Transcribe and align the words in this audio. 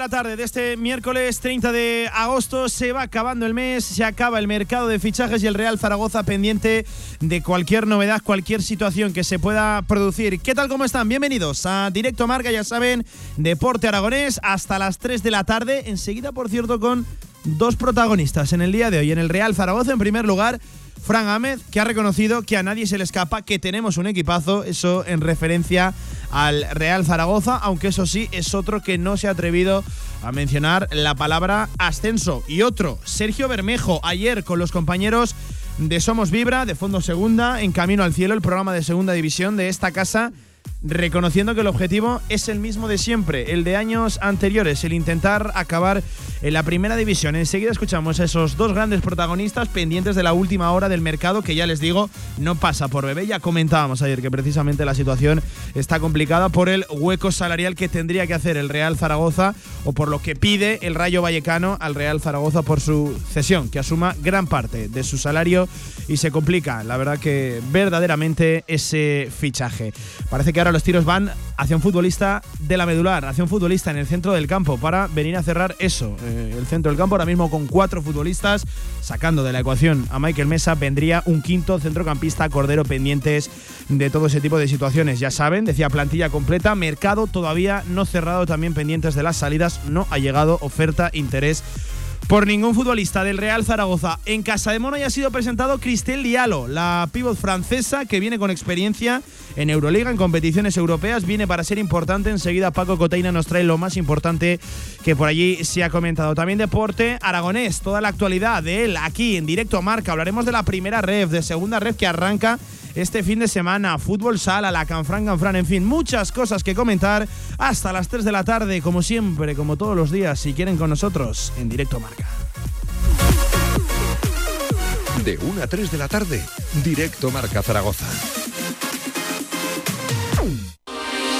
La 0.00 0.08
tarde 0.08 0.34
de 0.34 0.44
este 0.44 0.78
miércoles 0.78 1.40
30 1.40 1.72
de 1.72 2.08
agosto. 2.14 2.70
Se 2.70 2.90
va 2.90 3.02
acabando 3.02 3.44
el 3.44 3.52
mes, 3.52 3.84
se 3.84 4.02
acaba 4.02 4.38
el 4.38 4.48
mercado 4.48 4.88
de 4.88 4.98
fichajes 4.98 5.42
y 5.42 5.46
el 5.46 5.52
Real 5.52 5.78
Zaragoza 5.78 6.22
pendiente 6.22 6.86
de 7.20 7.42
cualquier 7.42 7.86
novedad, 7.86 8.22
cualquier 8.24 8.62
situación 8.62 9.12
que 9.12 9.24
se 9.24 9.38
pueda 9.38 9.82
producir. 9.82 10.40
¿Qué 10.40 10.54
tal? 10.54 10.70
¿Cómo 10.70 10.86
están? 10.86 11.06
Bienvenidos 11.06 11.66
a 11.66 11.90
Directo 11.92 12.26
Marca, 12.26 12.50
ya 12.50 12.64
saben, 12.64 13.04
Deporte 13.36 13.88
Aragonés 13.88 14.40
hasta 14.42 14.78
las 14.78 14.96
3 14.96 15.22
de 15.22 15.30
la 15.32 15.44
tarde. 15.44 15.90
Enseguida, 15.90 16.32
por 16.32 16.48
cierto, 16.48 16.80
con 16.80 17.04
dos 17.44 17.76
protagonistas 17.76 18.54
en 18.54 18.62
el 18.62 18.72
día 18.72 18.90
de 18.90 19.00
hoy. 19.00 19.12
En 19.12 19.18
el 19.18 19.28
Real 19.28 19.54
Zaragoza, 19.54 19.92
en 19.92 19.98
primer 19.98 20.24
lugar, 20.24 20.62
Fran 21.02 21.28
Ahmed, 21.28 21.58
que 21.70 21.80
ha 21.80 21.84
reconocido 21.84 22.42
que 22.42 22.56
a 22.56 22.62
nadie 22.62 22.86
se 22.86 22.98
le 22.98 23.04
escapa, 23.04 23.42
que 23.42 23.58
tenemos 23.58 23.96
un 23.96 24.06
equipazo, 24.06 24.64
eso 24.64 25.04
en 25.06 25.20
referencia 25.20 25.94
al 26.30 26.66
Real 26.72 27.04
Zaragoza, 27.04 27.56
aunque 27.56 27.88
eso 27.88 28.06
sí 28.06 28.28
es 28.32 28.54
otro 28.54 28.82
que 28.82 28.98
no 28.98 29.16
se 29.16 29.28
ha 29.28 29.32
atrevido 29.32 29.82
a 30.22 30.32
mencionar 30.32 30.88
la 30.92 31.14
palabra 31.14 31.68
ascenso. 31.78 32.44
Y 32.46 32.62
otro, 32.62 32.98
Sergio 33.04 33.48
Bermejo, 33.48 34.00
ayer 34.04 34.44
con 34.44 34.58
los 34.58 34.72
compañeros 34.72 35.34
de 35.78 36.00
Somos 36.00 36.30
Vibra, 36.30 36.66
de 36.66 36.74
Fondo 36.74 37.00
Segunda, 37.00 37.62
en 37.62 37.72
Camino 37.72 38.04
al 38.04 38.14
Cielo, 38.14 38.34
el 38.34 38.42
programa 38.42 38.72
de 38.72 38.84
Segunda 38.84 39.12
División 39.12 39.56
de 39.56 39.68
esta 39.68 39.92
casa 39.92 40.32
reconociendo 40.82 41.54
que 41.54 41.60
el 41.60 41.66
objetivo 41.66 42.20
es 42.28 42.48
el 42.48 42.58
mismo 42.58 42.88
de 42.88 42.98
siempre, 42.98 43.52
el 43.52 43.64
de 43.64 43.76
años 43.76 44.18
anteriores, 44.22 44.82
el 44.84 44.92
intentar 44.92 45.52
acabar 45.54 46.02
en 46.42 46.54
la 46.54 46.62
primera 46.62 46.96
división. 46.96 47.36
Enseguida 47.36 47.70
escuchamos 47.70 48.18
a 48.18 48.24
esos 48.24 48.56
dos 48.56 48.72
grandes 48.72 49.02
protagonistas 49.02 49.68
pendientes 49.68 50.16
de 50.16 50.22
la 50.22 50.32
última 50.32 50.72
hora 50.72 50.88
del 50.88 51.02
mercado, 51.02 51.42
que 51.42 51.54
ya 51.54 51.66
les 51.66 51.80
digo, 51.80 52.08
no 52.38 52.54
pasa 52.54 52.88
por 52.88 53.04
bebé. 53.04 53.26
Ya 53.26 53.40
comentábamos 53.40 54.00
ayer 54.02 54.22
que 54.22 54.30
precisamente 54.30 54.84
la 54.84 54.94
situación 54.94 55.42
está 55.74 56.00
complicada 56.00 56.48
por 56.48 56.68
el 56.68 56.86
hueco 56.90 57.30
salarial 57.30 57.74
que 57.74 57.88
tendría 57.88 58.26
que 58.26 58.34
hacer 58.34 58.56
el 58.56 58.68
Real 58.68 58.96
Zaragoza 58.96 59.54
o 59.84 59.92
por 59.92 60.08
lo 60.08 60.20
que 60.20 60.34
pide 60.34 60.78
el 60.82 60.94
Rayo 60.94 61.20
Vallecano 61.20 61.76
al 61.80 61.94
Real 61.94 62.20
Zaragoza 62.20 62.62
por 62.62 62.80
su 62.80 63.18
cesión, 63.30 63.68
que 63.68 63.78
asuma 63.78 64.16
gran 64.22 64.46
parte 64.46 64.88
de 64.88 65.02
su 65.04 65.18
salario 65.18 65.68
y 66.08 66.16
se 66.16 66.30
complica, 66.30 66.82
la 66.84 66.96
verdad 66.96 67.18
que 67.18 67.60
verdaderamente 67.70 68.64
ese 68.66 69.28
fichaje. 69.30 69.92
Parece 70.30 70.52
que 70.52 70.60
ahora 70.60 70.69
los 70.72 70.82
tiros 70.82 71.04
van 71.04 71.30
hacia 71.56 71.76
un 71.76 71.82
futbolista 71.82 72.42
de 72.58 72.76
la 72.76 72.86
medular, 72.86 73.24
hacia 73.24 73.44
un 73.44 73.50
futbolista 73.50 73.90
en 73.90 73.98
el 73.98 74.06
centro 74.06 74.32
del 74.32 74.46
campo 74.46 74.78
para 74.78 75.06
venir 75.08 75.36
a 75.36 75.42
cerrar 75.42 75.76
eso, 75.78 76.16
eh, 76.22 76.54
el 76.56 76.66
centro 76.66 76.90
del 76.90 76.98
campo 76.98 77.14
ahora 77.14 77.26
mismo 77.26 77.50
con 77.50 77.66
cuatro 77.66 78.02
futbolistas, 78.02 78.64
sacando 79.00 79.42
de 79.42 79.52
la 79.52 79.60
ecuación 79.60 80.06
a 80.10 80.18
Michael 80.18 80.48
Mesa, 80.48 80.74
vendría 80.74 81.22
un 81.26 81.42
quinto 81.42 81.78
centrocampista 81.78 82.48
Cordero 82.48 82.84
pendientes 82.84 83.50
de 83.88 84.10
todo 84.10 84.26
ese 84.26 84.40
tipo 84.40 84.58
de 84.58 84.68
situaciones. 84.68 85.20
Ya 85.20 85.30
saben, 85.30 85.64
decía 85.64 85.90
plantilla 85.90 86.30
completa, 86.30 86.74
mercado 86.74 87.26
todavía 87.26 87.84
no 87.88 88.06
cerrado, 88.06 88.46
también 88.46 88.74
pendientes 88.74 89.14
de 89.14 89.22
las 89.22 89.36
salidas, 89.36 89.80
no 89.88 90.06
ha 90.10 90.18
llegado 90.18 90.58
oferta, 90.60 91.10
interés 91.12 91.62
por 92.30 92.46
ningún 92.46 92.76
futbolista 92.76 93.24
del 93.24 93.38
Real 93.38 93.64
Zaragoza. 93.64 94.20
En 94.24 94.44
Casa 94.44 94.70
de 94.70 94.78
Mono 94.78 94.96
ya 94.96 95.08
ha 95.08 95.10
sido 95.10 95.32
presentado 95.32 95.80
Cristel 95.80 96.22
Diallo, 96.22 96.68
la 96.68 97.08
pívot 97.12 97.36
francesa 97.36 98.04
que 98.04 98.20
viene 98.20 98.38
con 98.38 98.52
experiencia 98.52 99.20
en 99.56 99.68
Euroliga, 99.68 100.12
en 100.12 100.16
competiciones 100.16 100.76
europeas. 100.76 101.26
Viene 101.26 101.48
para 101.48 101.64
ser 101.64 101.78
importante. 101.78 102.30
Enseguida 102.30 102.70
Paco 102.70 102.98
Coteina 102.98 103.32
nos 103.32 103.48
trae 103.48 103.64
lo 103.64 103.78
más 103.78 103.96
importante 103.96 104.60
que 105.02 105.16
por 105.16 105.26
allí 105.26 105.64
se 105.64 105.82
ha 105.82 105.90
comentado. 105.90 106.36
También 106.36 106.60
deporte 106.60 107.18
aragonés, 107.20 107.80
toda 107.80 108.00
la 108.00 108.06
actualidad 108.06 108.62
de 108.62 108.84
él 108.84 108.96
aquí 108.96 109.36
en 109.36 109.44
directo 109.44 109.76
a 109.76 109.82
marca. 109.82 110.12
Hablaremos 110.12 110.46
de 110.46 110.52
la 110.52 110.62
primera 110.62 111.02
ref, 111.02 111.30
de 111.30 111.42
segunda 111.42 111.80
ref 111.80 111.96
que 111.96 112.06
arranca 112.06 112.60
este 112.94 113.22
fin 113.22 113.38
de 113.38 113.48
semana. 113.48 113.98
Fútbol 113.98 114.38
sala, 114.38 114.70
la 114.70 114.86
Canfran 114.86 115.26
Canfran, 115.26 115.56
en 115.56 115.66
fin, 115.66 115.84
muchas 115.84 116.32
cosas 116.32 116.62
que 116.62 116.74
comentar 116.74 117.26
hasta 117.58 117.92
las 117.92 118.08
3 118.08 118.24
de 118.24 118.32
la 118.32 118.44
tarde, 118.44 118.82
como 118.82 119.02
siempre, 119.02 119.54
como 119.54 119.76
todos 119.76 119.96
los 119.96 120.10
días, 120.10 120.40
si 120.40 120.52
quieren 120.52 120.76
con 120.76 120.90
nosotros 120.90 121.52
en 121.58 121.68
directo 121.68 122.00
marca. 122.00 122.26
De 125.24 125.36
1 125.36 125.62
a 125.62 125.66
3 125.66 125.90
de 125.90 125.98
la 125.98 126.08
tarde, 126.08 126.42
directo 126.82 127.30
Marca 127.30 127.62
Zaragoza. 127.62 128.06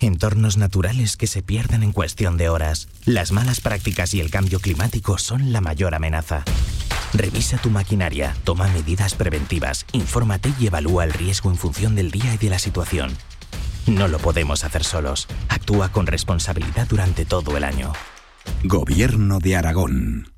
Entornos 0.00 0.56
naturales 0.56 1.16
que 1.16 1.26
se 1.26 1.42
pierden 1.42 1.82
en 1.82 1.92
cuestión 1.92 2.36
de 2.36 2.48
horas. 2.48 2.88
Las 3.04 3.32
malas 3.32 3.60
prácticas 3.60 4.14
y 4.14 4.20
el 4.20 4.30
cambio 4.30 4.60
climático 4.60 5.18
son 5.18 5.52
la 5.52 5.60
mayor 5.60 5.94
amenaza. 5.94 6.44
Revisa 7.14 7.58
tu 7.58 7.70
maquinaria, 7.70 8.36
toma 8.44 8.68
medidas 8.68 9.14
preventivas, 9.14 9.86
infórmate 9.92 10.52
y 10.60 10.66
evalúa 10.66 11.04
el 11.04 11.12
riesgo 11.12 11.50
en 11.50 11.56
función 11.56 11.96
del 11.96 12.10
día 12.10 12.34
y 12.34 12.38
de 12.38 12.50
la 12.50 12.58
situación. 12.58 13.16
No 13.86 14.06
lo 14.06 14.18
podemos 14.18 14.64
hacer 14.64 14.84
solos. 14.84 15.26
Actúa 15.48 15.90
con 15.90 16.06
responsabilidad 16.06 16.86
durante 16.88 17.24
todo 17.24 17.56
el 17.56 17.64
año. 17.64 17.92
Gobierno 18.62 19.38
de 19.40 19.56
Aragón. 19.56 20.37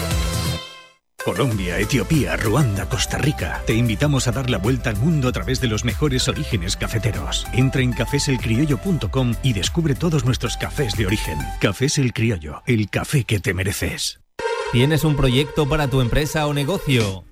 Colombia, 1.23 1.77
Etiopía, 1.79 2.35
Ruanda, 2.35 2.87
Costa 2.89 3.17
Rica. 3.17 3.61
Te 3.65 3.73
invitamos 3.73 4.27
a 4.27 4.31
dar 4.31 4.49
la 4.49 4.57
vuelta 4.57 4.89
al 4.89 4.97
mundo 4.97 5.27
a 5.27 5.31
través 5.31 5.61
de 5.61 5.67
los 5.67 5.85
mejores 5.85 6.27
orígenes 6.27 6.75
cafeteros. 6.75 7.45
Entra 7.53 7.81
en 7.81 7.93
cafeselcriollo.com 7.93 9.35
y 9.43 9.53
descubre 9.53 9.95
todos 9.95 10.25
nuestros 10.25 10.57
cafés 10.57 10.95
de 10.95 11.05
origen. 11.05 11.37
Cafés 11.59 11.97
El 11.97 12.13
Criollo, 12.13 12.63
el 12.65 12.89
café 12.89 13.23
que 13.23 13.39
te 13.39 13.53
mereces. 13.53 14.19
¿Tienes 14.71 15.03
un 15.03 15.15
proyecto 15.15 15.67
para 15.67 15.89
tu 15.89 16.01
empresa 16.01 16.47
o 16.47 16.53
negocio? 16.53 17.25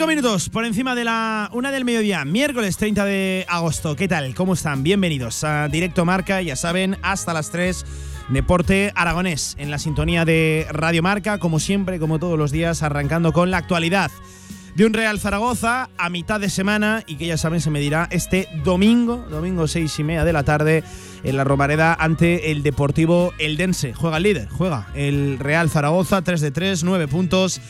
Cinco 0.00 0.08
minutos 0.08 0.48
por 0.48 0.64
encima 0.64 0.94
de 0.94 1.04
la 1.04 1.50
una 1.52 1.70
del 1.70 1.84
mediodía, 1.84 2.24
miércoles 2.24 2.78
30 2.78 3.04
de 3.04 3.44
agosto. 3.46 3.96
¿Qué 3.96 4.08
tal? 4.08 4.34
¿Cómo 4.34 4.54
están? 4.54 4.82
Bienvenidos 4.82 5.44
a 5.44 5.68
Directo 5.68 6.06
Marca, 6.06 6.40
ya 6.40 6.56
saben, 6.56 6.96
hasta 7.02 7.34
las 7.34 7.50
3. 7.50 7.84
Deporte 8.30 8.92
Aragonés 8.94 9.56
en 9.58 9.70
la 9.70 9.78
sintonía 9.78 10.24
de 10.24 10.66
Radio 10.70 11.02
Marca, 11.02 11.36
como 11.36 11.60
siempre, 11.60 11.98
como 11.98 12.18
todos 12.18 12.38
los 12.38 12.50
días, 12.50 12.82
arrancando 12.82 13.34
con 13.34 13.50
la 13.50 13.58
actualidad 13.58 14.10
de 14.74 14.86
un 14.86 14.94
Real 14.94 15.20
Zaragoza 15.20 15.90
a 15.98 16.08
mitad 16.08 16.40
de 16.40 16.48
semana 16.48 17.04
y 17.06 17.16
que 17.16 17.26
ya 17.26 17.36
saben 17.36 17.60
se 17.60 17.70
medirá 17.70 18.08
este 18.10 18.48
domingo, 18.64 19.18
domingo 19.28 19.68
seis 19.68 19.98
y 19.98 20.02
media 20.02 20.24
de 20.24 20.32
la 20.32 20.44
tarde 20.44 20.82
en 21.24 21.36
la 21.36 21.44
Romareda 21.44 21.92
ante 21.92 22.52
el 22.52 22.62
Deportivo 22.62 23.34
Eldense. 23.38 23.92
Juega 23.92 24.16
el 24.16 24.22
líder, 24.22 24.48
juega 24.48 24.88
el 24.94 25.38
Real 25.38 25.68
Zaragoza, 25.68 26.22
3 26.22 26.40
de 26.40 26.50
3, 26.52 26.84
9 26.84 27.06
puntos 27.06 27.60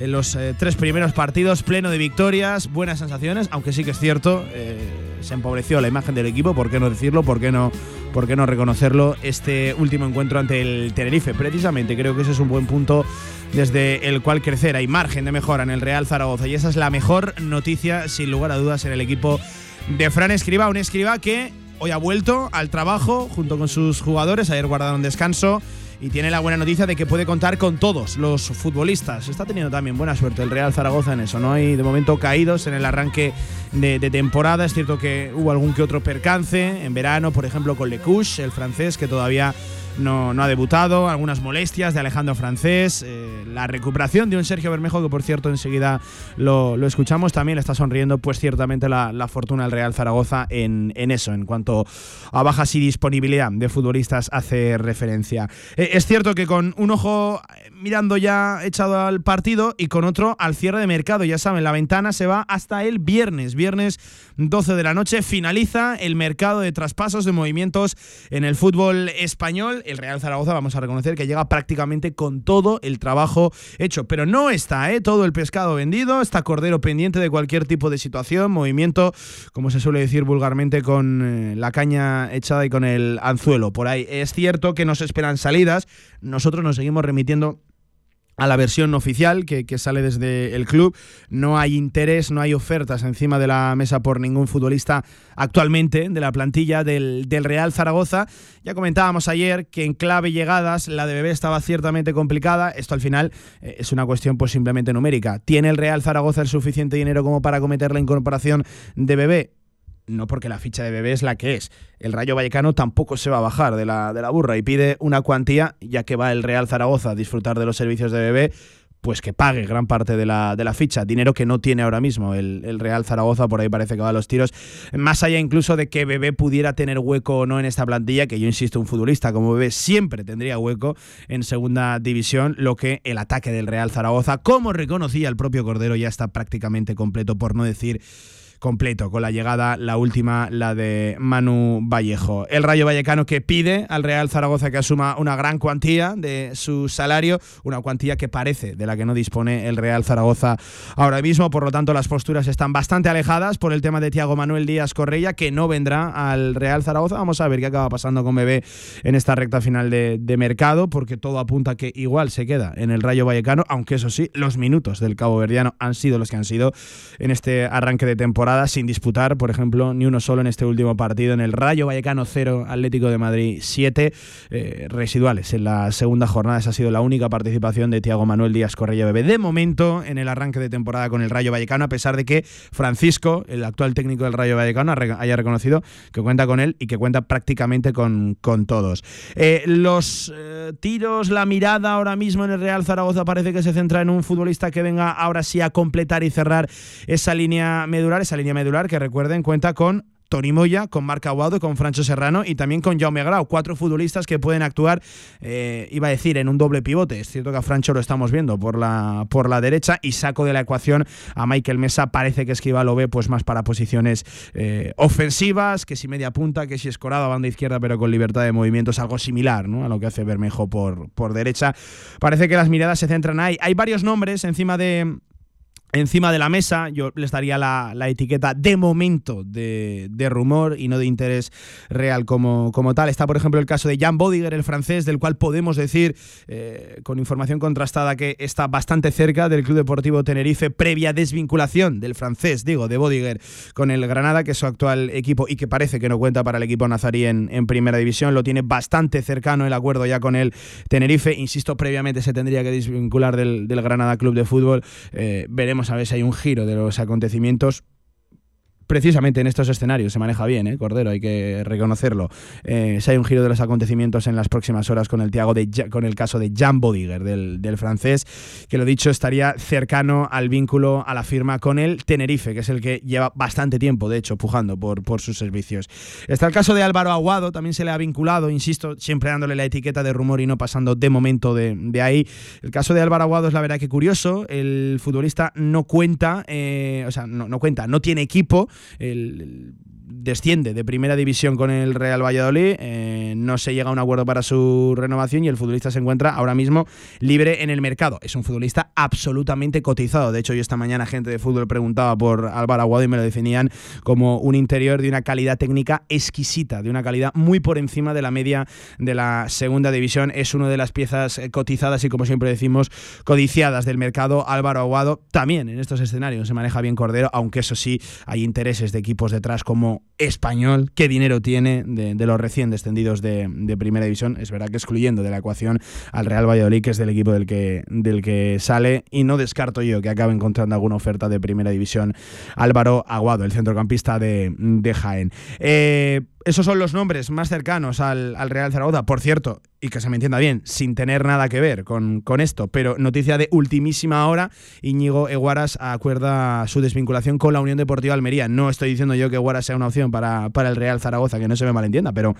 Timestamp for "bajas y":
52.42-52.80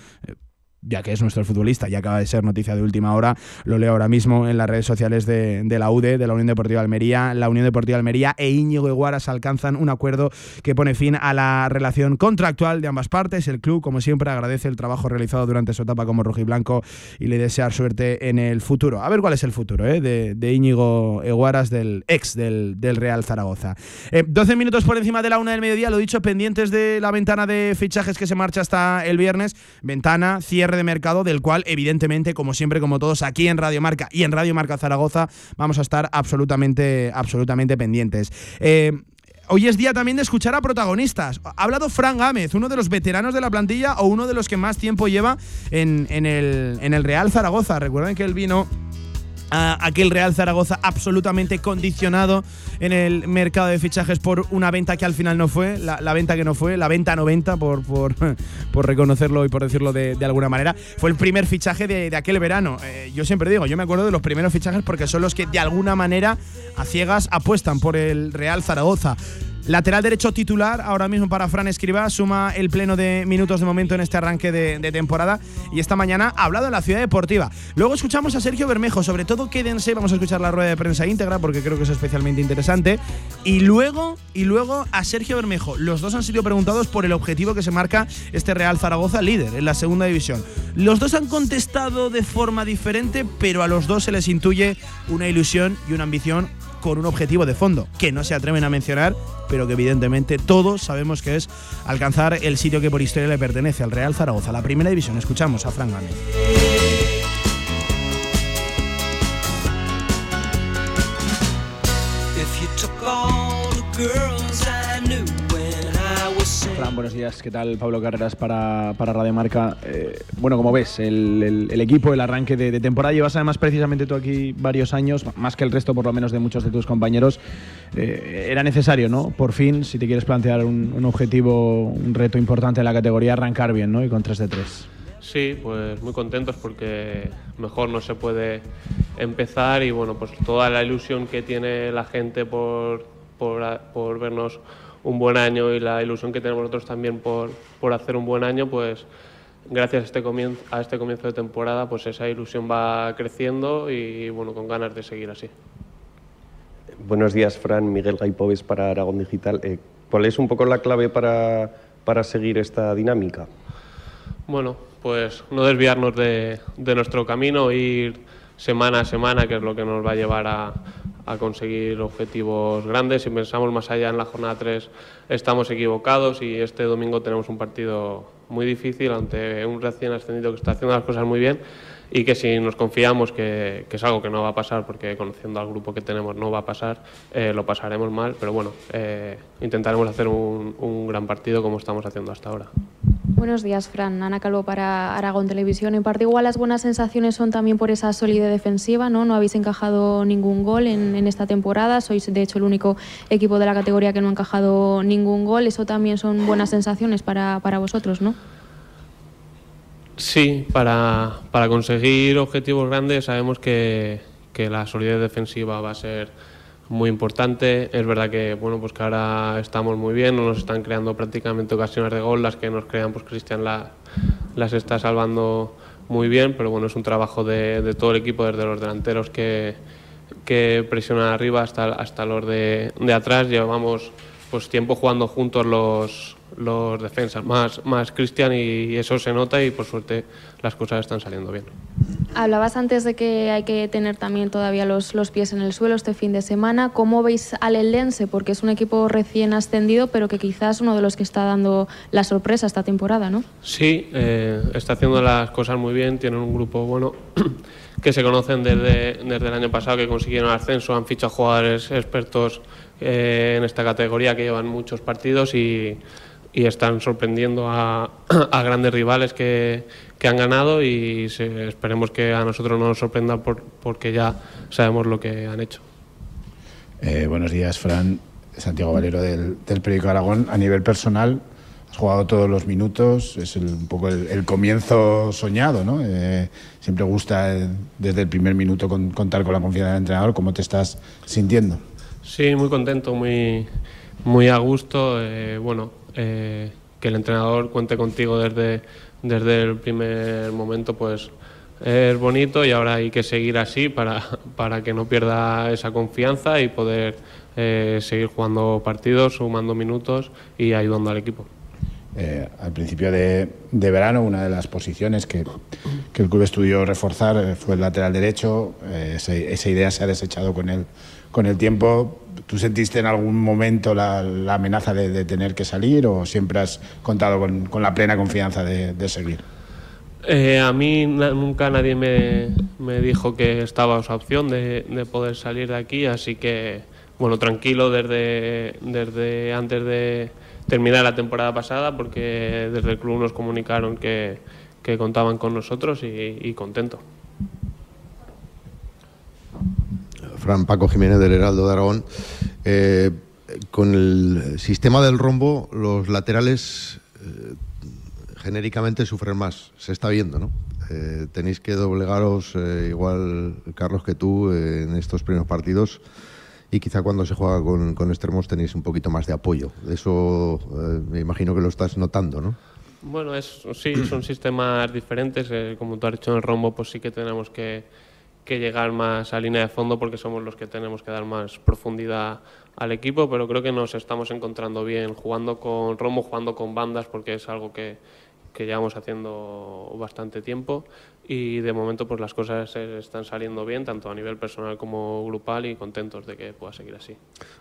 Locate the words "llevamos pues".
233.49-234.69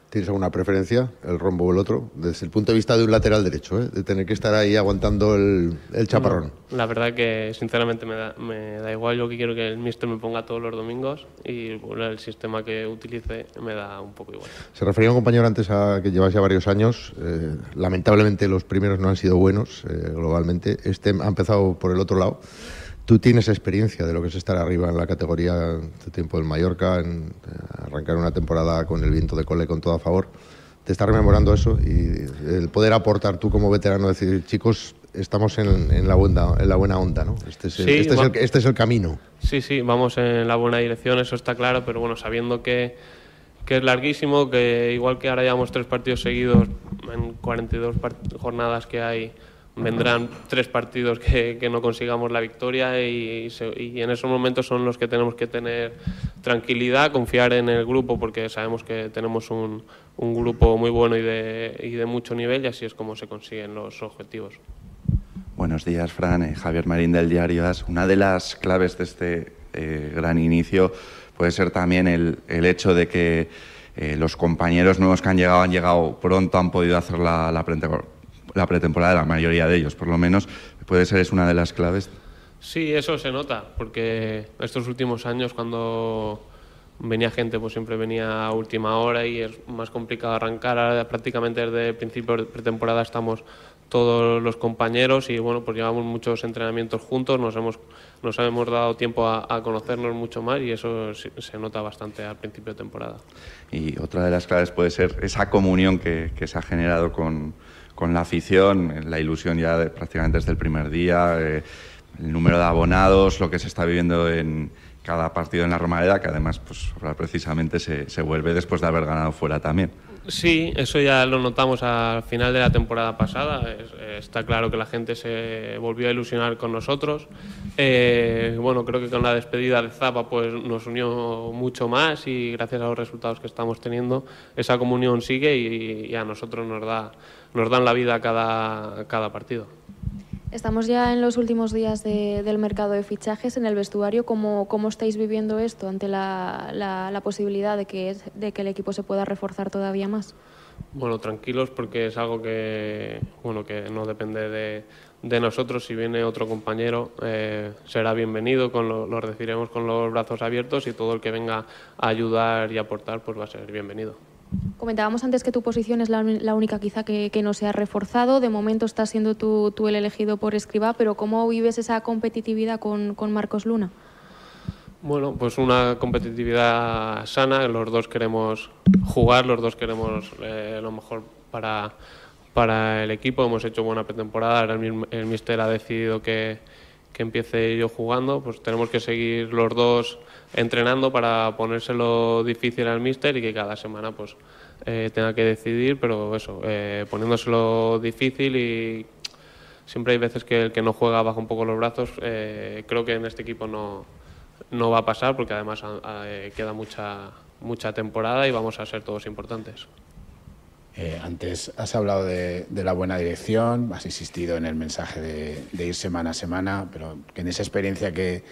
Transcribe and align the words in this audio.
¿Tienes 0.09 0.27
alguna 0.27 0.49
preferencia, 0.49 1.11
el 1.23 1.37
rombo 1.37 1.65
o 1.65 1.71
el 1.71 1.77
otro? 1.77 2.09
Desde 2.15 2.47
el 2.47 2.51
punto 2.51 2.71
de 2.71 2.77
vista 2.77 2.97
de 2.97 3.03
un 3.03 3.11
lateral 3.11 3.43
derecho, 3.43 3.79
¿eh? 3.79 3.87
de 3.93 4.01
tener 4.01 4.25
que 4.25 4.33
estar 4.33 4.55
ahí 4.55 4.75
aguantando 4.75 5.35
el, 5.35 5.77
el 5.93 6.07
chaparrón. 6.07 6.51
No, 6.71 6.77
la 6.77 6.87
verdad 6.87 7.13
que 7.13 7.51
sinceramente 7.53 8.07
me 8.07 8.15
da, 8.15 8.33
me 8.39 8.79
da 8.79 8.91
igual, 8.91 9.17
yo 9.17 9.29
que 9.29 9.37
quiero 9.37 9.53
que 9.53 9.67
el 9.67 9.77
míster 9.77 10.09
me 10.09 10.17
ponga 10.17 10.47
todos 10.47 10.63
los 10.63 10.71
domingos 10.71 11.27
y 11.45 11.75
bueno, 11.75 12.07
el 12.07 12.17
sistema 12.17 12.65
que 12.65 12.87
utilice 12.87 13.45
me 13.61 13.75
da 13.75 14.01
un 14.01 14.13
poco 14.13 14.33
igual. 14.33 14.49
Se 14.73 14.83
refería 14.83 15.11
un 15.11 15.17
compañero 15.17 15.45
antes 15.45 15.69
a 15.69 16.01
que 16.01 16.09
llevas 16.09 16.33
ya 16.33 16.41
varios 16.41 16.67
años. 16.67 17.13
eh, 17.21 17.55
lamentablemente 17.75 18.47
los 18.47 18.63
primeros 18.63 18.97
no 18.97 19.09
han 19.09 19.15
sido 19.15 19.37
buenos 19.37 19.83
eh, 19.87 20.09
globalmente. 20.11 20.77
Este 20.85 21.11
ha 21.11 21.27
empezado 21.27 21.77
por 21.77 21.91
el 21.91 21.99
otro 21.99 22.17
lado. 22.17 22.39
Tú 23.09 23.17
tienes 23.17 23.47
experiencia 23.47 24.05
de 24.05 24.13
lo 24.13 24.21
que 24.21 24.27
es 24.27 24.35
estar 24.35 24.55
arriba 24.55 24.87
en 24.87 24.95
la 24.95 25.07
categoría 25.07 25.55
de 25.55 26.11
tiempo 26.11 26.37
del 26.37 26.45
Mallorca, 26.45 26.99
en 26.99 27.23
eh, 27.23 27.83
arrancar 27.87 28.15
una 28.17 28.29
temporada 28.29 28.85
con 28.85 29.03
el 29.03 29.09
viento 29.09 29.35
de 29.35 29.45
cole 29.45 29.65
con 29.65 29.81
todo 29.81 29.95
a 29.95 29.99
favor. 29.99 30.27
Te 30.83 30.91
estás 30.91 31.07
rememorando 31.07 31.51
eso 31.51 31.79
y 31.83 32.27
el 32.47 32.69
poder 32.69 32.93
aportar 32.93 33.37
tú 33.39 33.49
como 33.49 33.71
veterano, 33.71 34.07
decir, 34.09 34.45
chicos, 34.45 34.93
estamos 35.15 35.57
en, 35.57 35.91
en 35.91 36.07
la, 36.07 36.13
buena, 36.13 36.49
en 36.59 36.69
la 36.69 36.75
buena 36.75 36.99
onda, 36.99 37.25
¿no? 37.25 37.33
Este 37.47 37.69
es 37.69 37.79
el, 37.79 37.85
Sí, 37.87 37.91
este 38.01 38.13
es 38.13 38.19
va- 38.19 38.25
el- 38.27 38.35
este 38.35 38.59
es 38.59 38.65
el 38.65 38.75
camino. 38.75 39.17
Sí, 39.39 39.59
sí, 39.63 39.81
vamos 39.81 40.15
en 40.19 40.47
la 40.47 40.55
buena 40.55 40.77
dirección, 40.77 41.17
eso 41.17 41.35
está 41.35 41.55
claro, 41.55 41.85
pero 41.87 41.99
bueno, 41.99 42.15
sabiendo 42.15 42.61
que, 42.61 42.95
que 43.65 43.77
es 43.77 43.83
larguísimo, 43.83 44.51
que 44.51 44.91
igual 44.93 45.17
que 45.17 45.29
ahora 45.29 45.41
llevamos 45.41 45.71
tres 45.71 45.87
partidos 45.87 46.21
seguidos 46.21 46.67
en 47.11 47.33
42 47.41 47.95
par- 47.97 48.13
jornadas 48.39 48.85
que 48.85 49.01
hay, 49.01 49.31
vendrán 49.83 50.29
tres 50.47 50.67
partidos 50.67 51.19
que, 51.19 51.57
que 51.59 51.69
no 51.69 51.81
consigamos 51.81 52.31
la 52.31 52.39
victoria 52.39 52.99
y, 53.01 53.49
se- 53.49 53.73
y 53.81 54.01
en 54.01 54.09
esos 54.11 54.29
momentos 54.29 54.67
son 54.67 54.85
los 54.85 54.97
que 54.97 55.07
tenemos 55.07 55.35
que 55.35 55.47
tener 55.47 55.93
tranquilidad, 56.41 57.11
confiar 57.11 57.53
en 57.53 57.69
el 57.69 57.85
grupo 57.85 58.19
porque 58.19 58.49
sabemos 58.49 58.83
que 58.83 59.09
tenemos 59.09 59.51
un, 59.51 59.83
un 60.17 60.33
grupo 60.33 60.77
muy 60.77 60.89
bueno 60.89 61.17
y 61.17 61.21
de, 61.21 61.79
y 61.83 61.91
de 61.91 62.05
mucho 62.05 62.35
nivel 62.35 62.63
y 62.63 62.67
así 62.67 62.85
es 62.85 62.93
como 62.93 63.15
se 63.15 63.27
consiguen 63.27 63.75
los 63.75 64.01
objetivos. 64.01 64.55
Buenos 65.55 65.83
días, 65.83 66.11
Fran. 66.13 66.43
Eh, 66.43 66.55
Javier 66.55 66.87
Marín 66.87 67.11
del 67.11 67.27
Diario 67.29 67.65
AS. 67.67 67.83
Una 67.87 68.07
de 68.07 68.15
las 68.15 68.55
claves 68.55 68.97
de 68.97 69.03
este 69.03 69.51
eh, 69.73 70.11
gran 70.15 70.37
inicio 70.39 70.91
puede 71.35 71.51
ser 71.51 71.71
también 71.71 72.07
el, 72.07 72.39
el 72.47 72.65
hecho 72.65 72.93
de 72.93 73.07
que 73.07 73.49
eh, 73.97 74.15
los 74.17 74.37
compañeros 74.37 74.99
nuevos 74.99 75.21
que 75.21 75.27
han 75.29 75.37
llegado 75.37 75.61
han 75.61 75.71
llegado 75.71 76.17
pronto, 76.21 76.57
han 76.57 76.71
podido 76.71 76.97
hacer 76.97 77.19
la, 77.19 77.51
la, 77.51 77.65
la 78.53 78.67
pretemporada, 78.67 79.15
la 79.15 79.25
mayoría 79.25 79.67
de 79.67 79.77
ellos, 79.77 79.95
por 79.95 80.07
lo 80.07 80.17
menos. 80.17 80.47
Puede 80.85 81.05
ser, 81.05 81.19
es 81.19 81.31
una 81.31 81.47
de 81.47 81.53
las 81.53 81.73
claves. 81.73 82.09
Sí, 82.59 82.93
eso 82.93 83.17
se 83.17 83.31
nota, 83.31 83.63
porque 83.77 84.47
estos 84.59 84.87
últimos 84.87 85.25
años 85.25 85.53
cuando, 85.53 86.41
venía 86.99 87.31
gente, 87.31 87.59
pues 87.59 87.73
siempre 87.73 87.95
venía 87.95 88.45
a 88.45 88.51
última 88.51 88.97
hora 88.97 89.25
y 89.25 89.41
es 89.41 89.59
más 89.67 89.89
complicado 89.89 90.33
arrancar. 90.33 90.77
Ahora 90.77 91.07
prácticamente 91.07 91.61
desde 91.65 91.89
el 91.89 91.95
principio 91.95 92.37
de 92.37 92.43
pretemporada 92.43 93.01
estamos 93.01 93.43
todos 93.87 94.41
los 94.43 94.55
compañeros 94.55 95.29
y 95.31 95.39
bueno, 95.39 95.63
pues 95.63 95.75
llevamos 95.75 96.05
muchos 96.05 96.43
entrenamientos 96.43 97.01
juntos, 97.01 97.39
nos 97.39 97.55
hemos, 97.55 97.79
nos 98.21 98.37
hemos 98.37 98.69
dado 98.69 98.95
tiempo 98.95 99.25
a, 99.25 99.47
a 99.49 99.63
conocernos 99.63 100.13
mucho 100.13 100.43
más 100.43 100.61
y 100.61 100.71
eso 100.71 101.13
se 101.15 101.31
se 101.41 101.57
nota 101.57 101.81
bastante 101.81 102.23
al 102.23 102.35
principio 102.35 102.73
de 102.73 102.77
temporada. 102.77 103.17
Y 103.71 103.99
otra 103.99 104.23
de 104.23 104.29
las 104.29 104.45
claves 104.45 104.69
puede 104.69 104.91
ser 104.91 105.17
esa 105.23 105.49
comunión 105.49 105.97
que, 105.97 106.31
que 106.35 106.45
se 106.45 106.59
ha 106.59 106.61
generado 106.61 107.11
con, 107.11 107.55
con 107.99 108.13
la 108.13 108.21
afición, 108.21 109.09
la 109.09 109.19
ilusión 109.19 109.57
ya 109.57 109.77
de- 109.77 109.89
prácticamente 109.89 110.37
desde 110.37 110.51
el 110.53 110.57
primer 110.57 110.89
día, 110.89 111.35
eh, 111.37 111.63
el 112.17 112.31
número 112.31 112.57
de 112.57 112.63
abonados, 112.63 113.41
lo 113.41 113.49
que 113.51 113.59
se 113.59 113.67
está 113.67 113.83
viviendo 113.83 114.31
en 114.31 114.71
cada 115.03 115.33
partido 115.33 115.65
en 115.65 115.71
la 115.71 115.77
Romareda, 115.77 116.21
que 116.21 116.29
además 116.29 116.59
pues, 116.59 116.93
precisamente 117.17 117.77
se, 117.77 118.09
se 118.09 118.21
vuelve 118.21 118.53
después 118.53 118.79
de 118.79 118.87
haber 118.87 119.03
ganado 119.05 119.33
fuera 119.33 119.59
también. 119.59 119.91
Sí, 120.27 120.71
eso 120.75 120.99
ya 120.99 121.25
lo 121.25 121.39
notamos 121.39 121.81
al 121.83 122.23
final 122.23 122.53
de 122.53 122.59
la 122.59 122.69
temporada 122.71 123.17
pasada. 123.17 123.69
Es- 123.71 123.93
está 124.19 124.45
claro 124.45 124.69
que 124.69 124.77
la 124.77 124.85
gente 124.85 125.15
se 125.15 125.77
volvió 125.79 126.07
a 126.07 126.11
ilusionar 126.11 126.57
con 126.57 126.71
nosotros. 126.71 127.27
Eh, 127.77 128.55
bueno, 128.59 128.83
creo 128.85 128.99
que 128.99 129.09
con 129.09 129.23
la 129.23 129.33
despedida 129.33 129.81
de 129.81 129.89
Zapa 129.89 130.29
pues, 130.29 130.53
nos 130.53 130.85
unió 130.87 131.51
mucho 131.53 131.87
más 131.87 132.27
y 132.27 132.51
gracias 132.51 132.81
a 132.81 132.85
los 132.85 132.97
resultados 132.97 133.39
que 133.39 133.47
estamos 133.47 133.79
teniendo, 133.81 134.25
esa 134.55 134.77
comunión 134.77 135.21
sigue 135.21 135.55
y, 135.57 136.05
y 136.11 136.15
a 136.15 136.23
nosotros 136.25 136.67
nos, 136.67 136.85
da, 136.85 137.11
nos 137.53 137.69
dan 137.69 137.85
la 137.85 137.93
vida 137.93 138.19
cada, 138.21 139.05
cada 139.07 139.31
partido. 139.31 139.67
Estamos 140.51 140.87
ya 140.87 141.13
en 141.13 141.21
los 141.21 141.37
últimos 141.37 141.71
días 141.71 142.03
de- 142.03 142.41
del 142.41 142.57
mercado 142.57 142.93
de 142.93 143.03
fichajes 143.03 143.55
en 143.55 143.67
el 143.67 143.75
vestuario. 143.75 144.25
¿Cómo, 144.25 144.67
cómo 144.67 144.89
estáis 144.89 145.15
viviendo 145.15 145.59
esto 145.59 145.87
ante 145.87 146.07
la, 146.07 146.71
la- 146.73 147.11
la 147.11 147.21
posibilidad 147.21 147.77
de 147.77 147.85
que, 147.85 148.15
de 148.33 148.51
que 148.51 148.61
el 148.63 148.67
equipo 148.67 148.91
se 148.91 149.03
pueda 149.03 149.25
reforzar 149.25 149.69
todavía 149.69 150.07
más? 150.07 150.33
Bueno, 150.93 151.19
tranquilos 151.19 151.69
porque 151.69 152.07
es 152.07 152.17
algo 152.17 152.41
que, 152.41 153.19
bueno, 153.43 153.63
que 153.63 153.91
no 153.91 154.05
depende 154.07 154.49
de, 154.49 154.85
de 155.21 155.39
nosotros. 155.39 155.85
Si 155.85 155.93
viene 155.93 156.23
otro 156.23 156.47
compañero, 156.47 157.11
eh, 157.21 157.73
será 157.85 158.13
bienvenido, 158.15 158.71
con 158.71 158.89
lo, 158.89 159.05
lo 159.05 159.21
recibiremos 159.21 159.69
con 159.69 159.85
los 159.85 160.11
brazos 160.11 160.41
abiertos 160.41 160.87
y 160.87 160.93
todo 160.93 161.13
el 161.13 161.21
que 161.21 161.29
venga 161.29 161.65
a 161.99 162.07
ayudar 162.07 162.71
y 162.71 162.79
aportar 162.79 163.21
pues 163.21 163.37
va 163.37 163.43
a 163.43 163.47
ser 163.47 163.71
bienvenido. 163.71 164.15
Comentábamos 164.77 165.23
antes 165.23 165.43
que 165.43 165.51
tu 165.51 165.61
posición 165.61 166.01
es 166.01 166.09
la, 166.09 166.23
la 166.23 166.55
única 166.55 166.79
quizá 166.79 167.03
que, 167.03 167.31
no 167.43 167.53
se 167.53 167.67
ha 167.67 167.71
reforzado. 167.71 168.39
De 168.39 168.49
momento 168.49 168.85
estás 168.85 169.09
siendo 169.11 169.35
tú, 169.35 169.71
tú 169.75 169.87
el 169.87 169.95
elegido 169.95 170.37
por 170.37 170.55
Escribá, 170.55 170.93
pero 170.93 171.15
¿cómo 171.15 171.47
vives 171.47 171.77
esa 171.77 172.01
competitividad 172.01 172.79
con, 172.79 173.13
con 173.13 173.31
Marcos 173.31 173.65
Luna? 173.65 173.91
Bueno, 175.01 175.35
pues 175.37 175.57
una 175.57 175.97
competitividad 175.99 177.25
sana, 177.25 177.67
los 177.67 177.91
dos 177.91 178.07
queremos 178.07 178.69
jugar, 179.05 179.45
los 179.45 179.61
dos 179.61 179.75
queremos 179.75 180.31
eh, 180.41 180.79
lo 180.81 180.91
mejor 180.91 181.23
para, 181.51 181.93
para 182.53 183.03
el 183.03 183.11
equipo, 183.11 183.45
hemos 183.45 183.63
hecho 183.63 183.83
buena 183.83 184.03
pretemporada, 184.03 184.63
el, 184.63 185.05
el 185.11 185.25
míster 185.25 185.61
ha 185.61 185.69
decidido 185.69 186.21
que, 186.21 186.59
que 187.19 187.23
empiece 187.23 187.75
yo 187.75 187.89
jugando, 187.89 188.39
pues 188.41 188.63
tenemos 188.63 188.89
que 188.89 189.01
seguir 189.01 189.51
los 189.53 189.75
dos 189.75 190.19
entrenando 190.53 191.11
para 191.11 191.53
ponérselo 191.57 192.45
difícil 192.45 192.87
al 192.87 193.01
míster 193.01 193.35
y 193.35 193.41
que 193.41 193.53
cada 193.53 193.75
semana 193.75 194.13
pues 194.13 194.37
eh, 194.85 195.09
tenga 195.13 195.35
que 195.35 195.43
decidir, 195.43 195.99
pero 195.99 196.33
eso, 196.33 196.61
eh, 196.63 197.05
poniéndoselo 197.09 197.99
difícil 197.99 198.55
y 198.55 199.05
siempre 199.85 200.13
hay 200.13 200.17
veces 200.17 200.45
que 200.45 200.61
el 200.61 200.71
que 200.71 200.81
no 200.81 200.93
juega 200.93 201.21
baja 201.21 201.37
un 201.39 201.47
poco 201.47 201.65
los 201.65 201.75
brazos, 201.77 202.09
eh, 202.21 202.85
creo 202.87 203.03
que 203.03 203.15
en 203.15 203.25
este 203.25 203.41
equipo 203.41 203.67
no, 203.67 204.05
no 204.71 204.89
va 204.89 204.99
a 204.99 205.05
pasar 205.05 205.35
porque 205.35 205.53
además 205.53 205.83
a- 205.83 205.99
a- 206.21 206.23
eh, 206.25 206.53
queda 206.55 206.71
mucha, 206.71 207.31
mucha 207.59 207.91
temporada 207.91 208.47
y 208.47 208.51
vamos 208.51 208.79
a 208.79 208.85
ser 208.85 209.03
todos 209.03 209.25
importantes. 209.25 209.87
Eh, 210.95 211.19
antes 211.23 211.71
has 211.77 211.95
hablado 211.95 212.25
de, 212.25 212.65
la 212.71 212.93
buena 212.93 213.17
dirección, 213.17 213.91
has 213.93 214.05
insistido 214.05 214.57
en 214.57 214.65
el 214.65 214.75
mensaje 214.75 215.21
de, 215.21 215.85
ir 215.85 215.95
semana 215.95 216.31
a 216.31 216.33
semana, 216.33 216.89
pero 216.91 217.17
en 217.35 217.47
esa 217.47 217.61
experiencia 217.61 218.11
que, 218.11 218.43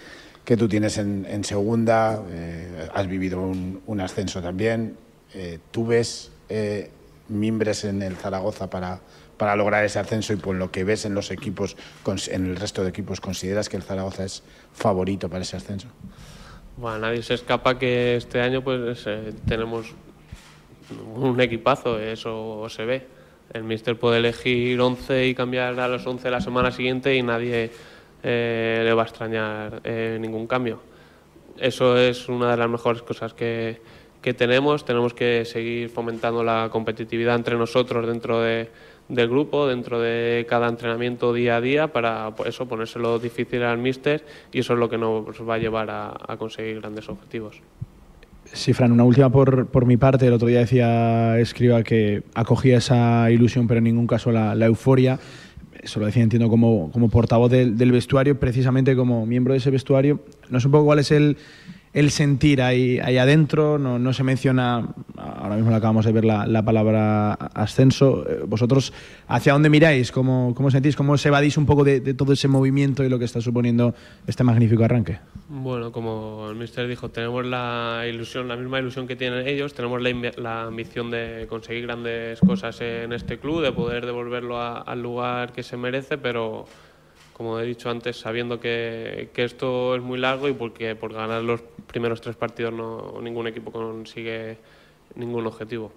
que 0.48 0.56
tú 0.56 0.66
tienes 0.66 0.96
en, 0.96 1.44
segunda, 1.44 2.22
eh, 2.30 2.88
has 2.94 3.06
vivido 3.06 3.42
un, 3.42 4.00
ascenso 4.00 4.40
también, 4.40 4.96
eh, 5.34 5.58
¿tú 5.70 5.86
ves 5.86 6.32
eh, 6.48 6.90
mimbres 7.28 7.84
en 7.84 8.00
el 8.00 8.16
Zaragoza 8.16 8.70
para, 8.70 9.00
para 9.36 9.56
lograr 9.56 9.84
ese 9.84 9.98
ascenso 9.98 10.32
y 10.32 10.36
por 10.36 10.56
lo 10.56 10.70
que 10.70 10.84
ves 10.84 11.04
en 11.04 11.12
los 11.12 11.30
equipos, 11.30 11.76
en 12.28 12.46
el 12.46 12.56
resto 12.56 12.82
de 12.82 12.88
equipos, 12.88 13.20
consideras 13.20 13.68
que 13.68 13.76
el 13.76 13.82
Zaragoza 13.82 14.24
es 14.24 14.42
favorito 14.72 15.28
para 15.28 15.42
ese 15.42 15.58
ascenso? 15.58 15.88
Bueno, 16.78 17.00
nadie 17.00 17.22
se 17.22 17.34
escapa 17.34 17.78
que 17.78 18.16
este 18.16 18.40
año 18.40 18.64
pues 18.64 19.04
tenemos 19.46 19.92
un 21.14 21.40
equipazo, 21.40 21.98
eso 21.98 22.66
se 22.68 22.84
ve. 22.84 23.06
El 23.52 23.64
míster 23.64 23.98
puede 23.98 24.18
elegir 24.18 24.80
11 24.80 25.26
y 25.28 25.34
cambiar 25.34 25.78
a 25.80 25.88
los 25.88 26.06
11 26.06 26.30
la 26.30 26.40
semana 26.40 26.70
siguiente 26.70 27.14
y 27.16 27.22
nadie 27.22 27.70
eh, 28.22 28.80
le 28.84 28.92
va 28.92 29.02
a 29.02 29.06
extrañar 29.06 29.80
eh, 29.84 30.18
ningún 30.20 30.46
cambio. 30.46 30.80
Eso 31.56 31.96
es 31.96 32.28
una 32.28 32.50
de 32.50 32.56
las 32.56 32.68
mejores 32.68 33.02
cosas 33.02 33.32
que, 33.34 33.80
que 34.20 34.34
tenemos. 34.34 34.84
Tenemos 34.84 35.14
que 35.14 35.44
seguir 35.44 35.88
fomentando 35.88 36.44
la 36.44 36.68
competitividad 36.70 37.36
entre 37.36 37.56
nosotros 37.56 38.06
dentro 38.06 38.40
de- 38.40 38.68
del 39.08 39.26
grupo, 39.30 39.66
dentro 39.66 39.98
de 39.98 40.44
cada 40.46 40.68
entrenamiento 40.68 41.32
día 41.32 41.56
a 41.56 41.60
día, 41.62 41.90
para 41.90 42.30
pues, 42.36 42.50
eso 42.50 42.66
ponérselo 42.68 43.18
difícil 43.18 43.62
al 43.62 43.78
míster 43.78 44.22
y 44.52 44.58
eso 44.58 44.74
es 44.74 44.78
lo 44.78 44.90
que 44.90 44.98
nos 44.98 45.24
va 45.48 45.54
a 45.54 45.58
llevar 45.58 45.88
a, 45.88 46.14
a 46.28 46.36
conseguir 46.36 46.80
grandes 46.82 47.08
objetivos. 47.08 47.62
Sí, 48.52 48.72
Fran, 48.72 48.92
una 48.92 49.04
última 49.04 49.30
por, 49.30 49.66
por 49.66 49.86
mi 49.86 49.96
parte. 49.96 50.26
El 50.26 50.32
otro 50.32 50.48
día 50.48 50.60
decía 50.60 51.38
Escriba 51.38 51.82
que 51.82 52.22
acogía 52.34 52.78
esa 52.78 53.30
ilusión, 53.30 53.68
pero 53.68 53.78
en 53.78 53.84
ningún 53.84 54.06
caso 54.06 54.32
la, 54.32 54.54
la 54.54 54.66
euforia. 54.66 55.18
Eso 55.82 56.00
lo 56.00 56.06
decía, 56.06 56.22
entiendo, 56.22 56.48
como, 56.48 56.90
como 56.90 57.08
portavoz 57.08 57.50
del, 57.50 57.78
del 57.78 57.92
vestuario, 57.92 58.40
precisamente 58.40 58.96
como 58.96 59.26
miembro 59.26 59.52
de 59.52 59.58
ese 59.58 59.70
vestuario. 59.70 60.20
No 60.50 60.60
sé 60.60 60.66
un 60.66 60.72
poco 60.72 60.86
cuál 60.86 60.98
es 60.98 61.10
el, 61.12 61.36
el 61.98 62.12
sentir 62.12 62.62
ahí, 62.62 63.00
ahí 63.00 63.18
adentro. 63.18 63.76
No, 63.76 63.98
no 63.98 64.12
se 64.12 64.22
menciona, 64.22 64.86
ahora 65.16 65.56
mismo 65.56 65.74
acabamos 65.74 66.04
de 66.06 66.12
ver 66.12 66.24
la, 66.24 66.46
la 66.46 66.62
palabra 66.62 67.32
ascenso. 67.32 68.24
Eh, 68.28 68.44
¿Vosotros 68.46 68.92
hacia 69.26 69.52
dónde 69.52 69.68
miráis? 69.68 70.12
¿Cómo, 70.12 70.54
cómo 70.54 70.70
sentís? 70.70 70.94
¿Cómo 70.94 71.14
os 71.14 71.26
evadís 71.26 71.56
un 71.56 71.66
poco 71.66 71.82
de, 71.82 72.00
todo 72.14 72.32
ese 72.32 72.46
movimiento 72.46 73.02
y 73.02 73.08
lo 73.08 73.18
que 73.18 73.24
está 73.24 73.40
suponiendo 73.40 73.96
este 74.28 74.44
magnífico 74.44 74.84
arranque? 74.84 75.18
Bueno, 75.48 75.90
como 75.90 76.46
el 76.50 76.56
míster 76.56 76.86
dijo, 76.86 77.08
tenemos 77.08 77.44
la 77.44 78.04
ilusión, 78.08 78.46
la 78.46 78.56
misma 78.56 78.78
ilusión 78.78 79.08
que 79.08 79.16
tienen 79.16 79.48
ellos, 79.48 79.74
tenemos 79.74 80.00
la, 80.00 80.10
la 80.36 80.62
ambición 80.64 81.10
de 81.10 81.46
conseguir 81.48 81.86
grandes 81.86 82.38
cosas 82.38 82.80
en 82.80 83.12
este 83.12 83.38
club, 83.38 83.62
de 83.62 83.72
poder 83.72 84.06
devolverlo 84.06 84.60
al 84.60 85.02
lugar 85.02 85.52
que 85.52 85.64
se 85.64 85.76
merece, 85.76 86.16
pero 86.16 86.66
como 87.38 87.58
he 87.60 87.64
dicho 87.64 87.88
antes, 87.88 88.18
sabiendo 88.18 88.58
que, 88.60 89.30
que 89.32 89.44
esto 89.44 89.94
es 89.94 90.02
muy 90.02 90.18
largo 90.18 90.48
y 90.48 90.52
porque 90.52 90.94
por 90.96 91.14
ganar 91.14 91.42
los 91.42 91.62
primeros 91.86 92.20
tres 92.20 92.36
partidos 92.36 92.74
no, 92.74 93.20
ningún 93.22 93.46
equipo 93.46 93.70
consigue 93.72 94.58
ningún 95.14 95.46
objetivo. 95.46 95.90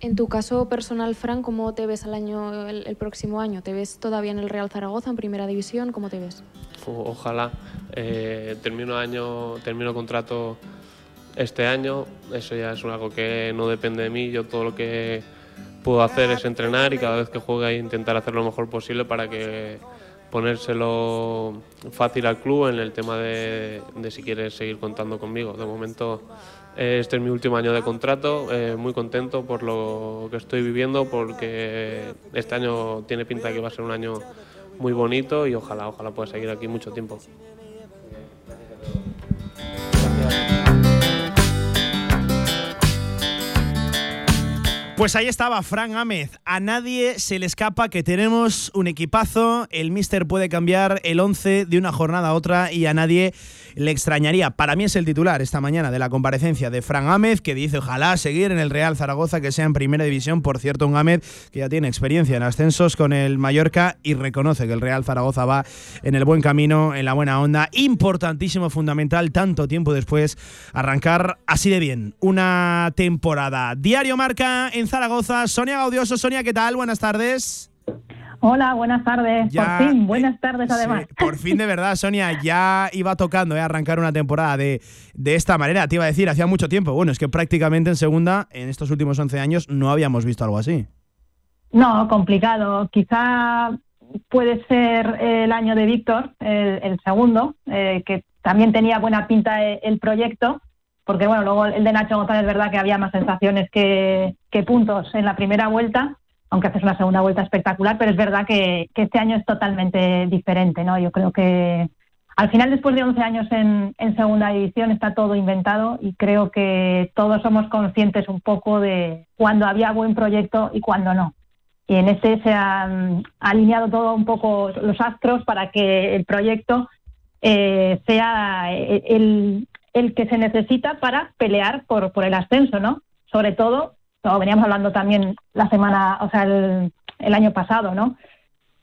En 0.00 0.14
tu 0.14 0.28
caso 0.28 0.68
personal, 0.68 1.14
Fran, 1.16 1.42
¿cómo 1.42 1.74
te 1.74 1.86
ves 1.86 2.04
al 2.04 2.14
año, 2.14 2.68
el, 2.68 2.86
el 2.86 2.96
próximo 2.96 3.40
año? 3.40 3.62
¿Te 3.62 3.72
ves 3.72 3.98
todavía 3.98 4.30
en 4.30 4.38
el 4.38 4.48
Real 4.48 4.70
Zaragoza, 4.70 5.10
en 5.10 5.16
Primera 5.16 5.46
División? 5.46 5.90
¿Cómo 5.90 6.08
te 6.10 6.20
ves? 6.20 6.44
O- 6.86 7.10
Ojalá. 7.10 7.50
Eh, 7.92 8.56
termino 8.62 8.96
año, 8.96 9.54
termino 9.64 9.94
contrato 9.94 10.58
este 11.34 11.66
año. 11.66 12.04
Eso 12.32 12.54
ya 12.54 12.72
es 12.72 12.84
algo 12.84 13.10
que 13.10 13.52
no 13.56 13.66
depende 13.68 14.02
de 14.04 14.10
mí. 14.10 14.30
Yo 14.30 14.44
todo 14.44 14.64
lo 14.64 14.74
que 14.76 15.22
puedo 15.86 16.02
hacer 16.02 16.32
es 16.32 16.44
entrenar 16.44 16.92
y 16.94 16.98
cada 16.98 17.18
vez 17.18 17.28
que 17.28 17.38
juegue 17.38 17.76
intentar 17.76 18.16
hacer 18.16 18.34
lo 18.34 18.42
mejor 18.42 18.68
posible 18.68 19.04
para 19.04 19.30
que 19.30 19.78
ponérselo 20.32 21.62
fácil 21.92 22.26
al 22.26 22.38
club 22.38 22.66
en 22.66 22.80
el 22.80 22.90
tema 22.90 23.16
de, 23.18 23.80
de 23.94 24.10
si 24.10 24.20
quieres 24.24 24.56
seguir 24.56 24.80
contando 24.80 25.20
conmigo. 25.20 25.52
De 25.52 25.64
momento 25.64 26.22
eh, 26.76 26.98
este 27.00 27.18
es 27.18 27.22
mi 27.22 27.30
último 27.30 27.56
año 27.56 27.72
de 27.72 27.82
contrato, 27.82 28.48
eh, 28.50 28.74
muy 28.76 28.92
contento 28.94 29.44
por 29.44 29.62
lo 29.62 30.26
que 30.28 30.38
estoy 30.38 30.60
viviendo 30.60 31.04
porque 31.04 32.14
este 32.32 32.56
año 32.56 33.02
tiene 33.02 33.24
pinta 33.24 33.46
de 33.46 33.54
que 33.54 33.60
va 33.60 33.68
a 33.68 33.70
ser 33.70 33.82
un 33.82 33.92
año 33.92 34.14
muy 34.80 34.92
bonito 34.92 35.46
y 35.46 35.54
ojalá, 35.54 35.86
ojalá 35.86 36.10
pueda 36.10 36.28
seguir 36.28 36.50
aquí 36.50 36.66
mucho 36.66 36.90
tiempo. 36.90 37.20
Pues 44.96 45.14
ahí 45.14 45.28
estaba 45.28 45.62
Fran 45.62 45.94
Ámez. 45.94 46.30
A 46.46 46.58
nadie 46.58 47.18
se 47.18 47.38
le 47.38 47.44
escapa 47.44 47.90
que 47.90 48.02
tenemos 48.02 48.70
un 48.72 48.86
equipazo. 48.86 49.66
El 49.70 49.90
Mister 49.90 50.26
puede 50.26 50.48
cambiar 50.48 51.02
el 51.04 51.20
11 51.20 51.66
de 51.66 51.76
una 51.76 51.92
jornada 51.92 52.28
a 52.28 52.32
otra 52.32 52.72
y 52.72 52.86
a 52.86 52.94
nadie 52.94 53.34
le 53.76 53.90
extrañaría. 53.90 54.50
Para 54.50 54.74
mí 54.74 54.84
es 54.84 54.96
el 54.96 55.04
titular 55.04 55.42
esta 55.42 55.60
mañana 55.60 55.90
de 55.90 55.98
la 55.98 56.08
comparecencia 56.08 56.70
de 56.70 56.82
Fran 56.82 57.06
Gámez, 57.06 57.40
que 57.40 57.54
dice 57.54 57.78
ojalá 57.78 58.16
seguir 58.16 58.50
en 58.50 58.58
el 58.58 58.70
Real 58.70 58.96
Zaragoza, 58.96 59.40
que 59.40 59.52
sea 59.52 59.66
en 59.66 59.74
primera 59.74 60.04
división. 60.04 60.42
Por 60.42 60.58
cierto, 60.58 60.86
un 60.86 60.94
Gámez 60.94 61.22
que 61.52 61.60
ya 61.60 61.68
tiene 61.68 61.86
experiencia 61.86 62.36
en 62.36 62.42
ascensos 62.42 62.96
con 62.96 63.12
el 63.12 63.38
Mallorca 63.38 63.98
y 64.02 64.14
reconoce 64.14 64.66
que 64.66 64.72
el 64.72 64.80
Real 64.80 65.04
Zaragoza 65.04 65.44
va 65.44 65.64
en 66.02 66.14
el 66.14 66.24
buen 66.24 66.40
camino, 66.40 66.94
en 66.94 67.04
la 67.04 67.12
buena 67.12 67.40
onda. 67.40 67.68
Importantísimo, 67.72 68.70
fundamental, 68.70 69.30
tanto 69.30 69.68
tiempo 69.68 69.92
después, 69.92 70.38
arrancar 70.72 71.38
así 71.46 71.70
de 71.70 71.78
bien 71.78 72.14
una 72.20 72.92
temporada. 72.96 73.74
Diario 73.76 74.16
Marca 74.16 74.70
en 74.72 74.88
Zaragoza. 74.88 75.46
Sonia 75.46 75.78
Gaudioso. 75.78 76.16
Sonia, 76.16 76.42
¿qué 76.42 76.54
tal? 76.54 76.76
Buenas 76.76 76.98
tardes. 76.98 77.65
Hola, 78.48 78.74
buenas 78.74 79.02
tardes. 79.02 79.52
Ya, 79.52 79.78
por 79.78 79.88
fin, 79.88 80.06
buenas 80.06 80.40
tardes 80.40 80.70
además. 80.70 81.06
Sí, 81.08 81.14
por 81.18 81.36
fin, 81.36 81.58
de 81.58 81.66
verdad, 81.66 81.96
Sonia, 81.96 82.40
ya 82.40 82.88
iba 82.92 83.16
tocando 83.16 83.56
eh, 83.56 83.60
arrancar 83.60 83.98
una 83.98 84.12
temporada 84.12 84.56
de, 84.56 84.80
de 85.14 85.34
esta 85.34 85.58
manera. 85.58 85.88
Te 85.88 85.96
iba 85.96 86.04
a 86.04 86.06
decir, 86.06 86.28
hacía 86.28 86.46
mucho 86.46 86.68
tiempo. 86.68 86.92
Bueno, 86.92 87.10
es 87.10 87.18
que 87.18 87.28
prácticamente 87.28 87.90
en 87.90 87.96
segunda, 87.96 88.46
en 88.52 88.68
estos 88.68 88.92
últimos 88.92 89.18
11 89.18 89.40
años, 89.40 89.68
no 89.68 89.90
habíamos 89.90 90.24
visto 90.24 90.44
algo 90.44 90.58
así. 90.58 90.86
No, 91.72 92.06
complicado. 92.06 92.88
Quizá 92.92 93.76
puede 94.28 94.64
ser 94.66 95.06
el 95.20 95.50
año 95.50 95.74
de 95.74 95.86
Víctor, 95.86 96.30
el, 96.38 96.78
el 96.84 97.00
segundo, 97.04 97.56
eh, 97.66 98.04
que 98.06 98.22
también 98.42 98.70
tenía 98.70 99.00
buena 99.00 99.26
pinta 99.26 99.60
el, 99.64 99.98
proyecto, 99.98 100.62
porque 101.02 101.26
bueno, 101.26 101.42
luego 101.42 101.66
el 101.66 101.82
de 101.82 101.92
Nacho 101.92 102.16
González 102.16 102.42
es 102.42 102.46
verdad 102.46 102.70
que 102.70 102.78
había 102.78 102.96
más 102.96 103.10
sensaciones 103.10 103.68
que, 103.72 104.36
que 104.52 104.62
puntos 104.62 105.12
en 105.16 105.24
la 105.24 105.34
primera 105.34 105.66
vuelta, 105.66 106.18
aunque 106.56 106.68
haces 106.68 106.82
una 106.82 106.96
segunda 106.96 107.20
vuelta 107.20 107.42
espectacular, 107.42 107.98
pero 107.98 108.10
es 108.10 108.16
verdad 108.16 108.46
que, 108.46 108.88
este 108.94 109.18
año 109.18 109.36
es 109.36 109.44
totalmente 109.44 110.26
diferente, 110.26 110.84
¿no? 110.84 110.98
Yo 110.98 111.12
creo 111.12 111.30
que 111.30 111.90
al 112.34 112.50
final, 112.50 112.70
después 112.70 112.94
de 112.94 113.02
11 113.02 113.20
años 113.20 113.46
en, 113.50 113.94
en, 113.98 114.16
segunda 114.16 114.50
división, 114.50 114.90
está 114.90 115.12
todo 115.12 115.34
inventado 115.34 115.98
y 116.00 116.14
creo 116.14 116.50
que 116.50 117.12
todos 117.14 117.42
somos 117.42 117.68
conscientes 117.68 118.26
un 118.28 118.40
poco 118.40 118.80
de 118.80 119.26
cuándo 119.36 119.66
había 119.66 119.92
buen 119.92 120.14
proyecto 120.14 120.70
y 120.72 120.80
cuándo 120.80 121.12
no. 121.12 121.34
Y 121.86 121.96
en 121.96 122.08
este 122.08 122.42
se 122.42 122.52
han 122.52 123.22
alineado 123.38 123.88
todo 123.88 124.14
un 124.14 124.24
poco 124.24 124.70
los 124.70 124.98
astros 124.98 125.44
para 125.44 125.70
que 125.70 126.16
el 126.16 126.24
proyecto 126.24 126.88
eh, 127.42 128.00
sea 128.06 128.72
el, 128.72 129.68
el, 129.92 130.14
que 130.14 130.26
se 130.26 130.38
necesita 130.38 131.00
para 131.00 131.32
pelear 131.36 131.84
por, 131.86 132.12
por 132.12 132.24
el 132.24 132.32
ascenso, 132.32 132.80
¿no? 132.80 133.02
Sobre 133.30 133.52
todo, 133.52 133.95
como 134.26 134.40
veníamos 134.40 134.64
hablando 134.64 134.90
también 134.90 135.36
la 135.54 135.68
semana, 135.68 136.18
o 136.20 136.28
sea, 136.30 136.42
el, 136.42 136.92
el 137.20 137.34
año 137.34 137.52
pasado, 137.52 137.94
¿no? 137.94 138.16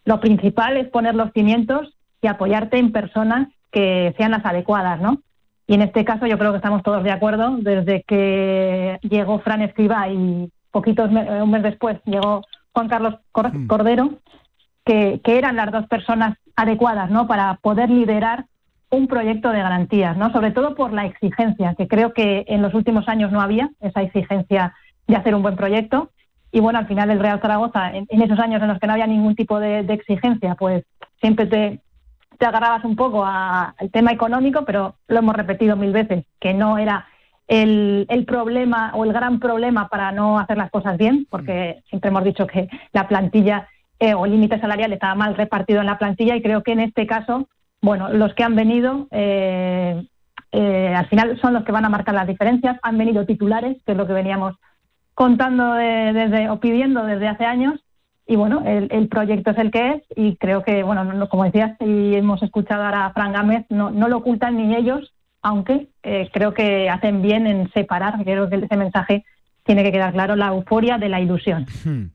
Lo 0.06 0.22
principal 0.22 0.78
es 0.78 0.88
poner 0.88 1.16
los 1.16 1.34
cimientos 1.34 1.94
y 2.22 2.28
apoyarte 2.28 2.78
en 2.78 2.94
personas 2.94 3.50
que 3.70 4.14
sean 4.18 4.32
las 4.32 4.46
adecuadas, 4.46 5.02
¿no? 5.02 5.20
Y 5.68 5.74
en 5.74 5.82
este 5.82 6.06
caso 6.06 6.28
yo 6.28 6.38
creo 6.38 6.52
que 6.52 6.58
estamos 6.58 6.82
todos 6.82 7.04
de 7.04 7.12
acuerdo. 7.12 7.58
Desde 7.58 8.04
que 8.04 9.00
llegó 9.02 9.40
Fran 9.40 9.62
Escriba 9.62 10.08
y 10.08 10.50
poquitos 10.72 11.10
un 11.10 11.52
mes 11.52 11.64
después 11.64 12.00
llegó 12.06 12.44
Juan 12.72 12.88
Carlos 12.88 13.16
Cordero, 13.34 14.12
que, 14.86 15.20
que, 15.26 15.38
eran 15.38 15.58
las 15.58 15.74
dos 15.74 15.88
personas 15.88 16.38
adecuadas, 16.56 17.10
¿no? 17.10 17.28
Para 17.28 17.56
poder 17.56 17.90
liderar 17.90 18.46
un 18.92 19.08
proyecto 19.08 19.50
de 19.50 19.62
garantías, 19.62 20.16
¿no? 20.16 20.32
Sobre 20.32 20.52
todo 20.52 20.74
por 20.74 20.94
la 20.94 21.06
exigencia, 21.06 21.76
que 21.78 21.90
creo 21.90 22.14
que 22.14 22.46
en 22.48 22.62
los 22.62 22.74
últimos 22.74 23.10
años 23.10 23.32
no 23.34 23.42
había 23.42 23.70
esa 23.82 24.02
exigencia 24.02 24.74
de 25.08 25.16
hacer 25.16 25.36
un 25.36 25.42
buen 25.42 25.56
proyecto. 25.56 26.10
Y 26.52 26.60
bueno, 26.60 26.80
al 26.80 26.88
final 26.88 27.10
el 27.10 27.20
Real 27.20 27.42
Zaragoza, 27.42 27.92
en, 27.96 28.06
en 28.10 28.22
esos 28.22 28.39
años 28.39 28.62
en 28.62 28.68
los 28.68 28.80
que 28.80 28.88
no 28.88 28.94
había 28.94 29.08
ningún 29.08 29.36
tipo 29.36 29.60
de, 29.60 29.84
de 29.84 29.94
exigencia, 29.94 30.56
pues 30.56 30.84
siempre 31.20 31.48
te, 31.48 31.80
te 32.38 32.46
agarrabas 32.46 32.84
un 32.84 32.96
poco 32.96 33.26
al 33.26 33.89
tema 33.92 34.12
económico, 34.12 34.63
pero 34.66 34.96
lo 35.08 35.20
hemos 35.20 35.36
repetido 35.36 35.76
mil 35.76 35.92
veces, 35.92 36.26
que 36.39 36.54
no 36.54 36.78
era 36.78 37.08
el, 37.48 38.06
el, 38.10 38.26
problema 38.26 38.92
o 38.96 39.04
el 39.04 39.13
gran 39.13 39.39
problema 39.39 39.89
para 39.89 40.12
no 40.12 40.39
hacer 40.39 40.58
las 40.58 40.72
cosas 40.72 40.98
bien, 40.98 41.28
porque 41.30 41.84
siempre 41.89 42.10
hemos 42.10 42.24
dicho 42.24 42.48
que 42.48 42.70
la 42.92 43.08
plantilla 43.08 43.68
eh, 44.00 44.13
o 44.13 44.26
el 44.26 44.32
límite 44.32 44.60
salarial 44.60 44.94
estaba 44.94 45.16
mal 45.16 45.36
repartido 45.36 45.80
en 45.82 45.88
la 45.88 45.98
plantilla 45.98 46.36
y 46.36 46.42
creo 46.42 46.63
que 46.63 46.74
en 46.74 46.82
este 46.82 47.08
caso, 47.08 47.48
bueno, 47.82 48.10
los 48.10 48.34
que 48.34 48.44
han 48.44 48.56
venido 48.56 49.08
eh, 49.12 50.06
eh, 50.52 50.94
al 50.96 51.08
final 51.08 51.39
son 51.42 51.54
los 51.54 51.63
que 51.63 51.72
van 51.72 51.86
a 51.86 51.89
marcar 51.89 52.13
las 52.13 52.28
diferencias, 52.28 52.78
han 52.82 52.98
venido 52.98 53.26
titulares, 53.26 53.78
que 53.86 53.94
es 53.94 53.98
lo 53.98 54.08
que 54.08 54.13
veníamos 54.13 54.56
contando 55.13 55.73
de, 55.73 56.13
desde 56.13 56.49
o 56.49 56.60
pidiendo 56.60 57.06
desde 57.06 57.28
hace 57.28 57.45
años 57.45 57.80
y 58.26 58.36
bueno, 58.36 58.63
el, 58.65 59.08
proyecto 59.10 59.52
es 59.52 59.58
el 59.58 59.69
que 59.69 59.91
es 59.91 60.04
y 60.15 60.38
creo 60.38 60.63
que, 60.63 60.84
bueno, 60.84 61.04
no, 61.04 61.28
como 61.28 61.43
decías 61.43 61.76
y 61.82 62.15
hemos 62.15 62.41
escuchado 62.41 62.84
ahora 62.84 63.06
a 63.06 63.13
Fran 63.13 63.34
Gámez, 63.34 63.65
no, 63.69 63.91
no 63.91 64.08
lo 64.08 64.17
ocultan 64.17 64.56
ni 64.56 64.76
ellos, 64.76 65.13
aunque 65.41 65.89
eh, 66.04 66.30
creo 66.32 66.54
que 66.54 66.89
hacen 66.89 67.21
bien 67.21 67.47
en 67.47 67.69
separar, 67.73 68.23
creo 68.23 68.49
que 68.49 68.56
ese 68.56 68.78
mensaje 68.78 69.26
tiene 69.65 69.84
que 69.84 69.91
quedar 69.91 70.13
claro, 70.13 70.36
la 70.36 70.47
euforia 70.47 70.97
de 70.97 71.10
la 71.10 71.21
ilusión. 71.21 71.65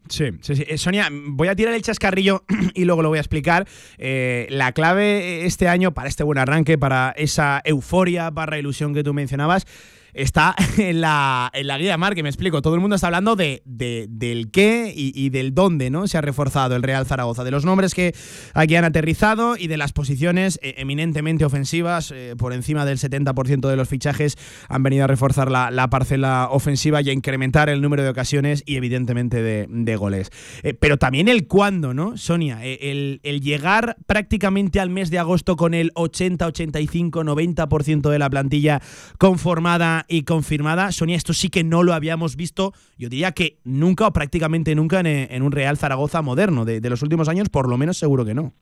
Sí, 0.09 0.31
sí, 0.41 0.57
sí. 0.57 0.65
Eh, 0.69 0.77
Sonia, 0.77 1.09
voy 1.11 1.49
a 1.49 1.57
tirar 1.57 1.75
el 1.75 1.83
chascarrillo 1.83 2.45
y 2.75 2.85
luego 2.85 3.03
lo 3.03 3.09
voy 3.09 3.19
a 3.19 3.23
explicar. 3.23 3.67
Eh, 3.97 4.47
la 4.51 4.73
clave 4.73 5.47
este 5.47 5.69
año 5.69 5.93
para 5.93 6.09
este 6.09 6.25
buen 6.25 6.39
arranque, 6.39 6.77
para 6.79 7.15
esa 7.17 7.61
euforia 7.65 8.31
barra 8.31 8.59
ilusión 8.59 8.93
que 8.93 9.03
tú 9.03 9.15
mencionabas, 9.15 9.67
está 10.15 10.55
en 10.79 11.01
la, 11.01 11.51
en 11.53 11.67
la 11.67 11.79
guía 11.79 11.97
Mar, 11.97 12.15
que 12.15 12.23
me 12.23 12.29
explico. 12.29 12.63
Todo 12.63 12.75
el 12.75 12.81
mundo 12.81 12.97
está 12.97 13.09
hablando 13.09 13.37
de, 13.37 13.63
de 13.65 14.07
del 14.09 14.51
qué 14.51 14.93
y, 14.95 15.29
del 15.31 15.55
dónde 15.55 15.91
¿no? 15.91 16.07
se 16.07 16.19
ha 16.19 16.21
reforzado 16.21 16.77
el 16.77 16.83
Real 16.83 17.07
Zaragoza, 17.07 17.45
de 17.45 17.51
los 17.51 17.65
nombres 17.65 17.95
que 17.95 18.15
aquí 18.55 18.77
han 18.77 18.85
aterrizado 18.85 19.57
y 19.57 19.67
de 19.67 19.77
las 19.77 19.93
posiciones 19.93 20.59
eh, 20.63 20.75
eminentemente 20.79 21.45
ofensivas. 21.45 22.13
Eh, 22.15 22.35
por 22.37 22.53
encima 22.53 22.85
del 22.85 22.99
70% 22.99 23.69
de 23.69 23.77
los 23.77 23.89
fichajes 23.89 24.37
han 24.69 24.83
venido 24.83 25.05
a 25.05 25.07
reforzar 25.07 25.51
la, 25.51 25.71
la, 25.71 25.89
parcela 25.89 26.49
ofensiva 26.51 27.01
y 27.01 27.11
a 27.11 27.13
incrementar 27.13 27.69
el 27.69 27.81
número 27.81 28.03
de 28.03 28.11
ocasiones 28.11 28.63
y 28.67 28.77
evidentemente 28.77 29.43
de, 29.43 29.67
de 29.69 29.97
goles. 29.97 30.31
Eh, 30.63 30.75
pero 30.75 30.97
también 30.97 31.29
el 31.29 31.47
cuándo, 31.47 31.95
¿no, 31.95 32.17
Sonia? 32.17 32.63
El, 32.65 33.21
el 33.23 33.41
llegar 33.41 33.97
prácticamente 34.07 34.81
al 34.81 34.91
mes 34.91 35.11
de 35.11 35.19
agosto 35.19 35.57
con 35.57 35.75
el 35.75 35.93
80, 35.95 36.47
85, 36.47 37.25
90% 37.25 38.11
de 38.11 38.19
la 38.19 38.31
plantilla 38.31 38.81
conformada 39.19 39.98
y 40.09 40.23
confirmada. 40.23 40.93
Sonia, 40.93 41.17
esto 41.17 41.33
sí 41.33 41.49
que 41.49 41.65
no 41.65 41.83
lo 41.83 41.95
habíamos 41.95 42.37
visto, 42.37 42.73
yo 42.97 43.09
diría 43.09 43.33
que 43.33 43.59
nunca 43.65 44.07
o 44.07 44.13
prácticamente 44.13 44.75
nunca 44.75 45.01
en, 45.01 45.07
en 45.07 45.43
un 45.43 45.53
Real 45.53 45.77
Zaragoza 45.77 46.23
moderno. 46.23 46.65
De, 46.65 46.89
los 46.89 47.03
últimos 47.03 47.29
años, 47.29 47.49
por 47.49 47.69
lo 47.69 47.77
menos 47.77 47.99
seguro 47.99 48.25
que 48.25 48.35
no. 48.35 48.53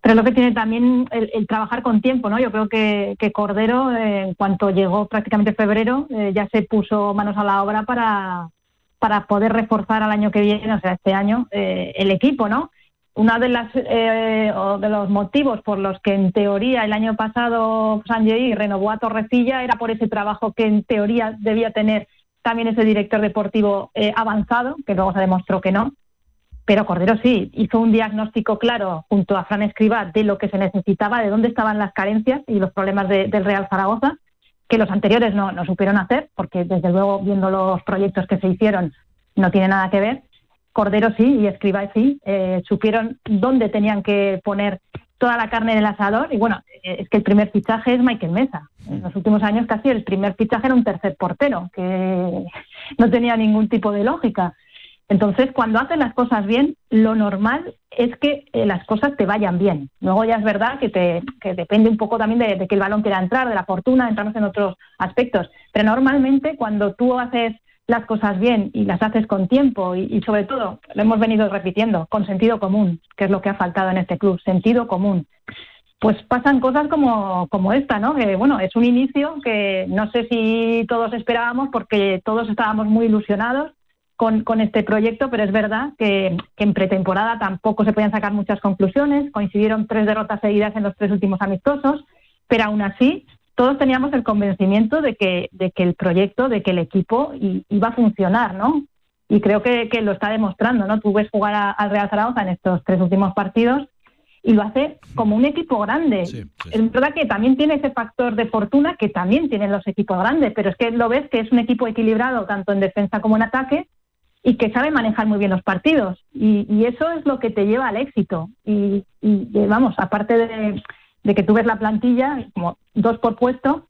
Pero 0.00 0.14
lo 0.14 0.24
que 0.24 0.32
tiene 0.32 0.52
también 0.52 1.08
el, 1.10 1.46
trabajar 1.46 1.82
con 1.82 2.02
tiempo, 2.02 2.28
¿no? 2.28 2.38
Yo 2.38 2.50
creo 2.50 2.68
que, 2.68 3.32
Cordero, 3.32 3.90
eh, 3.90 4.22
en 4.28 4.34
cuanto 4.34 4.70
llegó 4.70 5.06
prácticamente 5.06 5.54
febrero, 5.54 6.06
eh, 6.10 6.32
ya 6.34 6.46
se 6.48 6.62
puso 6.62 7.14
manos 7.14 7.36
a 7.38 7.44
la 7.44 7.62
obra 7.62 7.84
para, 7.84 8.48
para 8.98 9.26
poder 9.26 9.52
reforzar 9.52 10.02
al 10.02 10.10
año 10.10 10.30
que 10.30 10.42
viene, 10.42 10.74
o 10.74 10.80
sea, 10.80 10.92
este 10.92 11.14
año, 11.14 11.48
eh, 11.50 11.92
el 11.96 12.10
equipo, 12.10 12.48
¿no? 12.48 12.70
Una 13.14 13.38
de 13.38 13.48
las 13.48 13.70
eh, 13.74 14.52
o 14.54 14.78
de 14.78 14.88
los 14.88 15.08
motivos 15.08 15.60
por 15.62 15.78
los 15.78 16.00
que 16.00 16.14
en 16.14 16.32
teoría 16.32 16.84
el 16.84 16.92
año 16.92 17.14
pasado 17.14 18.02
Sanjay 18.06 18.54
renovó 18.54 18.90
a 18.90 18.98
Torrecilla 18.98 19.62
era 19.62 19.76
por 19.76 19.92
ese 19.92 20.08
trabajo 20.08 20.52
que 20.52 20.66
en 20.66 20.82
teoría 20.82 21.36
debía 21.38 21.70
tener 21.70 22.08
también 22.42 22.68
ese 22.68 22.84
director 22.84 23.20
deportivo 23.20 23.90
eh, 23.94 24.12
avanzado, 24.16 24.76
que 24.84 24.94
luego 24.94 25.12
se 25.12 25.20
demostró 25.20 25.60
que 25.60 25.72
no. 25.72 25.92
Pero 26.66 26.86
Cordero 26.86 27.16
sí, 27.22 27.50
hizo 27.54 27.78
un 27.78 27.92
diagnóstico 27.92 28.58
claro 28.58 29.06
junto 29.08 29.36
a 29.36 29.44
Fran 29.44 29.62
Escriba 29.62 30.06
de 30.06 30.24
lo 30.24 30.36
que 30.36 30.48
se 30.48 30.58
necesitaba, 30.58 31.22
de 31.22 31.30
dónde 31.30 31.48
estaban 31.48 31.78
las 31.78 31.92
carencias 31.92 32.42
y 32.46 32.58
los 32.58 32.72
problemas 32.72 33.08
de, 33.08 33.28
del 33.28 33.44
Real 33.44 33.68
Zaragoza, 33.70 34.16
que 34.68 34.78
los 34.78 34.90
anteriores 34.90 35.34
no, 35.34 35.52
no 35.52 35.64
supieron 35.64 35.98
hacer, 35.98 36.30
porque 36.34 36.64
desde 36.64 36.90
luego 36.90 37.20
viendo 37.20 37.50
los 37.50 37.82
proyectos 37.82 38.26
que 38.26 38.38
se 38.38 38.48
hicieron 38.48 38.92
no 39.36 39.50
tiene 39.50 39.68
nada 39.68 39.90
que 39.90 40.00
ver. 40.00 40.22
Cordero 40.74 41.14
sí 41.16 41.38
y 41.40 41.46
Escriba 41.46 41.88
sí, 41.94 42.20
eh, 42.26 42.60
supieron 42.66 43.18
dónde 43.24 43.68
tenían 43.68 44.02
que 44.02 44.40
poner 44.44 44.80
toda 45.18 45.36
la 45.36 45.48
carne 45.48 45.76
del 45.76 45.86
asador 45.86 46.28
y 46.32 46.36
bueno, 46.36 46.60
es 46.82 47.08
que 47.08 47.18
el 47.18 47.22
primer 47.22 47.50
fichaje 47.52 47.94
es 47.94 48.02
Michael 48.02 48.32
Mesa. 48.32 48.68
En 48.90 49.00
los 49.00 49.14
últimos 49.14 49.42
años 49.44 49.66
casi 49.66 49.88
el 49.88 50.02
primer 50.02 50.34
fichaje 50.34 50.66
era 50.66 50.74
un 50.74 50.82
tercer 50.82 51.16
portero, 51.16 51.70
que 51.72 51.82
no 52.98 53.10
tenía 53.10 53.36
ningún 53.36 53.68
tipo 53.68 53.92
de 53.92 54.02
lógica. 54.02 54.54
Entonces, 55.08 55.52
cuando 55.52 55.78
hacen 55.78 56.00
las 56.00 56.12
cosas 56.12 56.44
bien, 56.44 56.76
lo 56.90 57.14
normal 57.14 57.76
es 57.90 58.16
que 58.16 58.46
eh, 58.52 58.66
las 58.66 58.84
cosas 58.84 59.16
te 59.16 59.26
vayan 59.26 59.58
bien. 59.58 59.90
Luego 60.00 60.24
ya 60.24 60.36
es 60.36 60.42
verdad 60.42 60.80
que, 60.80 60.88
te, 60.88 61.22
que 61.40 61.54
depende 61.54 61.88
un 61.88 61.98
poco 61.98 62.18
también 62.18 62.40
de, 62.40 62.56
de, 62.56 62.66
que 62.66 62.74
el 62.74 62.80
balón 62.80 63.02
quiera 63.02 63.20
entrar, 63.20 63.48
de 63.48 63.54
la 63.54 63.64
fortuna, 63.64 64.08
entramos 64.08 64.34
en 64.34 64.42
otros 64.42 64.74
aspectos. 64.98 65.48
Pero 65.72 65.90
normalmente 65.90 66.56
cuando 66.56 66.94
tú 66.94 67.16
haces 67.16 67.54
las 67.86 68.06
cosas 68.06 68.38
bien 68.38 68.70
y 68.72 68.84
las 68.84 69.02
haces 69.02 69.26
con 69.26 69.48
tiempo 69.48 69.94
y, 69.94 70.04
y, 70.04 70.20
sobre 70.22 70.44
todo, 70.44 70.80
lo 70.94 71.02
hemos 71.02 71.18
venido 71.18 71.48
repitiendo, 71.48 72.06
con 72.08 72.26
sentido 72.26 72.58
común, 72.58 73.00
que 73.16 73.24
es 73.24 73.30
lo 73.30 73.42
que 73.42 73.50
ha 73.50 73.54
faltado 73.54 73.90
en 73.90 73.98
este 73.98 74.18
club, 74.18 74.40
sentido 74.40 74.86
común. 74.88 75.26
Pues 76.00 76.22
pasan 76.24 76.60
cosas 76.60 76.88
como, 76.88 77.48
como 77.48 77.72
esta, 77.72 77.98
¿no? 77.98 78.14
Bueno, 78.36 78.58
es 78.60 78.74
un 78.76 78.84
inicio 78.84 79.36
que 79.42 79.86
no 79.88 80.10
sé 80.10 80.26
si 80.30 80.84
todos 80.88 81.12
esperábamos 81.14 81.68
porque 81.72 82.20
todos 82.24 82.48
estábamos 82.48 82.86
muy 82.86 83.06
ilusionados 83.06 83.72
con, 84.16 84.44
con 84.44 84.60
este 84.60 84.82
proyecto, 84.82 85.30
pero 85.30 85.44
es 85.44 85.52
verdad 85.52 85.92
que, 85.98 86.36
que, 86.56 86.64
en 86.64 86.74
pretemporada 86.74 87.38
tampoco 87.38 87.84
se 87.84 87.92
podían 87.92 88.10
sacar 88.10 88.32
muchas 88.32 88.60
conclusiones, 88.60 89.30
coincidieron 89.32 89.86
tres 89.86 90.06
derrotas 90.06 90.40
seguidas 90.40 90.74
en 90.76 90.82
los 90.82 90.96
tres 90.96 91.10
últimos 91.10 91.40
amistosos, 91.40 92.04
pero 92.48 92.64
aún 92.64 92.82
así 92.82 93.26
todos 93.54 93.78
teníamos 93.78 94.12
el 94.12 94.22
convencimiento 94.24 95.00
de 95.00 95.14
que, 95.14 95.48
de 95.52 95.70
que 95.70 95.82
el 95.82 95.94
proyecto, 95.94 96.48
de 96.48 96.62
que 96.62 96.72
el 96.72 96.78
equipo 96.78 97.32
iba 97.68 97.88
a 97.88 97.92
funcionar, 97.92 98.54
¿no? 98.54 98.82
Y 99.28 99.40
creo 99.40 99.62
que, 99.62 99.88
que 99.88 100.02
lo 100.02 100.12
está 100.12 100.30
demostrando, 100.30 100.86
¿no? 100.86 101.00
Tú 101.00 101.12
ves 101.12 101.28
jugar 101.30 101.54
a- 101.54 101.70
al 101.70 101.90
Real 101.90 102.10
Zaragoza 102.10 102.42
en 102.42 102.48
estos 102.48 102.82
tres 102.84 103.00
últimos 103.00 103.32
partidos 103.34 103.88
y 104.42 104.52
lo 104.52 104.62
hace 104.62 104.98
como 105.14 105.34
un 105.36 105.44
equipo 105.46 105.78
grande. 105.78 106.24
Es 106.70 106.92
verdad 106.92 107.14
que 107.14 107.24
también 107.24 107.56
tiene 107.56 107.74
ese 107.76 107.90
factor 107.90 108.34
de 108.34 108.46
fortuna 108.46 108.96
que 108.96 109.08
también 109.08 109.48
tienen 109.48 109.72
los 109.72 109.86
equipos 109.86 110.18
grandes, 110.18 110.52
pero 110.54 110.68
es 110.70 110.76
que 110.76 110.90
lo 110.90 111.08
ves 111.08 111.28
que 111.30 111.40
es 111.40 111.50
un 111.50 111.58
equipo 111.60 111.86
equilibrado 111.86 112.44
tanto 112.44 112.72
en 112.72 112.80
defensa 112.80 113.20
como 113.20 113.36
en 113.36 113.42
ataque 113.44 113.88
y 114.42 114.56
que 114.56 114.70
sabe 114.70 114.90
manejar 114.90 115.26
muy 115.26 115.38
bien 115.38 115.50
los 115.52 115.62
partidos. 115.62 116.22
Y, 116.34 116.66
y 116.68 116.84
eso 116.84 117.10
es 117.12 117.24
lo 117.24 117.38
que 117.38 117.48
te 117.48 117.64
lleva 117.64 117.88
al 117.88 117.96
éxito. 117.96 118.50
Y, 118.66 119.04
y, 119.22 119.48
vamos, 119.66 119.94
aparte 119.96 120.36
de, 120.36 120.82
de 121.24 121.34
que 121.34 121.42
tú 121.42 121.54
ves 121.54 121.66
la 121.66 121.78
plantilla, 121.78 122.46
como 122.54 122.78
dos 122.94 123.18
por 123.18 123.36
puesto, 123.36 123.88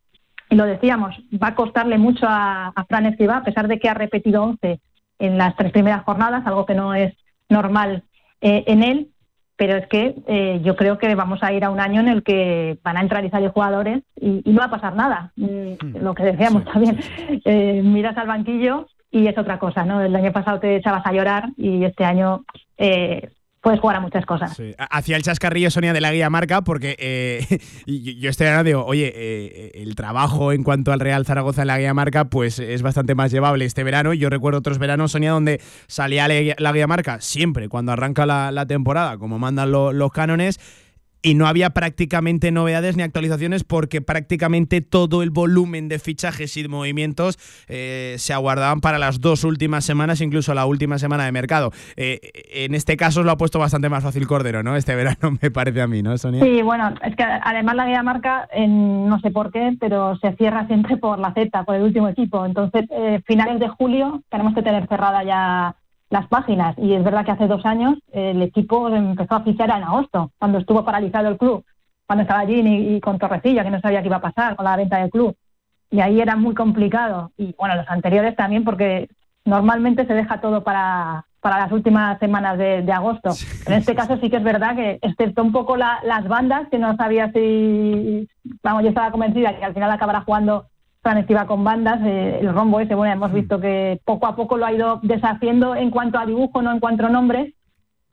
y 0.48 0.56
lo 0.56 0.64
decíamos, 0.64 1.14
va 1.42 1.48
a 1.48 1.54
costarle 1.54 1.98
mucho 1.98 2.26
a, 2.28 2.68
a 2.68 2.84
Fran 2.84 3.06
Escribá, 3.06 3.38
a 3.38 3.44
pesar 3.44 3.68
de 3.68 3.78
que 3.78 3.88
ha 3.88 3.94
repetido 3.94 4.42
11 4.42 4.80
en 5.18 5.38
las 5.38 5.56
tres 5.56 5.72
primeras 5.72 6.04
jornadas, 6.04 6.46
algo 6.46 6.64
que 6.64 6.74
no 6.74 6.94
es 6.94 7.14
normal 7.48 8.04
eh, 8.40 8.64
en 8.66 8.82
él, 8.82 9.08
pero 9.56 9.76
es 9.76 9.86
que 9.86 10.16
eh, 10.26 10.60
yo 10.64 10.74
creo 10.76 10.98
que 10.98 11.14
vamos 11.14 11.42
a 11.42 11.52
ir 11.52 11.64
a 11.64 11.70
un 11.70 11.80
año 11.80 12.00
en 12.00 12.08
el 12.08 12.22
que 12.22 12.78
van 12.82 12.96
a 12.96 13.00
entrar 13.00 13.24
y 13.24 13.30
salir 13.30 13.50
jugadores 13.50 14.02
y, 14.16 14.42
y 14.44 14.52
no 14.52 14.58
va 14.60 14.66
a 14.66 14.70
pasar 14.70 14.96
nada. 14.96 15.32
Mm, 15.36 15.96
Lo 16.00 16.14
que 16.14 16.24
decíamos 16.24 16.64
también, 16.64 16.98
Eh, 17.44 17.82
miras 17.84 18.16
al 18.16 18.26
banquillo 18.26 18.88
y 19.10 19.28
es 19.28 19.38
otra 19.38 19.58
cosa, 19.58 19.84
¿no? 19.84 20.00
El 20.00 20.14
año 20.16 20.32
pasado 20.32 20.58
te 20.58 20.76
echabas 20.76 21.06
a 21.06 21.12
llorar 21.12 21.50
y 21.56 21.84
este 21.84 22.04
año 22.04 22.44
eh, 22.78 23.30
puedes 23.64 23.80
jugar 23.80 23.96
a 23.96 24.00
muchas 24.00 24.24
cosas. 24.26 24.56
Hacía 24.90 25.16
el 25.16 25.22
chascarrillo 25.22 25.70
Sonia 25.70 25.92
de 25.92 26.00
la 26.00 26.12
guía 26.12 26.30
marca 26.30 26.62
porque 26.62 26.94
eh, 27.00 27.58
yo 27.86 28.30
estoy 28.30 28.46
hablando, 28.46 28.68
digo, 28.68 28.84
oye, 28.84 29.10
eh, 29.16 29.70
el 29.82 29.96
trabajo 29.96 30.52
en 30.52 30.62
cuanto 30.62 30.92
al 30.92 31.00
Real 31.00 31.24
Zaragoza 31.26 31.62
en 31.62 31.68
la 31.68 31.78
guía 31.78 31.94
marca 31.94 32.26
pues 32.26 32.58
es 32.60 32.82
bastante 32.82 33.14
más 33.16 33.32
llevable 33.32 33.64
este 33.64 33.82
verano. 33.82 34.12
Yo 34.12 34.30
recuerdo 34.30 34.58
otros 34.60 34.78
veranos, 34.78 35.12
Sonia, 35.12 35.32
donde 35.32 35.60
salía 35.88 36.28
la 36.28 36.72
guía, 36.72 36.86
marca 36.86 37.20
siempre 37.20 37.68
cuando 37.68 37.90
arranca 37.92 38.26
la, 38.26 38.66
temporada, 38.66 39.16
como 39.18 39.38
mandan 39.38 39.72
lo- 39.72 39.92
los 39.92 40.12
cánones. 40.12 40.60
Y 41.24 41.32
no 41.32 41.46
había 41.46 41.70
prácticamente 41.70 42.52
novedades 42.52 42.98
ni 42.98 43.02
actualizaciones 43.02 43.64
porque 43.64 44.02
prácticamente 44.02 44.82
todo 44.82 45.22
el 45.22 45.30
volumen 45.30 45.88
de 45.88 45.98
fichajes 45.98 46.54
y 46.58 46.62
de 46.62 46.68
movimientos 46.68 47.38
eh, 47.66 48.16
se 48.18 48.34
aguardaban 48.34 48.82
para 48.82 48.98
las 48.98 49.22
dos 49.22 49.42
últimas 49.42 49.86
semanas, 49.86 50.20
incluso 50.20 50.52
la 50.52 50.66
última 50.66 50.98
semana 50.98 51.24
de 51.24 51.32
mercado. 51.32 51.70
Eh, 51.96 52.20
en 52.52 52.74
este 52.74 52.98
caso 52.98 53.22
lo 53.22 53.30
ha 53.30 53.38
puesto 53.38 53.58
bastante 53.58 53.88
más 53.88 54.04
fácil 54.04 54.26
Cordero, 54.26 54.62
¿no? 54.62 54.76
Este 54.76 54.94
verano 54.94 55.38
me 55.40 55.50
parece 55.50 55.80
a 55.80 55.86
mí, 55.86 56.02
¿no, 56.02 56.18
Sonia? 56.18 56.44
Sí, 56.44 56.60
bueno, 56.60 56.92
es 57.02 57.16
que 57.16 57.22
además 57.24 57.74
la 57.76 57.86
guía 57.86 58.02
marca, 58.02 58.46
en, 58.52 59.08
no 59.08 59.18
sé 59.20 59.30
por 59.30 59.50
qué, 59.50 59.74
pero 59.80 60.18
se 60.18 60.36
cierra 60.36 60.66
siempre 60.66 60.98
por 60.98 61.18
la 61.18 61.32
Z, 61.32 61.64
por 61.64 61.74
el 61.74 61.84
último 61.84 62.10
equipo. 62.10 62.44
Entonces, 62.44 62.84
eh, 62.90 63.22
finales 63.26 63.60
de 63.60 63.68
julio 63.68 64.22
tenemos 64.28 64.54
que 64.54 64.62
tener 64.62 64.86
cerrada 64.88 65.24
ya 65.24 65.74
las 66.10 66.26
páginas. 66.28 66.76
Y 66.78 66.92
es 66.92 67.02
verdad 67.02 67.24
que 67.24 67.32
hace 67.32 67.46
dos 67.46 67.64
años 67.66 67.98
eh, 68.12 68.30
el 68.30 68.42
equipo 68.42 68.88
empezó 68.88 69.34
a 69.36 69.42
fichar 69.42 69.70
en 69.70 69.82
agosto, 69.84 70.30
cuando 70.38 70.58
estuvo 70.58 70.84
paralizado 70.84 71.28
el 71.28 71.38
club, 71.38 71.64
cuando 72.06 72.22
estaba 72.22 72.46
Gini 72.46 72.94
y 72.96 73.00
con 73.00 73.18
Torrecilla, 73.18 73.64
que 73.64 73.70
no 73.70 73.80
sabía 73.80 74.00
qué 74.02 74.08
iba 74.08 74.16
a 74.18 74.20
pasar 74.22 74.56
con 74.56 74.64
la 74.64 74.76
venta 74.76 74.98
del 74.98 75.10
club. 75.10 75.34
Y 75.90 76.00
ahí 76.00 76.20
era 76.20 76.36
muy 76.36 76.54
complicado. 76.54 77.30
Y 77.36 77.54
bueno, 77.58 77.76
los 77.76 77.88
anteriores 77.88 78.36
también, 78.36 78.64
porque 78.64 79.08
normalmente 79.44 80.06
se 80.06 80.14
deja 80.14 80.40
todo 80.40 80.62
para, 80.64 81.24
para 81.40 81.58
las 81.58 81.72
últimas 81.72 82.18
semanas 82.18 82.58
de, 82.58 82.82
de 82.82 82.92
agosto. 82.92 83.30
en 83.66 83.74
este 83.74 83.94
caso 83.94 84.16
sí 84.18 84.28
que 84.30 84.36
es 84.36 84.42
verdad 84.42 84.74
que, 84.76 84.98
excepto 85.02 85.42
un 85.42 85.52
poco 85.52 85.76
la- 85.76 86.00
las 86.04 86.26
bandas, 86.28 86.68
que 86.70 86.78
no 86.78 86.96
sabía 86.96 87.30
si, 87.32 88.28
vamos, 88.62 88.82
yo 88.82 88.88
estaba 88.90 89.10
convencida 89.10 89.56
que 89.56 89.64
al 89.64 89.74
final 89.74 89.90
acabará 89.90 90.20
jugando 90.22 90.66
Estiva 91.04 91.46
con 91.46 91.62
bandas, 91.64 92.00
eh, 92.02 92.38
el 92.40 92.52
rombo 92.52 92.80
ese, 92.80 92.94
bueno, 92.94 93.12
hemos 93.12 93.32
visto 93.32 93.60
que 93.60 94.00
poco 94.04 94.26
a 94.26 94.34
poco 94.34 94.56
lo 94.56 94.66
ha 94.66 94.72
ido 94.72 95.00
deshaciendo 95.02 95.76
en 95.76 95.90
cuanto 95.90 96.18
a 96.18 96.26
dibujo, 96.26 96.62
no 96.62 96.72
en 96.72 96.80
cuanto 96.80 97.06
a 97.06 97.10
nombres, 97.10 97.52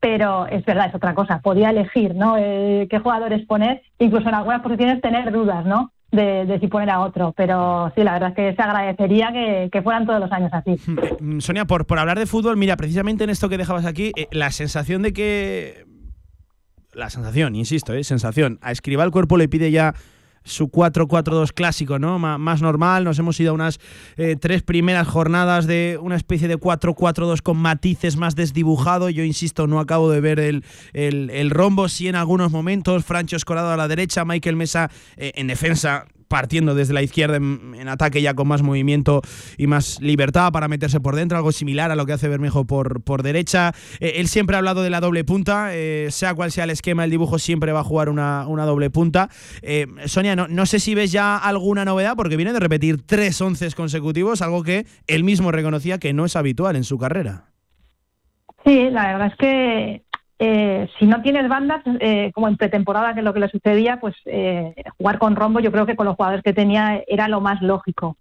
pero 0.02 0.46
es 0.48 0.66
verdad, 0.66 0.88
es 0.90 0.96
otra 0.96 1.16
cosa, 1.16 1.40
podía 1.40 1.70
elegir, 1.70 2.16
¿no? 2.16 2.36
Eh, 2.38 2.88
qué 2.90 3.00
jugadores 3.00 3.46
poner, 3.48 3.82
incluso 3.98 4.28
en 4.28 4.36
algunas 4.36 4.62
posiciones 4.62 5.02
tener 5.02 5.32
dudas, 5.32 5.66
¿no? 5.66 5.92
De, 6.12 6.46
de 6.46 6.60
si 6.60 6.68
poner 6.68 6.90
a 6.90 7.00
otro, 7.00 7.34
pero 7.38 7.90
sí, 7.96 8.04
la 8.04 8.14
verdad 8.14 8.30
es 8.30 8.36
que 8.36 8.56
se 8.56 8.62
agradecería 8.62 9.32
que, 9.32 9.70
que 9.72 9.82
fueran 9.82 10.06
todos 10.06 10.20
los 10.20 10.32
años 10.32 10.52
así. 10.52 10.78
Mm, 11.22 11.40
Sonia, 11.40 11.64
por, 11.64 11.86
por 11.86 11.98
hablar 11.98 12.20
de 12.20 12.26
fútbol, 12.26 12.58
mira, 12.58 12.76
precisamente 12.76 13.24
en 13.24 13.30
esto 13.30 13.48
que 13.48 13.58
dejabas 13.58 13.86
aquí, 13.86 14.12
eh, 14.18 14.28
la 14.32 14.52
sensación 14.52 15.02
de 15.02 15.14
que. 15.14 15.86
La 16.94 17.10
sensación, 17.10 17.56
insisto, 17.56 17.94
eh, 17.94 18.04
sensación. 18.04 18.60
A 18.62 18.72
Escribá 18.74 19.06
el 19.06 19.12
cuerpo 19.12 19.38
le 19.38 19.48
pide 19.48 19.72
ya 19.72 19.94
su 20.44 20.70
4-4-2 20.70 21.52
clásico, 21.54 22.00
¿no? 22.00 22.20
Más 22.20 22.62
normal. 22.62 23.04
Nos 23.04 23.20
hemos 23.20 23.40
ido 23.40 23.52
a 23.52 23.54
unas 23.54 23.80
eh, 24.18 24.36
tres 24.40 24.64
primeras 24.64 25.08
jornadas 25.08 25.68
de 25.68 26.00
una 26.02 26.16
especie 26.16 26.48
de 26.48 26.58
4-4-2 26.58 27.42
con 27.42 27.58
matices 27.58 28.18
más 28.18 28.36
desdibujado. 28.36 29.10
Yo 29.10 29.24
insisto, 29.24 29.68
no 29.68 29.80
acabo 29.80 30.10
de 30.10 30.22
ver 30.22 30.40
el, 30.40 30.64
el, 30.94 31.30
el 31.30 31.50
rombo. 31.50 31.90
Sí, 31.90 32.08
en 32.08 32.16
algunos 32.16 32.52
momentos. 32.52 33.06
Francho 33.06 33.36
Escorado 33.36 33.72
a 33.72 33.78
la 33.78 33.88
derecha, 33.88 34.26
Michael 34.26 34.56
Mesa 34.56 34.90
eh, 35.18 35.32
en 35.36 35.48
defensa. 35.48 36.06
Partiendo 36.32 36.76
desde 36.76 36.94
la 36.94 37.02
izquierda 37.02 37.36
en, 37.36 37.90
ataque 37.90 38.22
ya 38.22 38.34
con 38.36 38.48
más 38.48 38.62
movimiento 38.62 39.22
y 39.58 39.68
más 39.68 40.00
libertad 40.00 40.54
para 40.54 40.70
meterse 40.70 41.02
por 41.02 41.18
dentro, 41.18 41.38
algo 41.38 41.52
similar 41.52 41.92
a 41.92 41.96
lo 41.98 42.06
que 42.06 42.14
hace 42.14 42.30
Bermejo 42.30 42.64
por, 42.66 43.04
por 43.04 43.22
derecha. 43.22 43.74
Eh, 44.00 44.14
él 44.16 44.30
siempre 44.30 44.56
ha 44.56 44.60
hablado 44.60 44.82
de 44.82 44.90
la 44.90 45.02
doble 45.02 45.26
punta, 45.26 45.76
eh, 45.76 46.08
sea 46.10 46.34
cual 46.34 46.54
sea 46.54 46.64
el 46.64 46.70
esquema, 46.70 47.04
el 47.04 47.12
dibujo 47.12 47.38
siempre 47.38 47.74
va 47.74 47.82
a 47.82 47.84
jugar 47.84 48.08
una, 48.08 48.48
una 48.48 48.64
doble 48.64 48.90
punta. 48.90 49.28
Eh, 49.62 49.88
Sonia, 50.06 50.38
no, 50.38 50.48
no 50.48 50.66
sé 50.66 50.80
si 50.80 50.96
ves 50.96 51.12
ya 51.12 51.36
alguna 51.36 51.84
novedad, 51.84 52.16
porque 52.16 52.38
viene 52.38 52.54
de 52.54 52.62
repetir 52.62 53.06
tres 53.06 53.42
once 53.42 53.70
consecutivos, 53.74 54.42
algo 54.42 54.64
que 54.64 54.86
él 55.08 55.26
mismo 55.26 55.52
reconocía 55.52 55.98
que 55.98 56.14
no 56.14 56.24
es 56.24 56.38
habitual 56.38 56.78
en 56.78 56.86
su 56.86 56.98
carrera. 56.98 57.52
Sí, 58.64 58.90
la 58.90 59.08
verdad 59.08 59.28
es 59.28 59.36
que 59.36 60.04
eh, 60.44 60.90
si 60.98 61.06
no 61.06 61.22
tienes 61.22 61.48
bandas, 61.48 61.84
eh, 62.00 62.32
como 62.34 62.48
en 62.48 62.58
pretemporada, 62.58 63.14
que 63.14 63.20
es 63.20 63.24
lo 63.24 63.32
que 63.32 63.42
le 63.42 63.48
sucedía, 63.48 64.00
pues 64.00 64.16
eh, 64.26 64.74
jugar 64.98 65.20
con 65.20 65.36
rombo 65.36 65.60
yo 65.60 65.72
creo 65.72 65.86
que 65.86 65.96
con 65.96 66.08
los 66.08 66.16
jugadores 66.16 66.42
que 66.42 66.52
tenía 66.52 67.04
era 67.08 67.28
lo 67.28 67.42
más 67.42 67.62
lógico. 67.62 68.18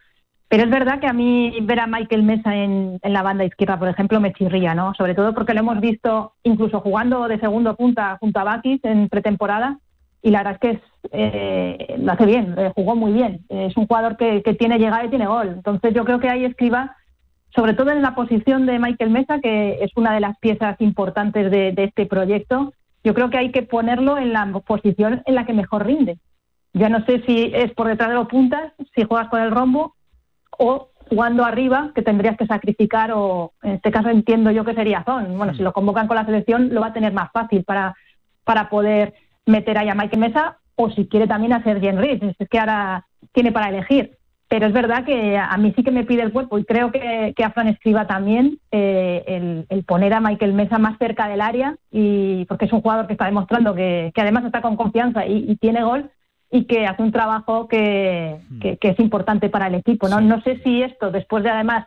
Pero 0.47 0.65
es 0.65 0.71
verdad 0.71 1.01
que 1.01 1.07
a 1.07 1.15
mí 1.15 1.57
ver 1.63 1.81
a 1.81 1.87
Michael 1.87 2.23
Mesa 2.23 2.55
en, 2.55 2.99
en 3.01 3.13
la 3.15 3.23
banda 3.23 3.47
izquierda, 3.47 3.79
por 3.79 3.89
ejemplo, 3.89 4.21
me 4.21 4.35
chirría, 4.35 4.75
¿no? 4.75 4.93
Sobre 4.99 5.15
todo 5.15 5.33
porque 5.33 5.55
lo 5.55 5.61
hemos 5.61 5.81
visto 5.81 6.35
incluso 6.43 6.81
jugando 6.81 7.27
de 7.27 7.41
segundo 7.41 7.75
punta 7.75 8.19
junto 8.21 8.39
a 8.39 8.45
Bakis 8.45 8.85
en 8.85 9.09
pretemporada 9.09 9.79
y 10.21 10.29
la 10.29 10.43
verdad 10.43 10.53
es 10.53 10.61
que 10.61 10.71
es, 10.73 10.81
eh, 11.13 11.97
lo 12.01 12.13
hace 12.13 12.27
bien, 12.27 12.55
eh, 12.59 12.71
jugó 12.75 12.97
muy 12.97 13.13
bien. 13.13 13.47
es 13.49 13.75
un 13.79 13.87
jugador 13.87 14.19
que, 14.19 14.43
que 14.43 14.53
tiene 14.53 14.79
llegada 14.79 15.07
y 15.07 15.09
tiene 15.09 15.27
gol. 15.27 15.49
Entonces 15.49 15.95
yo 15.95 16.05
creo 16.05 16.21
que 16.21 16.29
ahí 16.29 16.45
escriba 16.45 16.97
sobre 17.55 17.75
todo 17.75 17.91
en 17.91 18.03
la 18.03 18.15
posición 18.15 18.67
de 18.67 18.79
Michael 18.79 19.11
Mesa, 19.11 19.41
que 19.41 19.79
es 19.83 19.91
una 19.97 20.15
de 20.15 20.21
las 20.21 20.39
piezas 20.39 20.81
importantes 20.81 21.51
de, 21.51 21.73
de 21.73 21.85
este 21.85 22.07
proyecto, 22.07 22.73
yo 23.03 23.15
creo 23.15 23.31
que 23.31 23.39
hay 23.39 23.51
que 23.51 23.63
ponerlo 23.63 24.19
en 24.19 24.33
la 24.33 24.47
posición 24.67 25.23
en 25.27 25.35
la 25.35 25.47
que 25.47 25.53
mejor 25.53 25.87
rinde. 25.87 26.19
Ya 26.73 26.89
no 26.89 27.05
sé 27.05 27.23
si 27.27 27.51
es 27.55 27.73
por 27.73 27.89
detrás 27.89 28.11
de 28.11 28.15
los 28.15 28.29
puntas, 28.29 28.73
si 28.95 29.05
juegas 29.05 29.29
con 29.29 29.41
el 29.41 29.51
rombo, 29.51 29.95
o 30.59 30.91
jugando 31.09 31.45
arriba, 31.45 31.91
que 31.95 32.03
tendrías 32.03 32.37
que 32.37 32.47
sacrificar, 32.47 33.11
o 33.13 33.53
en 33.63 33.73
este 33.73 33.91
caso 33.91 34.11
entiendo 34.11 34.51
yo 34.53 34.65
que 34.65 34.75
sería 34.75 35.03
Zon. 35.05 35.37
Bueno, 35.37 35.55
si 35.55 35.63
lo 35.63 35.73
convocan 35.73 36.07
con 36.07 36.17
la 36.17 36.27
selección, 36.27 36.73
lo 36.73 36.83
va 36.83 36.89
a 36.89 36.93
tener 36.93 37.13
más 37.13 37.33
fácil 37.33 37.65
para, 37.65 37.95
para 38.45 38.69
poder 38.69 39.15
meter 39.47 39.79
ahí 39.79 39.89
a 39.89 39.95
Michael 39.95 40.21
Mesa, 40.21 40.59
o 40.77 40.91
si 40.91 41.09
quiere 41.09 41.27
también 41.27 41.53
hacer 41.53 41.81
Jen 41.81 41.99
Reed, 41.99 42.23
es 42.39 42.49
que 42.49 42.59
ahora 42.59 43.07
tiene 43.33 43.51
para 43.51 43.71
elegir 43.71 44.19
pero 44.51 44.67
es 44.67 44.73
verdad 44.73 45.05
que 45.05 45.39
a 45.39 45.57
mí 45.59 45.73
sí 45.77 45.85
que 45.85 45.93
me 45.93 46.03
pide 46.03 46.23
el 46.23 46.33
cuerpo 46.33 46.59
y 46.59 46.65
creo 46.65 46.91
que, 46.91 47.35
que 47.37 47.45
a 47.45 47.53
Fran 47.53 47.69
Escriba 47.69 48.09
también 48.09 48.59
eh, 48.73 49.23
el, 49.29 49.67
el 49.69 49.85
poner 49.85 50.13
a 50.13 50.19
Michael 50.19 50.55
Mesa 50.55 50.77
más 50.77 50.99
cerca 50.99 51.29
del 51.29 51.41
área 51.41 51.77
y 51.93 52.47
porque 52.47 52.65
es 52.65 52.73
un 52.73 52.81
jugador 52.81 53.07
que 53.07 53.13
está 53.13 53.27
demostrando 53.27 53.77
que, 53.77 54.11
que 54.13 54.21
además 54.21 54.45
está 54.45 54.61
con 54.61 54.75
confianza 54.75 55.25
y, 55.25 55.45
y 55.49 55.55
tiene 55.55 55.85
gol 55.85 56.11
y 56.51 56.65
que 56.65 56.85
hace 56.85 57.01
un 57.01 57.13
trabajo 57.13 57.69
que, 57.69 58.41
que, 58.61 58.77
que 58.79 58.89
es 58.89 58.99
importante 58.99 59.51
para 59.51 59.69
el 59.69 59.77
equipo. 59.77 60.09
¿no? 60.09 60.21
no 60.21 60.43
sé 60.43 60.61
si 60.65 60.83
esto, 60.83 61.13
después 61.13 61.45
de 61.45 61.51
además 61.51 61.87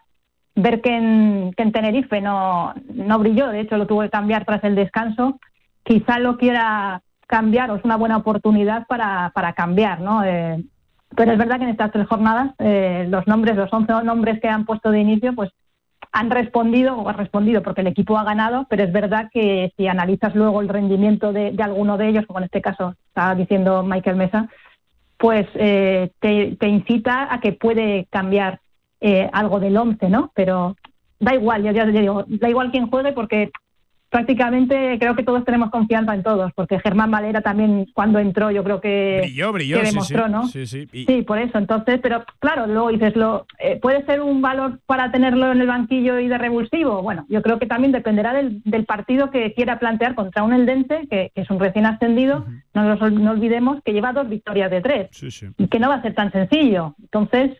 ver 0.55 0.79
que 0.79 0.95
en, 0.95 1.51
que 1.57 1.63
en 1.63 1.73
Tenerife 1.73 2.21
no, 2.21 2.73
no 2.93 3.19
brilló, 3.19 3.49
de 3.49 3.59
hecho 3.59 3.75
lo 3.75 3.87
tuvo 3.87 4.03
que 4.03 4.09
cambiar 4.09 4.45
tras 4.45 4.63
el 4.63 4.75
descanso, 4.75 5.37
quizá 5.83 6.17
lo 6.17 6.37
quiera 6.37 7.01
cambiar 7.27 7.71
o 7.71 7.75
es 7.75 7.83
una 7.83 7.97
buena 7.97 8.15
oportunidad 8.15 8.87
para, 8.87 9.33
para 9.35 9.51
cambiar, 9.51 9.99
¿no? 9.99 10.23
Eh, 10.23 10.63
pero 11.15 11.31
es 11.31 11.37
verdad 11.37 11.57
que 11.57 11.63
en 11.63 11.69
estas 11.69 11.91
tres 11.91 12.07
jornadas 12.07 12.51
eh, 12.59 13.05
los 13.09 13.27
nombres, 13.27 13.55
los 13.55 13.71
11 13.71 14.03
nombres 14.03 14.39
que 14.41 14.47
han 14.47 14.65
puesto 14.65 14.91
de 14.91 14.99
inicio, 14.99 15.33
pues 15.33 15.51
han 16.11 16.29
respondido 16.29 16.95
o 16.95 17.09
han 17.09 17.17
respondido 17.17 17.63
porque 17.63 17.81
el 17.81 17.87
equipo 17.87 18.17
ha 18.17 18.23
ganado, 18.23 18.67
pero 18.69 18.83
es 18.83 18.91
verdad 18.91 19.29
que 19.33 19.73
si 19.75 19.87
analizas 19.87 20.35
luego 20.35 20.61
el 20.61 20.69
rendimiento 20.69 21.33
de, 21.33 21.55
alguno 21.59 21.97
de 21.97 22.09
ellos, 22.09 22.25
como 22.27 22.39
en 22.39 22.45
este 22.45 22.61
caso 22.61 22.95
estaba 23.07 23.33
diciendo 23.35 23.83
Michael 23.83 24.17
Mesa, 24.17 24.49
pues 25.17 25.47
eh, 25.55 26.11
te, 26.19 26.67
incita 26.67 27.33
a 27.33 27.39
que 27.39 27.53
puede 27.53 28.07
cambiar 28.11 28.59
eh, 29.01 29.29
algo 29.33 29.59
del 29.59 29.75
11, 29.75 30.09
¿no? 30.09 30.31
Pero 30.35 30.75
da 31.19 31.33
igual, 31.33 31.63
yo 31.63 31.71
ya 31.71 31.85
digo, 31.85 32.25
da 32.27 32.49
igual 32.49 32.71
quién 32.71 32.89
juegue 32.89 33.13
porque 33.13 33.51
prácticamente 34.13 34.97
creo 34.99 35.15
que 35.15 35.23
todos 35.23 35.43
tenemos 35.43 35.71
confianza 35.71 36.13
en 36.13 36.23
todos, 36.23 36.51
porque 36.53 36.79
Germán 36.79 37.11
Valera 37.11 37.41
también 37.41 37.87
cuando 37.93 38.19
entró 38.19 38.51
yo 38.51 38.63
creo 38.63 38.79
que, 38.79 39.21
Brilló, 39.23 39.51
brilló, 39.51 39.79
que 39.79 39.85
sí, 39.87 39.91
demostró, 39.91 40.25
sí. 40.27 40.31
¿no? 40.31 40.47
Sí, 40.47 40.65
sí. 40.67 40.87
Y- 40.93 41.05
Sí, 41.05 41.21
por 41.23 41.39
eso. 41.39 41.57
Entonces, 41.57 41.99
pero 42.01 42.23
claro, 42.39 42.67
luego 42.67 42.89
dices, 42.89 43.15
lo, 43.15 43.45
eh, 43.59 43.79
¿puede 43.81 44.05
ser 44.05 44.21
un 44.21 44.41
valor 44.41 44.79
para 44.85 45.11
tenerlo 45.11 45.51
en 45.51 45.59
el 45.61 45.67
banquillo 45.67 46.19
y 46.19 46.27
de 46.27 46.37
revulsivo? 46.37 47.01
Bueno, 47.01 47.25
yo 47.27 47.41
creo 47.41 47.59
que 47.59 47.65
también 47.65 47.91
dependerá 47.91 48.33
del, 48.33 48.61
del 48.63 48.85
partido 48.85 49.31
que 49.31 49.53
quiera 49.53 49.79
plantear 49.79 50.15
contra 50.15 50.43
un 50.43 50.53
Eldense, 50.53 51.07
que, 51.09 51.31
que 51.33 51.41
es 51.41 51.49
un 51.49 51.59
recién 51.59 51.85
ascendido. 51.85 52.45
no, 52.73 52.95
no 52.95 53.31
olvidemos 53.31 53.79
que 53.83 53.93
lleva 53.93 54.13
dos 54.13 54.29
victorias 54.29 54.69
de 54.71 54.81
tres 54.81 55.07
Sí, 55.11 55.31
sí. 55.31 55.47
y 55.57 55.67
que 55.67 55.79
no 55.79 55.89
va 55.89 55.95
a 55.95 56.01
ser 56.01 56.13
tan 56.13 56.31
sencillo. 56.31 56.95
Entonces, 57.01 57.57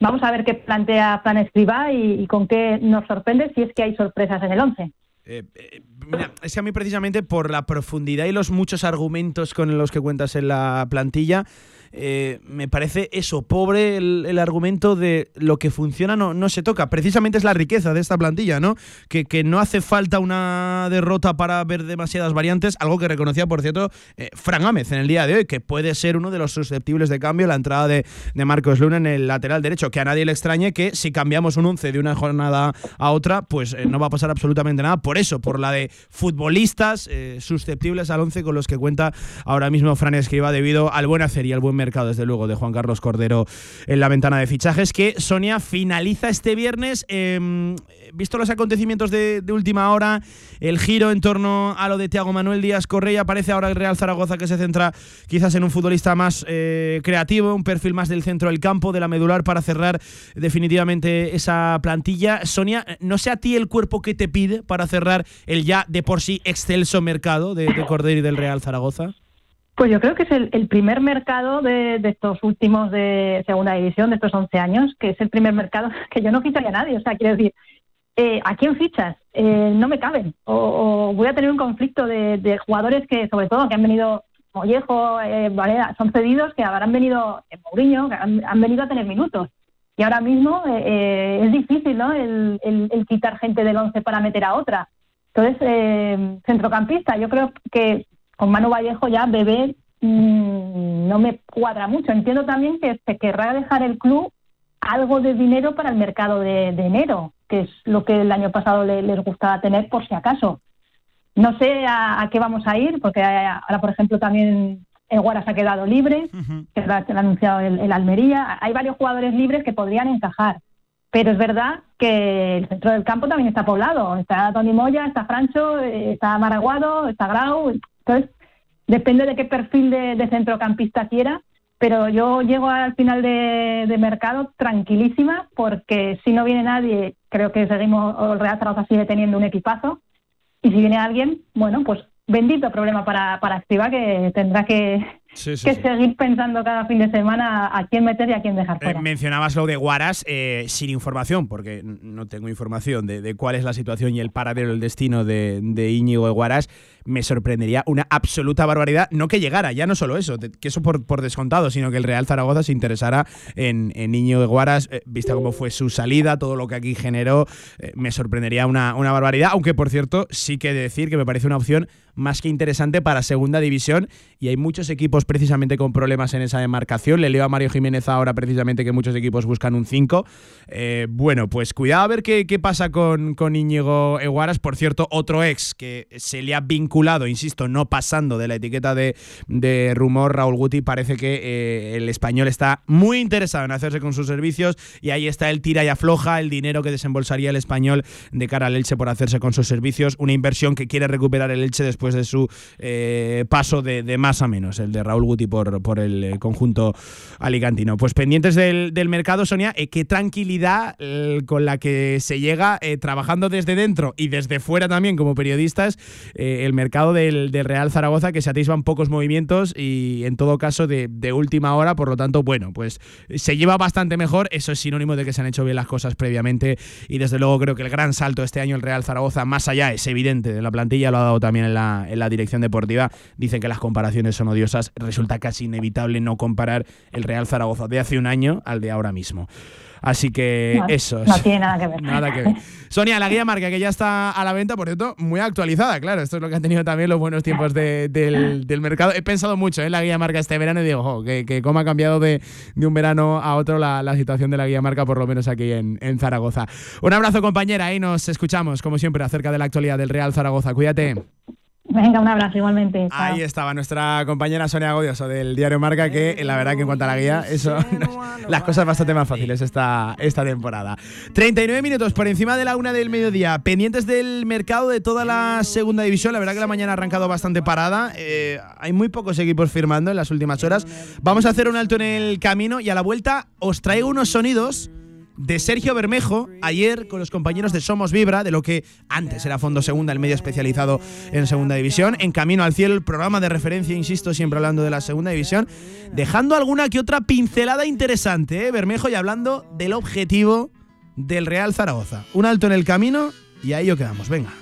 vamos 0.00 0.22
a 0.22 0.30
ver 0.30 0.44
qué 0.44 0.54
plantea 0.54 1.20
Fran 1.22 1.38
Escribá 1.38 1.92
y, 1.92 2.22
y 2.22 2.26
con 2.26 2.46
qué 2.46 2.78
nos 2.80 3.06
sorprende 3.06 3.52
si 3.54 3.62
es 3.62 3.72
que 3.74 3.82
hay 3.82 3.96
sorpresas 3.96 4.42
en 4.42 4.52
el 4.52 4.60
once. 4.60 4.92
Eh, 5.24 5.44
eh, 5.54 5.82
mira, 6.06 6.32
es 6.42 6.52
que 6.52 6.60
a 6.60 6.62
mí 6.62 6.72
precisamente 6.72 7.22
por 7.22 7.50
la 7.50 7.64
profundidad 7.64 8.26
y 8.26 8.32
los 8.32 8.50
muchos 8.50 8.82
argumentos 8.84 9.54
con 9.54 9.78
los 9.78 9.90
que 9.90 10.00
cuentas 10.00 10.34
en 10.34 10.48
la 10.48 10.86
plantilla, 10.90 11.46
eh, 11.92 12.40
me 12.46 12.68
parece 12.68 13.08
eso, 13.12 13.42
pobre 13.42 13.96
el, 13.96 14.38
argumento 14.38 14.96
de 14.96 15.30
lo 15.34 15.58
que 15.58 15.70
funciona 15.70 16.16
no, 16.16 16.34
no 16.34 16.48
se 16.48 16.62
toca. 16.62 16.90
Precisamente 16.90 17.38
es 17.38 17.44
la 17.44 17.54
riqueza 17.54 17.94
de 17.94 18.00
esta 18.00 18.18
plantilla, 18.18 18.60
¿no? 18.60 18.76
Que, 19.08 19.24
que 19.24 19.44
no 19.44 19.60
hace 19.60 19.80
falta 19.80 20.18
una 20.18 20.88
derrota 20.90 21.36
para 21.36 21.62
ver 21.64 21.84
demasiadas 21.84 22.32
variantes, 22.32 22.76
algo 22.80 22.98
que 22.98 23.08
reconocía, 23.08 23.46
por 23.46 23.62
cierto, 23.62 23.90
eh, 24.16 24.30
Fran 24.34 24.62
Gámez 24.62 24.90
en 24.92 24.98
el 24.98 25.08
día 25.08 25.26
de 25.26 25.34
hoy, 25.34 25.44
que 25.44 25.60
puede 25.60 25.94
ser 25.94 26.16
uno 26.16 26.30
de 26.30 26.38
los 26.38 26.52
susceptibles 26.52 27.08
de 27.08 27.18
cambio, 27.18 27.46
la 27.46 27.54
entrada 27.54 27.88
de, 27.88 28.06
de 28.34 28.44
Marcos 28.44 28.80
Luna 28.80 28.96
en 28.96 29.06
el 29.06 29.26
lateral 29.26 29.62
derecho, 29.62 29.90
que 29.90 30.00
a 30.00 30.04
nadie 30.04 30.24
le 30.24 30.32
extrañe 30.32 30.72
que 30.72 30.94
si 30.94 31.12
cambiamos 31.12 31.56
un 31.56 31.66
11 31.66 31.92
de 31.92 31.98
una 31.98 32.14
jornada 32.14 32.72
a 32.98 33.10
otra, 33.10 33.42
pues 33.42 33.74
eh, 33.74 33.86
no 33.86 33.98
va 33.98 34.06
a 34.06 34.10
pasar 34.10 34.30
absolutamente 34.30 34.82
nada. 34.82 34.96
Por 34.98 35.18
eso, 35.18 35.40
por 35.40 35.58
la 35.58 35.72
de 35.72 35.90
futbolistas 36.10 37.08
eh, 37.10 37.38
susceptibles 37.40 38.10
al 38.10 38.20
11 38.20 38.42
con 38.42 38.54
los 38.54 38.66
que 38.66 38.78
cuenta 38.78 39.12
ahora 39.44 39.70
mismo 39.70 39.94
Fran 39.96 40.14
Escriba 40.14 40.52
debido 40.52 40.92
al 40.92 41.06
buen 41.06 41.22
hacer 41.22 41.46
y 41.46 41.52
al 41.52 41.60
buen 41.60 41.76
mercado, 41.82 42.08
desde 42.08 42.26
luego, 42.26 42.46
de 42.46 42.54
Juan 42.54 42.72
Carlos 42.72 43.00
Cordero 43.00 43.46
en 43.86 43.98
la 44.00 44.08
ventana 44.08 44.38
de 44.38 44.46
fichajes, 44.46 44.92
que 44.92 45.14
Sonia 45.18 45.58
finaliza 45.58 46.28
este 46.28 46.54
viernes. 46.54 47.04
eh, 47.08 47.74
visto 48.12 48.38
los 48.38 48.50
acontecimientos 48.50 49.10
de, 49.10 49.42
última 49.52 49.92
hora, 49.92 50.22
el 50.60 50.78
giro 50.78 51.10
en 51.10 51.20
torno 51.20 51.74
a 51.76 51.88
lo 51.88 51.98
de 51.98 52.08
Tiago 52.08 52.32
Manuel 52.32 52.62
Díaz 52.62 52.86
Correa, 52.86 53.24
parece 53.24 53.52
ahora 53.52 53.68
el 53.68 53.74
Real 53.74 53.96
Zaragoza 53.96 54.38
que 54.38 54.46
se 54.46 54.56
centra 54.56 54.92
quizás 55.26 55.54
en 55.54 55.64
un 55.64 55.70
futbolista 55.70 56.14
más 56.14 56.44
eh, 56.48 57.00
creativo, 57.02 57.54
un 57.54 57.64
perfil 57.64 57.94
más 57.94 58.08
del 58.08 58.22
centro 58.22 58.48
del 58.48 58.60
campo, 58.60 58.92
de 58.92 59.00
la 59.00 59.08
medular, 59.08 59.44
para 59.44 59.62
cerrar 59.62 60.00
definitivamente 60.34 61.34
esa 61.34 61.78
plantilla. 61.82 62.46
Sonia, 62.46 62.86
no 63.00 63.18
sé 63.18 63.30
a 63.30 63.36
ti 63.36 63.56
el 63.56 63.68
cuerpo 63.68 64.02
que 64.02 64.14
te 64.14 64.28
pide 64.28 64.62
para 64.62 64.86
cerrar 64.86 65.26
el 65.46 65.64
ya 65.64 65.84
de 65.88 66.02
por 66.02 66.20
sí 66.20 66.40
excelso 66.44 67.00
mercado 67.00 67.54
de 67.54 67.66
Cordero 67.86 68.20
y 68.20 68.22
del 68.22 68.36
Real 68.36 68.60
Zaragoza. 68.60 69.14
Pues 69.82 69.90
yo 69.90 70.00
creo 70.00 70.14
que 70.14 70.22
es 70.22 70.30
el, 70.30 70.68
primer 70.68 71.00
mercado 71.00 71.60
de, 71.60 71.96
estos 72.04 72.40
últimos 72.44 72.92
de 72.92 73.42
segunda 73.48 73.74
división, 73.74 74.10
de 74.10 74.14
estos 74.14 74.32
11 74.32 74.56
años, 74.56 74.94
que 75.00 75.10
es 75.10 75.20
el 75.20 75.28
primer 75.28 75.52
mercado 75.54 75.90
que 76.12 76.22
yo 76.22 76.30
no 76.30 76.40
ficharía 76.40 76.68
a 76.68 76.72
nadie. 76.72 76.96
O 76.96 77.00
sea, 77.00 77.16
quiero 77.16 77.36
decir, 77.36 77.52
eh, 78.14 78.40
¿a 78.44 78.54
quién 78.54 78.76
fichas? 78.76 79.16
Eh, 79.32 79.72
no 79.74 79.88
me 79.88 79.98
caben. 79.98 80.36
O, 80.44 81.12
voy 81.16 81.26
a 81.26 81.34
tener 81.34 81.50
un 81.50 81.56
conflicto 81.56 82.06
de, 82.06 82.60
jugadores 82.64 83.08
que, 83.08 83.26
sobre 83.26 83.48
todo, 83.48 83.68
que 83.68 83.74
han 83.74 83.82
venido, 83.82 84.22
Mollejo, 84.54 85.20
eh, 85.20 85.48
Valera, 85.48 85.96
son 85.98 86.12
cedidos, 86.12 86.54
que 86.54 86.62
habrán 86.62 86.92
venido, 86.92 87.42
en 87.50 87.60
Mourinho, 87.62 88.08
que 88.08 88.14
han, 88.14 88.60
venido 88.60 88.84
a 88.84 88.88
tener 88.88 89.04
minutos. 89.04 89.48
Y 89.96 90.04
ahora 90.04 90.20
mismo 90.20 90.62
eh, 90.64 90.84
eh, 90.86 91.40
es 91.42 91.50
difícil, 91.50 91.98
¿no? 91.98 92.12
El, 92.12 92.60
el- 92.62 92.88
el 92.92 93.04
quitar 93.04 93.36
gente 93.40 93.64
del 93.64 93.76
11 93.78 94.00
para 94.02 94.20
meter 94.20 94.44
a 94.44 94.54
otra. 94.54 94.88
Entonces, 95.34 95.56
eh, 95.60 96.38
centrocampista, 96.46 97.16
yo 97.16 97.28
creo 97.28 97.52
que 97.72 98.06
con 98.42 98.50
Manu 98.50 98.70
Vallejo 98.70 99.06
ya 99.06 99.24
bebé 99.26 99.76
mm, 100.00 101.06
no 101.08 101.20
me 101.20 101.38
cuadra 101.46 101.86
mucho. 101.86 102.10
Entiendo 102.10 102.44
también 102.44 102.80
que 102.80 103.00
se 103.06 103.16
querrá 103.16 103.52
dejar 103.54 103.84
el 103.84 103.98
club 103.98 104.32
algo 104.80 105.20
de 105.20 105.34
dinero 105.34 105.76
para 105.76 105.90
el 105.90 105.96
mercado 105.96 106.40
de, 106.40 106.72
de 106.72 106.86
enero, 106.86 107.32
que 107.48 107.60
es 107.60 107.70
lo 107.84 108.04
que 108.04 108.20
el 108.22 108.32
año 108.32 108.50
pasado 108.50 108.84
le- 108.84 109.00
les 109.02 109.20
gustaba 109.22 109.60
tener 109.60 109.88
por 109.88 110.04
si 110.08 110.12
acaso. 110.16 110.60
No 111.36 111.56
sé 111.56 111.86
a, 111.86 112.20
a 112.20 112.30
qué 112.30 112.40
vamos 112.40 112.64
a 112.66 112.76
ir, 112.76 113.00
porque 113.00 113.20
eh, 113.20 113.46
ahora, 113.46 113.80
por 113.80 113.90
ejemplo, 113.90 114.18
también 114.18 114.84
el 115.08 115.20
Guaras 115.20 115.46
ha 115.46 115.54
quedado 115.54 115.86
libre, 115.86 116.28
que 116.74 116.80
lo 116.84 116.94
ha, 116.94 117.02
que 117.04 117.12
lo 117.12 117.20
ha 117.20 117.22
anunciado 117.22 117.60
el, 117.60 117.78
el 117.78 117.92
Almería. 117.92 118.58
Hay 118.60 118.72
varios 118.72 118.96
jugadores 118.96 119.32
libres 119.34 119.62
que 119.62 119.72
podrían 119.72 120.08
encajar. 120.08 120.58
Pero 121.12 121.30
es 121.30 121.36
verdad 121.36 121.80
que 121.98 122.56
el 122.56 122.68
centro 122.68 122.90
del 122.90 123.04
campo 123.04 123.28
también 123.28 123.48
está 123.48 123.66
poblado. 123.66 124.16
Está 124.16 124.50
Tony 124.50 124.72
Moya, 124.72 125.04
está 125.04 125.26
Francho, 125.26 125.78
eh, 125.78 126.14
está 126.14 126.38
Maraguado, 126.38 127.06
está 127.06 127.26
Grau. 127.28 127.70
Entonces, 127.70 128.30
depende 128.86 129.26
de 129.26 129.36
qué 129.36 129.44
perfil 129.44 129.90
de, 129.90 130.28
centrocampista 130.30 131.08
quiera. 131.08 131.42
Pero 131.76 132.08
yo 132.08 132.40
llego 132.40 132.70
al 132.70 132.94
final 132.94 133.20
de, 133.20 133.94
mercado 133.98 134.54
tranquilísima 134.56 135.48
porque 135.54 136.18
si 136.24 136.32
no 136.32 136.44
viene 136.44 136.62
nadie, 136.62 137.16
creo 137.28 137.52
que 137.52 137.66
seguimos, 137.66 138.14
o 138.18 138.32
el 138.32 138.40
Real 138.40 138.58
sigue 138.88 139.04
teniendo 139.04 139.36
un 139.36 139.44
equipazo. 139.44 140.00
Y 140.62 140.70
si 140.70 140.76
viene 140.76 140.96
alguien, 140.96 141.42
bueno, 141.54 141.82
pues 141.84 142.00
bendito 142.26 142.70
problema 142.70 143.04
para, 143.04 143.38
para 143.38 143.58
Escriba 143.58 143.90
que 143.90 144.32
tendrá 144.34 144.64
que, 144.64 145.04
Sí, 145.34 145.56
sí, 145.56 145.64
que 145.64 145.74
sí. 145.74 145.80
seguir 145.82 146.14
pensando 146.16 146.62
cada 146.62 146.84
fin 146.86 146.98
de 146.98 147.10
semana 147.10 147.70
a 147.76 147.86
quién 147.86 148.04
meter 148.04 148.28
y 148.28 148.32
a 148.34 148.42
quién 148.42 148.54
dejar 148.54 148.76
Eh, 148.76 148.84
fuera. 148.84 149.00
mencionabas 149.00 149.56
lo 149.56 149.66
de 149.66 149.76
Guaras 149.76 150.24
eh, 150.28 150.64
sin 150.68 150.90
información, 150.90 151.48
porque 151.48 151.80
no 151.84 152.26
tengo 152.28 152.48
información 152.48 153.06
de, 153.06 153.22
de 153.22 153.34
cuál 153.34 153.54
es 153.54 153.64
la 153.64 153.72
situación 153.72 154.14
y 154.14 154.20
el 154.20 154.30
paradero, 154.30 154.70
el 154.72 154.80
destino 154.80 155.24
de, 155.24 155.60
de 155.62 155.90
Íñigo 155.90 156.30
Guaras. 156.32 156.68
Me 157.04 157.22
sorprendería 157.22 157.82
una 157.86 158.06
absoluta 158.10 158.66
barbaridad, 158.66 159.08
no 159.10 159.28
que 159.28 159.40
llegara, 159.40 159.72
ya 159.72 159.86
no 159.86 159.94
solo 159.94 160.16
eso, 160.16 160.36
de- 160.38 160.50
que 160.50 160.68
eso 160.68 160.82
por, 160.82 161.04
por 161.04 161.22
descontado, 161.22 161.70
sino 161.70 161.90
que 161.90 161.96
el 161.96 162.04
Real 162.04 162.26
Zaragoza 162.26 162.62
se 162.62 162.72
interesara 162.72 163.26
en, 163.56 163.92
en 163.94 164.14
Íñigo 164.14 164.46
Guaras, 164.46 164.88
eh, 164.92 165.02
vista 165.06 165.34
cómo 165.34 165.52
fue 165.52 165.70
su 165.70 165.90
salida, 165.90 166.38
todo 166.38 166.56
lo 166.56 166.66
que 166.66 166.74
aquí 166.74 166.94
generó, 166.94 167.46
eh, 167.78 167.92
me 167.94 168.10
sorprendería 168.12 168.66
una, 168.66 168.94
una 168.94 169.12
barbaridad, 169.12 169.50
aunque 169.52 169.74
por 169.74 169.90
cierto 169.90 170.26
sí 170.30 170.58
que 170.58 170.72
de 170.72 170.80
decir 170.82 171.10
que 171.10 171.16
me 171.16 171.24
parece 171.26 171.46
una 171.46 171.56
opción 171.56 171.88
más 172.14 172.42
que 172.42 172.48
interesante 172.50 173.00
para 173.00 173.22
segunda 173.22 173.58
división 173.60 174.06
y 174.38 174.48
hay 174.48 174.58
muchos 174.58 174.90
equipos 174.90 175.24
precisamente 175.24 175.78
con 175.78 175.94
problemas 175.94 176.34
en 176.34 176.42
esa 176.42 176.58
demarcación. 176.60 177.22
Le 177.22 177.30
leo 177.30 177.42
a 177.42 177.48
Mario 177.48 177.70
Jiménez 177.70 178.06
ahora 178.06 178.34
precisamente 178.34 178.84
que 178.84 178.92
muchos 178.92 179.14
equipos 179.16 179.46
buscan 179.46 179.74
un 179.74 179.86
5. 179.86 180.26
Eh, 180.68 181.06
bueno, 181.08 181.48
pues 181.48 181.72
cuidado 181.72 182.02
a 182.02 182.06
ver 182.08 182.22
qué, 182.22 182.46
qué 182.46 182.58
pasa 182.58 182.90
con, 182.90 183.34
con 183.34 183.56
Íñigo 183.56 184.20
Eguaras. 184.20 184.58
Por 184.58 184.76
cierto, 184.76 185.08
otro 185.10 185.42
ex 185.42 185.74
que 185.74 186.06
se 186.18 186.42
le 186.42 186.54
ha 186.54 186.60
vinculado, 186.60 186.91
insisto, 187.26 187.68
no 187.68 187.86
pasando 187.86 188.38
de 188.38 188.48
la 188.48 188.56
etiqueta 188.56 188.94
de, 188.94 189.16
de 189.48 189.92
rumor, 189.94 190.36
Raúl 190.36 190.56
Guti, 190.56 190.82
parece 190.82 191.16
que 191.16 191.40
eh, 191.42 191.96
el 191.96 192.08
español 192.08 192.48
está 192.48 192.82
muy 192.86 193.18
interesado 193.18 193.64
en 193.64 193.70
hacerse 193.70 194.00
con 194.00 194.12
sus 194.12 194.26
servicios 194.26 194.76
y 195.00 195.10
ahí 195.10 195.26
está 195.26 195.50
el 195.50 195.60
tira 195.62 195.84
y 195.84 195.88
afloja, 195.88 196.40
el 196.40 196.50
dinero 196.50 196.82
que 196.82 196.90
desembolsaría 196.90 197.50
el 197.50 197.56
español 197.56 198.04
de 198.30 198.46
cara 198.46 198.66
al 198.66 198.76
Elche 198.76 198.96
por 198.96 199.08
hacerse 199.08 199.40
con 199.40 199.52
sus 199.52 199.66
servicios, 199.66 200.16
una 200.18 200.32
inversión 200.32 200.74
que 200.74 200.86
quiere 200.86 201.08
recuperar 201.08 201.50
el 201.50 201.62
Elche 201.62 201.82
después 201.82 202.14
de 202.14 202.24
su 202.24 202.48
eh, 202.78 203.44
paso 203.48 203.82
de, 203.82 204.02
de 204.02 204.18
más 204.18 204.42
a 204.42 204.48
menos, 204.48 204.78
el 204.78 204.92
de 204.92 205.02
Raúl 205.02 205.24
Guti 205.24 205.46
por, 205.46 205.82
por 205.82 205.98
el 205.98 206.24
eh, 206.24 206.38
conjunto 206.38 206.94
alicantino. 207.38 207.96
Pues 207.96 208.14
pendientes 208.14 208.54
del, 208.54 208.92
del 208.92 209.08
mercado, 209.08 209.46
Sonia, 209.46 209.72
qué 209.72 210.04
tranquilidad 210.04 210.96
con 211.46 211.64
la 211.64 211.78
que 211.78 212.18
se 212.20 212.40
llega 212.40 212.78
trabajando 213.00 213.48
desde 213.48 213.74
dentro 213.74 214.14
y 214.16 214.28
desde 214.28 214.60
fuera 214.60 214.88
también 214.88 215.16
como 215.16 215.34
periodistas 215.34 215.98
el 216.34 216.72
mercado 216.72 216.81
del, 216.90 217.50
del 217.50 217.64
Real 217.64 217.90
Zaragoza, 217.90 218.32
que 218.32 218.42
se 218.42 218.50
atisban 218.50 218.82
pocos 218.82 219.08
movimientos 219.08 219.74
y 219.76 220.22
en 220.24 220.36
todo 220.36 220.58
caso 220.58 220.86
de, 220.86 221.08
de 221.10 221.32
última 221.32 221.74
hora, 221.74 221.94
por 221.94 222.08
lo 222.08 222.16
tanto, 222.16 222.42
bueno, 222.42 222.72
pues 222.72 223.00
se 223.34 223.56
lleva 223.56 223.76
bastante 223.76 224.16
mejor, 224.16 224.48
eso 224.50 224.72
es 224.72 224.80
sinónimo 224.80 225.16
de 225.16 225.24
que 225.24 225.32
se 225.32 225.40
han 225.40 225.46
hecho 225.46 225.64
bien 225.64 225.76
las 225.76 225.86
cosas 225.86 226.14
previamente 226.14 226.78
y 227.08 227.18
desde 227.18 227.38
luego 227.38 227.58
creo 227.58 227.74
que 227.74 227.82
el 227.82 227.90
gran 227.90 228.12
salto 228.12 228.42
este 228.42 228.60
año 228.60 228.76
el 228.76 228.82
Real 228.82 229.04
Zaragoza, 229.04 229.44
más 229.44 229.68
allá, 229.68 229.92
es 229.92 230.06
evidente, 230.06 230.52
de 230.52 230.62
la 230.62 230.70
plantilla 230.70 231.10
lo 231.10 231.18
ha 231.18 231.22
dado 231.22 231.40
también 231.40 231.66
en 231.66 231.74
la, 231.74 232.06
en 232.08 232.18
la 232.18 232.28
dirección 232.28 232.60
deportiva, 232.60 233.10
dicen 233.36 233.60
que 233.60 233.68
las 233.68 233.78
comparaciones 233.78 234.36
son 234.36 234.48
odiosas, 234.48 234.92
resulta 234.96 235.38
casi 235.38 235.64
inevitable 235.64 236.20
no 236.20 236.36
comparar 236.36 236.86
el 237.12 237.22
Real 237.22 237.46
Zaragoza 237.46 237.88
de 237.88 238.00
hace 238.00 238.18
un 238.18 238.26
año 238.26 238.62
al 238.64 238.80
de 238.80 238.90
ahora 238.90 239.12
mismo. 239.12 239.48
Así 240.02 240.30
que 240.30 240.76
No, 240.80 240.86
eso 240.88 241.22
es. 241.22 241.28
no 241.28 241.38
tiene 241.38 241.60
nada 241.60 241.78
que 241.78 241.86
ver. 241.86 242.02
Nada 242.02 242.32
que 242.34 242.42
ver. 242.42 242.54
Sonia, 242.88 243.18
la 243.18 243.28
guía 243.30 243.44
marca 243.46 243.70
que 243.70 243.78
ya 243.78 243.88
está 243.88 244.32
a 244.32 244.44
la 244.44 244.52
venta, 244.52 244.76
por 244.76 244.86
cierto, 244.86 245.14
muy 245.16 245.40
actualizada, 245.40 245.98
claro. 246.00 246.20
Esto 246.20 246.36
es 246.36 246.42
lo 246.42 246.48
que 246.50 246.56
han 246.56 246.60
tenido 246.62 246.84
también 246.84 247.08
los 247.08 247.18
buenos 247.18 247.42
tiempos 247.42 247.72
de- 247.72 248.08
del, 248.10 248.66
del 248.66 248.80
mercado. 248.82 249.12
He 249.14 249.22
pensado 249.22 249.56
mucho 249.56 249.80
en 249.82 249.92
la 249.92 250.02
guía 250.02 250.18
marca 250.18 250.38
este 250.38 250.58
verano 250.58 250.82
y 250.82 250.84
digo, 250.84 251.22
que, 251.24 251.46
que 251.46 251.62
cómo 251.62 251.78
ha 251.78 251.84
cambiado 251.86 252.20
de, 252.20 252.42
de 252.74 252.86
un 252.86 252.92
verano 252.92 253.40
a 253.40 253.54
otro 253.54 253.78
la, 253.78 254.02
la 254.02 254.14
situación 254.16 254.50
de 254.50 254.56
la 254.58 254.66
guía 254.66 254.82
marca, 254.82 255.06
por 255.06 255.16
lo 255.18 255.26
menos 255.26 255.48
aquí 255.48 255.72
en, 255.72 255.98
en 256.02 256.18
Zaragoza. 256.18 256.66
Un 257.00 257.12
abrazo, 257.14 257.40
compañera, 257.40 257.94
y 257.94 258.00
nos 258.00 258.28
escuchamos, 258.28 258.82
como 258.82 258.98
siempre, 258.98 259.24
acerca 259.24 259.52
de 259.52 259.58
la 259.58 259.64
actualidad 259.64 259.96
del 259.96 260.10
Real 260.10 260.34
Zaragoza. 260.34 260.74
Cuídate. 260.74 261.14
Venga, 261.94 262.20
un 262.20 262.28
abrazo 262.28 262.56
igualmente. 262.56 263.06
chao. 263.10 263.18
Ahí 263.20 263.42
estaba 263.42 263.74
nuestra 263.74 264.22
compañera 264.24 264.66
Sonia 264.66 264.94
Godioso 264.94 265.28
del 265.28 265.54
diario 265.54 265.78
Marca, 265.78 266.10
que 266.10 266.30
eh, 266.30 266.44
la 266.44 266.56
verdad 266.56 266.74
que 266.74 266.80
en 266.80 266.86
cuanto 266.86 267.04
a 267.04 267.08
la 267.08 267.18
guía, 267.18 267.44
eso, 267.46 267.76
las 268.48 268.62
cosas 268.62 268.86
bastante 268.86 269.12
más 269.12 269.28
fáciles 269.28 269.60
esta, 269.60 270.16
esta 270.18 270.42
temporada. 270.42 270.96
39 271.34 271.82
minutos 271.82 272.14
por 272.14 272.28
encima 272.28 272.56
de 272.56 272.64
la 272.64 272.76
una 272.78 272.94
del 272.94 273.10
mediodía, 273.10 273.58
pendientes 273.58 274.06
del 274.06 274.46
mercado 274.46 274.88
de 274.88 275.02
toda 275.02 275.26
la 275.26 275.60
segunda 275.64 276.02
división. 276.02 276.32
La 276.32 276.38
verdad 276.38 276.54
que 276.54 276.60
la 276.60 276.66
mañana 276.66 276.92
ha 276.92 276.94
arrancado 276.94 277.28
bastante 277.28 277.62
parada. 277.62 278.12
eh, 278.16 278.58
hay 278.78 278.94
muy 278.94 279.10
pocos 279.10 279.38
equipos 279.38 279.70
firmando 279.70 280.10
en 280.10 280.16
las 280.16 280.30
últimas 280.30 280.64
horas. 280.64 280.86
Vamos 281.20 281.44
a 281.44 281.50
hacer 281.50 281.68
un 281.68 281.76
alto 281.76 281.96
en 281.96 282.02
el 282.02 282.38
camino 282.38 282.80
y 282.80 282.88
a 282.88 282.94
la 282.94 283.02
vuelta 283.02 283.48
os 283.58 283.82
traigo 283.82 284.08
unos 284.08 284.30
sonidos 284.30 284.90
de 285.36 285.58
Sergio 285.58 285.94
Bermejo 285.94 286.48
ayer 286.60 287.08
con 287.08 287.20
los 287.20 287.30
compañeros 287.30 287.72
de 287.72 287.80
Somos 287.80 288.12
Vibra, 288.12 288.44
de 288.44 288.50
lo 288.50 288.62
que 288.62 288.84
antes 289.08 289.44
era 289.46 289.58
Fondo 289.58 289.82
Segunda, 289.82 290.12
el 290.12 290.18
medio 290.18 290.34
especializado 290.34 291.00
en 291.32 291.46
Segunda 291.46 291.74
División. 291.74 292.16
En 292.18 292.32
Camino 292.32 292.64
al 292.64 292.74
Cielo, 292.74 292.94
el 292.94 293.02
programa 293.02 293.40
de 293.40 293.48
referencia, 293.48 293.96
insisto, 293.96 294.34
siempre 294.34 294.58
hablando 294.58 294.82
de 294.82 294.90
la 294.90 295.00
Segunda 295.00 295.30
División, 295.30 295.68
dejando 296.12 296.54
alguna 296.54 296.88
que 296.88 296.98
otra 296.98 297.22
pincelada 297.22 297.86
interesante, 297.86 298.66
¿eh? 298.66 298.70
Bermejo, 298.70 299.08
y 299.08 299.14
hablando 299.14 299.66
del 299.76 299.92
objetivo 299.92 300.70
del 301.16 301.46
Real 301.46 301.74
Zaragoza. 301.74 302.24
Un 302.32 302.46
alto 302.46 302.66
en 302.66 302.72
el 302.72 302.84
camino 302.84 303.30
y 303.62 303.72
ahí 303.72 303.86
yo 303.86 303.96
quedamos. 303.96 304.28
Venga. 304.28 304.61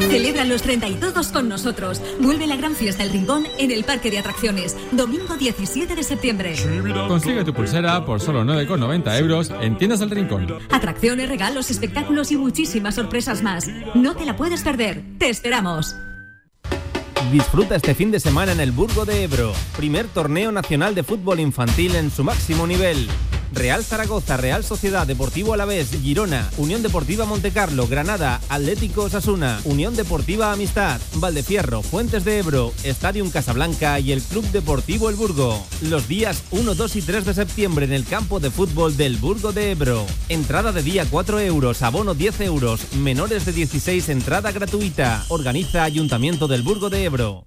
Celebra 0.00 0.44
los 0.44 0.62
30 0.62 0.88
y 0.88 0.94
todos 0.94 1.28
con 1.28 1.48
nosotros. 1.48 2.00
Vuelve 2.20 2.46
la 2.46 2.56
gran 2.56 2.74
fiesta 2.74 3.02
El 3.02 3.10
Rincón 3.10 3.46
en 3.58 3.70
el 3.70 3.84
Parque 3.84 4.10
de 4.10 4.18
Atracciones. 4.18 4.76
Domingo 4.92 5.36
17 5.36 5.94
de 5.94 6.02
septiembre. 6.02 6.54
Consigue 7.08 7.44
tu 7.44 7.54
pulsera 7.54 8.04
por 8.04 8.20
solo 8.20 8.44
9,90 8.44 9.18
euros 9.18 9.52
en 9.60 9.78
Tiendas 9.78 10.00
del 10.00 10.10
Rincón. 10.10 10.46
Atracciones, 10.70 11.28
regalos, 11.28 11.70
espectáculos 11.70 12.30
y 12.32 12.36
muchísimas 12.36 12.94
sorpresas 12.94 13.42
más. 13.42 13.68
No 13.94 14.14
te 14.14 14.24
la 14.24 14.36
puedes 14.36 14.62
perder. 14.62 15.02
Te 15.18 15.28
esperamos. 15.28 15.96
Disfruta 17.32 17.74
este 17.74 17.94
fin 17.94 18.12
de 18.12 18.20
semana 18.20 18.52
en 18.52 18.60
el 18.60 18.70
Burgo 18.70 19.04
de 19.04 19.24
Ebro, 19.24 19.52
primer 19.76 20.06
torneo 20.06 20.52
nacional 20.52 20.94
de 20.94 21.02
fútbol 21.02 21.40
infantil 21.40 21.96
en 21.96 22.10
su 22.10 22.22
máximo 22.22 22.66
nivel. 22.68 23.08
Real 23.52 23.84
Zaragoza, 23.84 24.36
Real 24.36 24.64
Sociedad 24.64 25.06
Deportivo 25.06 25.54
Alavés, 25.54 25.90
Girona, 26.02 26.50
Unión 26.56 26.82
Deportiva 26.82 27.24
Montecarlo, 27.24 27.86
Granada, 27.86 28.40
Atlético 28.48 29.02
Osasuna, 29.04 29.60
Unión 29.64 29.96
Deportiva 29.96 30.52
Amistad, 30.52 31.00
Valdefierro, 31.14 31.82
Fuentes 31.82 32.24
de 32.24 32.38
Ebro, 32.38 32.72
Stadium 32.84 33.30
Casablanca 33.30 33.98
y 34.00 34.12
el 34.12 34.22
Club 34.22 34.44
Deportivo 34.50 35.08
El 35.08 35.16
Burgo. 35.16 35.64
Los 35.82 36.08
días 36.08 36.42
1, 36.50 36.74
2 36.74 36.96
y 36.96 37.02
3 37.02 37.24
de 37.24 37.34
septiembre 37.34 37.86
en 37.86 37.92
el 37.92 38.04
campo 38.04 38.40
de 38.40 38.50
fútbol 38.50 38.96
del 38.96 39.16
Burgo 39.16 39.52
de 39.52 39.72
Ebro. 39.72 40.06
Entrada 40.28 40.72
de 40.72 40.82
día 40.82 41.06
4 41.10 41.40
euros, 41.40 41.82
abono 41.82 42.14
10 42.14 42.40
euros, 42.42 42.94
menores 42.94 43.44
de 43.46 43.52
16 43.52 44.08
entrada 44.08 44.52
gratuita. 44.52 45.24
Organiza 45.28 45.84
Ayuntamiento 45.84 46.48
del 46.48 46.62
Burgo 46.62 46.90
de 46.90 47.04
Ebro. 47.04 47.46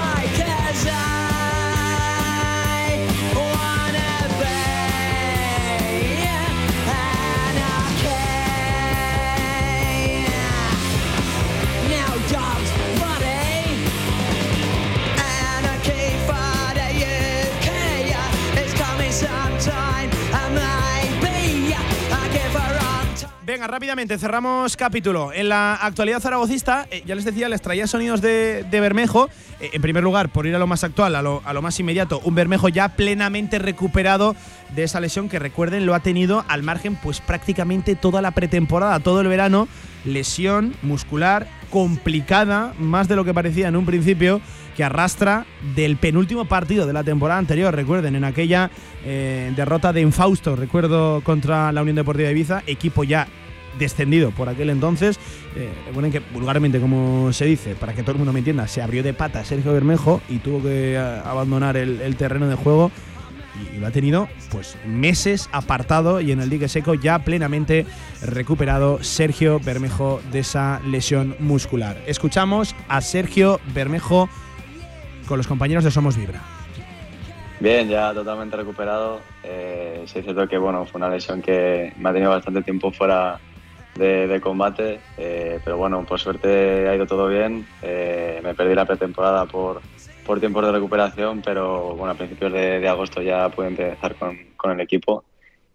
Venga, 23.51 23.67
rápidamente, 23.67 24.17
cerramos 24.17 24.77
capítulo. 24.77 25.33
En 25.33 25.49
la 25.49 25.73
actualidad 25.73 26.21
zaragocista, 26.21 26.87
eh, 26.89 27.03
ya 27.05 27.15
les 27.15 27.25
decía, 27.25 27.49
les 27.49 27.61
traía 27.61 27.85
sonidos 27.85 28.21
de, 28.21 28.63
de 28.71 28.79
Bermejo. 28.79 29.29
Eh, 29.59 29.71
en 29.73 29.81
primer 29.81 30.05
lugar, 30.05 30.29
por 30.29 30.47
ir 30.47 30.55
a 30.55 30.57
lo 30.57 30.67
más 30.67 30.85
actual, 30.85 31.17
a 31.17 31.21
lo, 31.21 31.41
a 31.43 31.51
lo 31.51 31.61
más 31.61 31.77
inmediato, 31.77 32.21
un 32.23 32.33
Bermejo 32.33 32.69
ya 32.69 32.95
plenamente 32.95 33.59
recuperado 33.59 34.37
de 34.73 34.83
esa 34.83 35.01
lesión 35.01 35.27
que 35.27 35.37
recuerden 35.37 35.85
lo 35.85 35.95
ha 35.95 35.99
tenido 35.99 36.45
al 36.47 36.63
margen 36.63 36.95
pues 36.95 37.19
prácticamente 37.19 37.97
toda 37.97 38.21
la 38.21 38.31
pretemporada, 38.31 39.01
todo 39.01 39.19
el 39.19 39.27
verano. 39.27 39.67
Lesión 40.05 40.73
muscular 40.81 41.45
complicada, 41.69 42.73
más 42.79 43.09
de 43.09 43.17
lo 43.17 43.25
que 43.25 43.33
parecía 43.33 43.67
en 43.67 43.75
un 43.75 43.85
principio, 43.85 44.39
que 44.75 44.83
arrastra 44.83 45.45
del 45.75 45.97
penúltimo 45.97 46.45
partido 46.45 46.85
de 46.85 46.93
la 46.93 47.03
temporada 47.03 47.39
anterior. 47.39 47.73
Recuerden, 47.73 48.15
en 48.15 48.23
aquella 48.23 48.69
eh, 49.05 49.51
derrota 49.55 49.93
de 49.93 50.01
Infausto, 50.01 50.55
recuerdo, 50.55 51.21
contra 51.21 51.71
la 51.71 51.81
Unión 51.81 51.95
Deportiva 51.95 52.27
de 52.27 52.33
Ibiza, 52.33 52.63
equipo 52.67 53.03
ya 53.03 53.27
descendido 53.77 54.31
por 54.31 54.49
aquel 54.49 54.69
entonces. 54.69 55.19
Eh, 55.55 55.69
recuerden 55.87 56.11
que 56.11 56.19
vulgarmente, 56.33 56.79
como 56.79 57.31
se 57.33 57.45
dice, 57.45 57.75
para 57.75 57.93
que 57.93 58.01
todo 58.01 58.13
el 58.13 58.17
mundo 58.17 58.33
me 58.33 58.39
entienda, 58.39 58.67
se 58.67 58.81
abrió 58.81 59.03
de 59.03 59.13
pata 59.13 59.43
Sergio 59.45 59.73
Bermejo 59.73 60.21
y 60.29 60.37
tuvo 60.37 60.61
que 60.61 60.93
eh, 60.93 60.97
abandonar 60.97 61.77
el, 61.77 62.15
terreno 62.15 62.47
de 62.47 62.55
juego 62.55 62.91
y 63.73 63.79
lo 63.79 63.87
ha 63.87 63.91
tenido 63.91 64.27
pues 64.49 64.77
meses 64.85 65.49
apartado 65.51 66.21
y 66.21 66.31
en 66.31 66.39
el 66.39 66.49
dique 66.49 66.69
seco 66.69 66.93
ya 66.93 67.19
plenamente 67.19 67.85
recuperado 68.21 69.03
Sergio 69.03 69.59
Bermejo 69.59 70.21
de 70.31 70.39
esa 70.39 70.81
lesión 70.85 71.35
muscular. 71.39 72.01
Escuchamos 72.07 72.75
a 72.87 73.01
Sergio 73.01 73.59
Bermejo 73.73 74.29
con 75.31 75.37
los 75.37 75.47
compañeros 75.47 75.85
de 75.85 75.91
Somos 75.91 76.17
Vibra. 76.17 76.41
Bien, 77.61 77.87
ya 77.87 78.13
totalmente 78.13 78.57
recuperado. 78.57 79.21
Eh, 79.43 80.03
sí 80.05 80.19
es 80.19 80.25
cierto 80.25 80.45
que 80.45 80.57
bueno, 80.57 80.85
fue 80.85 80.99
una 80.99 81.09
lesión 81.09 81.41
que 81.41 81.93
me 81.97 82.09
ha 82.09 82.11
tenido 82.11 82.31
bastante 82.31 82.61
tiempo 82.63 82.91
fuera 82.91 83.39
de, 83.95 84.27
de 84.27 84.41
combate, 84.41 84.99
eh, 85.17 85.57
pero 85.63 85.77
bueno, 85.77 86.03
por 86.05 86.19
suerte 86.19 86.89
ha 86.89 86.95
ido 86.97 87.05
todo 87.05 87.29
bien. 87.29 87.65
Eh, 87.81 88.41
me 88.43 88.53
perdí 88.53 88.75
la 88.75 88.83
pretemporada 88.83 89.45
por, 89.45 89.79
por 90.25 90.41
tiempos 90.41 90.65
de 90.65 90.73
recuperación, 90.73 91.41
pero 91.41 91.95
bueno, 91.95 92.11
a 92.11 92.15
principios 92.15 92.51
de, 92.51 92.81
de 92.81 92.89
agosto 92.89 93.21
ya 93.21 93.47
pude 93.47 93.67
empezar 93.67 94.15
con, 94.15 94.37
con 94.57 94.71
el 94.71 94.81
equipo 94.81 95.23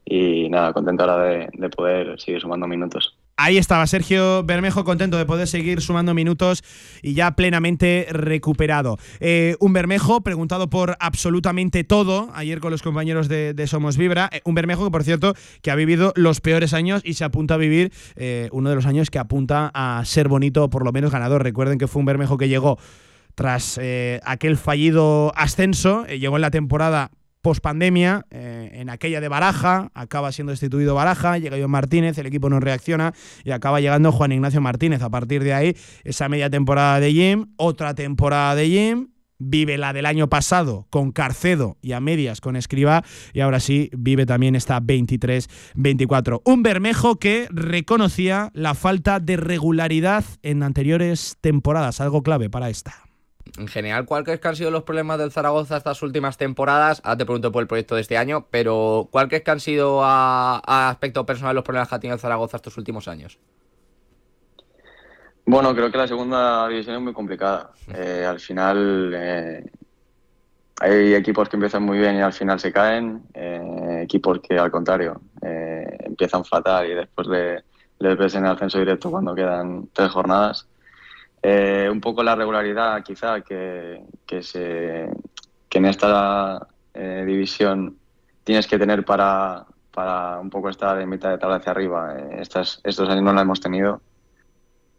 y 0.04 0.50
nada, 0.50 0.74
contento 0.74 1.04
ahora 1.04 1.24
de, 1.24 1.48
de 1.50 1.70
poder 1.70 2.20
seguir 2.20 2.42
sumando 2.42 2.66
minutos. 2.66 3.16
Ahí 3.38 3.58
estaba 3.58 3.86
Sergio 3.86 4.44
Bermejo, 4.44 4.82
contento 4.82 5.18
de 5.18 5.26
poder 5.26 5.46
seguir 5.46 5.82
sumando 5.82 6.14
minutos 6.14 6.64
y 7.02 7.12
ya 7.12 7.32
plenamente 7.32 8.06
recuperado. 8.08 8.96
Eh, 9.20 9.56
un 9.60 9.74
Bermejo 9.74 10.22
preguntado 10.22 10.70
por 10.70 10.96
absolutamente 11.00 11.84
todo 11.84 12.30
ayer 12.32 12.60
con 12.60 12.70
los 12.70 12.80
compañeros 12.80 13.28
de, 13.28 13.66
Somos 13.66 13.98
Vibra. 13.98 14.30
Eh, 14.32 14.40
un 14.44 14.54
Bermejo 14.54 14.86
que, 14.86 14.90
por 14.90 15.04
cierto, 15.04 15.34
que 15.60 15.70
ha 15.70 15.74
vivido 15.74 16.14
los 16.16 16.40
peores 16.40 16.72
años 16.72 17.02
y 17.04 17.12
se 17.12 17.24
apunta 17.24 17.54
a 17.54 17.58
vivir 17.58 17.92
eh, 18.14 18.48
uno 18.52 18.70
de 18.70 18.74
los 18.74 18.86
años 18.86 19.10
que 19.10 19.18
apunta 19.18 19.70
a 19.74 20.02
ser 20.06 20.28
bonito, 20.28 20.70
por 20.70 20.82
lo 20.82 20.92
menos 20.92 21.10
ganador. 21.10 21.42
Recuerden 21.42 21.76
que 21.76 21.88
fue 21.88 22.00
un 22.00 22.06
Bermejo 22.06 22.38
que 22.38 22.48
llegó 22.48 22.78
tras 23.34 23.78
aquel 24.24 24.56
fallido 24.56 25.30
ascenso, 25.36 26.06
llegó 26.06 26.36
en 26.36 26.40
la 26.40 26.50
temporada 26.50 27.10
post 27.46 27.62
pandemia, 27.62 28.26
eh, 28.32 28.70
en 28.72 28.90
aquella 28.90 29.20
de 29.20 29.28
Baraja, 29.28 29.92
acaba 29.94 30.32
siendo 30.32 30.50
destituido 30.50 30.96
Baraja, 30.96 31.38
llega 31.38 31.56
Iván 31.56 31.70
Martínez, 31.70 32.18
el 32.18 32.26
equipo 32.26 32.50
no 32.50 32.58
reacciona 32.58 33.14
y 33.44 33.52
acaba 33.52 33.80
llegando 33.80 34.10
Juan 34.10 34.32
Ignacio 34.32 34.60
Martínez. 34.60 35.00
A 35.02 35.10
partir 35.10 35.44
de 35.44 35.54
ahí, 35.54 35.76
esa 36.02 36.28
media 36.28 36.50
temporada 36.50 36.98
de 36.98 37.12
Jim, 37.12 37.52
otra 37.56 37.94
temporada 37.94 38.56
de 38.56 38.66
Jim, 38.66 39.08
vive 39.38 39.78
la 39.78 39.92
del 39.92 40.06
año 40.06 40.28
pasado 40.28 40.88
con 40.90 41.12
Carcedo 41.12 41.76
y 41.82 41.92
a 41.92 42.00
medias 42.00 42.40
con 42.40 42.56
Escriba 42.56 43.04
y 43.32 43.38
ahora 43.38 43.60
sí 43.60 43.90
vive 43.96 44.26
también 44.26 44.56
esta 44.56 44.80
23-24. 44.80 46.42
Un 46.44 46.64
Bermejo 46.64 47.20
que 47.20 47.46
reconocía 47.52 48.50
la 48.54 48.74
falta 48.74 49.20
de 49.20 49.36
regularidad 49.36 50.24
en 50.42 50.64
anteriores 50.64 51.36
temporadas, 51.40 52.00
algo 52.00 52.24
clave 52.24 52.50
para 52.50 52.70
esta. 52.70 53.05
En 53.58 53.68
general, 53.68 54.04
¿cuáles 54.04 54.44
han 54.44 54.56
sido 54.56 54.70
los 54.70 54.82
problemas 54.82 55.18
del 55.18 55.30
Zaragoza 55.30 55.76
estas 55.76 56.02
últimas 56.02 56.36
temporadas? 56.36 57.00
Ahora 57.04 57.18
te 57.18 57.24
pregunto 57.24 57.52
por 57.52 57.62
el 57.62 57.68
proyecto 57.68 57.94
de 57.94 58.00
este 58.00 58.16
año, 58.16 58.46
pero 58.50 59.08
¿cuáles 59.10 59.42
que 59.42 59.50
han 59.50 59.60
sido 59.60 60.02
a, 60.02 60.90
aspecto 60.90 61.24
personal 61.24 61.54
los 61.54 61.64
problemas 61.64 61.88
que 61.88 61.94
ha 61.94 62.00
tenido 62.00 62.14
el 62.14 62.20
Zaragoza 62.20 62.56
estos 62.56 62.76
últimos 62.76 63.08
años? 63.08 63.38
Bueno, 65.44 65.74
creo 65.74 65.90
que 65.92 65.98
la 65.98 66.08
segunda 66.08 66.68
división 66.68 66.96
es 66.96 67.02
muy 67.02 67.12
complicada. 67.12 67.70
Eh, 67.94 68.24
al 68.28 68.40
final 68.40 69.12
eh, 69.14 69.64
hay 70.80 71.14
equipos 71.14 71.48
que 71.48 71.56
empiezan 71.56 71.84
muy 71.84 71.98
bien 71.98 72.16
y 72.16 72.20
al 72.20 72.32
final 72.32 72.58
se 72.58 72.72
caen, 72.72 73.22
eh, 73.32 74.00
equipos 74.02 74.40
que 74.40 74.58
al 74.58 74.70
contrario 74.70 75.20
empiezan 75.40 76.44
fatal 76.44 76.90
y 76.90 76.94
después 76.94 77.28
le, 77.28 77.64
en 78.00 78.44
el 78.44 78.50
ascenso 78.50 78.78
directo 78.78 79.10
cuando 79.10 79.34
quedan 79.34 79.88
tres 79.92 80.10
jornadas. 80.10 80.66
Eh, 81.48 81.88
un 81.88 82.00
poco 82.00 82.24
la 82.24 82.34
regularidad 82.34 83.04
quizá 83.04 83.40
que, 83.40 84.02
que, 84.26 84.42
se, 84.42 85.08
que 85.68 85.78
en 85.78 85.84
esta 85.84 86.66
eh, 86.92 87.22
división 87.24 87.96
tienes 88.42 88.66
que 88.66 88.76
tener 88.76 89.04
para, 89.04 89.64
para 89.92 90.40
un 90.40 90.50
poco 90.50 90.70
estar 90.70 91.00
en 91.00 91.08
mitad 91.08 91.30
de 91.30 91.38
tabla 91.38 91.58
hacia 91.58 91.70
arriba. 91.70 92.18
Eh, 92.18 92.38
estas, 92.40 92.80
estos 92.82 93.08
años 93.08 93.22
no 93.22 93.32
la 93.32 93.42
hemos 93.42 93.60
tenido 93.60 94.02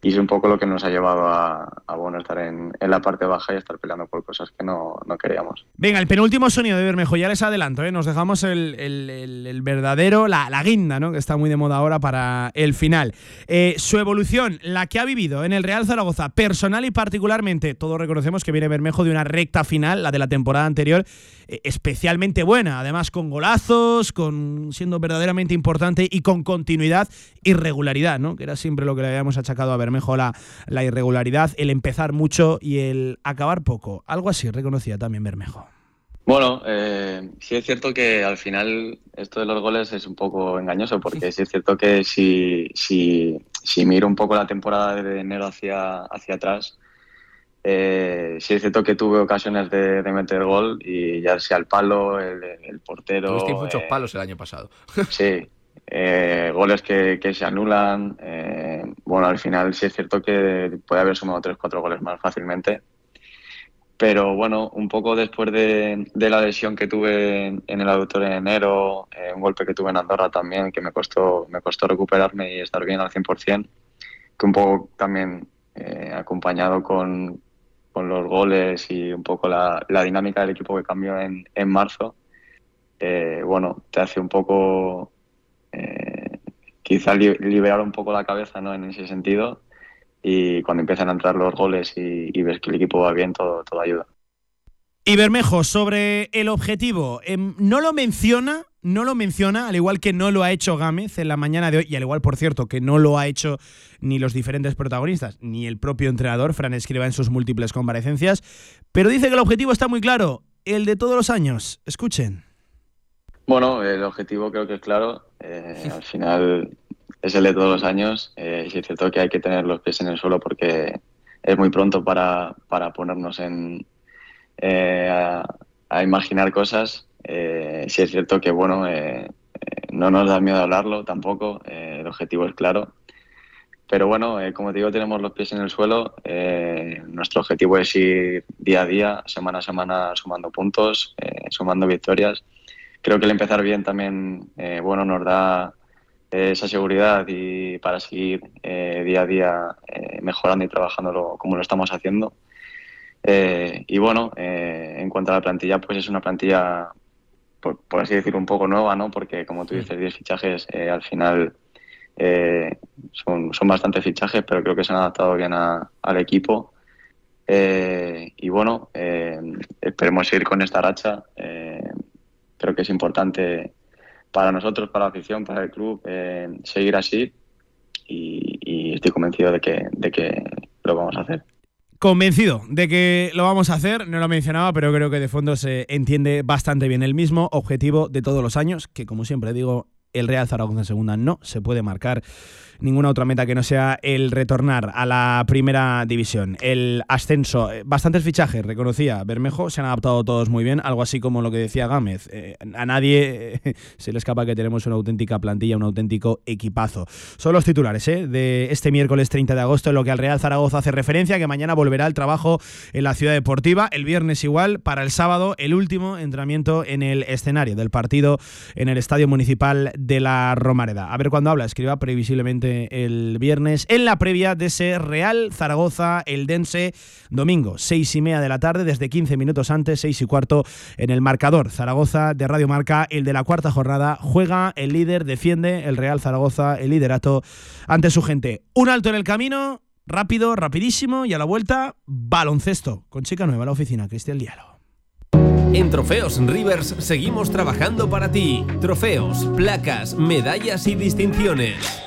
y 0.08 0.12
es 0.12 0.18
un 0.18 0.26
poco 0.26 0.48
lo 0.48 0.58
que 0.58 0.66
nos 0.66 0.86
ha 0.86 0.90
llevado 0.90 1.28
a, 1.28 1.84
bueno, 1.98 2.20
estar 2.20 2.38
en, 2.38 2.72
la 2.80 3.02
parte 3.02 3.26
baja 3.26 3.54
y 3.54 3.58
estar 3.58 3.78
peleando 3.78 4.08
por 4.08 4.24
cosas 4.24 4.52
que 4.58 4.64
no, 4.64 4.96
no 5.06 5.18
queríamos. 5.18 5.66
Venga, 5.76 6.00
el 6.00 6.08
penúltimo 6.08 6.50
sonido 6.50 6.78
de 6.78 6.86
Bermejo, 6.86 7.18
ya 7.18 7.28
les 7.28 7.42
adelanto, 7.42 7.84
¿eh? 7.84 7.92
nos 7.92 8.06
dejamos 8.06 8.44
el, 8.44 8.80
el 8.80 9.62
verdadero, 9.64 10.30
la, 10.30 10.50
la, 10.50 10.64
guinda, 10.64 11.02
¿no? 11.02 11.12
que 11.12 11.18
está 11.18 11.36
muy 11.36 11.50
de 11.50 11.58
moda 11.58 11.76
ahora 11.76 12.00
para 12.00 12.52
el 12.54 12.74
final. 12.74 13.14
Eh, 13.48 13.76
su 13.80 14.00
evolución, 14.00 14.60
la 14.64 14.88
que 14.88 15.00
ha 15.00 15.04
vivido 15.04 15.44
en 15.44 15.52
el 15.52 15.64
Real 15.64 15.86
Zaragoza, 15.86 16.30
personal 16.30 16.86
y 16.86 16.92
particularmente, 16.92 17.76
todos 17.76 18.00
reconocemos 18.00 18.46
que 18.46 18.54
viene 18.54 18.70
Bermejo 18.70 19.04
de 19.04 19.12
una 19.12 19.26
recta 19.26 19.66
final, 19.66 20.04
la 20.04 20.12
de 20.12 20.20
la 20.20 20.28
temporada 20.28 20.68
anterior, 20.68 21.04
eh, 21.50 21.60
especialmente 21.66 22.44
buena, 22.44 22.80
además 22.80 23.12
con 23.12 23.30
golazos, 23.30 24.14
con 24.14 24.70
siendo 24.72 25.00
verdaderamente 25.00 25.54
importante 25.54 26.08
y 26.10 26.22
con 26.22 26.44
continuidad 26.44 27.10
y 27.44 27.54
regularidad, 27.54 28.20
¿no? 28.20 28.36
que 28.36 28.44
era 28.44 28.56
siempre 28.56 28.86
lo 28.86 28.96
que 28.96 29.02
le 29.02 29.08
habíamos 29.10 29.38
achacado 29.38 29.72
a 29.72 29.78
Bermejo, 29.78 29.97
la, 30.18 30.34
la 30.68 30.84
irregularidad, 30.84 31.52
el 31.58 31.70
empezar 31.70 32.14
mucho 32.14 32.60
y 32.62 32.80
el 32.80 33.20
acabar 33.24 33.64
poco. 33.64 34.04
Algo 34.08 34.30
así 34.30 34.50
reconocía 34.52 34.98
también 34.98 35.24
Bermejo. 35.24 35.68
Bueno, 36.28 36.62
eh, 36.66 37.32
sí 37.40 37.56
es 37.56 37.66
cierto 37.66 37.94
que 37.94 38.22
al 38.22 38.36
final 38.36 39.00
esto 39.16 39.40
de 39.40 39.46
los 39.46 39.62
goles 39.62 39.94
es 39.94 40.06
un 40.06 40.14
poco 40.14 40.60
engañoso, 40.60 41.00
porque 41.00 41.32
sí 41.32 41.44
es 41.44 41.50
cierto 41.50 41.78
que 41.78 42.04
si, 42.04 42.70
si, 42.76 43.40
si 43.64 43.86
miro 43.86 44.08
un 44.08 44.16
poco 44.16 44.36
la 44.36 44.46
temporada 44.46 45.02
de 45.02 45.22
enero 45.22 45.46
hacia, 45.46 46.02
hacia 46.02 46.36
atrás, 46.36 46.78
eh, 47.64 48.38
sí 48.42 48.56
es 48.56 48.62
cierto 48.62 48.84
que 48.84 48.96
tuve 48.96 49.20
ocasiones 49.20 49.70
de, 49.70 50.04
de, 50.04 50.12
meter 50.12 50.44
gol 50.44 50.80
y 50.84 51.22
ya 51.22 51.40
sea 51.40 51.56
el 51.56 51.66
palo, 51.66 52.20
el, 52.20 52.44
el 52.44 52.80
portero. 52.82 53.30
Tuviste 53.30 53.54
muchos 53.54 53.84
eh, 53.84 53.88
palos 53.90 54.14
el 54.14 54.20
año 54.20 54.36
pasado. 54.36 54.70
sí, 55.10 55.48
eh, 55.90 56.52
goles 56.54 56.82
que, 56.82 57.20
se 57.34 57.46
anulan. 57.46 58.18
Eh, 58.20 58.84
bueno, 59.06 59.28
al 59.28 59.40
final 59.40 59.74
sí 59.74 59.86
es 59.86 59.94
cierto 59.94 60.22
que 60.22 60.80
puede 60.86 61.02
haber 61.02 61.16
sumado 61.16 61.42
3-4 61.42 61.82
goles 61.82 62.02
más 62.02 62.20
fácilmente. 62.20 62.82
Pero 63.96 64.36
bueno, 64.36 64.70
un 64.74 64.90
poco 64.90 65.16
después 65.16 65.52
de, 65.52 66.12
la 66.14 66.42
lesión 66.42 66.76
que 66.76 66.88
tuve 66.88 67.48
en, 67.48 67.64
el 67.82 67.90
aductor 67.90 68.22
en 68.24 68.34
enero, 68.34 69.08
eh, 69.12 69.32
un 69.34 69.42
golpe 69.42 69.66
que 69.66 69.74
tuve 69.74 69.90
en 69.90 69.98
Andorra 69.98 70.30
también, 70.30 70.72
que 70.72 70.82
me 70.82 70.92
costó, 70.92 71.48
me 71.50 71.62
costó 71.62 71.88
recuperarme 71.88 72.56
y 72.56 72.60
estar 72.60 72.86
bien 72.86 73.00
al 73.00 73.10
100%, 73.10 73.68
que 74.38 74.46
un 74.46 74.52
poco 74.52 74.90
también 74.98 75.48
acompañado 76.14 76.82
con, 76.84 77.42
los 77.96 78.28
goles 78.28 78.92
y 78.92 79.12
un 79.12 79.24
poco 79.24 79.48
la, 79.48 79.84
dinámica 80.04 80.42
del 80.42 80.52
equipo 80.52 80.76
que 80.78 80.84
cambió 80.84 81.20
en, 81.20 81.70
marzo, 81.70 82.16
bueno, 83.44 83.84
te 83.90 84.02
hace 84.02 84.20
un 84.20 84.30
poco 84.30 85.12
eh, 85.72 86.40
quizá 86.84 87.16
li 87.16 87.36
liberar 87.40 87.82
un 87.82 87.92
poco 87.92 88.14
la 88.14 88.24
cabeza 88.24 88.62
¿no? 88.62 88.74
en 88.74 88.86
ese 88.86 89.08
sentido 89.08 89.62
y 90.24 90.62
cuando 90.64 90.82
empiezan 90.82 91.10
a 91.10 91.14
entrar 91.14 91.36
los 91.36 91.54
goles 91.54 91.94
y, 91.96 92.42
ves 92.42 92.60
que 92.60 92.70
el 92.70 92.76
equipo 92.76 93.00
va 93.00 93.14
bien, 93.14 93.34
todo, 93.34 93.64
ayuda. 93.82 94.06
Y 95.06 95.16
Bermejo, 95.16 95.64
sobre 95.64 96.30
el 96.34 96.50
objetivo, 96.50 97.22
eh, 97.26 97.38
no 97.38 97.80
lo 97.80 97.94
menciona, 97.94 98.64
no 98.82 99.06
lo 99.06 99.16
menciona, 99.16 99.70
al 99.70 99.76
igual 99.78 100.02
que 100.02 100.12
no 100.12 100.32
lo 100.32 100.44
ha 100.44 100.52
hecho 100.52 100.76
Gámez 100.76 101.18
en 101.18 101.30
la 101.30 101.38
mañana 101.38 101.72
de 101.72 101.78
hoy, 101.78 101.88
y 101.88 101.96
al 101.96 102.02
igual, 102.02 102.20
por 102.20 102.36
cierto, 102.36 102.66
que 102.66 102.82
no 102.82 102.98
lo 102.98 103.18
ha 103.18 103.28
hecho 103.28 103.58
ni 104.02 104.20
los 104.20 104.34
diferentes 104.34 104.76
protagonistas, 104.76 105.38
ni 105.40 105.66
el 105.66 105.78
propio 105.78 106.10
entrenador, 106.10 106.54
Fran 106.54 106.74
Escriba, 106.74 107.06
en 107.06 107.14
sus 107.14 107.30
múltiples 107.30 107.72
comparecencias, 107.72 108.44
pero 108.92 109.10
dice 109.10 109.28
que 109.28 109.36
el 109.36 109.40
objetivo 109.40 109.72
está 109.72 109.88
muy 109.88 110.02
claro, 110.02 110.44
el 110.66 110.84
de 110.84 110.98
todos 110.98 111.16
los 111.16 111.30
años. 111.30 111.80
Escuchen. 111.86 112.47
Bueno, 113.48 113.82
el 113.82 114.04
objetivo 114.04 114.52
creo 114.52 114.68
que 114.68 114.74
es 114.74 114.82
claro. 114.82 115.24
Eh, 115.40 115.90
al 115.90 116.04
final 116.04 116.70
es 117.22 117.34
el 117.34 117.46
de 117.46 117.54
todos 117.54 117.72
los 117.72 117.84
años. 117.86 118.34
Eh, 118.36 118.66
es 118.68 118.74
cierto 118.86 119.10
que 119.10 119.22
hay 119.22 119.30
que 119.30 119.40
tener 119.40 119.66
los 119.66 119.80
pies 119.80 120.02
en 120.02 120.10
el 120.10 120.18
suelo 120.18 120.38
porque 120.38 121.00
es 121.44 121.58
muy 121.58 121.70
pronto 121.70 122.04
para, 122.04 122.54
para 122.68 122.92
ponernos 122.92 123.40
en, 123.40 123.86
eh, 124.58 125.08
a, 125.10 125.46
a, 125.88 126.04
imaginar 126.04 126.52
cosas. 126.52 127.08
Eh, 127.24 127.86
sí 127.88 128.02
es 128.02 128.12
cierto 128.12 128.42
que 128.42 128.52
bueno, 128.52 128.86
eh, 128.86 129.30
no 129.94 130.12
nos 130.12 130.28
da 130.28 130.42
miedo 130.42 130.58
hablarlo 130.58 131.06
tampoco. 131.06 131.62
el 131.66 132.06
objetivo 132.06 132.48
es 132.48 132.54
claro. 132.54 132.96
Pero 133.90 134.08
bueno, 134.08 134.40
como 134.54 134.74
te 134.74 134.80
digo, 134.80 134.92
tenemos 134.92 135.22
los 135.22 135.32
pies 135.32 135.54
en 135.54 135.62
el 135.62 135.70
suelo. 135.70 136.16
nuestro 137.08 137.40
objetivo 137.40 137.78
es 137.78 137.96
ir 137.96 138.44
día 138.58 138.82
a 138.82 138.86
día, 138.86 139.24
semana 139.26 139.60
a 139.60 139.62
semana, 139.62 140.12
sumando 140.16 140.52
puntos, 140.52 141.16
sumando 141.50 141.88
victorias 141.88 142.44
creo 143.08 143.20
que 143.20 143.26
el 143.26 143.32
empezar 143.32 143.64
bien 143.64 143.86
también 143.86 144.50
eh, 144.58 144.82
bueno 144.84 145.06
nos 145.06 145.24
da 145.24 145.74
eh, 146.30 146.52
esa 146.52 146.68
seguridad 146.68 147.24
y 147.26 147.78
para 147.78 148.02
seguir 148.02 148.42
eh, 148.62 149.02
día 149.06 149.22
a 149.22 149.26
día 149.26 149.76
mejorando 150.22 150.66
y 150.66 150.68
trabajando 150.68 151.38
como 151.40 151.56
lo 151.56 151.62
estamos 151.62 151.90
haciendo. 151.94 152.34
y 153.24 153.98
bueno, 153.98 154.32
en 154.36 155.10
cuanto 155.10 155.32
a 155.32 155.36
la 155.36 155.42
plantilla, 155.42 155.80
pues 155.80 156.00
es 156.00 156.10
una 156.10 156.20
plantilla, 156.20 156.90
por, 157.62 157.80
por, 157.88 158.02
así 158.02 158.14
decir, 158.14 158.36
un 158.36 158.46
poco 158.46 158.68
nueva, 158.68 158.94
¿no? 158.96 159.10
Porque 159.10 159.46
como 159.46 159.66
tú 159.66 159.76
dices, 159.76 159.98
10 159.98 160.16
fichajes 160.18 160.68
al 160.70 161.02
final 161.02 161.54
son, 163.14 163.54
son 163.54 163.68
bastantes 163.70 164.04
fichajes, 164.04 164.44
pero 164.44 164.62
creo 164.64 164.76
que 164.76 164.84
se 164.84 164.92
han 164.92 165.00
adaptado 165.00 165.36
bien 165.36 165.54
a, 165.54 165.90
al 166.02 166.18
equipo. 166.18 166.74
y 167.48 168.50
bueno, 168.50 168.90
esperemos 169.82 170.28
seguir 170.28 170.44
con 170.44 170.62
esta 170.62 170.82
racha 170.82 171.24
creo 172.58 172.76
que 172.76 172.82
es 172.82 172.90
importante 172.90 173.74
para 174.32 174.52
nosotros, 174.52 174.90
para 174.90 175.06
la 175.06 175.10
afición, 175.10 175.46
para 175.46 175.64
el 175.64 175.72
club, 175.72 176.02
eh, 176.06 176.60
seguir 176.64 176.96
así 176.96 177.32
y, 178.08 178.94
estoy 178.94 179.12
convencido 179.12 179.52
de 179.52 179.60
que, 179.60 179.88
de 179.92 180.12
que 180.12 180.44
lo 180.84 180.96
vamos 180.96 181.16
a 181.18 181.22
hacer. 181.22 181.44
Convencido 182.00 182.62
de 182.70 182.88
que 182.88 183.32
lo 183.36 183.44
vamos 183.44 183.70
a 183.70 183.76
hacer, 183.76 184.08
no 184.08 184.20
lo 184.20 184.28
mencionaba, 184.28 184.74
pero 184.74 184.92
creo 184.92 185.12
que 185.12 185.20
de 185.20 185.28
fondo 185.28 185.56
se 185.56 185.86
entiende 185.88 186.42
bastante 186.44 186.88
bien 186.88 187.04
el 187.04 187.14
mismo 187.14 187.48
objetivo 187.52 188.10
de 188.10 188.24
todos 188.24 188.42
los 188.42 188.58
años, 188.58 188.88
que 188.88 189.06
como 189.06 189.24
siempre 189.24 189.54
digo, 189.54 189.88
el 190.14 190.28
Real 190.28 190.48
Zaragoza 190.48 190.80
en 190.80 190.86
segunda 190.86 191.18
no 191.18 191.40
se 191.44 191.62
puede 191.62 191.84
marcar 191.84 192.24
ninguna 192.80 193.10
otra 193.10 193.26
meta 193.26 193.46
que 193.46 193.56
no 193.56 193.64
sea 193.64 194.00
el 194.02 194.32
retornar 194.32 194.92
a 194.94 195.06
la 195.06 195.44
primera 195.48 196.06
división. 196.08 196.58
El 196.62 197.04
ascenso, 197.08 197.72
eh, 197.72 197.84
bastantes 197.86 198.24
fichajes, 198.24 198.66
reconocía 198.66 199.24
Bermejo, 199.24 199.70
se 199.70 199.82
han 199.82 199.88
adaptado 199.88 200.24
todos 200.24 200.50
muy 200.50 200.64
bien, 200.64 200.82
algo 200.84 201.02
así 201.02 201.20
como 201.20 201.42
lo 201.42 201.52
que 201.52 201.58
decía 201.58 201.88
Gámez. 201.88 202.30
Eh, 202.32 202.56
a 202.76 202.86
nadie 202.86 203.62
eh, 203.64 203.74
se 203.98 204.12
le 204.12 204.18
escapa 204.18 204.46
que 204.46 204.56
tenemos 204.56 204.86
una 204.86 204.96
auténtica 204.96 205.40
plantilla, 205.40 205.78
un 205.78 205.84
auténtico 205.84 206.42
equipazo. 206.46 207.06
Son 207.38 207.54
los 207.54 207.66
titulares 207.66 208.08
¿eh? 208.08 208.28
de 208.28 208.68
este 208.72 208.92
miércoles 208.92 209.30
30 209.30 209.56
de 209.56 209.62
agosto, 209.62 209.90
en 209.90 209.96
lo 209.96 210.04
que 210.04 210.12
al 210.12 210.18
Real 210.18 210.40
Zaragoza 210.40 210.80
hace 210.80 210.92
referencia, 210.92 211.38
que 211.38 211.48
mañana 211.48 211.74
volverá 211.74 212.06
al 212.06 212.14
trabajo 212.14 212.60
en 212.94 213.04
la 213.04 213.14
ciudad 213.14 213.34
deportiva, 213.34 213.90
el 213.92 214.06
viernes 214.06 214.44
igual, 214.44 214.80
para 214.80 215.04
el 215.04 215.12
sábado 215.12 215.56
el 215.58 215.74
último 215.74 216.18
entrenamiento 216.18 216.84
en 216.86 217.04
el 217.04 217.24
escenario 217.24 217.76
del 217.76 217.90
partido 217.90 218.40
en 218.76 218.90
el 218.90 218.98
Estadio 218.98 219.28
Municipal 219.28 219.92
de 219.98 220.20
la 220.20 220.56
Romareda. 220.56 221.14
A 221.14 221.18
ver 221.18 221.30
cuándo 221.30 221.50
habla, 221.50 221.66
escriba 221.66 221.98
previsiblemente 221.98 222.67
el 222.68 223.38
viernes 223.40 223.86
en 223.90 224.06
la 224.06 224.18
previa 224.18 224.56
de 224.56 224.68
ese 224.68 225.00
Real 225.00 225.50
Zaragoza, 225.54 226.24
el 226.26 226.48
Dense, 226.48 226.94
domingo, 227.30 227.78
seis 227.78 228.16
y 228.16 228.22
media 228.22 228.40
de 228.40 228.50
la 228.50 228.60
tarde, 228.60 228.84
desde 228.84 229.10
15 229.10 229.38
minutos 229.38 229.72
antes, 229.72 230.02
seis 230.02 230.22
y 230.22 230.26
cuarto, 230.26 230.64
en 230.98 231.10
el 231.10 231.22
marcador 231.22 231.70
Zaragoza 231.72 232.34
de 232.34 232.48
Radio 232.48 232.68
Marca, 232.68 233.08
el 233.10 233.24
de 233.24 233.34
la 233.34 233.44
cuarta 233.44 233.72
jornada, 233.72 234.18
juega 234.20 234.74
el 234.76 234.94
líder, 234.94 235.26
defiende 235.26 235.86
el 235.86 235.98
Real 235.98 236.20
Zaragoza, 236.20 236.76
el 236.76 236.90
liderato 236.90 237.44
ante 237.88 238.10
su 238.10 238.22
gente. 238.22 238.64
Un 238.74 238.90
alto 238.90 239.10
en 239.10 239.16
el 239.16 239.24
camino, 239.24 239.82
rápido, 240.06 240.56
rapidísimo, 240.56 241.26
y 241.26 241.34
a 241.34 241.38
la 241.38 241.46
vuelta, 241.46 241.96
baloncesto, 242.06 243.06
con 243.10 243.24
chica 243.24 243.48
nueva 243.48 243.66
la 243.66 243.72
oficina, 243.72 244.08
Cristian 244.08 244.38
Dialo. 244.38 244.78
En 245.74 245.90
Trofeos 245.90 246.40
Rivers 246.40 246.96
seguimos 247.00 247.52
trabajando 247.52 248.10
para 248.10 248.32
ti. 248.32 248.66
Trofeos, 248.80 249.46
placas, 249.56 250.16
medallas 250.16 250.88
y 250.88 250.96
distinciones. 250.96 252.07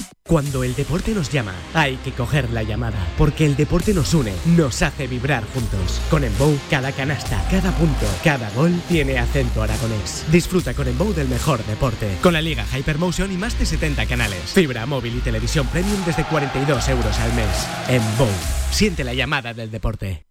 Cuando 0.31 0.63
el 0.63 0.73
deporte 0.75 1.11
nos 1.11 1.29
llama, 1.29 1.53
hay 1.73 1.97
que 1.97 2.13
coger 2.13 2.51
la 2.51 2.63
llamada, 2.63 3.05
porque 3.17 3.45
el 3.45 3.57
deporte 3.57 3.93
nos 3.93 4.13
une, 4.13 4.31
nos 4.45 4.81
hace 4.81 5.05
vibrar 5.05 5.43
juntos. 5.53 5.99
Con 6.09 6.23
Embow, 6.23 6.57
cada 6.69 6.93
canasta, 6.93 7.45
cada 7.51 7.69
punto, 7.73 8.05
cada 8.23 8.49
gol 8.51 8.71
tiene 8.87 9.19
acento 9.19 9.61
aragonés. 9.61 10.23
Disfruta 10.31 10.73
con 10.73 10.87
Embow 10.87 11.13
del 11.13 11.27
mejor 11.27 11.61
deporte, 11.65 12.15
con 12.23 12.31
la 12.31 12.41
liga 12.41 12.65
Hypermotion 12.65 13.29
y 13.29 13.35
más 13.35 13.59
de 13.59 13.65
70 13.65 14.05
canales, 14.05 14.53
fibra 14.53 14.85
móvil 14.85 15.17
y 15.17 15.19
televisión 15.19 15.67
premium 15.67 16.01
desde 16.05 16.23
42 16.23 16.87
euros 16.87 17.19
al 17.19 17.33
mes. 17.33 17.67
Embow, 17.89 18.29
siente 18.71 19.03
la 19.03 19.13
llamada 19.13 19.53
del 19.53 19.69
deporte. 19.69 20.30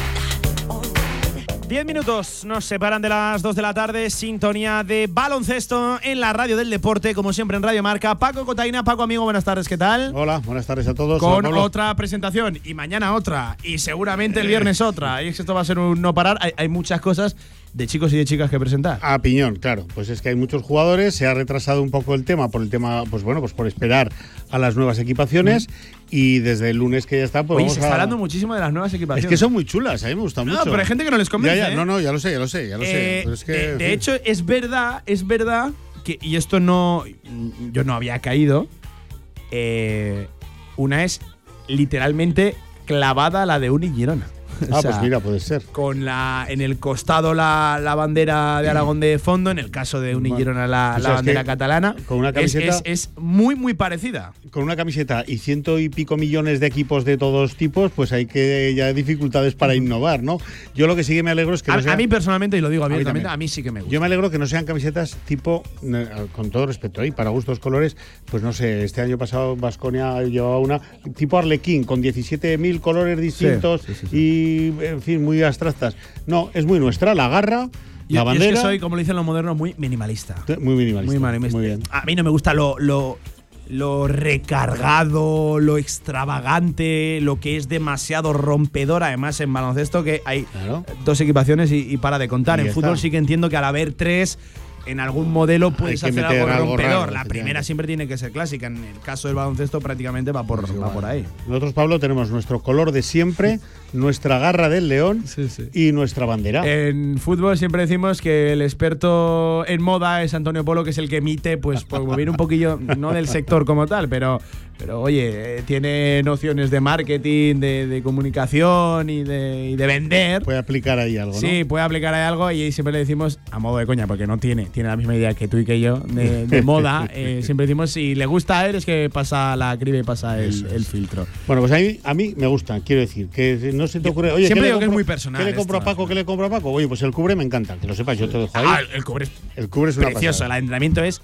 Diez 1.71 1.85
minutos 1.85 2.43
nos 2.43 2.65
separan 2.65 3.01
de 3.01 3.07
las 3.07 3.41
2 3.41 3.55
de 3.55 3.61
la 3.61 3.73
tarde. 3.73 4.09
Sintonía 4.09 4.83
de 4.83 5.07
baloncesto 5.09 6.01
en 6.03 6.19
la 6.19 6.33
radio 6.33 6.57
del 6.57 6.69
deporte, 6.69 7.15
como 7.15 7.31
siempre 7.31 7.55
en 7.55 7.63
Radio 7.63 7.81
Marca. 7.81 8.13
Paco 8.15 8.45
Cotaina, 8.45 8.83
Paco 8.83 9.03
amigo, 9.03 9.23
buenas 9.23 9.45
tardes, 9.45 9.69
¿qué 9.69 9.77
tal? 9.77 10.11
Hola, 10.13 10.39
buenas 10.39 10.67
tardes 10.67 10.85
a 10.89 10.93
todos. 10.93 11.21
Con 11.21 11.45
otra 11.45 11.95
presentación 11.95 12.59
y 12.65 12.73
mañana 12.73 13.13
otra 13.13 13.55
y 13.63 13.77
seguramente 13.77 14.41
el 14.41 14.47
viernes 14.47 14.81
otra. 14.81 15.23
Y 15.23 15.29
esto 15.29 15.53
va 15.53 15.61
a 15.61 15.63
ser 15.63 15.79
un 15.79 16.01
no 16.01 16.13
parar. 16.13 16.37
Hay, 16.41 16.51
hay 16.57 16.67
muchas 16.67 16.99
cosas 16.99 17.37
de 17.73 17.87
chicos 17.87 18.11
y 18.13 18.17
de 18.17 18.25
chicas 18.25 18.49
que 18.49 18.59
presentar. 18.59 18.99
A 19.01 19.19
piñón, 19.21 19.55
claro. 19.55 19.85
Pues 19.95 20.09
es 20.09 20.21
que 20.21 20.29
hay 20.29 20.35
muchos 20.35 20.61
jugadores, 20.61 21.15
se 21.15 21.25
ha 21.25 21.33
retrasado 21.33 21.81
un 21.81 21.89
poco 21.89 22.13
el 22.15 22.25
tema 22.25 22.49
por 22.49 22.61
el 22.61 22.69
tema, 22.69 23.03
pues 23.09 23.23
bueno, 23.23 23.39
pues 23.39 23.53
por 23.53 23.65
esperar 23.67 24.11
a 24.49 24.57
las 24.57 24.75
nuevas 24.75 24.99
equipaciones 24.99 25.67
y 26.09 26.39
desde 26.39 26.69
el 26.71 26.77
lunes 26.77 27.05
que 27.05 27.17
ya 27.19 27.23
está, 27.23 27.43
pues 27.43 27.55
Oye, 27.57 27.63
vamos 27.65 27.73
se 27.75 27.79
está 27.79 27.89
a- 27.89 27.93
hablando 27.93 28.17
muchísimo 28.17 28.53
de 28.53 28.59
las 28.59 28.73
nuevas 28.73 28.91
Es 28.91 28.95
equipaciones. 28.97 29.29
que 29.29 29.37
son 29.37 29.53
muy 29.53 29.63
chulas, 29.63 30.03
a 30.03 30.09
mí 30.09 30.15
me 30.15 30.21
gustan 30.21 30.45
No, 30.47 30.53
mucho. 30.53 30.65
pero 30.65 30.79
hay 30.79 30.85
gente 30.85 31.05
que 31.05 31.11
no 31.11 31.17
les 31.17 31.29
convence, 31.29 31.57
Ya, 31.57 31.67
ya, 31.67 31.73
¿eh? 31.73 31.75
No, 31.77 31.85
no, 31.85 32.01
ya 32.01 32.11
lo 32.11 32.19
sé, 32.19 32.31
ya 32.33 32.39
lo 32.39 32.47
sé, 32.49 32.67
ya 32.67 32.77
lo 32.77 32.83
sé. 32.83 33.19
Eh, 33.19 33.21
Pero 33.23 33.33
es 33.35 33.43
que, 33.45 33.51
de, 33.53 33.75
de 33.77 33.93
hecho, 33.93 34.13
es 34.25 34.45
verdad, 34.45 35.03
es 35.05 35.25
verdad 35.25 35.71
que, 36.03 36.19
y 36.21 36.35
esto 36.35 36.59
no, 36.59 37.05
yo 37.71 37.83
no 37.85 37.93
había 37.93 38.19
caído, 38.19 38.67
eh, 39.51 40.27
una 40.75 41.03
es 41.03 41.21
literalmente 41.67 42.55
clavada 42.85 43.43
a 43.43 43.45
la 43.45 43.59
de 43.59 43.69
Uni 43.69 43.89
Girona. 43.93 44.27
O 44.71 44.75
Ah, 44.75 44.81
sea, 44.81 44.91
pues 44.91 45.03
mira, 45.03 45.19
puede 45.19 45.39
ser. 45.39 45.61
Con 45.71 46.05
la, 46.05 46.45
en 46.49 46.61
el 46.61 46.77
costado 46.77 47.33
la, 47.33 47.79
la 47.81 47.95
bandera 47.95 48.61
de 48.61 48.69
Aragón 48.69 48.99
de 48.99 49.19
fondo, 49.19 49.51
en 49.51 49.59
el 49.59 49.71
caso 49.71 49.99
de 49.99 50.15
Uni 50.15 50.29
Bueno, 50.29 50.37
Girona 50.37 50.67
la, 50.67 50.97
la 50.99 51.09
bandera 51.11 51.43
catalana. 51.43 51.95
con 52.07 52.19
una 52.19 52.31
camiseta- 52.31 52.81
es, 52.83 53.07
es 53.07 53.09
muy, 53.17 53.55
muy 53.55 53.73
parecida. 53.73 54.33
Con 54.51 54.63
una 54.63 54.75
camiseta 54.75 55.23
y 55.27 55.37
ciento 55.39 55.79
y 55.79 55.89
pico 55.89 56.17
millones 56.17 56.59
de 56.59 56.67
equipos 56.67 57.05
de 57.05 57.17
todos 57.17 57.55
tipos, 57.55 57.91
pues 57.95 58.11
hay 58.11 58.25
que 58.25 58.73
ya 58.75 58.85
hay 58.85 58.93
dificultades 58.93 59.55
para 59.55 59.75
innovar, 59.75 60.23
¿no? 60.23 60.37
Yo 60.75 60.87
lo 60.87 60.95
que 60.95 61.03
sí 61.03 61.13
que 61.15 61.23
me 61.23 61.31
alegro 61.31 61.53
es 61.53 61.63
que 61.63 61.71
A, 61.71 61.77
no 61.77 61.81
sea- 61.83 61.93
a 61.93 61.97
mí 61.97 62.07
personalmente, 62.07 62.57
y 62.57 62.61
lo 62.61 62.69
digo 62.69 62.83
A 62.85 62.87
mí 62.89 62.93
abiertamente, 62.95 63.27
a 63.29 63.37
mí, 63.37 63.47
sí 63.47 63.63
que 63.63 63.71
me 63.71 63.81
gusta. 63.81 63.91
Yo 63.93 63.99
me 63.99 64.05
alegro 64.05 64.29
que 64.29 64.37
no 64.39 64.45
sean 64.47 64.65
camisetas 64.65 65.17
tipo, 65.25 65.63
eh, 65.83 66.07
con 66.33 66.51
todo 66.51 66.65
respeto, 66.67 67.01
ahí 67.01 67.11
para 67.11 67.29
gustos 67.29 67.59
colores, 67.59 67.95
pues 68.29 68.43
no 68.43 68.53
sé, 68.53 68.83
este 68.83 69.01
año 69.01 69.17
pasado 69.17 69.55
Vasconia 69.55 70.21
llevaba 70.23 70.59
una 70.59 70.79
tipo 71.15 71.37
Arlequín, 71.37 71.83
con 71.83 72.01
17.000 72.03 72.79
colores 72.81 73.19
distintos 73.19 73.81
sí, 73.81 73.93
sí, 73.93 74.07
sí. 74.09 74.17
y, 74.17 74.50
en 74.81 75.01
fin, 75.01 75.23
muy 75.23 75.41
abstractas. 75.43 75.95
No, 76.27 76.49
es 76.53 76.65
muy 76.65 76.79
nuestra, 76.79 77.13
la 77.15 77.27
garra, 77.27 77.69
Yo- 78.07 78.15
la 78.15 78.19
yo 78.21 78.25
bandera. 78.25 78.51
es 78.51 78.55
que 78.59 78.61
soy, 78.61 78.79
como 78.79 78.97
dicen 78.97 79.15
los 79.15 79.25
modernos, 79.25 79.55
muy 79.57 79.73
minimalista. 79.77 80.35
Muy 80.59 80.75
minimalista. 80.75 81.01
Muy 81.05 81.19
minimalista. 81.19 81.57
Muy 81.57 81.65
bien. 81.67 81.83
A 81.91 82.03
mí 82.05 82.15
no 82.15 82.23
me 82.23 82.29
gusta 82.29 82.53
lo, 82.53 82.75
lo, 82.79 83.17
lo 83.69 84.07
recargado, 84.07 85.59
lo 85.59 85.77
extravagante, 85.77 87.19
lo 87.21 87.39
que 87.39 87.57
es 87.57 87.67
demasiado 87.69 88.33
rompedor. 88.33 89.03
Además, 89.03 89.39
en 89.41 89.51
baloncesto 89.53 90.03
que 90.03 90.21
hay 90.25 90.45
dos 91.05 91.19
equipaciones 91.21 91.71
y, 91.71 91.87
y 91.91 91.97
para 91.97 92.19
de 92.19 92.27
contar. 92.27 92.59
Y 92.59 92.67
en 92.67 92.73
fútbol 92.73 92.91
está. 92.93 93.01
sí 93.03 93.11
que 93.11 93.17
entiendo 93.17 93.49
que 93.49 93.57
al 93.57 93.63
haber 93.63 93.93
tres, 93.93 94.37
en 94.85 94.99
algún 94.99 95.31
modelo 95.31 95.71
puedes 95.71 96.03
hacer 96.03 96.25
algo 96.25 96.47
algo 96.51 96.65
rompedor. 96.75 96.91
raro, 97.07 97.11
la 97.11 97.25
primera 97.25 97.63
siempre 97.63 97.87
tiene 97.87 98.07
que 98.07 98.17
ser 98.17 98.31
clásica. 98.31 98.67
En 98.67 98.77
el 98.83 98.99
caso 98.99 99.27
del 99.27 99.35
baloncesto 99.35 99.79
prácticamente 99.79 100.31
va 100.31 100.43
por, 100.43 100.63
va 100.81 100.91
por 100.93 101.05
ahí. 101.05 101.25
Nosotros, 101.47 101.73
Pablo, 101.73 101.99
tenemos 101.99 102.29
nuestro 102.29 102.59
color 102.61 102.91
de 102.91 103.01
siempre, 103.03 103.59
nuestra 103.93 104.39
garra 104.39 104.69
del 104.69 104.87
león 104.87 105.23
y 105.73 105.91
nuestra 105.91 106.25
bandera. 106.25 106.65
En 106.65 107.17
fútbol 107.17 107.57
siempre 107.57 107.81
decimos 107.81 108.21
que 108.21 108.53
el 108.53 108.61
experto 108.61 109.65
en 109.67 109.81
moda 109.81 110.23
es 110.23 110.33
Antonio 110.33 110.63
Polo, 110.63 110.83
que 110.83 110.91
es 110.91 110.97
el 110.97 111.09
que 111.09 111.17
emite, 111.17 111.57
pues, 111.57 111.83
pues 111.83 112.03
viene 112.15 112.31
un 112.31 112.37
poquillo, 112.37 112.79
no 112.97 113.11
del 113.13 113.27
sector 113.27 113.65
como 113.65 113.87
tal, 113.87 114.09
pero, 114.09 114.39
pero 114.77 115.01
oye, 115.01 115.63
tiene 115.65 116.21
nociones 116.23 116.71
de 116.71 116.79
marketing, 116.79 117.55
de, 117.55 117.87
de 117.87 118.01
comunicación 118.01 119.09
y 119.09 119.23
de, 119.23 119.71
y 119.71 119.75
de 119.75 119.87
vender. 119.87 120.41
Puede 120.43 120.57
aplicar 120.59 120.99
ahí 120.99 121.17
algo, 121.17 121.33
¿no? 121.33 121.39
Sí, 121.39 121.63
puede 121.63 121.83
aplicar 121.83 122.13
ahí 122.13 122.23
algo 122.23 122.51
y 122.51 122.71
siempre 122.71 122.93
le 122.93 122.99
decimos, 122.99 123.39
a 123.51 123.59
modo 123.59 123.77
de 123.77 123.85
coña, 123.85 124.07
porque 124.07 124.27
no 124.27 124.37
tiene, 124.37 124.65
tiene 124.65 124.89
la 124.89 124.97
misma 124.97 125.15
idea 125.15 125.33
que 125.33 125.47
tú 125.47 125.57
y 125.57 125.65
que 125.65 125.79
yo 125.79 125.97
de, 125.97 126.47
de 126.47 126.61
moda, 126.63 127.09
eh, 127.13 127.41
siempre 127.43 127.65
decimos, 127.65 127.91
si 127.91 128.15
le 128.15 128.25
gusta 128.25 128.59
a 128.59 128.69
él 128.69 128.75
es 128.75 128.85
que 128.85 129.09
pasa 129.11 129.55
la 129.55 129.77
criba 129.77 129.97
y 129.97 130.03
pasa 130.03 130.39
el, 130.39 130.65
el 130.67 130.85
filtro. 130.85 131.27
Bueno, 131.47 131.61
pues 131.61 131.71
a 131.71 131.77
mí, 131.77 131.99
a 132.03 132.13
mí 132.13 132.33
me 132.37 132.47
gusta, 132.47 132.79
quiero 132.79 133.01
decir, 133.01 133.27
que 133.27 133.71
no 133.73 133.80
se 133.87 133.99
te 133.99 134.09
ocurre. 134.09 134.31
Oye, 134.31 134.47
siempre 134.47 134.55
¿qué 134.55 134.61
le 134.61 134.67
digo 134.67 134.79
que 134.79 134.85
es 134.85 134.89
compro- 134.89 134.93
muy 134.93 135.03
personal 135.03 135.43
¿Qué 135.43 135.49
le 135.51 135.55
compro 135.55 135.77
a 135.77 135.79
esto, 135.79 135.91
Paco? 135.91 136.07
¿Qué 136.07 136.15
le 136.15 136.25
compro 136.25 136.45
a 136.47 136.49
Paco? 136.49 136.71
Oye, 136.71 136.87
pues 136.87 137.01
el 137.01 137.11
cubre 137.11 137.35
me 137.35 137.43
encanta, 137.43 137.77
que 137.77 137.87
lo 137.87 137.95
sepas, 137.95 138.17
yo 138.17 138.27
te 138.29 138.37
dejo 138.37 138.57
ahí. 138.57 138.65
Ah, 138.67 138.79
el 138.93 139.03
cubre 139.03 139.25
es 139.25 139.31
el 139.55 139.69
cubre 139.69 139.91
es 139.91 139.97
una 139.97 140.07
precioso. 140.07 140.39
pasada. 140.39 140.55
El 140.57 140.63
entrenamiento 140.63 141.03
es. 141.03 141.21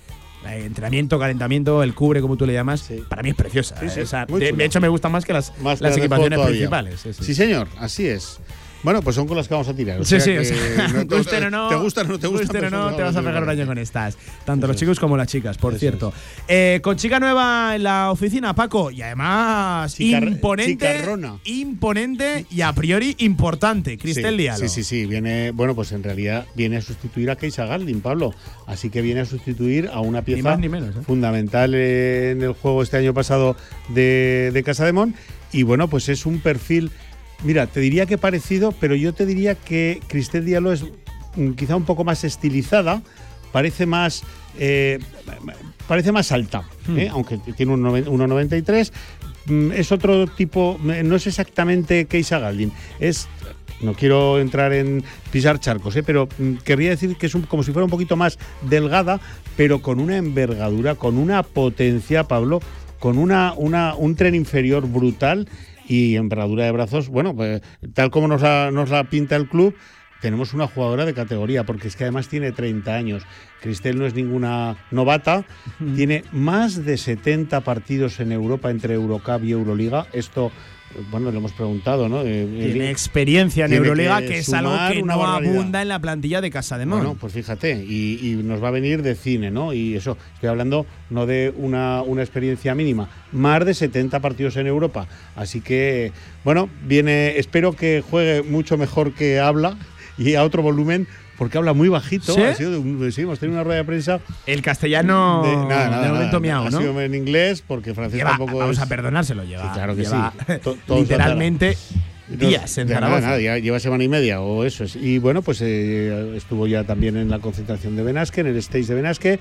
eh, 0.47 0.63
entrenamiento, 0.65 1.19
calentamiento, 1.19 1.83
el 1.83 1.93
cubre, 1.93 2.21
como 2.21 2.37
tú 2.37 2.45
le 2.45 2.53
llamas, 2.53 2.89
para 3.09 3.21
mí 3.23 3.29
es 3.31 3.35
preciosa. 3.35 3.75
Sí, 3.79 3.89
sí, 3.89 3.99
eh, 3.99 4.03
o 4.03 4.05
sea, 4.05 4.25
de, 4.25 4.51
de 4.53 4.65
hecho, 4.65 4.79
me 4.79 4.87
gustan 4.87 5.11
más 5.11 5.25
que 5.25 5.33
las, 5.33 5.51
Más 5.59 5.81
las 5.81 5.97
equipaciones 5.97 6.39
principales. 6.39 6.99
Sí, 7.01 7.13
sí. 7.13 7.23
Sí, 7.23 7.35
señor, 7.35 7.67
así 7.79 8.07
es. 8.07 8.39
Bueno, 8.83 9.01
pues 9.01 9.15
son 9.15 9.27
con 9.27 9.35
las 9.35 9.47
que 9.47 9.53
vamos 9.53 9.67
a 9.67 9.73
tirar. 9.73 9.99
o 9.99 10.03
Sí, 10.05 10.19
sea 10.19 10.19
sí, 10.21 10.31
que 10.31 10.39
o 10.39 10.43
sea, 10.43 10.87
no- 11.03 11.05
gusten 11.17 11.43
o 11.45 11.49
no, 11.49 11.69
¿Te 11.69 11.75
gustan 11.75 12.05
o 12.05 12.09
no 12.09 12.19
te 12.19 12.27
gustan? 12.27 12.47
gusten 12.47 12.65
o 12.65 12.69
no, 12.69 12.95
te 12.95 13.01
vas 13.03 13.15
a 13.15 13.21
pegar 13.21 13.43
un 13.43 13.49
año 13.49 13.65
con 13.65 13.77
estas. 13.77 14.17
Tanto 14.45 14.67
los 14.67 14.75
chicos 14.75 14.99
como 14.99 15.17
las 15.17 15.27
chicas, 15.27 15.57
por 15.57 15.77
cierto. 15.77 16.13
Eh, 16.47 16.79
con 16.83 16.95
chica 16.95 17.19
nueva 17.19 17.75
en 17.75 17.83
la 17.83 18.11
oficina, 18.11 18.53
Paco, 18.53 18.91
y 18.91 19.01
además 19.01 19.95
Chicar- 19.97 20.23
imponente, 20.27 20.71
chicarrona. 20.87 21.37
imponente 21.45 22.45
y 22.49 22.61
a 22.61 22.71
priori 22.73 23.15
importante, 23.19 23.97
Cristel 23.97 24.35
sí, 24.35 24.41
Diallo. 24.43 24.59
Sí, 24.67 24.69
sí, 24.69 24.83
sí. 24.83 25.05
Viene, 25.05 25.51
bueno, 25.51 25.75
pues 25.75 25.91
en 25.91 26.03
realidad 26.03 26.45
viene 26.55 26.77
a 26.77 26.81
sustituir 26.81 27.29
a 27.31 27.35
Keisa 27.35 27.65
Galdin, 27.65 28.01
Pablo. 28.01 28.33
Así 28.67 28.89
que 28.89 29.01
viene 29.01 29.21
a 29.21 29.25
sustituir 29.25 29.89
a 29.91 29.99
una 30.01 30.21
pieza 30.21 30.43
más 30.43 30.59
ni 30.59 30.69
menos, 30.69 30.95
¿eh? 30.95 30.99
fundamental 31.05 31.73
en 31.75 32.41
el 32.41 32.53
juego 32.53 32.83
este 32.83 32.97
año 32.97 33.13
pasado 33.13 33.55
de, 33.89 34.51
de 34.53 34.63
Casa 34.63 34.85
de 34.85 34.93
Mon. 34.93 35.13
Y 35.51 35.63
bueno, 35.63 35.87
pues 35.89 36.09
es 36.09 36.25
un 36.25 36.39
perfil. 36.39 36.91
Mira, 37.43 37.67
te 37.67 37.79
diría 37.79 38.05
que 38.05 38.17
parecido, 38.17 38.71
pero 38.71 38.95
yo 38.95 39.13
te 39.13 39.25
diría 39.25 39.55
que 39.55 40.01
Cristel 40.07 40.45
Diallo 40.45 40.71
es 40.73 40.83
mm, 41.35 41.51
quizá 41.51 41.75
un 41.75 41.85
poco 41.85 42.03
más 42.03 42.23
estilizada, 42.23 43.01
parece 43.51 43.85
más. 43.85 44.23
eh, 44.59 44.97
parece 45.87 46.11
más 46.11 46.31
alta, 46.31 46.63
Hmm. 46.87 46.97
¿eh? 46.97 47.09
aunque 47.11 47.37
tiene 47.55 47.73
un 47.73 47.81
noven- 47.83 48.07
1,93. 48.07 48.91
Mm, 49.45 49.71
Es 49.71 49.91
otro 49.91 50.25
tipo, 50.27 50.77
no 50.83 51.15
es 51.15 51.27
exactamente 51.27 52.05
Keisa 52.05 52.39
Galdin, 52.39 52.71
es 52.99 53.27
no 53.81 53.93
quiero 53.93 54.39
entrar 54.39 54.73
en 54.73 55.03
pisar 55.31 55.59
charcos, 55.59 55.95
¿eh? 55.95 56.01
pero 56.03 56.27
mm, 56.39 56.55
querría 56.65 56.89
decir 56.89 57.15
que 57.17 57.27
es 57.27 57.35
un- 57.35 57.43
como 57.43 57.61
si 57.63 57.71
fuera 57.71 57.85
un 57.85 57.91
poquito 57.91 58.15
más 58.17 58.39
delgada, 58.63 59.21
pero 59.55 59.79
con 59.83 59.99
una 59.99 60.17
envergadura, 60.17 60.95
con 60.95 61.17
una 61.19 61.43
potencia, 61.43 62.23
Pablo, 62.23 62.59
con 62.99 63.19
una, 63.19 63.53
una, 63.55 63.93
un 63.93 64.15
tren 64.15 64.33
inferior 64.33 64.87
brutal 64.87 65.47
y 65.87 66.15
envergadura 66.15 66.65
de 66.65 66.71
brazos, 66.71 67.09
bueno, 67.09 67.35
pues, 67.35 67.61
tal 67.93 68.11
como 68.11 68.27
nos 68.27 68.41
la, 68.41 68.71
nos 68.71 68.89
la 68.89 69.05
pinta 69.05 69.35
el 69.35 69.47
club, 69.47 69.75
tenemos 70.21 70.53
una 70.53 70.67
jugadora 70.67 71.05
de 71.05 71.13
categoría, 71.13 71.63
porque 71.63 71.87
es 71.87 71.95
que 71.95 72.03
además 72.03 72.27
tiene 72.27 72.51
30 72.51 72.93
años. 72.93 73.23
Cristel 73.61 73.99
no 73.99 74.05
es 74.05 74.13
ninguna 74.13 74.77
novata, 74.91 75.45
tiene 75.95 76.23
más 76.31 76.83
de 76.85 76.97
70 76.97 77.61
partidos 77.61 78.19
en 78.19 78.31
Europa 78.31 78.71
entre 78.71 78.95
Eurocup 78.95 79.43
y 79.43 79.51
Euroliga. 79.51 80.07
Esto, 80.13 80.51
bueno, 81.11 81.31
lo 81.31 81.37
hemos 81.37 81.51
preguntado, 81.51 82.09
¿no? 82.09 82.21
Eh, 82.23 82.69
Tiene 82.71 82.89
experiencia 82.89 83.65
en 83.65 83.71
tiene 83.71 83.85
Euroliga, 83.85 84.21
que 84.21 84.27
que, 84.27 84.37
es 84.39 84.53
algo 84.53 84.71
que 84.91 85.01
una 85.01 85.15
no 85.15 85.19
barbaridad. 85.19 85.53
abunda 85.55 85.81
en 85.81 85.87
la 85.89 85.99
plantilla 85.99 86.41
de 86.41 86.49
Casa 86.49 86.77
de 86.77 86.85
Mon. 86.85 86.99
Bueno, 86.99 87.17
pues 87.19 87.33
fíjate, 87.33 87.83
y, 87.87 88.19
y 88.21 88.35
nos 88.43 88.63
va 88.63 88.69
a 88.69 88.71
venir 88.71 89.01
de 89.01 89.15
cine, 89.15 89.51
¿no? 89.51 89.73
Y 89.73 89.95
eso, 89.95 90.17
estoy 90.33 90.49
hablando 90.49 90.85
no 91.09 91.25
de 91.25 91.53
una, 91.57 92.01
una 92.01 92.21
experiencia 92.23 92.73
mínima, 92.75 93.09
más 93.31 93.65
de 93.65 93.73
70 93.73 94.19
partidos 94.19 94.55
en 94.57 94.67
Europa. 94.67 95.07
Así 95.35 95.61
que, 95.61 96.11
bueno, 96.43 96.69
viene, 96.85 97.37
espero 97.37 97.73
que 97.73 98.03
juegue 98.07 98.43
mucho 98.43 98.77
mejor 98.77 99.13
que 99.13 99.39
habla 99.39 99.77
y 100.17 100.33
a 100.35 100.43
otro 100.43 100.61
volumen, 100.63 101.07
porque 101.37 101.57
habla 101.57 101.73
muy 101.73 101.87
bajito. 101.89 102.33
¿Sí? 102.33 102.41
Ha 102.41 102.55
sido 102.55 102.71
de 102.71 102.77
un- 102.77 103.11
sí, 103.11 103.21
hemos 103.21 103.39
tenido 103.39 103.55
una 103.57 103.63
rueda 103.63 103.77
de 103.79 103.85
prensa. 103.85 104.19
El 104.45 104.61
castellano 104.61 105.41
de, 105.43 105.55
nada, 105.55 105.89
nada, 105.89 106.01
de 106.03 106.11
momento 106.13 106.39
nada. 106.39 106.39
miau, 106.39 106.65
Ha 106.67 106.69
¿no? 106.69 106.79
sido 106.79 107.01
en 107.01 107.15
inglés, 107.15 107.63
porque 107.65 107.93
francés 107.93 108.17
Lleva- 108.19 108.31
tampoco 108.31 108.57
vamos 108.57 108.77
es- 108.77 108.83
a 108.83 108.87
perdonárselo, 108.87 109.43
lleva, 109.43 109.63
Sí, 109.63 109.69
claro 109.73 109.95
que 109.95 110.01
lleva 110.03 110.33
sí. 110.47 110.71
Literalmente 110.95 111.77
días 112.27 112.77
en 112.77 112.89
Zaragoza. 112.89 113.21
nada, 113.21 113.39
ya 113.39 113.57
lleva 113.57 113.79
semana 113.79 114.03
y 114.03 114.09
media 114.09 114.41
o 114.41 114.65
eso 114.65 114.83
es. 114.83 114.97
Y 114.97 115.17
bueno, 115.17 115.41
pues 115.41 115.61
eh, 115.61 116.33
estuvo 116.35 116.67
ya 116.67 116.83
también 116.83 117.15
en 117.15 117.29
la 117.29 117.39
concentración 117.39 117.95
de 117.95 118.03
Benasque, 118.03 118.41
en 118.41 118.47
el 118.47 118.57
stage 118.57 118.85
de 118.87 118.95
Benasque, 118.95 119.39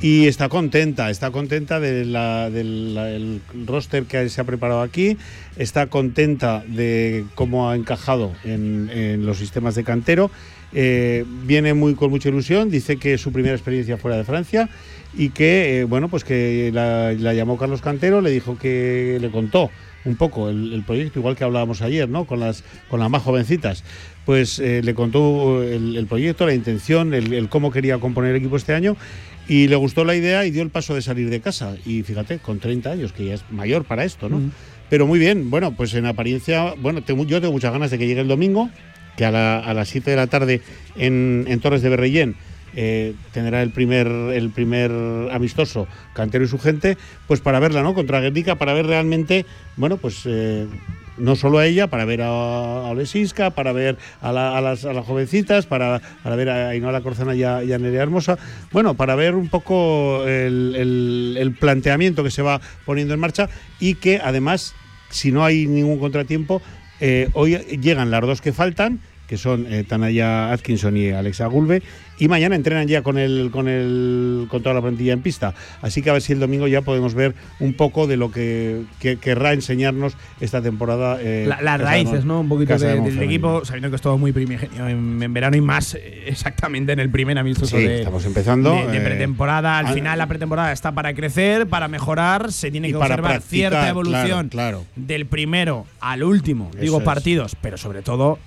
y 0.00 0.28
está 0.28 0.48
contenta, 0.48 1.10
está 1.10 1.32
contenta 1.32 1.80
del 1.80 2.12
del 2.52 3.40
roster 3.66 4.04
que 4.04 4.28
se 4.28 4.40
ha 4.40 4.44
preparado 4.44 4.82
aquí, 4.82 5.16
está 5.56 5.88
contenta 5.88 6.62
de 6.68 7.24
cómo 7.34 7.70
ha 7.70 7.74
encajado 7.74 8.32
en, 8.44 8.88
en 8.92 9.26
los 9.26 9.38
sistemas 9.38 9.74
de 9.74 9.82
cantero. 9.82 10.30
Eh, 10.72 11.24
viene 11.44 11.74
muy 11.74 11.94
con 11.94 12.10
mucha 12.10 12.28
ilusión, 12.28 12.70
dice 12.70 12.96
que 12.98 13.14
es 13.14 13.20
su 13.20 13.32
primera 13.32 13.54
experiencia 13.54 13.96
fuera 13.96 14.16
de 14.16 14.24
Francia 14.24 14.68
y 15.16 15.30
que, 15.30 15.80
eh, 15.80 15.84
bueno, 15.84 16.08
pues 16.08 16.24
que 16.24 16.70
la, 16.72 17.12
la 17.12 17.32
llamó 17.34 17.56
Carlos 17.56 17.80
Cantero, 17.80 18.20
le 18.20 18.30
dijo 18.30 18.58
que 18.58 19.18
le 19.20 19.30
contó 19.30 19.70
un 20.04 20.16
poco 20.16 20.48
el, 20.48 20.72
el 20.72 20.84
proyecto, 20.84 21.18
igual 21.18 21.36
que 21.36 21.44
hablábamos 21.44 21.82
ayer, 21.82 22.08
¿no? 22.08 22.24
Con 22.24 22.40
las, 22.40 22.62
con 22.88 23.00
las 23.00 23.10
más 23.10 23.22
jovencitas. 23.22 23.84
Pues 24.24 24.58
eh, 24.58 24.80
le 24.84 24.94
contó 24.94 25.62
el, 25.62 25.96
el 25.96 26.06
proyecto, 26.06 26.46
la 26.46 26.54
intención, 26.54 27.14
el, 27.14 27.32
el 27.32 27.48
cómo 27.48 27.70
quería 27.70 27.98
componer 27.98 28.30
el 28.30 28.36
equipo 28.36 28.56
este 28.56 28.74
año 28.74 28.96
y 29.48 29.66
le 29.68 29.76
gustó 29.76 30.04
la 30.04 30.14
idea 30.14 30.44
y 30.44 30.50
dio 30.50 30.62
el 30.62 30.70
paso 30.70 30.94
de 30.94 31.02
salir 31.02 31.30
de 31.30 31.40
casa. 31.40 31.74
Y 31.86 32.02
fíjate, 32.02 32.38
con 32.38 32.58
30 32.60 32.90
años, 32.92 33.12
que 33.12 33.24
ya 33.24 33.34
es 33.34 33.44
mayor 33.50 33.84
para 33.84 34.04
esto, 34.04 34.28
¿no? 34.28 34.40
Pero 34.90 35.06
muy 35.06 35.18
bien, 35.18 35.50
bueno, 35.50 35.74
pues 35.76 35.92
en 35.94 36.06
apariencia, 36.06 36.74
bueno, 36.80 37.02
tengo- 37.02 37.24
yo 37.24 37.40
tengo 37.40 37.52
muchas 37.52 37.72
ganas 37.72 37.90
de 37.90 37.98
que 37.98 38.06
llegue 38.06 38.20
el 38.22 38.28
domingo, 38.28 38.70
que 39.18 39.24
a, 39.26 39.30
la- 39.32 39.58
las 39.74 39.88
7 39.88 40.10
de 40.12 40.16
la 40.16 40.28
tarde 40.28 40.62
en, 40.96 41.44
en 41.48 41.60
Torres 41.60 41.82
de 41.82 41.88
Berrellén 41.90 42.36
eh, 42.76 43.14
tendrá 43.32 43.62
el 43.62 43.70
primer, 43.70 44.06
el 44.06 44.50
primer 44.50 44.92
amistoso 45.32 45.88
Cantero 46.14 46.44
y 46.44 46.48
su 46.48 46.58
gente, 46.58 46.96
pues 47.26 47.40
para 47.40 47.58
verla, 47.58 47.82
¿no? 47.82 47.94
Contra 47.94 48.20
Guernica, 48.20 48.54
para 48.54 48.74
ver 48.74 48.86
realmente, 48.86 49.44
bueno, 49.76 49.96
pues 49.96 50.22
eh, 50.26 50.66
no 51.16 51.34
solo 51.34 51.58
a 51.58 51.66
ella, 51.66 51.88
para 51.88 52.04
ver 52.04 52.22
a, 52.22 52.88
a 52.90 52.94
para 53.50 53.72
ver 53.72 53.96
a, 54.20 54.30
la- 54.30 54.56
las, 54.60 54.84
a 54.84 54.92
las 54.92 55.04
jovencitas, 55.04 55.66
para, 55.66 56.00
para 56.22 56.36
ver 56.36 56.50
a 56.50 56.68
Ainhoa 56.68 56.92
Corzana 57.00 57.34
y 57.34 57.42
a, 57.42 57.62
Nerea 57.78 58.02
Hermosa, 58.02 58.38
bueno, 58.70 58.94
para 58.94 59.16
ver 59.16 59.34
un 59.34 59.48
poco 59.48 60.24
el- 60.76 61.36
el 61.36 61.52
planteamiento 61.58 62.22
que 62.22 62.30
se 62.30 62.42
va 62.42 62.60
poniendo 62.84 63.14
en 63.14 63.18
marcha 63.20 63.48
y 63.80 63.94
que 63.94 64.20
además, 64.22 64.74
si 65.10 65.32
no 65.32 65.44
hay 65.44 65.66
ningún 65.66 65.98
contratiempo, 65.98 66.62
eh, 67.00 67.28
hoy 67.34 67.56
llegan 67.56 68.10
las 68.10 68.20
dos 68.22 68.40
que 68.40 68.52
faltan, 68.52 69.00
que 69.26 69.36
son 69.36 69.66
eh, 69.72 69.84
Tanaya 69.84 70.52
Atkinson 70.52 70.96
y 70.96 71.10
Alexa 71.10 71.46
Gulbe, 71.46 71.82
y 72.18 72.28
mañana 72.28 72.56
entrenan 72.56 72.86
ya 72.88 73.02
con 73.02 73.18
el, 73.18 73.50
con 73.52 73.68
el 73.68 74.46
con 74.48 74.62
toda 74.62 74.74
la 74.74 74.80
plantilla 74.82 75.12
en 75.12 75.22
pista. 75.22 75.54
Así 75.82 76.02
que 76.02 76.10
a 76.10 76.12
ver 76.14 76.22
si 76.22 76.32
el 76.32 76.40
domingo 76.40 76.66
ya 76.66 76.82
podemos 76.82 77.14
ver 77.14 77.34
un 77.60 77.74
poco 77.74 78.06
de 78.06 78.16
lo 78.16 78.30
que, 78.30 78.82
que 79.00 79.16
querrá 79.18 79.52
enseñarnos 79.52 80.14
esta 80.40 80.60
temporada. 80.62 81.18
eh, 81.20 81.44
La- 81.48 81.60
las 81.62 81.80
raíces, 81.80 82.24
¿no? 82.24 82.40
Un 82.40 82.48
poquito 82.48 82.76
de- 82.78 83.00
del 83.00 83.22
equipo, 83.22 83.64
sabiendo 83.64 83.90
que 83.90 83.96
es 83.96 84.02
todo 84.02 84.18
muy 84.18 84.32
primigenio 84.32 84.88
en, 84.88 85.22
en 85.22 85.32
verano 85.34 85.56
y 85.56 85.60
más 85.60 85.94
eh, 85.94 86.24
exactamente 86.26 86.92
en 86.92 87.00
el 87.00 87.10
primer 87.10 87.38
amistoso 87.38 87.76
Sí, 87.76 87.84
de, 87.84 87.98
estamos 87.98 88.24
empezando, 88.24 88.72
de, 88.74 88.86
de 88.88 88.96
eh, 88.98 89.00
pretemporada. 89.00 89.78
Al 89.78 89.88
final 89.94 90.18
la 90.18 90.26
pretemporada 90.26 90.72
está 90.72 90.92
para 90.92 91.14
crecer, 91.14 91.66
para 91.66 91.88
mejorar, 91.88 92.52
se 92.52 92.70
tiene 92.70 92.88
que 92.88 92.96
observar 92.96 93.40
cierta 93.42 93.88
evolución 93.88 94.48
claro, 94.48 94.80
claro. 94.80 94.84
del 94.96 95.26
primero 95.26 95.86
al 96.00 96.22
último, 96.24 96.70
Eso 96.72 96.80
digo 96.80 96.98
es. 96.98 97.04
partidos, 97.04 97.56
pero 97.60 97.76
sobre 97.76 98.02
todo 98.02 98.38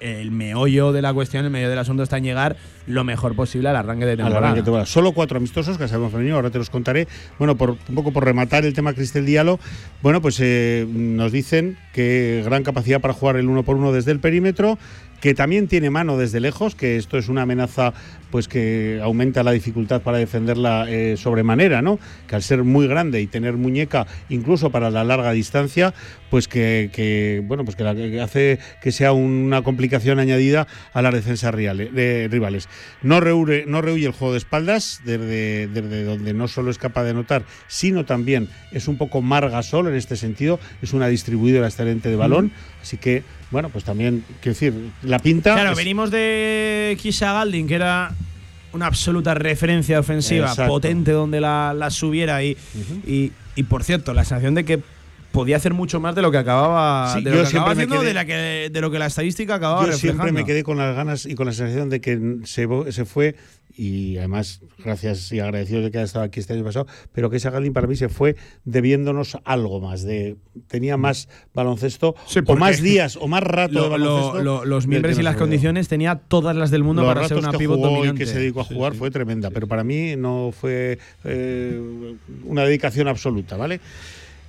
el 0.00 0.30
meollo 0.30 0.92
de 0.92 1.02
la 1.02 1.12
cuestión, 1.14 1.44
el 1.44 1.50
meollo 1.50 1.70
del 1.70 1.78
asunto 1.78 2.02
está 2.02 2.18
en 2.18 2.24
llegar 2.24 2.56
lo 2.86 3.02
mejor 3.04 3.34
posible 3.34 3.68
al 3.68 3.76
arranque 3.76 4.04
de 4.04 4.12
Al 4.12 4.16
temporada. 4.18 4.38
arranque 4.38 4.60
de 4.60 4.64
temporada. 4.64 4.86
Solo 4.86 5.12
cuatro 5.12 5.38
amistosos 5.38 5.78
que 5.78 5.88
sabemos 5.88 6.12
femenino, 6.12 6.36
ahora 6.36 6.50
te 6.50 6.58
los 6.58 6.70
contaré. 6.70 7.08
Bueno, 7.38 7.56
por, 7.56 7.70
un 7.70 7.94
poco 7.94 8.12
por 8.12 8.24
rematar 8.24 8.64
el 8.64 8.74
tema 8.74 8.92
Cristel 8.92 9.26
Diallo, 9.26 9.58
bueno, 10.02 10.20
pues 10.20 10.38
eh, 10.40 10.86
nos 10.88 11.32
dicen 11.32 11.78
que 11.92 12.42
gran 12.44 12.62
capacidad 12.62 13.00
para 13.00 13.14
jugar 13.14 13.36
el 13.36 13.48
uno 13.48 13.62
por 13.62 13.76
uno 13.76 13.92
desde 13.92 14.12
el 14.12 14.20
perímetro, 14.20 14.78
que 15.20 15.34
también 15.34 15.66
tiene 15.66 15.90
mano 15.90 16.18
desde 16.18 16.40
lejos, 16.40 16.74
que 16.74 16.96
esto 16.96 17.16
es 17.18 17.28
una 17.28 17.42
amenaza 17.42 17.94
pues 18.30 18.48
que 18.48 19.00
aumenta 19.02 19.42
la 19.42 19.52
dificultad 19.52 20.02
para 20.02 20.18
defenderla 20.18 20.84
eh, 20.88 21.16
sobremanera, 21.16 21.80
¿no? 21.80 21.98
Que 22.26 22.36
al 22.36 22.42
ser 22.42 22.64
muy 22.64 22.86
grande 22.86 23.20
y 23.22 23.26
tener 23.26 23.54
muñeca 23.54 24.06
incluso 24.28 24.70
para 24.70 24.90
la 24.90 25.04
larga 25.04 25.32
distancia, 25.32 25.94
pues 26.30 26.48
que, 26.48 26.90
que, 26.92 27.42
bueno, 27.44 27.64
pues 27.64 27.76
que, 27.76 27.84
la- 27.84 27.94
que 27.94 28.20
hace 28.20 28.58
que 28.82 28.92
sea 28.92 29.12
una 29.12 29.62
complicación 29.62 30.18
añadida 30.18 30.66
a 30.92 31.02
las 31.02 31.14
defensas 31.14 31.54
reales- 31.54 31.92
de- 31.92 32.28
rivales. 32.30 32.68
No 33.02 33.20
rehuye, 33.20 33.64
no 33.66 33.80
rehuye 33.82 34.06
el 34.06 34.12
juego 34.12 34.32
de 34.32 34.38
espaldas, 34.38 35.00
desde, 35.04 35.68
desde 35.68 36.04
donde 36.04 36.32
no 36.34 36.48
solo 36.48 36.70
es 36.70 36.78
capaz 36.78 37.04
de 37.04 37.10
anotar, 37.10 37.44
sino 37.68 38.04
también 38.04 38.48
es 38.72 38.88
un 38.88 38.96
poco 38.98 39.22
Margasol 39.22 39.88
en 39.88 39.94
este 39.94 40.16
sentido, 40.16 40.58
es 40.82 40.92
una 40.92 41.08
distribuidora 41.08 41.66
excelente 41.66 42.08
de 42.08 42.16
balón, 42.16 42.52
así 42.82 42.96
que, 42.96 43.22
bueno, 43.50 43.68
pues 43.70 43.84
también, 43.84 44.24
quiero 44.40 44.54
decir, 44.54 44.74
la 45.02 45.18
pinta. 45.18 45.54
Claro, 45.54 45.70
es- 45.72 45.76
venimos 45.76 46.10
de 46.10 46.96
Kisha 47.00 47.32
Galding, 47.32 47.66
que 47.68 47.74
era 47.76 48.12
una 48.72 48.86
absoluta 48.86 49.32
referencia 49.34 49.98
ofensiva, 50.00 50.48
Exacto. 50.48 50.72
potente 50.72 51.12
donde 51.12 51.40
la, 51.40 51.72
la 51.74 51.88
subiera 51.90 52.42
y, 52.42 52.56
y, 53.06 53.32
y, 53.54 53.62
por 53.62 53.84
cierto, 53.84 54.12
la 54.12 54.24
sensación 54.24 54.54
de 54.54 54.64
que 54.64 54.80
podía 55.36 55.56
hacer 55.56 55.74
mucho 55.74 56.00
más 56.00 56.14
de 56.14 56.22
lo 56.22 56.30
que 56.32 56.38
acababa, 56.38 57.12
Sí, 57.14 57.22
de 57.22 57.30
yo 57.30 57.36
lo 57.36 57.42
que 57.42 57.46
siempre 57.50 57.58
acababa 57.60 57.74
me 57.74 57.82
haciendo, 57.82 57.96
quedé- 58.00 58.06
de, 58.08 58.14
la 58.14 58.24
que, 58.24 58.70
de 58.72 58.80
lo 58.80 58.90
que 58.90 58.98
la 58.98 59.06
estadística 59.06 59.54
acababa 59.56 59.80
Yo 59.86 59.92
siempre 59.92 60.08
reflejando. 60.12 60.32
me 60.40 60.44
quedé 60.46 60.62
con 60.64 60.78
las 60.78 60.96
ganas 60.96 61.26
y 61.26 61.34
con 61.34 61.46
la 61.46 61.52
sensación 61.52 61.90
de 61.90 62.00
que 62.00 62.18
se, 62.44 62.66
se 62.90 63.04
fue, 63.04 63.36
y 63.78 64.16
además 64.16 64.62
gracias 64.82 65.30
y 65.32 65.40
agradecido 65.40 65.82
de 65.82 65.90
que 65.90 65.98
haya 65.98 66.06
estado 66.06 66.24
aquí 66.24 66.40
este 66.40 66.54
año 66.54 66.64
pasado, 66.64 66.86
pero 67.12 67.28
que 67.28 67.36
esa 67.36 67.50
Galding 67.50 67.74
para 67.74 67.86
mí 67.86 67.94
se 67.94 68.08
fue 68.08 68.34
debiéndonos 68.64 69.36
algo 69.44 69.80
más, 69.80 70.02
de 70.02 70.36
tenía 70.68 70.96
más 70.96 71.28
baloncesto, 71.52 72.10
o 72.10 72.16
porque 72.46 72.58
más 72.58 72.80
días, 72.80 73.16
o 73.20 73.28
más 73.28 73.42
rato 73.44 73.74
de 73.74 73.74
Lo- 73.74 73.98
lo- 73.98 74.14
baloncesto. 74.14 74.42
lo- 74.42 74.64
los 74.64 74.86
miembros 74.86 75.16
que 75.16 75.20
y 75.20 75.24
las 75.24 75.36
condiciones 75.36 75.88
tenía 75.88 76.16
todas 76.16 76.56
las 76.56 76.70
del 76.70 76.82
mundo 76.84 77.02
Los 77.02 77.12
para 77.14 77.28
ser 77.28 77.36
una 77.36 77.50
que 77.52 77.58
pivot 77.58 77.76
jugó 77.76 77.90
y 77.90 77.94
dominante. 77.96 78.24
que 78.24 78.30
se 78.30 78.38
dedicó 78.38 78.62
a 78.62 78.64
jugar 78.64 78.94
fue 78.94 79.10
tremenda, 79.10 79.50
pero 79.50 79.66
para 79.66 79.84
mí 79.84 80.16
no 80.16 80.52
fue 80.58 80.98
eh, 81.24 81.78
una 82.44 82.64
dedicación 82.64 83.08
absoluta, 83.08 83.58
¿vale? 83.58 83.80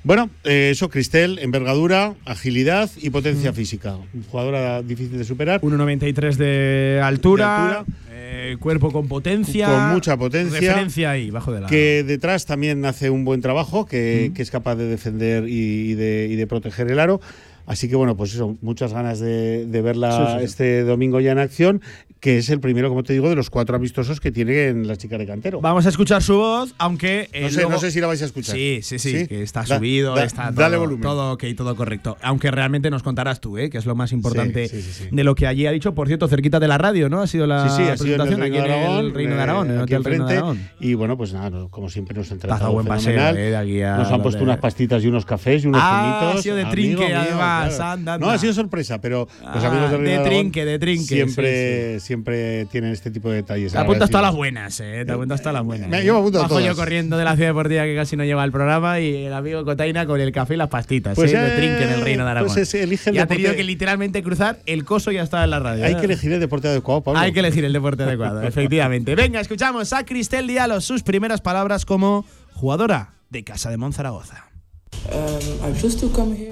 Bueno, 0.07 0.29
eh, 0.45 0.69
eso, 0.71 0.89
Cristel, 0.89 1.37
envergadura, 1.39 2.13
agilidad 2.23 2.89
y 2.95 3.09
potencia 3.09 3.51
física. 3.51 3.97
Jugadora 4.31 4.81
difícil 4.81 5.17
de 5.17 5.25
superar. 5.25 5.59
1,93 5.59 6.35
de 6.37 7.01
altura, 7.03 7.83
De 8.09 8.53
eh, 8.53 8.57
cuerpo 8.57 8.89
con 8.93 9.09
potencia. 9.09 9.67
Con 9.67 9.89
mucha 9.89 10.15
potencia. 10.15 10.61
Referencia 10.61 11.11
ahí, 11.11 11.29
bajo 11.29 11.51
de 11.51 11.59
la. 11.59 11.67
que 11.67 12.05
detrás 12.07 12.45
también 12.45 12.85
hace 12.85 13.09
un 13.09 13.25
buen 13.25 13.41
trabajo, 13.41 13.85
que, 13.85 14.31
que 14.33 14.41
es 14.43 14.49
capaz 14.49 14.75
de 14.75 14.85
defender 14.85 15.49
y, 15.49 15.91
y 15.91 15.95
de, 15.95 16.29
y 16.31 16.37
de 16.37 16.47
proteger 16.47 16.89
el 16.89 16.99
aro. 17.01 17.19
Así 17.65 17.89
que 17.89 17.97
bueno, 17.97 18.15
pues 18.15 18.33
eso, 18.33 18.55
muchas 18.61 18.93
ganas 18.93 19.19
de, 19.19 19.65
de 19.65 19.81
verla 19.81 20.11
Sí, 20.11 20.23
sí, 20.31 20.39
sí. 20.39 20.45
este 20.45 20.83
domingo 20.83 21.19
ya 21.19 21.33
en 21.33 21.39
acción, 21.39 21.81
que 22.19 22.37
es 22.39 22.49
el 22.49 22.59
primero, 22.59 22.89
como 22.89 23.03
te 23.03 23.13
digo, 23.13 23.29
de 23.29 23.35
los 23.35 23.49
cuatro 23.49 23.75
amistosos 23.75 24.19
que 24.19 24.31
tienen 24.31 24.87
las 24.87 24.97
chicas 24.97 25.19
de 25.19 25.27
cantero. 25.27 25.61
Vamos 25.61 25.85
a 25.85 25.89
escuchar 25.89 26.23
su 26.23 26.35
voz, 26.37 26.73
aunque. 26.77 27.29
eh, 27.31 27.41
No 27.43 27.49
sé, 27.49 27.55
luego- 27.55 27.71
no 27.71 27.79
sé 27.79 27.91
si 27.91 28.01
la 28.01 28.07
vais 28.07 28.21
a 28.21 28.25
escuchar. 28.25 28.55
Sí, 28.55 28.79
sí, 28.81 28.97
sí, 28.99 29.19
¿Sí? 29.19 29.27
que 29.27 29.43
está 29.43 29.63
Da- 29.63 29.77
subido, 29.77 30.15
da- 30.15 30.23
está 30.23 30.51
dale 30.51 30.75
todo, 30.75 30.79
volumen. 30.85 31.01
todo 31.03 31.33
ok, 31.33 31.43
todo 31.55 31.75
correcto. 31.75 32.17
Aunque 32.21 32.49
realmente 32.51 32.89
nos 32.89 33.03
contarás 33.03 33.39
tú, 33.39 33.57
¿eh? 33.57 33.69
que 33.69 33.77
es 33.77 33.85
lo 33.85 33.95
más 33.95 34.11
importante 34.11 34.67
Sí, 34.67 34.81
sí, 34.81 35.07
de 35.11 35.23
lo 35.23 35.35
que 35.35 35.47
allí 35.47 35.65
ha 35.67 35.71
dicho. 35.71 35.93
Por 35.93 36.07
cierto, 36.07 36.27
cerquita 36.27 36.59
de 36.59 36.67
la 36.67 36.77
radio, 36.77 37.07
¿no? 37.09 37.21
Ha 37.21 37.27
sido 37.27 37.45
la 37.47 37.69
Sí, 37.69 37.75
sí, 37.83 37.89
ha 37.89 37.97
sido 37.97 38.15
en 38.15 38.21
el 38.21 38.27
presentación 38.27 38.39
de 38.39 38.45
aquí 38.47 38.57
en 38.57 38.63
el 38.63 39.13
Reino 39.13 39.35
de 39.35 39.41
Aragón, 39.41 39.67
en 39.71 39.79
el 39.79 39.89
eh, 39.93 39.99
Reino 40.03 40.25
de. 40.27 40.33
Aragón. 40.33 40.69
Y 40.79 40.93
bueno, 40.95 41.17
pues 41.17 41.33
nada, 41.33 41.49
no, 41.49 41.69
como 41.69 41.89
siempre 41.89 42.17
nos 42.17 42.31
han 42.31 42.39
tratado 42.39 42.71
buen 42.71 42.87
paseo, 42.87 43.11
fenomenal. 43.13 43.37
eh, 43.37 43.49
de 43.51 43.57
aquí 43.57 43.81
a 43.81 43.97
nos 43.97 44.11
han 44.11 44.21
puesto 44.21 44.39
de- 44.39 44.43
unas 44.45 44.57
pastitas 44.59 45.03
y 45.03 45.07
unos 45.07 45.25
cafés 45.25 45.63
y 45.63 45.67
unos 45.67 45.81
Ah, 45.83 46.33
ha 46.35 46.41
sido 46.41 46.55
de 46.55 46.65
trinque, 46.65 47.13
además. 47.13 47.79
No, 48.19 48.29
ha 48.29 48.37
sido 48.37 48.53
sorpresa, 48.53 48.99
pero 48.99 49.27
los 49.53 49.63
Ah, 49.63 49.67
amigos 49.67 49.91
del 49.91 49.99
Reino 49.99 50.09
de 50.09 50.15
Aragón 50.15 50.29
trinque, 50.29 50.65
de 50.65 50.79
trinque, 50.79 51.05
Siempre, 51.15 51.99
siempre 52.07 52.65
tienen 52.67 52.91
este 52.93 53.11
tipo 53.11 53.29
de 53.29 53.35
detalles. 53.37 53.71
Te 53.73 53.77
apuntas 53.77 54.09
todas 54.09 54.25
las 54.25 54.35
buenas, 54.35 54.79
eh. 54.79 55.03
Te 55.05 55.11
apuntas 55.11 55.41
todas 55.41 55.53
las 55.53 55.63
buenas. 55.63 55.89
Me- 55.89 56.03
yo 56.03 56.13
me 56.13 56.19
apunto 56.21 56.39
Bajo 56.39 56.55
yo 56.59 56.65
todas. 56.67 56.75
corriendo 56.77 57.17
de 57.17 57.23
la 57.25 57.35
ciudad 57.35 57.49
deportiva 57.49 57.83
que 57.83 57.95
casi 57.95 58.15
no 58.15 58.23
lleva 58.23 58.43
el 58.43 58.51
programa 58.51 58.99
y 58.99 59.25
el 59.25 59.33
amigo 59.33 59.63
Cotaina 59.65 60.05
con 60.05 60.19
el 60.19 60.31
café 60.31 60.55
y 60.55 60.57
las 60.57 60.69
pastitas. 60.69 61.15
Pues, 61.15 61.33
eh, 61.33 61.37
eh, 61.37 61.53
trinque 61.57 61.83
en 61.83 61.89
el 61.89 62.01
Reino 62.01 62.23
de 62.25 62.31
Aragón. 62.31 62.47
pues 62.53 62.57
ese, 62.67 62.83
elige 62.83 63.09
el 63.09 63.17
y 63.17 63.19
ha 63.19 63.27
tenido 63.27 63.55
que 63.55 63.63
literalmente 63.63 64.23
cruzar 64.23 64.57
el 64.65 64.85
coso 64.85 65.11
y 65.11 65.15
ya 65.15 65.23
estaba 65.23 65.43
en 65.43 65.49
la 65.51 65.59
radio. 65.59 65.85
Hay 65.85 65.93
¿eh? 65.93 65.97
que 65.99 66.05
elegir 66.05 66.31
el 66.31 66.39
deporte 66.39 66.67
adecuado, 66.69 67.01
Pablo. 67.01 67.19
Hay 67.19 67.33
que 67.33 67.39
elegir 67.41 67.65
el 67.65 67.73
deporte 67.73 68.03
adecuado, 68.03 68.41
efectivamente. 68.47 69.13
Venga, 69.15 69.39
escuchamos 69.41 69.93
a 69.93 70.05
Cristel 70.05 70.47
Diallo 70.47 70.81
sus 70.81 71.03
primeras 71.03 71.41
palabras 71.41 71.85
como 71.85 72.25
jugadora 72.53 73.09
de 73.29 73.43
Casa 73.43 73.69
de 73.69 73.77
Monzaragoza. 73.77 74.46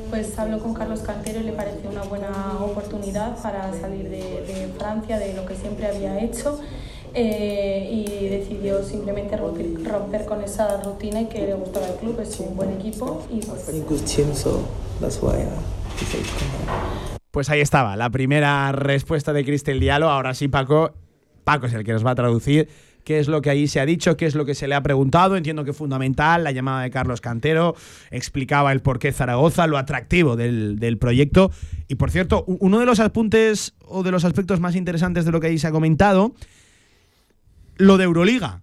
Pues 0.09 0.37
habló 0.39 0.59
con 0.59 0.73
Carlos 0.73 1.01
Cantero 1.01 1.39
y 1.39 1.43
le 1.43 1.51
pareció 1.51 1.89
una 1.89 2.03
buena 2.03 2.57
oportunidad 2.59 3.41
para 3.41 3.73
salir 3.73 4.09
de, 4.09 4.43
de 4.47 4.73
Francia, 4.77 5.19
de 5.19 5.33
lo 5.33 5.45
que 5.45 5.55
siempre 5.55 5.87
había 5.87 6.19
hecho. 6.21 6.59
eh, 7.17 7.89
y 7.89 8.27
decidió 8.27 8.83
simplemente 8.83 9.37
romper, 9.37 9.83
romper 9.85 10.25
con 10.25 10.43
esa 10.43 10.81
rutina 10.81 11.21
y 11.21 11.25
que 11.27 11.45
le 11.45 11.53
gustaba 11.53 11.87
el 11.87 11.95
club, 11.95 12.19
es 12.19 12.37
un 12.41 12.55
buen 12.57 12.73
equipo 12.73 13.25
y 13.31 13.39
pues 13.39 13.69
Pues 17.31 17.49
ahí 17.49 17.61
estaba, 17.61 17.95
la 17.95 18.09
primera 18.09 18.71
respuesta 18.73 19.31
de 19.31 19.45
Cristel 19.45 19.79
Diallo. 19.79 20.09
Ahora 20.09 20.33
sí, 20.33 20.47
Paco. 20.49 20.91
Paco 21.45 21.67
es 21.67 21.73
el 21.73 21.83
que 21.83 21.93
nos 21.93 22.05
va 22.05 22.11
a 22.11 22.15
traducir 22.15 22.67
qué 23.05 23.19
es 23.19 23.29
lo 23.29 23.41
que 23.41 23.49
ahí 23.49 23.67
se 23.67 23.79
ha 23.79 23.85
dicho, 23.85 24.17
qué 24.17 24.25
es 24.25 24.35
lo 24.35 24.45
que 24.45 24.55
se 24.55 24.67
le 24.67 24.75
ha 24.75 24.83
preguntado. 24.83 25.37
Entiendo 25.37 25.63
que 25.63 25.71
fundamental 25.71 26.43
la 26.43 26.51
llamada 26.51 26.81
de 26.81 26.89
Carlos 26.89 27.21
Cantero, 27.21 27.75
explicaba 28.11 28.73
el 28.73 28.81
porqué 28.81 29.13
Zaragoza, 29.13 29.67
lo 29.67 29.77
atractivo 29.77 30.35
del, 30.35 30.77
del 30.79 30.97
proyecto. 30.97 31.51
Y 31.87 31.95
por 31.95 32.11
cierto, 32.11 32.43
uno 32.47 32.79
de 32.79 32.85
los 32.85 32.99
apuntes 32.99 33.75
o 33.85 34.03
de 34.03 34.11
los 34.11 34.25
aspectos 34.25 34.59
más 34.59 34.75
interesantes 34.75 35.23
de 35.23 35.31
lo 35.31 35.39
que 35.39 35.47
ahí 35.47 35.59
se 35.59 35.67
ha 35.67 35.71
comentado, 35.71 36.33
lo 37.77 37.97
de 37.97 38.03
Euroliga. 38.03 38.61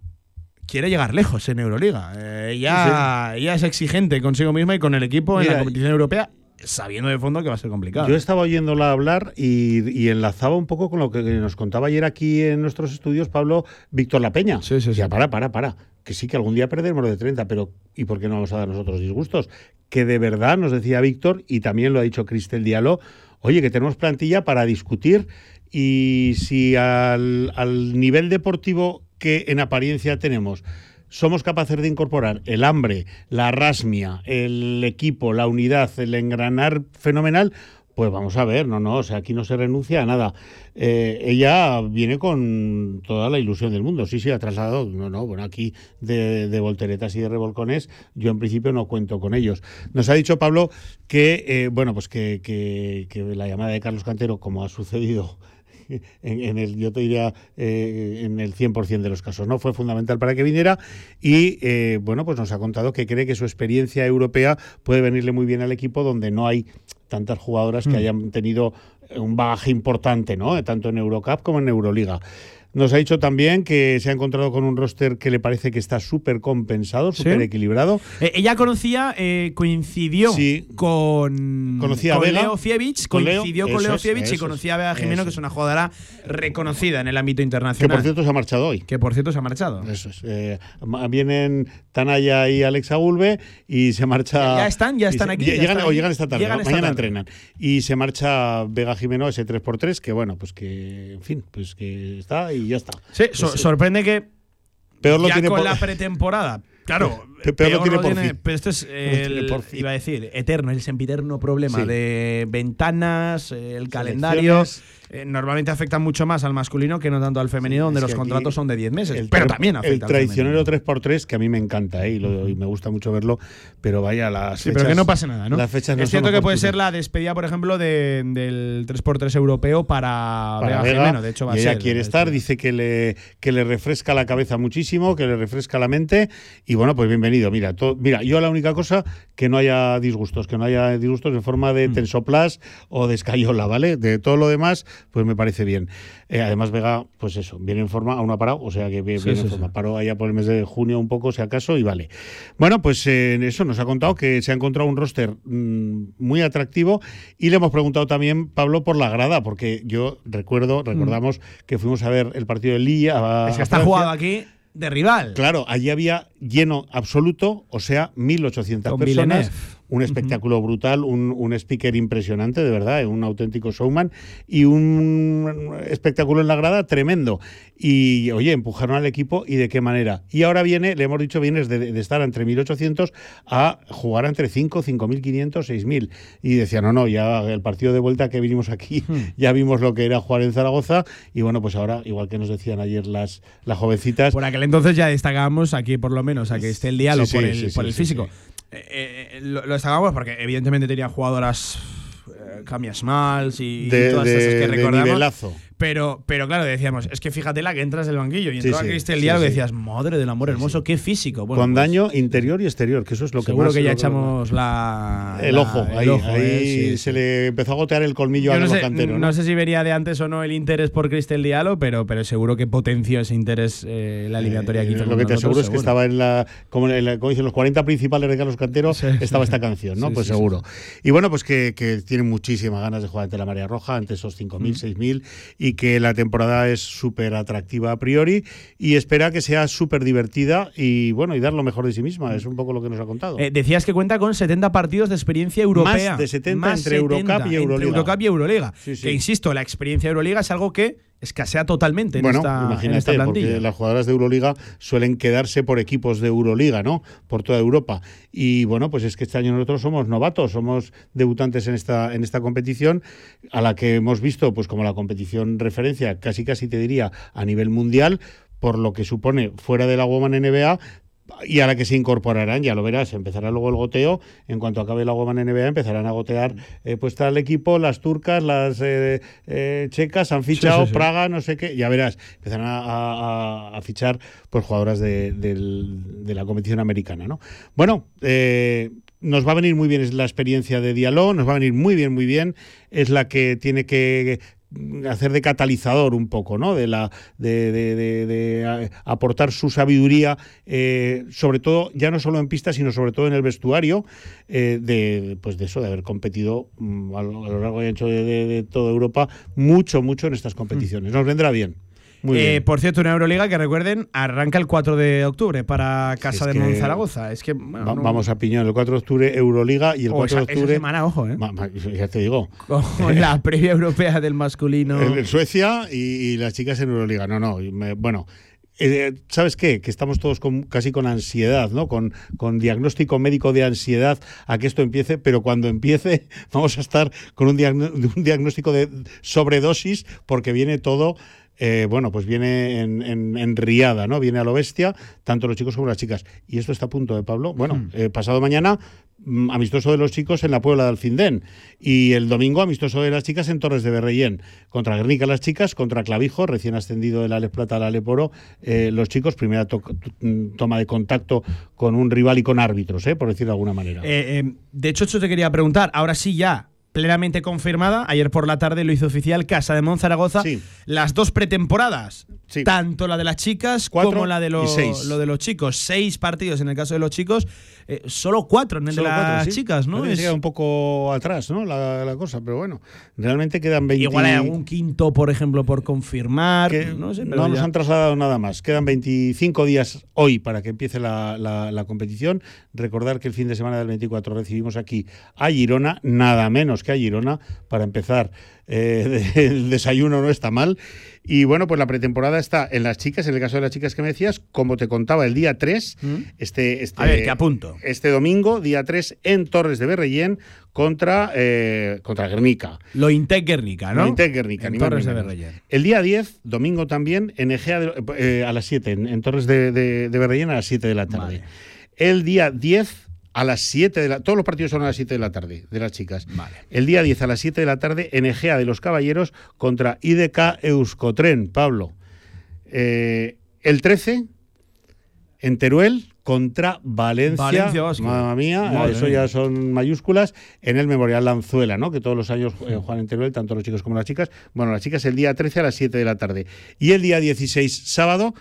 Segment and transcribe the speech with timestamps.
[0.65, 2.13] Quiere llegar lejos en Euroliga.
[2.15, 6.29] Eh, ella, ella es exigente consigo misma y con el equipo en la competición europea,
[6.63, 8.07] sabiendo de fondo que va a ser complicado.
[8.07, 12.03] Yo estaba oyéndola hablar y, y enlazaba un poco con lo que nos contaba ayer
[12.03, 14.61] aquí en nuestros estudios Pablo Víctor La Peña.
[14.61, 15.75] Sí, sí, Ya, para, para, para.
[16.03, 18.57] Que sí, que algún día perderemos de 30, pero ¿y por qué no vamos a
[18.57, 19.49] dar nosotros disgustos?
[19.89, 22.99] Que de verdad, nos decía Víctor, y también lo ha dicho Cristel Diallo,
[23.39, 25.27] oye, que tenemos plantilla para discutir
[25.71, 30.63] y si al, al nivel deportivo que en apariencia tenemos
[31.13, 37.53] somos capaces de incorporar el hambre, la rasmia, el equipo, la unidad, el engranar fenomenal,
[37.93, 40.33] pues vamos a ver, no, no, o sea, aquí no se renuncia a nada.
[40.73, 45.27] Eh, ella viene con toda la ilusión del mundo, sí, sí, ha trasladado, no, no,
[45.27, 49.61] bueno, aquí de, de volteretas y de revolcones, yo en principio no cuento con ellos.
[49.93, 50.71] Nos ha dicho Pablo
[51.05, 55.37] que, eh, bueno, pues que, que- que la llamada de Carlos Cantero, como ha sucedido
[56.21, 59.47] en, en el, yo te diría, eh, en el 100% de los casos.
[59.47, 59.59] ¿no?
[59.59, 60.79] Fue fundamental para que viniera
[61.21, 65.31] y, eh, bueno, pues nos ha contado que cree que su experiencia europea puede venirle
[65.31, 66.65] muy bien al equipo donde no hay
[67.07, 67.95] tantas jugadoras que Mm.
[67.95, 68.73] hayan tenido
[69.15, 70.63] un bagaje importante, ¿no?
[70.63, 72.19] Tanto en Eurocup como en Euroliga.
[72.73, 75.77] Nos ha dicho también que se ha encontrado con un roster que le parece que
[75.79, 78.01] está súper compensado, súper equilibrado.
[78.19, 80.31] Eh, ella conocía, eh, coincidió
[80.75, 84.75] con, Conocía a Vega, Leo Fievich, con Leo, coincidió con Leo es, Fievich y conocía
[84.75, 85.91] a Bea Jimeno, que es una jugadora
[86.25, 87.95] reconocida en el ámbito Que internacional.
[87.97, 88.79] por cierto se ha marchado hoy.
[88.81, 89.83] Que por cierto se ha marchado.
[89.83, 90.21] Eso es.
[90.23, 90.59] eh,
[91.09, 94.57] vienen Tanaya y Alexa Gulbe y se marcha.
[94.57, 96.43] Ya- están, ya están aquí, lle- ya Llegan, están o llegan esta tarde.
[96.43, 97.07] Llegan ma- esta mañana tarde.
[97.07, 97.25] entrenan.
[97.59, 102.17] Y se marcha Vega Jimeno, ese 3x3, que bueno, pues que, en fin, pues que
[102.19, 102.93] está y ya está.
[103.11, 104.29] Sí, so- sorprende que
[105.01, 106.61] Peor lo ya tiene con la pretemporada.
[106.85, 108.39] Claro, Pe- peor lo tiene por fin.
[108.41, 109.79] Pero esto es el, tiene por fin.
[109.79, 111.85] iba a decir, eterno, el sempiterno problema Sí.
[111.85, 114.63] de ventanas, el calendario.
[115.15, 118.15] eh, normalmente afecta mucho más al masculino que no tanto al femenino, donde es los
[118.15, 119.15] contratos son de 10 meses.
[119.15, 120.63] el pero también afecta El al femenino.
[120.63, 122.13] traicionero 3x3, que a mí me encanta ¿eh?
[122.13, 123.37] y, lo- y me gusta mucho verlo,
[123.79, 124.81] pero vaya, las Sí, fechas.
[124.81, 125.55] pero que no pase nada, ¿no?
[125.57, 129.35] Las fechas no es cierto que puede ser la despedida, por ejemplo, de- del 3x3
[129.35, 131.21] europeo para, para Vega Vega, Jimeno.
[131.21, 131.81] De hecho, va y a ella ser.
[131.83, 135.87] quiere estar, dice que le, que le refresca la cabeza muchísimo, que le refresca la
[135.89, 136.29] mente
[136.65, 137.32] y bueno, pues bienvenido.
[137.51, 139.03] Mira, to- mira, yo la única cosa
[139.35, 141.75] que no haya disgustos, que no haya disgustos en forma Mm.
[141.75, 142.59] de tensoplas
[142.89, 143.97] o de escayola, ¿vale?
[143.97, 145.89] De todo lo demás, pues me parece bien.
[146.29, 149.19] Eh, además, Vega, pues eso, viene en forma, aún ha parado, o sea que viene,
[149.19, 149.71] Sí, viene sí, en forma.
[149.73, 152.09] Paró allá por el mes de junio un poco, si acaso, y vale.
[152.57, 156.03] Bueno, pues eh, en eso nos ha contado que se ha encontrado un roster mm,
[156.19, 157.01] muy atractivo
[157.37, 162.03] y le hemos preguntado también, Pablo, por la grada, porque yo recuerdo, recordamos que fuimos
[162.03, 163.11] a ver el partido de Lille.
[163.11, 163.49] a- Mm.
[163.49, 165.33] Es que está jugado aquí de rival.
[165.33, 169.05] Claro, allí había lleno absoluto, o sea, 1.800 Con personas.
[169.05, 169.49] Villeneuve.
[169.89, 174.11] Un espectáculo brutal, un, un speaker impresionante, de verdad, un auténtico showman
[174.47, 177.39] y un espectáculo en la grada tremendo.
[177.77, 180.23] Y oye, empujaron al equipo y de qué manera.
[180.31, 183.11] Y ahora viene, le hemos dicho, vienes de, de estar entre 1.800
[183.45, 186.09] a jugar entre 5, 5.500, 6.000.
[186.41, 189.03] Y decía, no, no, ya el partido de vuelta que vinimos aquí,
[189.37, 191.03] ya vimos lo que era jugar en Zaragoza.
[191.33, 194.33] Y bueno, pues ahora, igual que nos decían ayer las, las jovencitas.
[194.33, 197.35] Por aquel entonces ya destacábamos aquí, por lo menos, a que esté el diálogo Sí,
[197.35, 198.27] por el, sí, por el físico.
[198.75, 201.77] Eh, eh, lo, lo destacamos porque, evidentemente, tenía jugadoras.
[202.29, 205.07] eh, Camia Smalls y, y De- todas de- esas que de recordamos.
[205.07, 205.55] nivelazo.
[205.77, 208.87] Pero, pero claro, decíamos, es que fíjate la que entras del banquillo y entraba sí,
[208.89, 209.45] Cristel Diallo sí.
[209.45, 211.45] y decías, madre del amor hermoso, qué físico.
[211.45, 213.75] Bueno, con pues, daño interior y exterior, que eso es lo que seguro más.
[213.75, 215.39] que ya echamos la.
[215.41, 216.41] El ojo, el ahí, ojo, ahí
[216.93, 219.19] eh, se le empezó a gotear el colmillo Yo a no sé, canteros.
[219.19, 222.23] no sé si venía de antes o no el interés por Cristel Diallo, pero, pero
[222.23, 225.67] seguro que potenció ese interés eh, la eliminatoria que hizo lo que te aseguro es
[225.69, 225.79] que seguro.
[225.81, 229.43] estaba en la, como, en la- como dicen los 40 principales de Carlos Cantero, estaba
[229.43, 230.11] esta canción, ¿no?
[230.11, 230.61] Pues seguro.
[231.03, 234.13] Y bueno, pues que, que tienen muchísimas ganas de jugar ante la Marea Roja, ante
[234.13, 234.65] esos 5.000, Mm.
[234.73, 235.23] 6.000,
[235.57, 238.43] y que la temporada es súper atractiva a priori
[238.77, 242.35] y espera que sea súper divertida y bueno, y dar lo mejor de sí misma.
[242.35, 243.39] Es un poco lo que nos ha contado.
[243.39, 246.11] Eh, decías que cuenta con 70 partidos de experiencia europea.
[246.11, 247.89] Más de 70 Más entre Eurocup y entre Euroliga.
[247.89, 248.73] Eurocup y Euroliga.
[248.77, 249.03] Sí, sí.
[249.03, 252.97] Que insisto, la experiencia Euroliga es algo que escasea totalmente en, Bueno, esta, en imagínate,
[252.99, 253.47] esta plantilla.
[253.47, 257.01] porque las jugadoras de Euroliga suelen quedarse por equipos de Euroliga, ¿no?
[257.27, 258.01] Por toda Europa.
[258.31, 262.23] Y bueno, pues es que este año nosotros somos novatos, somos debutantes en esta, en
[262.23, 263.01] esta competición,
[263.51, 267.45] a la que hemos visto, pues como la competición referencia, casi casi te diría, a
[267.45, 268.19] nivel mundial,
[268.59, 270.79] por lo que supone fuera de la Woman NBA,
[271.45, 274.19] y a la que se incorporarán, ya lo verás, empezará luego el goteo.
[274.47, 278.43] En cuanto acabe la Woman NBA, empezarán a gotear eh, pues tal equipo, las turcas,
[278.43, 280.93] las eh, eh, checas han fichado, sí, sí.
[280.93, 284.19] Praga, no sé qué, ya verás, empezarán a, a- a fichar
[284.49, 287.39] pues jugadoras de, de la competición americana, ¿no?
[287.75, 288.05] Bueno,
[289.21, 291.95] nos va a venir muy bien la experiencia de Dialog, nos va a venir muy
[291.95, 292.55] bien, muy bien.
[292.91, 294.39] Es la que tiene que
[295.09, 296.75] hacer de catalizador un poco, ¿no?
[296.75, 302.39] De la de, de- de- de, aportar su sabiduría, eh, sobre todo ya no solo
[302.39, 304.05] en pista, sino sobre todo en el vestuario,
[304.47, 307.87] eh, de pues de eso, de haber competido mm, a lo, a lo largo y
[307.87, 311.13] ancho de toda Europa mucho, mucho en estas competiciones.
[311.13, 311.75] Nos vendrá bien.
[312.31, 316.53] Eh, por cierto, una Euroliga que recuerden, arranca el 4 de octubre para Casa es
[316.53, 317.31] de Monzaragoza.
[317.33, 320.11] Es que bueno, Va- no- Vamos a Piñón, el 4 de octubre Euroliga y el
[320.11, 320.75] Oh, 4 de esa- esa octubre.
[320.75, 321.35] semana, ojo, ¿eh?
[321.37, 322.49] Ma- ma- ya te digo.
[322.67, 325.01] con la previa europea del masculino.
[325.01, 327.27] En, Suecia y, y las chicas en Euroliga.
[327.27, 327.57] No, no.
[327.57, 328.25] me- bueno.
[328.79, 329.81] eh, ¿Sabes qué?
[329.81, 331.87] Que estamos todos con- casi con ansiedad, ¿no?
[331.87, 334.17] Con, con diagnóstico médico de ansiedad
[334.47, 337.57] a que esto empiece, pero cuando empiece vamos a estar con un
[338.15, 338.89] diagnóstico de
[339.21, 341.15] sobredosis porque viene todo,
[341.57, 344.19] eh, bueno, pues viene en, en- en riada, ¿no?
[344.19, 346.25] Viene a lo bestia, tanto los chicos como las chicas.
[346.47, 347.53] Y esto está a punto de Pablo.
[347.53, 348.79] Bueno, eh, pasado mañana,
[349.25, 351.43] mm, amistoso de los chicos en la Puebla de Alfindén.
[351.79, 354.41] Y el domingo, amistoso de las chicas en Torres de Berrellén.
[354.69, 358.31] Contra Guernica las chicas, contra Clavijo, recién ascendido del Alex Plata al Aleporo,
[358.61, 359.81] eh, los chicos, primera to-
[360.21, 361.43] mm, toma de contacto
[361.75, 363.15] con un rival y con árbitros, ¿eh?
[363.15, 364.01] por decirlo de alguna manera.
[364.03, 365.91] Eh, eh, de hecho, eso te quería preguntar.
[365.93, 368.05] Ahora sí, ya plenamente confirmada.
[368.07, 370.43] Ayer por la tarde lo hizo oficial Casa de Monzaragoza.
[370.85, 372.27] Las dos pretemporadas.
[372.63, 375.05] Tanto la de las chicas Cuatro como la de, seis.
[375.05, 375.75] lo de los chicos.
[375.77, 377.47] Seis partidos en el caso de los chicos.
[377.87, 379.59] eh, solo cuatro en el Solo de las cuatro, sí.
[379.59, 380.05] chicas, ¿no?
[380.05, 381.65] Es- un poco atrás, ¿no?
[381.65, 382.79] La, la cosa, pero bueno,
[383.17, 384.03] realmente quedan 20.
[384.03, 386.71] Igual hay algún quinto, por ejemplo, por confirmar.
[386.95, 388.61] no sé, pero no nos han trasladado nada más.
[388.61, 392.41] Quedan 25 días hoy para que empiece la, la- la competición.
[392.73, 396.91] Recordar que el fin de semana del 24 recibimos aquí a Girona, nada menos que
[396.91, 398.31] a Girona, para empezar.
[398.67, 400.77] eh, el desayuno no está mal.
[401.25, 403.95] Y bueno, pues la pretemporada está en las chicas, en el caso de las chicas
[403.95, 405.97] que me decías, como te contaba, el día 3,
[406.37, 407.03] este, este, Mm.
[407.03, 407.77] A ver, que apunto.
[407.81, 410.39] este domingo, día 3, en Torres de Berrellén,
[410.73, 412.77] contra, eh, contra Guernica.
[412.93, 414.01] Lo Intec Guernica, ¿no?
[414.03, 415.13] Lo Intec Guernica, En Torres de.
[415.13, 415.61] Berrellén.
[415.69, 419.47] El día 10, domingo también, en Egea de- eh, a las 7, en, en Torres
[419.47, 421.41] de, de, de Berrellén a las 7 de la tarde.
[421.95, 425.13] El día 10 a las 7 de la todos los partidos son a las 7
[425.13, 426.27] de la tarde de las chicas.
[426.69, 429.97] El día 10 a las 7 de la tarde en Egea de los Caballeros contra
[430.01, 431.93] IDK Euskotren, Pablo.
[432.65, 434.25] Eh, el 13
[435.39, 437.43] en Teruel contra Valencia.
[437.43, 437.83] Valencia.
[438.03, 440.33] Mamma mía, Madre eso ya son mayúsculas.
[440.61, 441.91] En el Memorial Lanzuela, ¿no?
[441.91, 444.31] Que todos los años eh, juegan en Teruel, tanto los chicos como las chicas.
[444.53, 446.47] Bueno, las chicas el día 13 a las 7 de la tarde.
[446.79, 448.33] Y el día 16, sábado,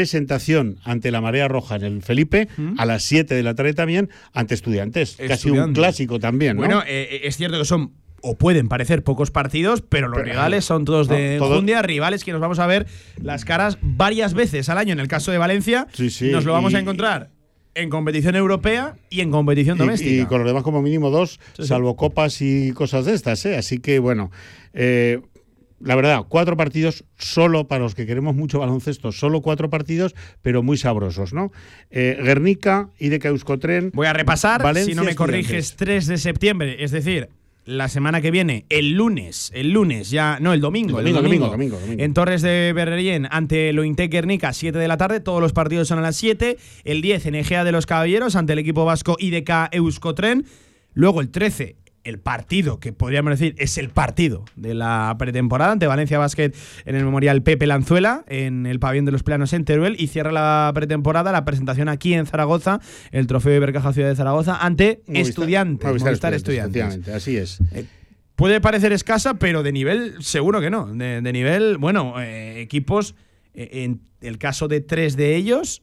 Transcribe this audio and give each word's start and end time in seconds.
presentación 0.00 0.78
ante 0.84 1.10
la 1.10 1.20
Marea 1.20 1.48
Roja 1.48 1.74
en 1.76 1.82
el 1.82 2.00
Felipe, 2.02 2.46
a 2.78 2.86
las 2.86 3.02
7 3.02 3.34
de 3.34 3.42
la 3.42 3.54
tarde 3.56 3.74
también, 3.74 4.08
ante 4.32 4.54
estudiantes. 4.54 5.18
Casi 5.28 5.50
un 5.50 5.74
clásico 5.74 6.18
también, 6.20 6.56
¿no? 6.56 6.60
Bueno, 6.62 6.82
eh, 6.86 7.22
es 7.24 7.36
cierto 7.36 7.58
que 7.58 7.64
son 7.66 7.92
o 8.22 8.36
pueden 8.36 8.68
parecer 8.68 9.02
pocos 9.02 9.30
partidos, 9.30 9.80
pero 9.82 10.06
los 10.08 10.18
Pero- 10.20 10.30
rivales 10.32 10.64
son 10.64 10.84
todos 10.84 11.08
de 11.08 11.38
todo- 11.38 11.54
Enjundia, 11.54 11.82
rivales 11.82 12.22
que 12.22 12.32
nos 12.32 12.40
vamos 12.40 12.58
a 12.60 12.66
ver 12.66 12.86
las 13.20 13.44
caras 13.44 13.78
varias 13.82 14.32
veces 14.34 14.68
al 14.68 14.78
año. 14.78 14.92
En 14.92 15.00
el 15.00 15.08
caso 15.08 15.32
de 15.32 15.38
Valencia, 15.38 15.86
sí, 15.92 16.10
nos 16.30 16.44
lo 16.44 16.52
vamos 16.52 16.72
y- 16.72 16.76
a 16.76 16.78
encontrar 16.80 17.30
en 17.74 17.88
competición 17.90 18.36
europea 18.36 18.94
y 19.08 19.22
en 19.22 19.30
competición 19.30 19.76
doméstica. 19.78 20.22
Y, 20.22 20.26
con 20.26 20.38
los 20.40 20.46
demás 20.46 20.62
como 20.62 20.82
mínimo 20.82 21.10
dos, 21.10 21.40
Sí, 21.56 21.62
sí. 21.62 21.68
salvo 21.68 21.96
copas 21.96 22.42
y 22.42 22.72
cosas 22.72 23.06
de 23.06 23.14
estas, 23.14 23.44
¿eh? 23.46 23.56
Así 23.56 23.78
que 23.78 23.98
bueno, 23.98 24.30
eh, 24.74 25.20
la 25.80 25.96
verdad, 25.96 26.24
cuatro 26.28 26.56
partidos 26.56 27.04
solo 27.16 27.66
para 27.66 27.82
los 27.82 27.94
que 27.94 28.06
queremos 28.06 28.34
mucho 28.34 28.58
baloncesto, 28.58 29.12
solo 29.12 29.40
cuatro 29.40 29.70
partidos, 29.70 30.14
pero 30.42 30.62
muy 30.62 30.76
sabrosos, 30.76 31.32
¿no? 31.32 31.52
Eh, 31.90 32.18
Guernica, 32.22 32.90
IDK 32.98 33.26
Euskotren. 33.26 33.90
Voy 33.94 34.06
a 34.06 34.12
repasar, 34.12 34.62
Valencia, 34.62 34.92
si 34.92 34.96
no 34.96 35.04
me 35.04 35.14
corriges, 35.14 35.76
3 35.76 36.06
de 36.06 36.18
septiembre, 36.18 36.84
es 36.84 36.90
decir, 36.90 37.30
la 37.64 37.88
semana 37.88 38.20
que 38.20 38.30
viene, 38.30 38.66
el 38.68 38.92
lunes, 38.92 39.50
el 39.54 39.70
lunes 39.70 40.10
ya, 40.10 40.38
no, 40.40 40.52
el 40.52 40.60
domingo, 40.60 40.98
El 40.98 41.04
domingo, 41.04 41.22
domingo, 41.22 41.46
domingo, 41.50 41.78
domingo. 41.78 42.02
en 42.02 42.14
Torres 42.14 42.42
de 42.42 42.72
Berrellén 42.74 43.28
ante 43.30 43.72
lo 43.72 43.84
Intec 43.84 44.10
Guernica, 44.10 44.52
7 44.52 44.78
de 44.78 44.88
la 44.88 44.96
tarde, 44.96 45.20
todos 45.20 45.40
los 45.40 45.52
partidos 45.52 45.88
son 45.88 45.98
a 45.98 46.02
las 46.02 46.16
7, 46.16 46.56
el 46.84 47.00
10 47.00 47.26
en 47.26 47.34
Egea 47.36 47.64
de 47.64 47.72
los 47.72 47.86
Caballeros 47.86 48.36
ante 48.36 48.54
el 48.54 48.58
equipo 48.58 48.84
vasco 48.84 49.16
IDK 49.18 49.68
Euskotren, 49.72 50.46
luego 50.94 51.20
el 51.20 51.30
13 51.30 51.76
el 52.04 52.18
partido 52.18 52.80
que 52.80 52.92
podríamos 52.92 53.30
decir 53.38 53.54
es 53.58 53.76
el 53.78 53.90
partido 53.90 54.44
de 54.56 54.74
la 54.74 55.14
pretemporada 55.18 55.72
ante 55.72 55.86
Valencia 55.86 56.18
Basket 56.18 56.52
en 56.86 56.96
el 56.96 57.04
Memorial 57.04 57.42
Pepe 57.42 57.66
Lanzuela, 57.66 58.24
en 58.26 58.66
el 58.66 58.80
pabellón 58.80 59.04
de 59.04 59.12
los 59.12 59.22
planos 59.22 59.52
en 59.52 59.64
Teruel, 59.64 59.96
y 59.98 60.06
cierra 60.06 60.32
la 60.32 60.70
pretemporada 60.74 61.32
la 61.32 61.44
presentación 61.44 61.88
aquí 61.88 62.14
en 62.14 62.26
Zaragoza, 62.26 62.80
el 63.10 63.26
trofeo 63.26 63.52
de 63.52 63.58
Bercaja 63.60 63.92
Ciudad 63.92 64.08
de 64.08 64.16
Zaragoza, 64.16 64.56
ante 64.64 65.02
Movistar- 65.06 65.20
estudiantes. 65.20 65.88
Movistar 65.88 66.10
Movistar 66.10 66.34
Estudiantes, 66.34 67.08
así 67.08 67.36
es. 67.36 67.58
Puede 68.36 68.60
parecer 68.62 68.92
escasa, 68.92 69.34
pero 69.34 69.62
de 69.62 69.70
nivel 69.72 70.14
seguro 70.22 70.62
que 70.62 70.70
no. 70.70 70.86
De, 70.86 71.20
de 71.20 71.32
nivel, 71.32 71.76
bueno, 71.76 72.14
eh, 72.22 72.60
equipos, 72.62 73.14
eh, 73.52 73.84
en 73.84 74.00
el 74.22 74.38
caso 74.38 74.66
de 74.66 74.80
tres 74.80 75.16
de 75.16 75.36
ellos, 75.36 75.82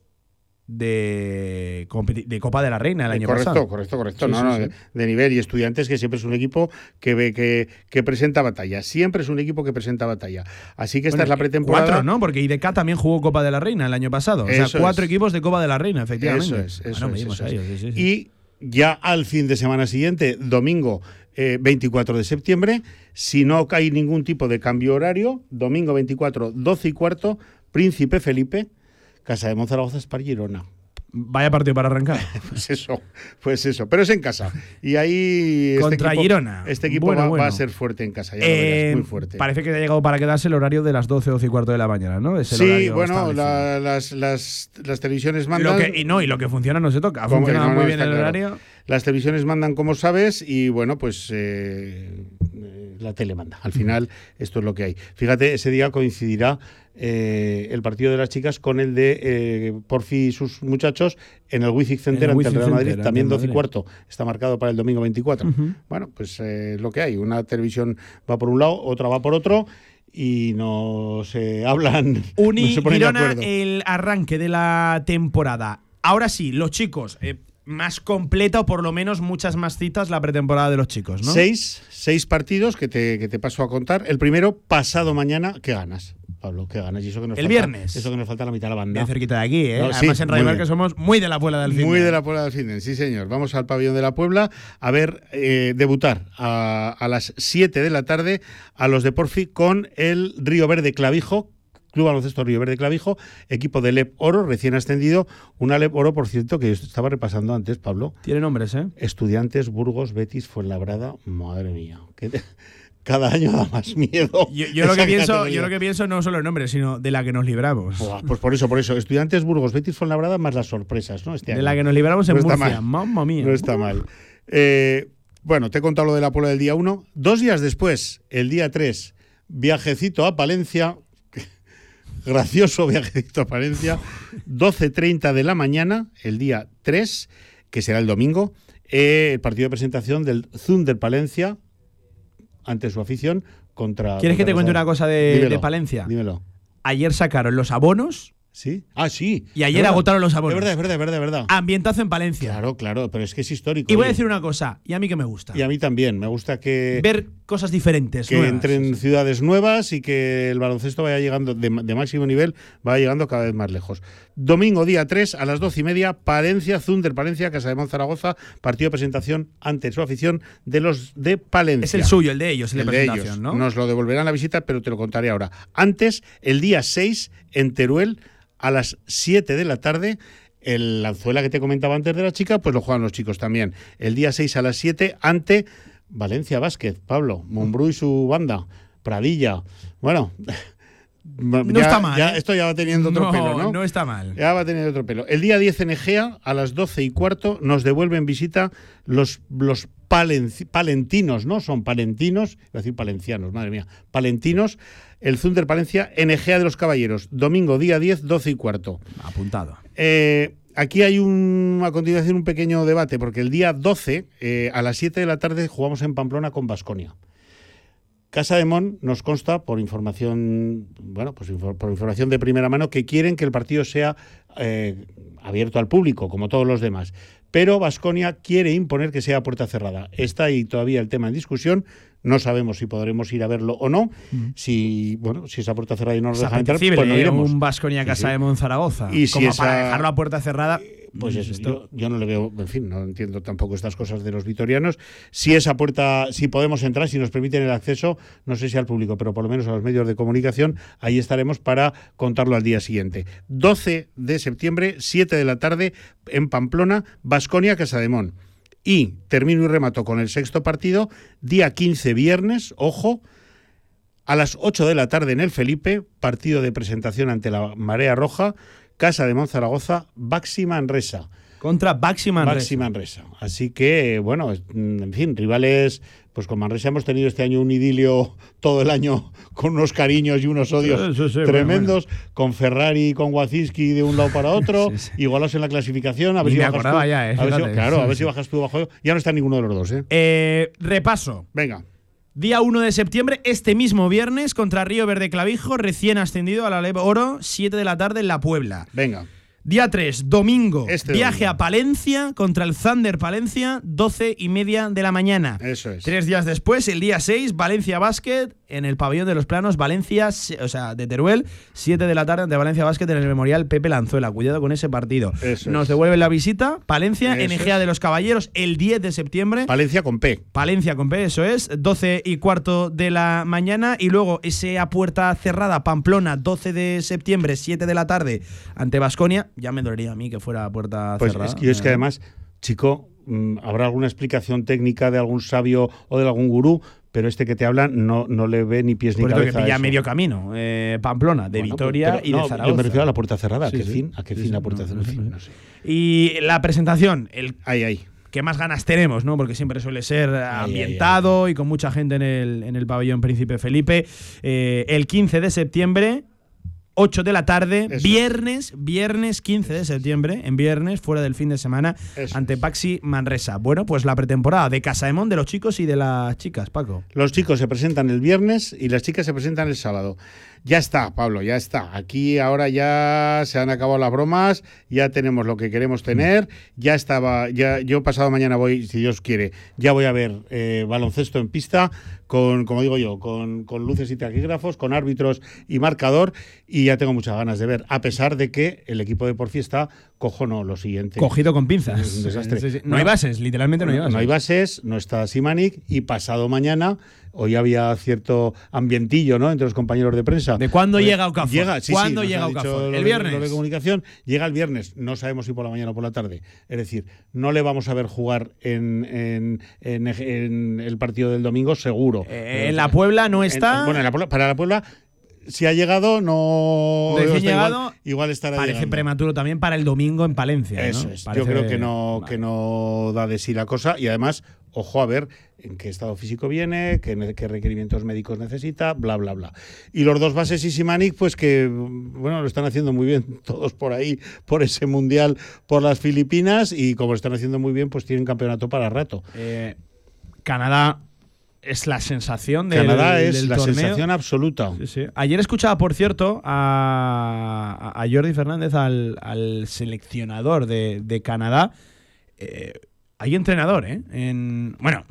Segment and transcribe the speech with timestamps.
[0.67, 1.87] de,
[2.25, 3.67] de Copa de la Reina el Eh, año correcto, pasado.
[3.67, 4.25] correcto, correcto.
[4.25, 4.61] Sí, no, no, sí.
[4.61, 6.69] De, de nivel y estudiantes que siempre es un equipo
[6.99, 8.83] que ve que, que presenta batalla.
[8.83, 10.43] Siempre es un equipo que presenta batalla.
[10.75, 11.85] Así que esta Bueno, es la y pretemporada.
[11.87, 12.19] Cuatro, ¿no?
[12.19, 14.43] Porque IDK también jugó Copa de la Reina el año pasado.
[14.45, 15.09] O sea, cuatro es.
[15.09, 16.45] equipos de Copa de la Reina, efectivamente.
[16.45, 17.97] Eso es, eso Bueno, eso ellos.
[17.97, 21.01] Y ya al fin de semana siguiente, domingo
[21.35, 22.81] eh, 24 de septiembre,
[23.13, 27.37] si no hay ningún tipo de cambio horario, domingo 24, 12 y cuarto,
[27.71, 28.67] Príncipe Felipe,
[29.27, 30.63] Casa de Monzaragoza, Spar Girona.
[31.11, 32.19] Vaya partido para arrancar.
[32.49, 33.01] Pues eso,
[33.41, 33.87] pues eso.
[33.87, 34.51] Pero es en casa.
[34.81, 35.71] Y ahí.
[35.75, 36.63] este Contra equipo- Girona.
[36.67, 39.37] Este equipo Bueno, va, a ser fuerte en casa, ya lo Eh, verás, muy fuerte.
[39.37, 41.77] Parece que ha llegado para quedarse el horario de las 12, 12 y cuarto de
[41.77, 42.39] la mañana, ¿no?
[42.39, 45.77] Es el Sí, bueno, la- las, las, las televisiones Lo mandan.
[45.91, 47.23] que- y no, y lo que funciona no se toca.
[47.23, 48.21] Ha funcionado no, muy bien el claro.
[48.21, 48.59] horario.
[48.85, 52.23] Las televisiones mandan como sabes y bueno, pues eh,
[52.53, 52.76] eh,
[53.07, 53.59] la tele manda.
[53.63, 54.97] Al final esto es lo que hay.
[55.15, 56.59] Fíjate, ese día coincidirá
[56.95, 61.17] eh, el partido de las chicas con el de eh, Porfi y sus muchachos
[61.49, 63.51] en el Wizzing Center En el ante el Real Madrid, Center, también ante el 12
[63.51, 63.85] y cuarto.
[64.09, 65.49] Está marcado para el domingo 24.
[65.49, 65.73] Ujú.
[65.89, 67.17] Bueno, pues eh, es lo que hay.
[67.17, 67.97] Una televisión
[68.29, 69.67] va por un lado, otra va por otro
[70.11, 72.23] y no se hablan.
[72.35, 73.41] Uni no se ponen de Girona, acuerdo.
[73.43, 75.81] el arranque de la temporada.
[76.01, 77.35] Ahora sí, los chicos, eh,
[77.67, 81.31] más completa o por lo menos muchas más citas la pretemporada de los chicos, ¿no?
[81.33, 84.05] Seis, seis partidos que te, que te paso a contar.
[84.07, 86.15] El primero, pasado mañana, ¿qué ganas?
[86.39, 87.03] Pablo, ¿qué ganas?
[87.03, 87.95] Y eso que nos El falta- viernes.
[87.95, 88.93] Eso que nos falta la mitad de la banda.
[88.99, 89.79] Bien cerquita de aquí, ¿eh?
[89.79, 90.45] No, sí, Además en muy Radio.
[90.45, 91.85] Marca somos muy de la Puebla del Fin.
[91.87, 93.27] Muy de la Puebla del Finden, sí señor.
[93.27, 94.49] Vamos al pabellón de la Puebla
[94.79, 98.41] a ver eh, debutar a, a las 7 de la tarde
[98.75, 101.51] a los de Porfi con el Río Verde Clavijo.
[101.91, 103.17] Club Baloncesto Río Verde Clavijo,
[103.49, 105.27] equipo de LEP Oro, recién ascendido.
[105.57, 108.13] Una LEP Oro, por cierto, que yo estaba repasando antes, Pablo.
[108.21, 108.87] Tiene nombres, ¿eh?
[108.97, 111.15] Estudiantes, Burgos, Betis, Fuenlabrada.
[111.25, 111.99] Madre mía.
[112.15, 112.29] te-
[113.03, 114.49] cada año da más miedo.
[114.51, 115.55] Yo, yo lo que pienso, categoría.
[115.55, 118.03] yo lo que pienso no solo el nombre, sino de la que nos libramos.
[118.27, 118.97] Pues por eso, por eso.
[118.97, 121.33] Estudiantes, Burgos, Betis, Fuenlabrada, más las sorpresas, ¿no?
[121.33, 121.61] Este De año.
[121.61, 122.57] la que nos libramos en No Murcia.
[122.57, 122.81] mal.
[122.81, 123.45] Mamma mía.
[123.45, 124.03] No está mal.
[124.47, 125.07] Eh,
[125.43, 127.05] bueno, te he contado lo de la Puebla del día 1.
[127.15, 129.15] Dos días después, el día 3,
[129.47, 130.97] viajecito a Palencia.
[132.27, 133.97] Gracioso viajecito a Palencia.
[134.47, 137.29] 12.30 de la mañana, el día 3,
[137.69, 138.53] que será el domingo.
[138.89, 141.57] eh, el partido de presentación del Zunder Palencia
[142.65, 143.43] ante su afición
[143.73, 144.17] contra.
[144.17, 146.05] ¿Quieres que te cuente una cosa de, Dímelo, de Palencia?
[146.07, 146.43] Dímelo.
[146.83, 148.33] Ayer sacaron los abonos.
[148.51, 148.85] ¿Sí?
[148.95, 149.45] Ah, sí.
[149.53, 149.91] Y ayer verdad.
[149.91, 150.53] agotaron los abonos.
[150.53, 151.45] Es verdad, es verdad, es verdad, verdad.
[151.47, 152.49] Ambientazo en Palencia.
[152.51, 153.93] Claro, claro, pero es que es histórico.
[153.93, 155.53] Y voy a decir una cosa, y a mí que me gusta.
[155.55, 158.27] Y a mí también, me gusta que, Ver cosas diferentes.
[158.27, 158.53] que nuevas.
[158.53, 162.53] entren ciudades nuevas y que el baloncesto vaya llegando de, de máximo nivel,
[162.83, 164.03] vaya llegando cada vez más lejos.
[164.35, 168.87] Domingo día 3 a las 12 y media, Palencia, Zunder Palencia, Casa de Monzaragoza, partido
[168.87, 171.85] de presentación ante su afición de los de Palencia.
[171.85, 173.39] Es el suyo, el de ellos, el El de presentación, ellos.
[173.39, 173.55] ¿no?
[173.55, 175.49] Nos lo devolverán la visita, pero te lo contaré ahora.
[175.73, 178.19] Antes, el día 6, en Teruel,
[178.59, 180.19] a las 7 de la tarde,
[180.59, 183.73] el Lanzuela que te comentaba antes de la chica, pues lo juegan los chicos también.
[183.99, 185.65] El día 6 a las 7, ante
[186.09, 188.67] Valencia Basket, Pablo, Monbrú y su banda,
[189.03, 189.63] Pradilla.
[190.01, 190.31] Bueno.
[191.39, 192.37] No está mal, ya- ¿eh?
[192.37, 193.71] esto ya va teniendo otro No, pelo, ¿no?
[193.73, 194.33] no está mal.
[194.35, 195.27] Ya va tener otro pelo.
[195.27, 198.71] El día 10 en Egea, a las 12 y cuarto, nos devuelven visita
[199.05, 201.59] los, los palenci- palentinos, ¿no?
[201.59, 203.87] Son palentinos, iba a decir palencianos, madre mía.
[204.09, 204.79] Palentinos,
[205.19, 207.27] el Zunder Palencia en Egea de los Caballeros.
[207.29, 209.01] Domingo, día 10, 12 y cuarto.
[209.21, 209.77] Apuntado.
[209.95, 214.81] Eh, aquí hay un, a continuación un pequeño debate, porque el día 12, eh, a
[214.81, 217.15] las 7 de la tarde, jugamos en Pamplona con Basconia.
[218.29, 223.05] Casa de Mon nos consta por información, bueno, pues por información de primera mano que
[223.05, 224.15] quieren que el partido sea
[224.57, 225.05] eh,
[225.41, 227.13] abierto al público, como todos los demás.
[227.51, 230.09] Pero Vasconia quiere imponer que sea puerta cerrada.
[230.11, 231.85] Está ahí todavía el tema en discusión.
[232.27, 234.09] No sabemos si podremos ir a verlo o no.
[234.55, 237.19] Si bueno, si esa puerta cerrada y no nos Es dejan entrar, pues no ¿eh?
[237.21, 237.49] iremos.
[237.51, 238.31] un Vasconia Sí, Casa sí.
[238.31, 239.09] de Monzaragoza.
[239.13, 240.79] Y si como esa- para dejarlo a puerta cerrada.
[241.19, 243.95] Pues mm, eso, esto- yo, yo no le veo, en fin, no entiendo tampoco estas
[243.95, 244.99] cosas de los vitorianos.
[245.31, 248.85] Si esa puerta, si podemos entrar, si nos permiten el acceso, no sé si al
[248.85, 252.61] público, pero por lo menos a los medios de comunicación, ahí estaremos para contarlo al
[252.63, 253.25] día siguiente.
[253.47, 255.93] 12 de septiembre, 7 de la tarde,
[256.27, 258.33] en Pamplona, Basconia, Casademón.
[258.87, 261.09] Y termino y remato con el sexto partido,
[261.41, 263.21] día 15, viernes, ojo,
[264.23, 268.15] a las 8 de la tarde en el Felipe, partido de presentación ante la Marea
[268.15, 268.55] Roja,
[268.95, 271.29] Casa de Monzaragoza, Baxi Manresa.
[271.59, 272.55] Contra Baxi Manresa.
[272.55, 273.25] Baxi Manresa.
[273.41, 276.01] Así que, bueno, en fin, rivales.
[276.37, 280.43] Pues con Manresa hemos tenido este año un idilio todo el año con unos cariños
[280.43, 282.07] y unos odios Sí, sí, sí, tremendos.
[282.35, 284.89] Con Ferrari y con Wazinski de un lado para otro.
[285.17, 286.37] Igualados en la clasificación.
[286.37, 287.09] A ver Ni si me bajas acordaba tú.
[287.09, 287.73] ya, eh, A ver si- fíjate.
[287.73, 288.17] claro, Sí, a ver sí.
[288.19, 288.87] si bajas tú bajo.
[289.03, 290.03] Ya no está ninguno de los dos, ¿eh?
[290.11, 291.47] Eh, repaso.
[291.53, 291.83] Venga.
[292.35, 296.83] Día 1 de septiembre, este mismo viernes, contra Río Verde Clavijo, recién ascendido a la
[296.83, 298.87] Lev Oro, 7 de la tarde en La Puebla.
[298.93, 299.25] Venga.
[299.67, 301.51] Día 3, domingo, Este viaje domingo.
[301.51, 305.57] a Palencia contra el Thunder Palencia, 12 y media de la mañana.
[305.59, 306.05] Eso es.
[306.05, 310.29] Tres días después, el día 6, Valencia Basket en el pabellón de los planos, Valencia,
[310.61, 313.87] o sea, de Teruel, 7 de la tarde ante Valencia Basket en el memorial Pepe
[313.89, 314.29] Lanzuela.
[314.31, 315.31] Cuidado con ese partido.
[315.41, 315.87] Eso Nos es.
[315.89, 319.65] devuelven la visita, Palencia, Eso en Egea de los Caballeros, el 10 de septiembre.
[319.67, 320.43] Palencia con P.
[320.53, 323.95] Palencia con P, eso es, 12 y cuarto de la mañana.
[323.99, 328.41] Y luego ese a puerta cerrada, Pamplona, 12 de septiembre, 7 de la tarde,
[328.75, 329.49] ante Basconia.
[329.57, 331.49] Ya me dolería a mí que fuera a puerta Pues cerrada.
[331.49, 332.21] es que, es que además,
[332.61, 336.81] chico, mm, habrá alguna explicación técnica de algún sabio o de algún gurú,
[337.11, 339.59] pero este que te habla no, no le ve ni pies ni Por que cabeza.
[339.59, 339.81] a pilla eso.
[339.81, 342.75] medio camino, eh, Pamplona, de Bueno, Vitoria pero- y no, de Yo Zaragoza.
[342.77, 343.67] me refiero a la puerta cerrada.
[343.67, 343.91] ¿A qué sí.
[343.91, 344.11] fin?
[344.15, 345.07] ¿A qué Sí, fin sí, la puerta no, cerrada?
[345.09, 345.51] fin, no sé.
[345.83, 348.05] Y la presentación, el Ahí, ahí.
[348.29, 349.35] que más ganas tenemos, ¿no?
[349.37, 353.57] Porque siempre suele ser ambientado y con mucha gente en el, en el pabellón Príncipe
[353.57, 354.05] Felipe.
[354.43, 356.23] Eh, el 15 de septiembre,
[356.99, 358.03] 8 de la tarde, Eso.
[358.03, 362.99] viernes, viernes 15 de septiembre, en viernes, fuera del fin de semana, Eso ante Paxi
[363.03, 363.57] Manresa.
[363.57, 367.03] Bueno, pues la pretemporada de Casaemón de los chicos y de las chicas, Paco.
[367.13, 370.17] Los chicos se presentan el viernes y las chicas se presentan el sábado.
[370.63, 371.95] Ya está, Pablo, ya está.
[371.95, 376.49] Aquí ahora ya se han acabado las bromas, ya tenemos lo que queremos tener.
[376.77, 380.83] Ya estaba, ya yo pasado mañana voy, si Dios quiere, ya voy a ver eh,
[380.87, 381.91] baloncesto en pista
[382.27, 386.33] con, como digo yo, con, con luces y taquígrafos, con árbitros y marcador
[386.67, 387.85] y ya tengo muchas ganas de ver.
[387.89, 391.19] A pesar de que el equipo de Porfi está cojono lo siguiente.
[391.19, 391.99] Cogido con pinzas.
[392.01, 392.59] Es un desastre.
[392.59, 392.79] Sí, sí.
[392.83, 394.13] No hay bases, literalmente no hay bases.
[394.13, 396.97] No hay bases, no está Simanic y pasado mañana,
[397.33, 399.51] hoy había cierto ambientillo ¿no?
[399.51, 400.57] entre los compañeros de prensa.
[400.57, 401.51] ¿De cuándo Pues llega Okafor?
[401.53, 402.95] Llega, sí, sí, ¿Cuándo llega Okafor?
[402.95, 403.31] ¿El viernes?
[403.33, 406.11] los de comunicación llega el viernes, no sabemos si por la mañana o por la
[406.11, 406.41] tarde.
[406.67, 411.43] Es decir, no le vamos a ver jugar en, en- en- en el partido del
[411.43, 412.16] domingo, seguro.
[412.27, 413.83] Eh, en la Puebla no En- está.
[413.85, 414.83] bueno, en la Puebla- para la Puebla,
[415.47, 417.15] si ha llegado, no.
[417.17, 418.91] Recién está llegado, igual, igual estará Parece llegando.
[418.91, 420.79] prematuro también para el domingo en Palencia.
[420.81, 420.85] ¿no?
[420.87, 421.23] Eso es.
[421.23, 423.95] Parece- Yo creo que no, que no da de sí la cosa.
[423.97, 425.29] Y además, ojo a ver
[425.59, 429.53] en qué estado físico viene, qué, qué requerimientos médicos necesita, bla, bla, bla.
[429.93, 433.73] Y los dos bases y Simanic, pues que, bueno, lo están haciendo muy bien todos
[433.73, 436.73] por ahí, por ese mundial, por las Filipinas.
[436.73, 439.23] Y como lo están haciendo muy bien, pues tienen campeonato para rato.
[439.33, 439.75] Eh,
[440.43, 440.99] Canadá
[441.67, 443.75] es la sensación del, Canadá es del la torneo.
[443.75, 444.71] sensación absoluta.
[444.79, 445.05] Sí, sí.
[445.15, 451.71] Ayer escuchaba, por cierto, a, a Jordi Fernández, al, al seleccionador de, de Canadá.
[452.37, 452.73] Eh,
[453.19, 454.01] hay entrenador, ¿eh?
[454.11, 455.03] En, bueno,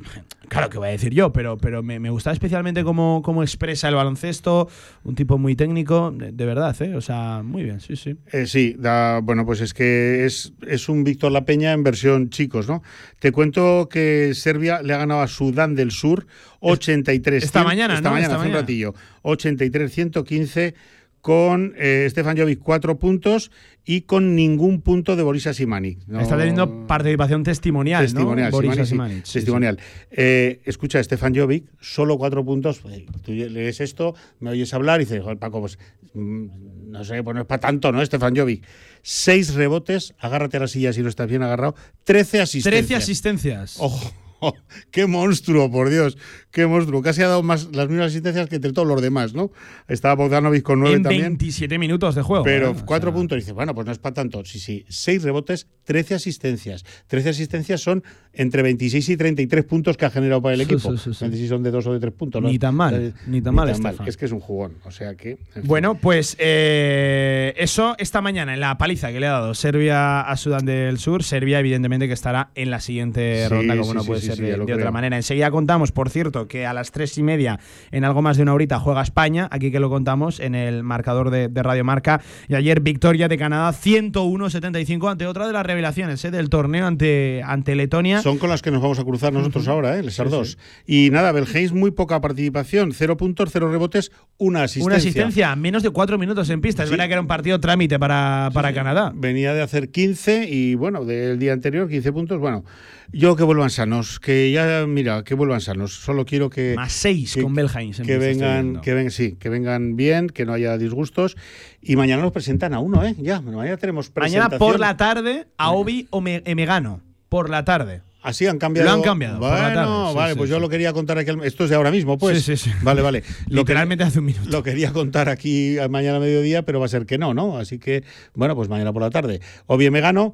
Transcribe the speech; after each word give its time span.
claro 0.47 0.69
que 0.69 0.77
voy 0.77 0.87
a 0.87 0.91
decir 0.91 1.13
yo, 1.13 1.33
pero, 1.33 1.57
pero 1.57 1.83
me, 1.83 1.99
me 1.99 2.09
gustaba 2.09 2.33
especialmente 2.33 2.85
cómo, 2.85 3.21
cómo 3.21 3.43
expresa 3.43 3.89
el 3.89 3.95
baloncesto. 3.95 4.69
Un 5.03 5.15
tipo 5.15 5.37
muy 5.37 5.57
técnico, 5.57 6.11
de, 6.11 6.31
de 6.31 6.45
verdad, 6.45 6.73
¿eh? 6.81 6.95
O 6.95 7.01
sea, 7.01 7.41
muy 7.43 7.63
bien, 7.63 7.81
sí, 7.81 7.97
sí. 7.97 8.15
Eh, 8.31 8.47
sí, 8.47 8.75
da, 8.79 9.19
bueno, 9.19 9.45
pues 9.45 9.59
es 9.59 9.73
que 9.73 10.25
es, 10.25 10.53
es 10.65 10.87
un 10.87 11.03
Víctor 11.03 11.33
La 11.33 11.43
Peña 11.43 11.73
en 11.73 11.83
versión 11.83 12.29
chicos, 12.29 12.69
¿no? 12.69 12.81
Te 13.19 13.33
cuento 13.33 13.89
que 13.91 14.31
Serbia 14.35 14.81
le 14.81 14.93
ha 14.93 14.97
ganado 14.99 15.21
a 15.21 15.27
Sudán 15.27 15.75
del 15.75 15.91
Sur 15.91 16.27
83 16.61 17.43
Esta 17.43 17.65
mañana, 17.65 17.95
esta 17.95 18.07
¿no? 18.07 18.15
mañana, 18.15 18.33
Esta 18.35 18.41
hace 18.41 18.49
un 18.49 18.55
ratillo. 18.55 18.93
83-115 19.23 20.75
con 21.19 21.73
eh, 21.75 22.07
Stefan 22.09 22.37
Jovic 22.37 22.59
cuatro 22.59 22.97
puntos 22.97 23.51
y 23.89 24.01
con 24.01 24.35
ningún 24.35 24.81
punto 24.81 25.15
de 25.15 25.23
Boris 25.23 25.47
Asimani. 25.47 25.97
No- 26.07 26.19
Está 26.19 26.37
teniendo 26.37 26.85
participación 26.87 27.43
testimonial, 27.43 28.03
Testimonial, 28.03 28.51
¿no? 28.51 28.57
Boris 28.57 28.71
Simanic, 28.71 28.75
sí, 28.75 28.81
Asimanic, 28.93 29.25
sí, 29.25 29.31
sí. 29.31 29.33
testimonial. 29.39 29.79
Eh, 30.11 30.61
escucha, 30.65 31.01
Stefan 31.01 31.33
Jovic, 31.33 31.65
solo 31.79 32.17
cuatro 32.17 32.43
puntos. 32.43 32.79
pues, 32.79 33.05
Tú 33.23 33.31
lees 33.31 33.79
esto, 33.79 34.13
me 34.41 34.49
oyes 34.49 34.73
hablar 34.73 34.99
y 34.99 35.05
dices, 35.05 35.23
joder, 35.23 35.37
Paco, 35.37 35.61
pues 35.61 35.79
mm, 36.13 36.91
no 36.91 37.03
sé, 37.05 37.23
pues 37.23 37.33
no 37.33 37.41
es 37.41 37.47
para 37.47 37.61
tanto, 37.61 37.91
¿no? 37.93 38.05
Stefan 38.05 38.35
Jovic. 38.35 38.65
Seis 39.01 39.53
rebotes, 39.53 40.13
agárrate 40.19 40.57
a 40.57 40.59
la 40.59 40.67
silla 40.67 40.91
si 40.91 41.01
no 41.01 41.07
estás 41.07 41.29
bien 41.29 41.43
agarrado. 41.43 41.73
Trece 42.03 42.41
asistencias. 42.41 42.87
13 42.87 42.95
asistencias. 42.95 43.77
Ojo. 43.79 44.13
¡Qué 44.91 45.07
monstruo, 45.07 45.71
por 45.71 45.89
Dios! 45.89 46.15
¡Qué 46.57 46.65
monstruo! 46.65 47.03
Casi 47.03 47.21
ha 47.21 47.27
dado 47.27 47.43
más 47.43 47.69
las 47.75 47.87
mismas 47.87 48.07
asistencias 48.07 48.49
que 48.49 48.55
entre 48.55 48.73
todos 48.73 48.87
los 48.87 48.99
demás, 48.99 49.35
¿no? 49.35 49.51
Estaba 49.87 50.15
Bogdanovic 50.15 50.63
con 50.63 50.79
nueve 50.79 50.95
en 50.97 51.03
también. 51.03 51.21
27 51.37 51.77
minutos 51.77 52.15
de 52.15 52.23
juego. 52.23 52.43
Pero 52.43 52.69
¿eh? 52.69 52.75
O 52.81 52.83
cuatro 52.83 53.11
sea, 53.11 53.15
puntos. 53.15 53.37
Dice, 53.37 53.51
bueno, 53.51 53.75
pues 53.75 53.85
no 53.85 53.91
es 53.91 53.99
para 53.99 54.15
tanto. 54.15 54.43
Sí, 54.43 54.57
sí. 54.57 54.83
Seis 54.89 55.21
rebotes, 55.21 55.67
13 55.83 56.15
asistencias. 56.15 56.83
13 57.05 57.29
asistencias 57.29 57.79
son 57.79 58.03
entre 58.33 58.63
26 58.63 59.07
y 59.07 59.17
33 59.17 59.65
puntos 59.65 59.97
que 59.97 60.07
ha 60.07 60.09
generado 60.09 60.41
para 60.41 60.55
el 60.55 60.61
equipo. 60.61 60.79
sí, 60.79 60.97
sí, 60.97 61.13
sí. 61.13 61.25
No 61.25 61.31
sé 61.31 61.37
si 61.37 61.47
son 61.47 61.61
de 61.61 61.69
dos 61.69 61.85
o 61.85 61.93
de 61.93 61.99
tres 61.99 62.13
puntos. 62.13 62.41
¿no? 62.41 62.49
Ni 62.49 62.57
tan 62.57 62.73
mal, 62.73 63.13
ni 63.27 63.39
tan 63.39 63.53
mal, 63.53 63.69
Estefan. 63.69 64.07
Es 64.07 64.17
que 64.17 64.25
es 64.25 64.31
un 64.31 64.39
jugón. 64.39 64.77
O 64.85 64.89
sea 64.89 65.13
que. 65.13 65.33
en 65.33 65.37
fin. 65.53 65.63
Bueno, 65.63 65.99
pues 66.01 66.35
eh, 66.39 67.53
eso 67.57 67.93
esta 67.99 68.19
mañana 68.21 68.55
en 68.55 68.61
la 68.61 68.79
paliza 68.79 69.11
que 69.11 69.19
le 69.19 69.27
ha 69.27 69.33
dado 69.33 69.53
Serbia 69.53 70.21
a 70.21 70.35
Sudán 70.37 70.65
del 70.65 70.97
Sur. 70.97 71.21
Serbia, 71.21 71.59
evidentemente, 71.59 72.07
que 72.07 72.15
estará 72.15 72.49
en 72.55 72.71
la 72.71 72.79
siguiente 72.79 73.43
Sí, 73.43 73.49
ronda, 73.53 73.77
como 73.77 73.91
sí, 73.91 73.97
no 73.97 74.03
puede 74.05 74.21
sí, 74.21 74.25
ser 74.25 74.37
sí, 74.37 74.41
de, 74.41 74.57
de 74.57 74.73
otra 74.73 74.89
manera. 74.89 75.17
Enseguida 75.17 75.51
contamos, 75.51 75.91
por 75.91 76.09
cierto, 76.09 76.46
que 76.47 76.65
a 76.65 76.73
las 76.73 76.91
tres 76.91 77.17
y 77.17 77.23
media, 77.23 77.59
en 77.91 78.03
algo 78.05 78.21
más 78.21 78.37
de 78.37 78.43
una 78.43 78.53
horita, 78.53 78.79
juega 78.79 79.01
España. 79.01 79.47
Aquí 79.51 79.71
que 79.71 79.79
lo 79.79 79.89
contamos 79.89 80.39
en 80.39 80.55
el 80.55 80.83
marcador 80.83 81.29
de, 81.29 81.47
de 81.47 81.63
Radio 81.63 81.83
Marca. 81.83 82.21
Y 82.47 82.55
ayer, 82.55 82.81
victoria 82.81 83.27
de 83.27 83.37
Canadá 83.37 83.71
101-75 83.71 85.11
ante 85.11 85.25
otra 85.27 85.47
de 85.47 85.53
las 85.53 85.65
revelaciones 85.65 86.23
eh, 86.25 86.31
del 86.31 86.49
torneo 86.49 86.85
ante, 86.85 87.41
ante 87.43 87.75
Letonia. 87.75 88.21
Son 88.21 88.37
con 88.37 88.49
las 88.49 88.61
que 88.61 88.71
nos 88.71 88.81
vamos 88.81 88.99
a 88.99 89.03
cruzar 89.03 89.33
nosotros 89.33 89.67
ahora, 89.67 89.97
¿eh? 89.97 90.03
Lesar 90.03 90.29
dos. 90.29 90.57
Y 90.85 91.09
nada, 91.11 91.31
Belgeis, 91.31 91.71
muy 91.73 91.91
poca 91.91 92.21
participación. 92.21 92.91
Cero 92.93 93.17
puntos, 93.17 93.49
cero 93.51 93.71
rebotes, 93.71 94.11
una 94.37 94.63
asistencia. 94.63 94.85
Una 94.87 94.95
asistencia, 94.97 95.55
menos 95.55 95.83
de 95.83 95.89
cuatro 95.89 96.17
minutos 96.17 96.49
en 96.49 96.61
pista. 96.61 96.83
Es 96.83 96.89
Sí. 96.89 96.91
verdad 96.93 97.07
que 97.07 97.13
era 97.13 97.21
un 97.21 97.27
partido 97.27 97.59
trámite 97.59 97.99
para, 97.99 98.49
para 98.53 98.73
Canadá. 98.73 99.11
Venía 99.15 99.53
de 99.53 99.61
hacer 99.61 99.89
15 99.89 100.47
y 100.49 100.75
bueno, 100.75 101.05
del 101.05 101.39
día 101.39 101.53
anterior 101.53 101.87
15 101.89 102.11
puntos. 102.13 102.39
Bueno, 102.39 102.63
yo 103.11 103.35
que 103.35 103.43
vuelvan 103.43 103.69
sanos, 103.69 103.87
sanos, 103.87 104.19
que 104.19 104.51
ya, 104.51 104.85
mira, 104.87 105.23
que 105.23 105.33
vuelvan 105.33 105.61
sanos. 105.61 105.93
Solo 105.93 106.25
quiero 106.25 106.36
que. 106.49 106.73
Más 106.75 106.91
seis 106.93 107.33
que- 107.33 107.41
con 107.41 107.53
Belhain. 107.53 107.93
se 107.93 108.03
Que 108.03 108.17
vengan, 108.17 108.81
que 108.81 108.93
ven, 108.93 109.11
sí, 109.11 109.35
que 109.39 109.49
vengan 109.49 109.95
bien, 109.95 110.29
que 110.29 110.45
no 110.45 110.53
haya 110.53 110.77
disgustos. 110.77 111.35
Y 111.81 111.95
mañana 111.95 112.21
nos 112.21 112.31
presentan 112.31 112.73
a 112.73 112.79
uno, 112.79 113.03
¿eh? 113.05 113.15
Ya, 113.17 113.41
mañana 113.41 113.77
tenemos 113.77 114.11
Mañana 114.15 114.45
presentación. 114.49 114.59
por 114.59 114.79
la 114.79 114.95
tarde, 114.97 115.47
a 115.57 115.71
Obi 115.71 116.07
o 116.11 116.21
Me- 116.21 116.43
Emegano. 116.45 117.01
Por 117.29 117.49
la 117.49 117.65
tarde. 117.65 118.01
Así 118.23 118.45
han 118.45 118.57
cambiado. 118.57 118.89
Lo 118.89 118.95
han 118.95 119.01
cambiado, 119.03 119.39
Bueno, 119.39 120.09
sí, 120.09 120.15
vale, 120.15 120.33
sí, 120.33 120.37
pues 120.37 120.49
sí. 120.49 120.51
yo 120.53 120.59
lo 120.59 120.67
quería 120.69 120.91
contar 120.91 121.17
aquí. 121.17 121.31
Esto 121.43 121.63
es 121.63 121.69
de 121.69 121.75
ahora 121.77 121.91
mismo, 121.91 122.17
pues. 122.17 122.43
Sí, 122.43 122.57
sí, 122.57 122.69
sí. 122.69 122.75
Vale, 122.81 123.01
vale. 123.01 123.23
Lo 123.47 123.63
que- 123.63 123.71
Literalmente 123.73 124.03
hace 124.03 124.19
un 124.19 124.25
minuto. 124.25 124.49
Lo 124.49 124.63
quería 124.63 124.91
contar 124.91 125.29
aquí 125.29 125.77
mañana 125.89 126.17
a 126.17 126.19
mediodía, 126.19 126.63
pero 126.63 126.79
va 126.79 126.87
a 126.87 126.89
ser 126.89 127.05
que 127.05 127.17
no, 127.17 127.33
¿no? 127.33 127.57
Así 127.57 127.79
que, 127.79 128.03
bueno, 128.33 128.55
pues 128.55 128.67
mañana 128.69 128.91
por 128.91 129.01
la 129.01 129.09
tarde. 129.11 129.39
O 129.65 129.77
bien 129.77 129.93
me 129.93 130.01
gano. 130.01 130.33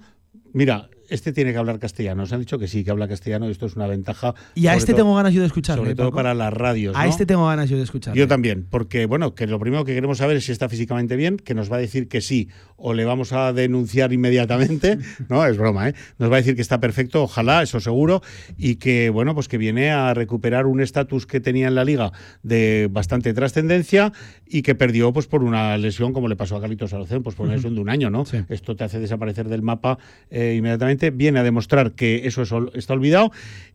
Mira, 0.54 0.90
este 1.14 1.32
tiene 1.32 1.52
que 1.52 1.58
hablar 1.58 1.80
castellano. 1.80 2.22
Nos 2.24 2.34
han 2.34 2.40
dicho 2.40 2.58
que 2.58 2.68
sí, 2.68 2.84
que 2.84 2.92
habla 2.92 3.08
castellano 3.08 3.48
y 3.48 3.52
esto 3.52 3.66
es 3.66 3.76
una 3.76 3.88
ventaja. 3.88 4.34
Y 4.56 4.68
a 4.68 4.76
este 4.76 4.94
todo- 4.94 5.04
tengo 5.04 5.16
ganas 5.16 5.34
yo 5.34 5.42
de 5.42 5.48
escucharle. 5.48 5.84
Sobre 5.84 5.96
todo 5.96 6.08
Paco. 6.08 6.16
para 6.18 6.34
las 6.34 6.54
radios. 6.54 6.96
A 6.96 7.04
¿no? 7.04 7.10
este 7.10 7.26
tengo 7.26 7.46
ganas 7.48 7.70
yo 7.70 7.78
de 7.78 7.84
escucharle. 7.84 8.20
Yo 8.20 8.28
también, 8.28 8.66
porque 8.70 9.06
bueno, 9.06 9.36
que 9.36 9.48
lo 9.48 9.60
primero 9.60 9.86
que 9.86 9.94
queremos 9.94 10.18
saber 10.18 10.38
es 10.38 10.46
si 10.46 10.52
está 10.52 10.70
físicamente 10.70 11.16
bien, 11.16 11.38
que 11.38 11.54
nos 11.54 11.72
va 11.72 11.78
a 11.78 11.80
decir 11.80 12.08
que 12.08 12.22
sí, 12.22 12.50
o 12.76 12.94
le 12.94 13.06
vamos 13.06 13.32
a 13.34 13.54
denunciar 13.54 14.12
inmediatamente, 14.14 14.98
no, 15.30 15.46
es 15.46 15.58
broma, 15.58 15.90
¿eh? 15.90 15.94
Nos 16.18 16.32
va 16.32 16.36
a 16.36 16.38
decir 16.38 16.56
que 16.56 16.62
está 16.62 16.80
perfecto, 16.80 17.24
ojalá, 17.24 17.62
eso 17.62 17.80
seguro, 17.80 18.22
y 18.58 18.76
que 18.76 19.10
bueno, 19.10 19.34
pues 19.36 19.48
que 19.48 19.58
viene 19.58 19.92
a 19.92 20.14
recuperar 20.14 20.66
un 20.66 20.82
estatus 20.82 21.26
que 21.26 21.40
tenía 21.40 21.68
en 21.68 21.76
la 21.76 21.86
liga 21.86 22.12
de 22.42 22.90
bastante 22.92 23.34
trascendencia 23.34 24.12
y 24.46 24.62
que 24.64 24.76
perdió 24.76 25.14
pues 25.14 25.28
por 25.28 25.44
una 25.44 25.78
lesión, 25.78 26.14
como 26.14 26.28
le 26.28 26.36
pasó 26.36 26.56
a 26.58 26.62
Carlitos 26.62 26.90
Salocén, 26.92 27.24
pues 27.24 27.36
por 27.36 27.46
una 27.46 27.56
lesión 27.56 27.76
de 27.76 27.82
un 27.82 27.90
año, 27.90 28.10
¿no? 28.10 28.24
Esto 28.50 28.76
te 28.76 28.84
hace 28.84 29.00
desaparecer 29.00 29.48
del 29.50 29.62
mapa 29.62 29.98
eh, 30.30 30.56
inmediatamente, 30.58 31.03
viene 31.12 31.40
a 31.40 31.44
demostrar 31.44 31.94
que 31.94 32.28
eso 32.28 32.42
es 32.42 32.54
está 32.76 32.94
olvidado 32.94 33.32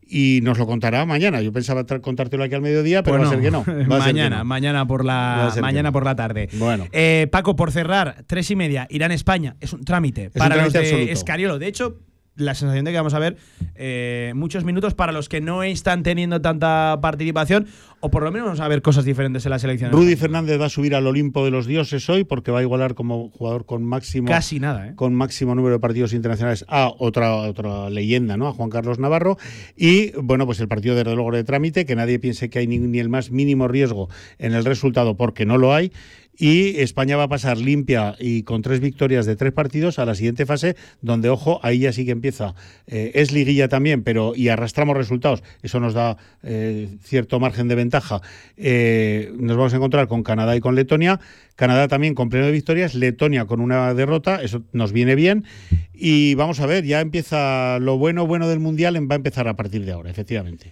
y 0.09 0.39
nos 0.43 0.57
lo 0.57 0.65
contará 0.65 1.05
mañana. 1.05 1.41
Yo 1.41 1.51
pensaba 1.53 1.85
contártelo 2.01 2.43
aquí 2.43 2.55
al 2.55 2.61
mediodía, 2.61 3.03
pero 3.03 3.19
va 3.19 3.27
a 3.27 3.29
ser 3.29 3.41
que 3.41 3.51
no. 3.51 3.59
Va 3.67 3.75
que 3.75 3.85
mañana, 3.85 4.39
no. 4.39 4.45
mañana 4.45 4.87
por 4.87 5.05
la 5.05 5.53
mañana 5.61 5.89
no. 5.89 5.93
por 5.93 6.03
la 6.03 6.15
tarde. 6.15 6.49
Bueno. 6.53 6.87
Eh, 6.91 7.27
Paco, 7.31 7.55
por 7.55 7.71
cerrar, 7.71 8.23
tres 8.25 8.49
y 8.51 8.55
media, 8.55 8.87
Irán 8.89 9.11
España. 9.11 9.55
Es 9.59 9.73
un 9.73 9.83
trámite 9.83 10.27
un 10.27 10.31
para 10.33 10.55
los 10.55 10.73
trámite 10.73 10.79
de 10.79 10.85
absoluto. 10.85 11.11
Escariolo. 11.11 11.59
De 11.59 11.67
hecho, 11.67 11.99
la 12.39 12.55
sensación 12.55 12.85
de 12.85 12.91
que 12.91 12.97
vamos 12.97 13.13
a 13.13 13.19
ver 13.19 13.37
eh, 13.75 14.33
muchos 14.35 14.63
minutos 14.63 14.93
para 14.93 15.11
los 15.11 15.29
que 15.29 15.41
no 15.41 15.63
están 15.63 16.03
teniendo 16.03 16.41
tanta 16.41 16.97
participación, 17.01 17.67
o 17.99 18.09
por 18.09 18.23
lo 18.23 18.31
menos 18.31 18.47
vamos 18.47 18.59
a 18.59 18.67
ver 18.67 18.81
cosas 18.81 19.05
diferentes 19.05 19.45
en 19.45 19.51
la 19.51 19.59
selección. 19.59 19.91
Rudy 19.91 20.15
Fernández 20.15 20.59
va 20.59 20.65
a 20.65 20.69
subir 20.69 20.95
al 20.95 21.05
Olimpo 21.05 21.45
de 21.45 21.51
los 21.51 21.67
dioses 21.67 22.09
hoy 22.09 22.23
porque 22.23 22.51
va 22.51 22.59
a 22.59 22.61
igualar 22.61 22.95
como 22.95 23.29
jugador 23.29 23.65
con 23.65 23.83
máximo 23.83 24.27
Casi 24.27 24.59
nada, 24.59 24.87
¿eh? 24.87 24.93
con 24.95 25.13
máximo 25.13 25.55
número 25.55 25.75
de 25.75 25.79
partidos 25.79 26.13
internacionales 26.13 26.65
a 26.67 26.91
otra 26.97 27.35
otra 27.35 27.89
leyenda, 27.89 28.37
¿no? 28.37 28.47
A 28.47 28.53
Juan 28.53 28.69
Carlos 28.69 28.99
Navarro 28.99 29.37
y 29.75 30.11
bueno, 30.21 30.45
pues 30.45 30.59
el 30.59 30.67
partido 30.67 30.95
de 30.95 31.03
logro 31.03 31.35
de 31.35 31.43
trámite, 31.43 31.85
que 31.85 31.95
nadie 31.95 32.19
piense 32.19 32.49
que 32.49 32.59
hay 32.59 32.67
ni, 32.67 32.77
ni 32.79 32.99
el 32.99 33.09
más 33.09 33.31
mínimo 33.31 33.67
riesgo 33.67 34.09
en 34.37 34.53
el 34.53 34.65
resultado 34.65 35.17
porque 35.17 35.45
no 35.45 35.57
lo 35.57 35.73
hay. 35.73 35.91
Y 36.39 36.79
España 36.79 37.17
va 37.17 37.23
a 37.23 37.27
pasar 37.27 37.57
limpia 37.57 38.15
y 38.17 38.43
con 38.43 38.61
tres 38.61 38.79
victorias 38.79 39.25
de 39.25 39.35
tres 39.35 39.51
partidos 39.51 39.99
a 39.99 40.05
la 40.05 40.15
siguiente 40.15 40.45
fase, 40.45 40.77
donde, 41.01 41.27
ojo, 41.29 41.59
ahí 41.63 41.79
ya 41.79 41.91
sí 41.91 42.05
que 42.05 42.11
empieza. 42.11 42.55
eh, 42.87 43.11
es 43.15 43.33
liguilla 43.33 43.67
también, 43.67 44.03
pero 44.03 44.33
y 44.35 44.47
arrastramos 44.47 44.95
resultados. 44.95 45.43
Eso 45.61 45.81
nos 45.81 45.93
da 45.93 46.15
eh, 46.41 46.87
cierto 47.03 47.41
margen 47.41 47.67
de 47.67 47.75
ventaja. 47.75 48.21
Eh, 48.55 49.33
nos 49.37 49.57
vamos 49.57 49.73
a 49.73 49.75
encontrar 49.75 50.07
con 50.07 50.23
Canadá 50.23 50.55
y 50.55 50.61
con 50.61 50.75
Letonia. 50.75 51.19
Canadá 51.57 51.89
también 51.89 52.15
con 52.15 52.29
pleno 52.29 52.45
de 52.45 52.53
victorias, 52.53 52.95
Letonia 52.95 53.43
con 53.43 53.59
una 53.59 53.93
derrota, 53.93 54.41
eso 54.41 54.63
nos 54.71 54.93
viene 54.93 55.15
bien. 55.15 55.43
Y 55.93 56.35
vamos 56.35 56.61
a 56.61 56.65
ver, 56.65 56.85
ya 56.85 57.01
empieza 57.01 57.79
lo 57.79 57.97
bueno, 57.97 58.25
bueno 58.25 58.47
del 58.47 58.59
Mundial, 58.59 58.95
va 59.11 59.15
a 59.15 59.17
empezar 59.17 59.49
a 59.49 59.57
partir 59.57 59.83
de 59.83 59.91
ahora, 59.91 60.09
efectivamente. 60.09 60.71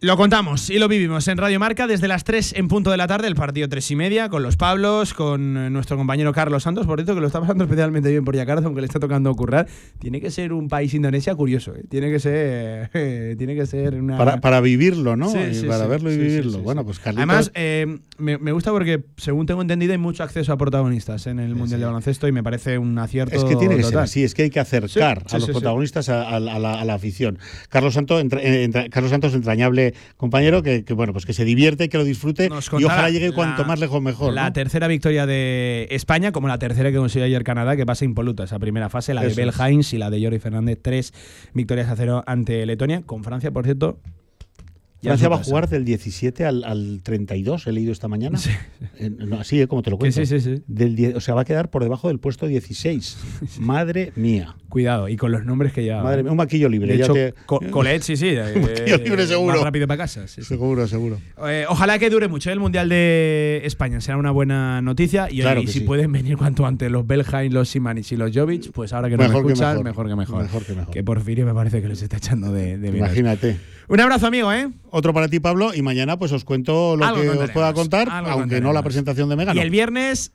Lo 0.00 0.16
contamos 0.16 0.70
y 0.70 0.78
lo 0.78 0.86
vivimos 0.86 1.26
en 1.26 1.38
Radio 1.38 1.58
Marca 1.58 1.88
desde 1.88 2.06
las 2.06 2.22
3 2.22 2.54
en 2.56 2.68
punto 2.68 2.92
de 2.92 2.96
la 2.96 3.08
tarde, 3.08 3.26
el 3.26 3.34
partido 3.34 3.68
3 3.68 3.90
y 3.90 3.96
media, 3.96 4.28
con 4.28 4.44
los 4.44 4.56
Pablos, 4.56 5.12
con 5.12 5.56
eh, 5.56 5.70
nuestro 5.70 5.96
compañero 5.96 6.32
Carlos 6.32 6.62
Santos, 6.62 6.86
por 6.86 6.98
cierto, 7.00 7.16
que 7.16 7.20
lo 7.20 7.26
está 7.26 7.40
pasando 7.40 7.64
especialmente 7.64 8.08
bien 8.08 8.24
por 8.24 8.36
Yakarta, 8.36 8.64
aunque 8.66 8.80
le 8.80 8.86
está 8.86 9.00
tocando 9.00 9.34
currar. 9.34 9.66
Tiene 9.98 10.20
que 10.20 10.30
ser 10.30 10.52
un 10.52 10.68
país 10.68 10.94
Indonesia 10.94 11.34
curioso, 11.34 11.74
¿eh? 11.74 11.82
tiene 11.88 12.12
que 12.12 12.20
ser 12.20 12.90
eh, 12.94 13.34
tiene 13.38 13.56
que 13.56 13.66
ser 13.66 13.96
una... 13.96 14.16
Para, 14.16 14.40
para 14.40 14.60
vivirlo, 14.60 15.16
¿no? 15.16 15.30
Sí, 15.30 15.38
Y 15.50 15.54
sí, 15.56 15.66
para 15.66 15.82
sí, 15.86 15.90
verlo 15.90 16.12
y 16.12 16.16
vivirlo. 16.16 16.58
bueno, 16.60 16.84
pues 16.84 17.00
Carlitos, 17.00 17.28
Además, 17.28 17.50
eh, 17.56 17.98
me, 18.18 18.38
me 18.38 18.52
gusta 18.52 18.70
porque, 18.70 19.02
según 19.16 19.46
tengo 19.46 19.62
entendido, 19.62 19.90
hay 19.90 19.98
mucho 19.98 20.22
acceso 20.22 20.52
a 20.52 20.56
protagonistas 20.58 21.26
en 21.26 21.40
el 21.40 21.56
Mundial 21.56 21.80
de 21.80 21.86
Baloncesto 21.86 22.28
y 22.28 22.32
me 22.32 22.44
parece 22.44 22.78
un 22.78 22.96
acierto 23.00 23.34
Es 23.34 23.42
que 23.42 23.56
tiene 23.56 23.74
que 23.74 23.82
ser 23.82 23.90
total. 23.94 24.04
así, 24.04 24.22
es 24.22 24.34
que 24.34 24.42
hay 24.44 24.50
que 24.50 24.60
acercar 24.60 25.24
a 25.28 25.38
los 25.38 25.50
protagonistas 25.50 26.08
a, 26.08 26.38
la, 26.38 26.54
a 26.54 26.84
la 26.84 26.94
afición. 26.94 27.40
Carlos 27.68 27.94
Santos, 27.94 28.22
entra- 28.22 28.40
eh, 28.40 28.62
entra- 28.62 28.88
Carlos 28.90 29.10
Santos, 29.10 29.34
entrañable 29.34 29.87
compañero, 30.16 30.62
que, 30.62 30.84
que, 30.84 30.94
bueno, 30.94 31.12
pues 31.12 31.26
que 31.26 31.32
se 31.32 31.44
divierte, 31.44 31.88
que 31.88 31.98
lo 31.98 32.04
disfrute 32.04 32.48
y 32.78 32.84
ojalá 32.84 33.10
llegue 33.10 33.28
la- 33.28 33.34
cuanto 33.34 33.64
más 33.64 33.80
lejos 33.80 34.00
mejor. 34.02 34.32
La 34.32 34.44
¿no? 34.46 34.52
tercera 34.52 34.88
victoria 34.88 35.26
de 35.26 35.88
España, 35.90 36.32
como 36.32 36.48
la 36.48 36.58
tercera 36.58 36.90
que 36.90 36.96
consiguió 36.96 37.26
ayer 37.26 37.44
Canadá, 37.44 37.76
que 37.76 37.86
pasa 37.86 38.04
impoluta 38.04 38.44
esa 38.44 38.58
primera 38.58 38.88
fase, 38.88 39.14
la 39.14 39.22
de 39.22 39.28
Eso 39.28 39.36
Bel 39.36 39.48
es. 39.50 39.58
Hines 39.58 39.92
y 39.92 39.98
la 39.98 40.10
de 40.10 40.22
Jordi 40.22 40.38
Fernández, 40.38 40.78
tres 40.82 41.12
victorias 41.54 41.88
a 41.88 41.96
cero 41.96 42.22
ante 42.26 42.64
Letonia, 42.66 43.02
con 43.04 43.24
Francia, 43.24 43.50
por 43.50 43.64
cierto. 43.64 43.98
Ya 45.00 45.10
Francia 45.10 45.28
va 45.28 45.36
a 45.36 45.44
jugar 45.44 45.68
del 45.68 45.84
17 45.84 46.44
al, 46.44 46.64
al 46.64 47.00
32, 47.02 47.66
he 47.66 47.72
leído 47.72 47.92
esta 47.92 48.08
mañana. 48.08 48.38
Eh, 48.98 49.10
no, 49.10 49.38
así, 49.38 49.60
¿eh? 49.60 49.68
como 49.68 49.82
te 49.82 49.90
lo 49.90 49.96
Que 49.96 50.10
cuento. 50.10 50.24
sí, 50.24 50.26
sí, 50.26 50.40
sí. 50.40 50.62
Del 50.66 51.14
o 51.16 51.20
sea, 51.20 51.34
va 51.34 51.42
a 51.42 51.44
quedar 51.44 51.70
por 51.70 51.82
debajo 51.82 52.08
del 52.08 52.18
puesto 52.18 52.46
16. 52.46 53.18
Madre 53.60 54.12
mía. 54.16 54.56
Cuidado, 54.68 55.08
y 55.08 55.16
con 55.16 55.32
los 55.32 55.44
nombres 55.46 55.72
que 55.72 55.82
lleva. 55.82 56.02
Madre 56.02 56.22
mía, 56.22 56.30
un 56.32 56.36
maquillo 56.36 56.68
libre. 56.68 56.92
De 56.92 56.98
ya 56.98 57.04
hecho, 57.04 57.14
te- 57.14 57.32
Co- 57.46 57.60
Colet, 57.70 58.02
sí, 58.02 58.16
sí. 58.16 58.30
Un 58.56 58.62
maquillo 58.62 58.96
eh, 58.96 59.02
libre 59.04 59.26
seguro. 59.26 59.54
Más 59.54 59.64
rápido 59.64 59.86
para 59.86 59.98
casa. 59.98 60.26
sí, 60.28 60.42
sí. 60.42 60.48
Seguro, 60.48 60.86
seguro. 60.88 61.18
Eh, 61.46 61.64
ojalá 61.68 61.98
que 61.98 62.10
dure 62.10 62.28
mucho 62.28 62.50
el 62.50 62.60
Mundial 62.60 62.88
de 62.88 63.62
España, 63.64 64.00
será 64.00 64.18
una 64.18 64.30
buena 64.30 64.82
noticia. 64.82 65.28
Y, 65.30 65.40
Claro 65.40 65.62
y 65.62 65.66
que 65.66 65.72
si 65.72 65.78
sí. 65.80 65.84
pueden 65.86 66.12
venir 66.12 66.36
cuanto 66.36 66.66
antes 66.66 66.90
los 66.90 67.06
Belhain, 67.06 67.54
los 67.54 67.68
Simanis 67.68 68.10
y 68.12 68.16
los 68.16 68.30
Jovic, 68.36 68.72
pues 68.72 68.92
ahora 68.92 69.08
que 69.08 69.16
no 69.16 69.22
Mejor 69.22 69.42
me 69.42 69.46
que 69.46 69.52
escuchan, 69.54 69.82
mejor. 69.82 69.84
mejor. 69.84 70.08
que 70.08 70.16
mejor. 70.16 70.42
Mejor 70.42 70.64
que 70.64 70.72
mejor. 70.74 70.92
Que 70.94 71.04
Porfirio 71.04 71.46
me 71.46 71.54
parece 71.54 71.80
que 71.80 71.88
les 71.88 72.02
está 72.02 72.16
echando 72.18 72.52
de, 72.52 72.76
de. 72.76 72.88
Imagínate. 72.88 73.56
Un 73.88 74.00
abrazo, 74.00 74.26
amigo, 74.26 74.52
¿eh? 74.52 74.68
Otro 74.90 75.14
para 75.14 75.28
ti, 75.28 75.40
Pablo, 75.40 75.72
y 75.74 75.80
mañana 75.82 76.18
pues 76.18 76.30
os 76.32 76.44
cuento 76.44 76.96
lo 76.96 77.06
Algo 77.06 77.22
que 77.22 77.28
os 77.30 77.50
pueda 77.50 77.72
contar, 77.72 78.08
aunque 78.10 78.60
no 78.60 78.72
la 78.72 78.82
presentación 78.82 79.28
de 79.28 79.36
Megano. 79.36 79.58
Y 79.58 79.62
el 79.62 79.70
viernes, 79.70 80.32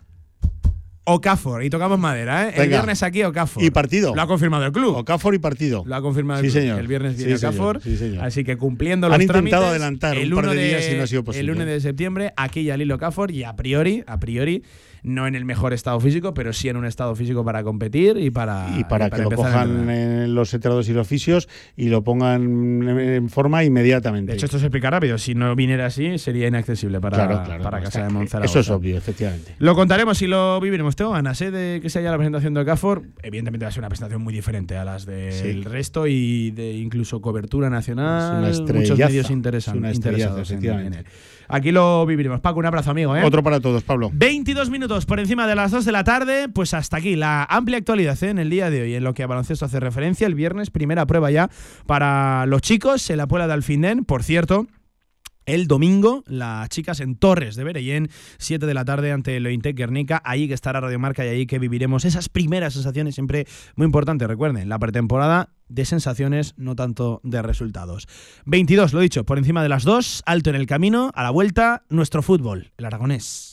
Okafor. 1.06 1.64
Y 1.64 1.70
tocamos 1.70 2.00
madera, 2.00 2.50
¿eh? 2.50 2.54
El 2.56 2.70
viernes 2.70 3.04
aquí, 3.04 3.24
Okafor. 3.24 3.62
Y 3.62 3.70
partido. 3.70 4.16
Lo 4.16 4.22
ha 4.22 4.28
confirmado 4.28 4.66
el 4.66 4.72
club. 4.72 4.96
Okafor 4.96 5.36
y 5.36 5.40
partido. 5.40 5.84
Lo 5.86 5.96
ha 5.96 6.02
confirmado 6.02 6.40
Sí, 6.42 6.48
el 6.48 6.52
club. 6.52 6.62
señor. 6.64 6.80
El 6.80 6.88
viernes 6.88 7.18
Sí, 7.18 7.24
viene 7.26 7.38
señor. 7.38 7.54
Okafor. 7.54 7.82
Sí, 7.84 7.98
señor. 7.98 8.24
Así 8.24 8.44
que 8.44 8.58
cumpliendo 8.58 9.08
Han 9.08 9.14
los 9.14 9.22
intentado 9.22 9.50
trámites, 9.50 9.70
adelantar 9.70 10.18
el 10.18 10.34
un 10.34 10.36
par 10.38 10.46
1 10.46 10.54
de 10.54 10.68
días 10.68 10.90
y 10.92 10.96
no 10.96 11.04
ha 11.04 11.08
sido 11.08 11.24
posible. 11.24 11.52
El 11.52 11.56
1 11.58 11.66
de 11.66 11.82
septiembre, 11.82 12.34
aquí 12.38 12.64
ya 12.64 12.78
Lilo 12.78 12.96
Okafor. 12.96 13.32
Y 13.32 13.44
a 13.44 13.56
priori, 13.56 14.04
a 14.08 14.20
priori, 14.20 14.64
no 15.04 15.28
en 15.28 15.36
el 15.36 15.46
mejor 15.46 15.74
estado 15.74 16.00
físico, 16.00 16.34
pero 16.34 16.54
sí 16.54 16.70
en 16.70 16.78
un 16.78 16.86
estado 16.86 17.16
físico 17.16 17.44
para 17.46 17.64
competir 17.64 18.18
y 18.18 18.30
para. 18.32 18.68
y 18.78 18.84
para 18.86 19.10
que 19.10 19.22
lo 19.22 19.32
cojan 19.32 19.90
en 19.90 20.34
los 20.34 20.54
entrenadores 20.54 20.88
y 20.90 20.94
los 20.94 21.08
fisios 21.08 21.48
y 21.76 21.90
lo 21.90 22.04
pongan 22.04 22.88
en- 22.88 23.30
forma 23.30 23.64
inmediatamente. 23.64 24.32
De 24.32 24.38
hecho, 24.38 24.46
esto 24.46 24.60
se 24.60 24.66
explica 24.66 24.90
rápido. 24.90 25.18
Si 25.18 25.36
no 25.36 25.56
viniera 25.56 25.86
así, 25.86 26.18
sería 26.18 26.48
inaccesible 26.48 27.00
para, 27.02 27.18
Claro, 27.18 27.44
claro, 27.44 27.64
para 27.64 27.82
Casa 27.82 28.04
de 28.04 28.10
Monzaragoza. 28.10 28.60
Eso 28.60 28.60
es 28.62 28.70
obvio, 28.70 28.98
efectivamente. 28.98 29.56
Lo 29.60 29.76
contaremos 29.76 30.22
y 30.22 30.28
lo 30.28 30.60
viviremos. 30.62 30.96
Tengo 30.96 31.12
ganas 31.12 31.42
¿eh? 31.42 31.52
de 31.52 31.80
que 31.82 31.90
se 31.90 32.00
haya 32.00 32.10
la 32.12 32.18
presentación 32.18 32.54
de 32.54 32.66
Cafor. 32.66 33.04
Evidentemente 33.22 33.66
va 33.66 33.70
a 33.70 33.72
ser 33.72 33.82
una 33.82 33.90
presentación 33.90 34.22
muy 34.24 34.34
diferente 34.34 34.76
a 34.78 34.86
las 34.86 35.06
del 35.06 35.34
Sí. 35.34 35.62
resto 35.64 36.08
y 36.08 36.52
de 36.52 36.74
incluso 36.74 37.22
cobertura 37.22 37.70
nacional. 37.70 38.46
Es 38.46 38.60
una 38.60 38.74
Muchos 38.74 38.98
medios 38.98 39.30
interesan, 39.30 39.78
interesados 39.94 40.50
en 40.52 40.64
él. 40.94 41.06
Aquí 41.54 41.72
lo 41.72 42.04
viviremos. 42.08 42.40
Paco, 42.40 42.58
un 42.58 42.66
abrazo, 42.66 42.90
amigo. 42.90 43.16
¿eh? 43.16 43.24
Otro 43.24 43.44
para 43.44 43.60
todos, 43.60 43.84
Pablo. 43.84 44.10
22 44.12 44.72
minutos 44.72 45.06
por 45.06 45.20
encima 45.20 45.46
de 45.46 45.54
las 45.54 45.70
2 45.70 45.86
de 45.86 45.92
la 45.92 46.04
tarde, 46.04 46.50
pues 46.50 46.74
hasta 46.74 46.98
aquí 46.98 47.16
la 47.16 47.44
amplia 47.48 47.78
actualidad 47.78 48.18
¿eh? 48.24 48.30
en 48.30 48.40
el 48.40 48.50
día 48.50 48.72
de 48.72 48.82
hoy, 48.82 48.96
en 48.96 49.04
lo 49.04 49.14
que 49.14 49.22
a 49.22 49.28
baloncesto 49.28 49.66
hace 49.66 49.80
referencia. 49.80 50.26
El 50.26 50.34
viernes, 50.34 50.72
primera 50.72 51.06
prueba 51.06 51.30
ya 51.30 51.52
para 51.86 52.48
los 52.48 52.64
chicos 52.64 53.08
en 53.12 53.18
la 53.18 53.28
Puebla 53.28 53.46
de 53.46 53.54
Alfindén. 53.54 54.04
Por 54.04 54.24
cierto, 54.24 54.66
el 55.46 55.68
domingo, 55.68 56.24
las 56.28 56.70
chicas 56.70 57.00
en 57.00 57.16
Torres 57.16 57.56
de 57.56 57.64
Berellén, 57.64 58.10
7 58.38 58.66
de 58.66 58.74
la 58.74 58.86
tarde 58.86 59.12
ante 59.12 59.38
el 59.38 59.46
Ointec 59.46 59.76
Guernica. 59.76 60.22
Ahí 60.26 60.48
que 60.48 60.54
estará 60.54 60.80
Radio 60.80 61.00
Marca 61.00 61.26
y 61.26 61.30
ahí 61.30 61.46
que 61.46 61.60
viviremos 61.60 62.06
esas 62.06 62.30
primeras 62.30 62.74
sensaciones, 62.74 63.16
siempre 63.16 63.46
muy 63.76 63.86
importante. 63.86 64.28
Recuerden, 64.28 64.70
la 64.70 64.80
pretemporada 64.80 65.50
de 65.70 65.86
sensaciones, 65.86 66.54
no 66.58 66.76
tanto 66.76 67.20
de 67.24 67.42
resultados. 67.42 68.08
22, 68.46 68.94
lo 68.94 69.00
dicho, 69.00 69.24
por 69.26 69.38
encima 69.38 69.64
de 69.64 69.70
las 69.70 69.84
2, 69.84 70.24
alto 70.26 70.50
en 70.50 70.56
el 70.56 70.68
camino, 70.68 71.12
a 71.16 71.24
la 71.24 71.30
vuelta, 71.30 71.84
nuestro 71.90 72.22
fútbol, 72.22 72.72
el 72.78 72.86
aragonés. 72.86 73.53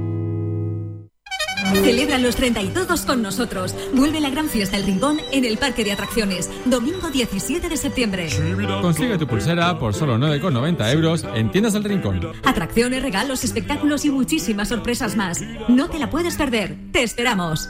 Celebra 1.73 2.17
los 2.17 2.35
32 2.35 3.01
con 3.01 3.21
nosotros. 3.21 3.75
Vuelve 3.93 4.19
la 4.19 4.29
gran 4.29 4.49
fiesta 4.49 4.77
El 4.77 4.83
Rincón 4.83 5.19
en 5.31 5.45
el 5.45 5.57
Parque 5.57 5.83
de 5.83 5.91
Atracciones. 5.91 6.49
Domingo 6.65 7.09
17 7.09 7.69
de 7.69 7.77
septiembre. 7.77 8.29
Consigue 8.81 9.17
tu 9.17 9.27
pulsera 9.27 9.79
por 9.79 9.93
solo 9.93 10.17
9,90 10.17 10.93
euros 10.93 11.25
en 11.35 11.51
Tiendas 11.51 11.73
del 11.73 11.83
Rincón. 11.83 12.21
Atracciones, 12.43 13.01
regalos, 13.01 13.43
espectáculos 13.43 14.05
y 14.05 14.09
muchísimas 14.09 14.69
sorpresas 14.69 15.15
más. 15.15 15.41
No 15.67 15.89
te 15.89 15.99
la 15.99 16.09
puedes 16.09 16.35
perder. 16.35 16.75
Te 16.91 17.03
esperamos. 17.03 17.69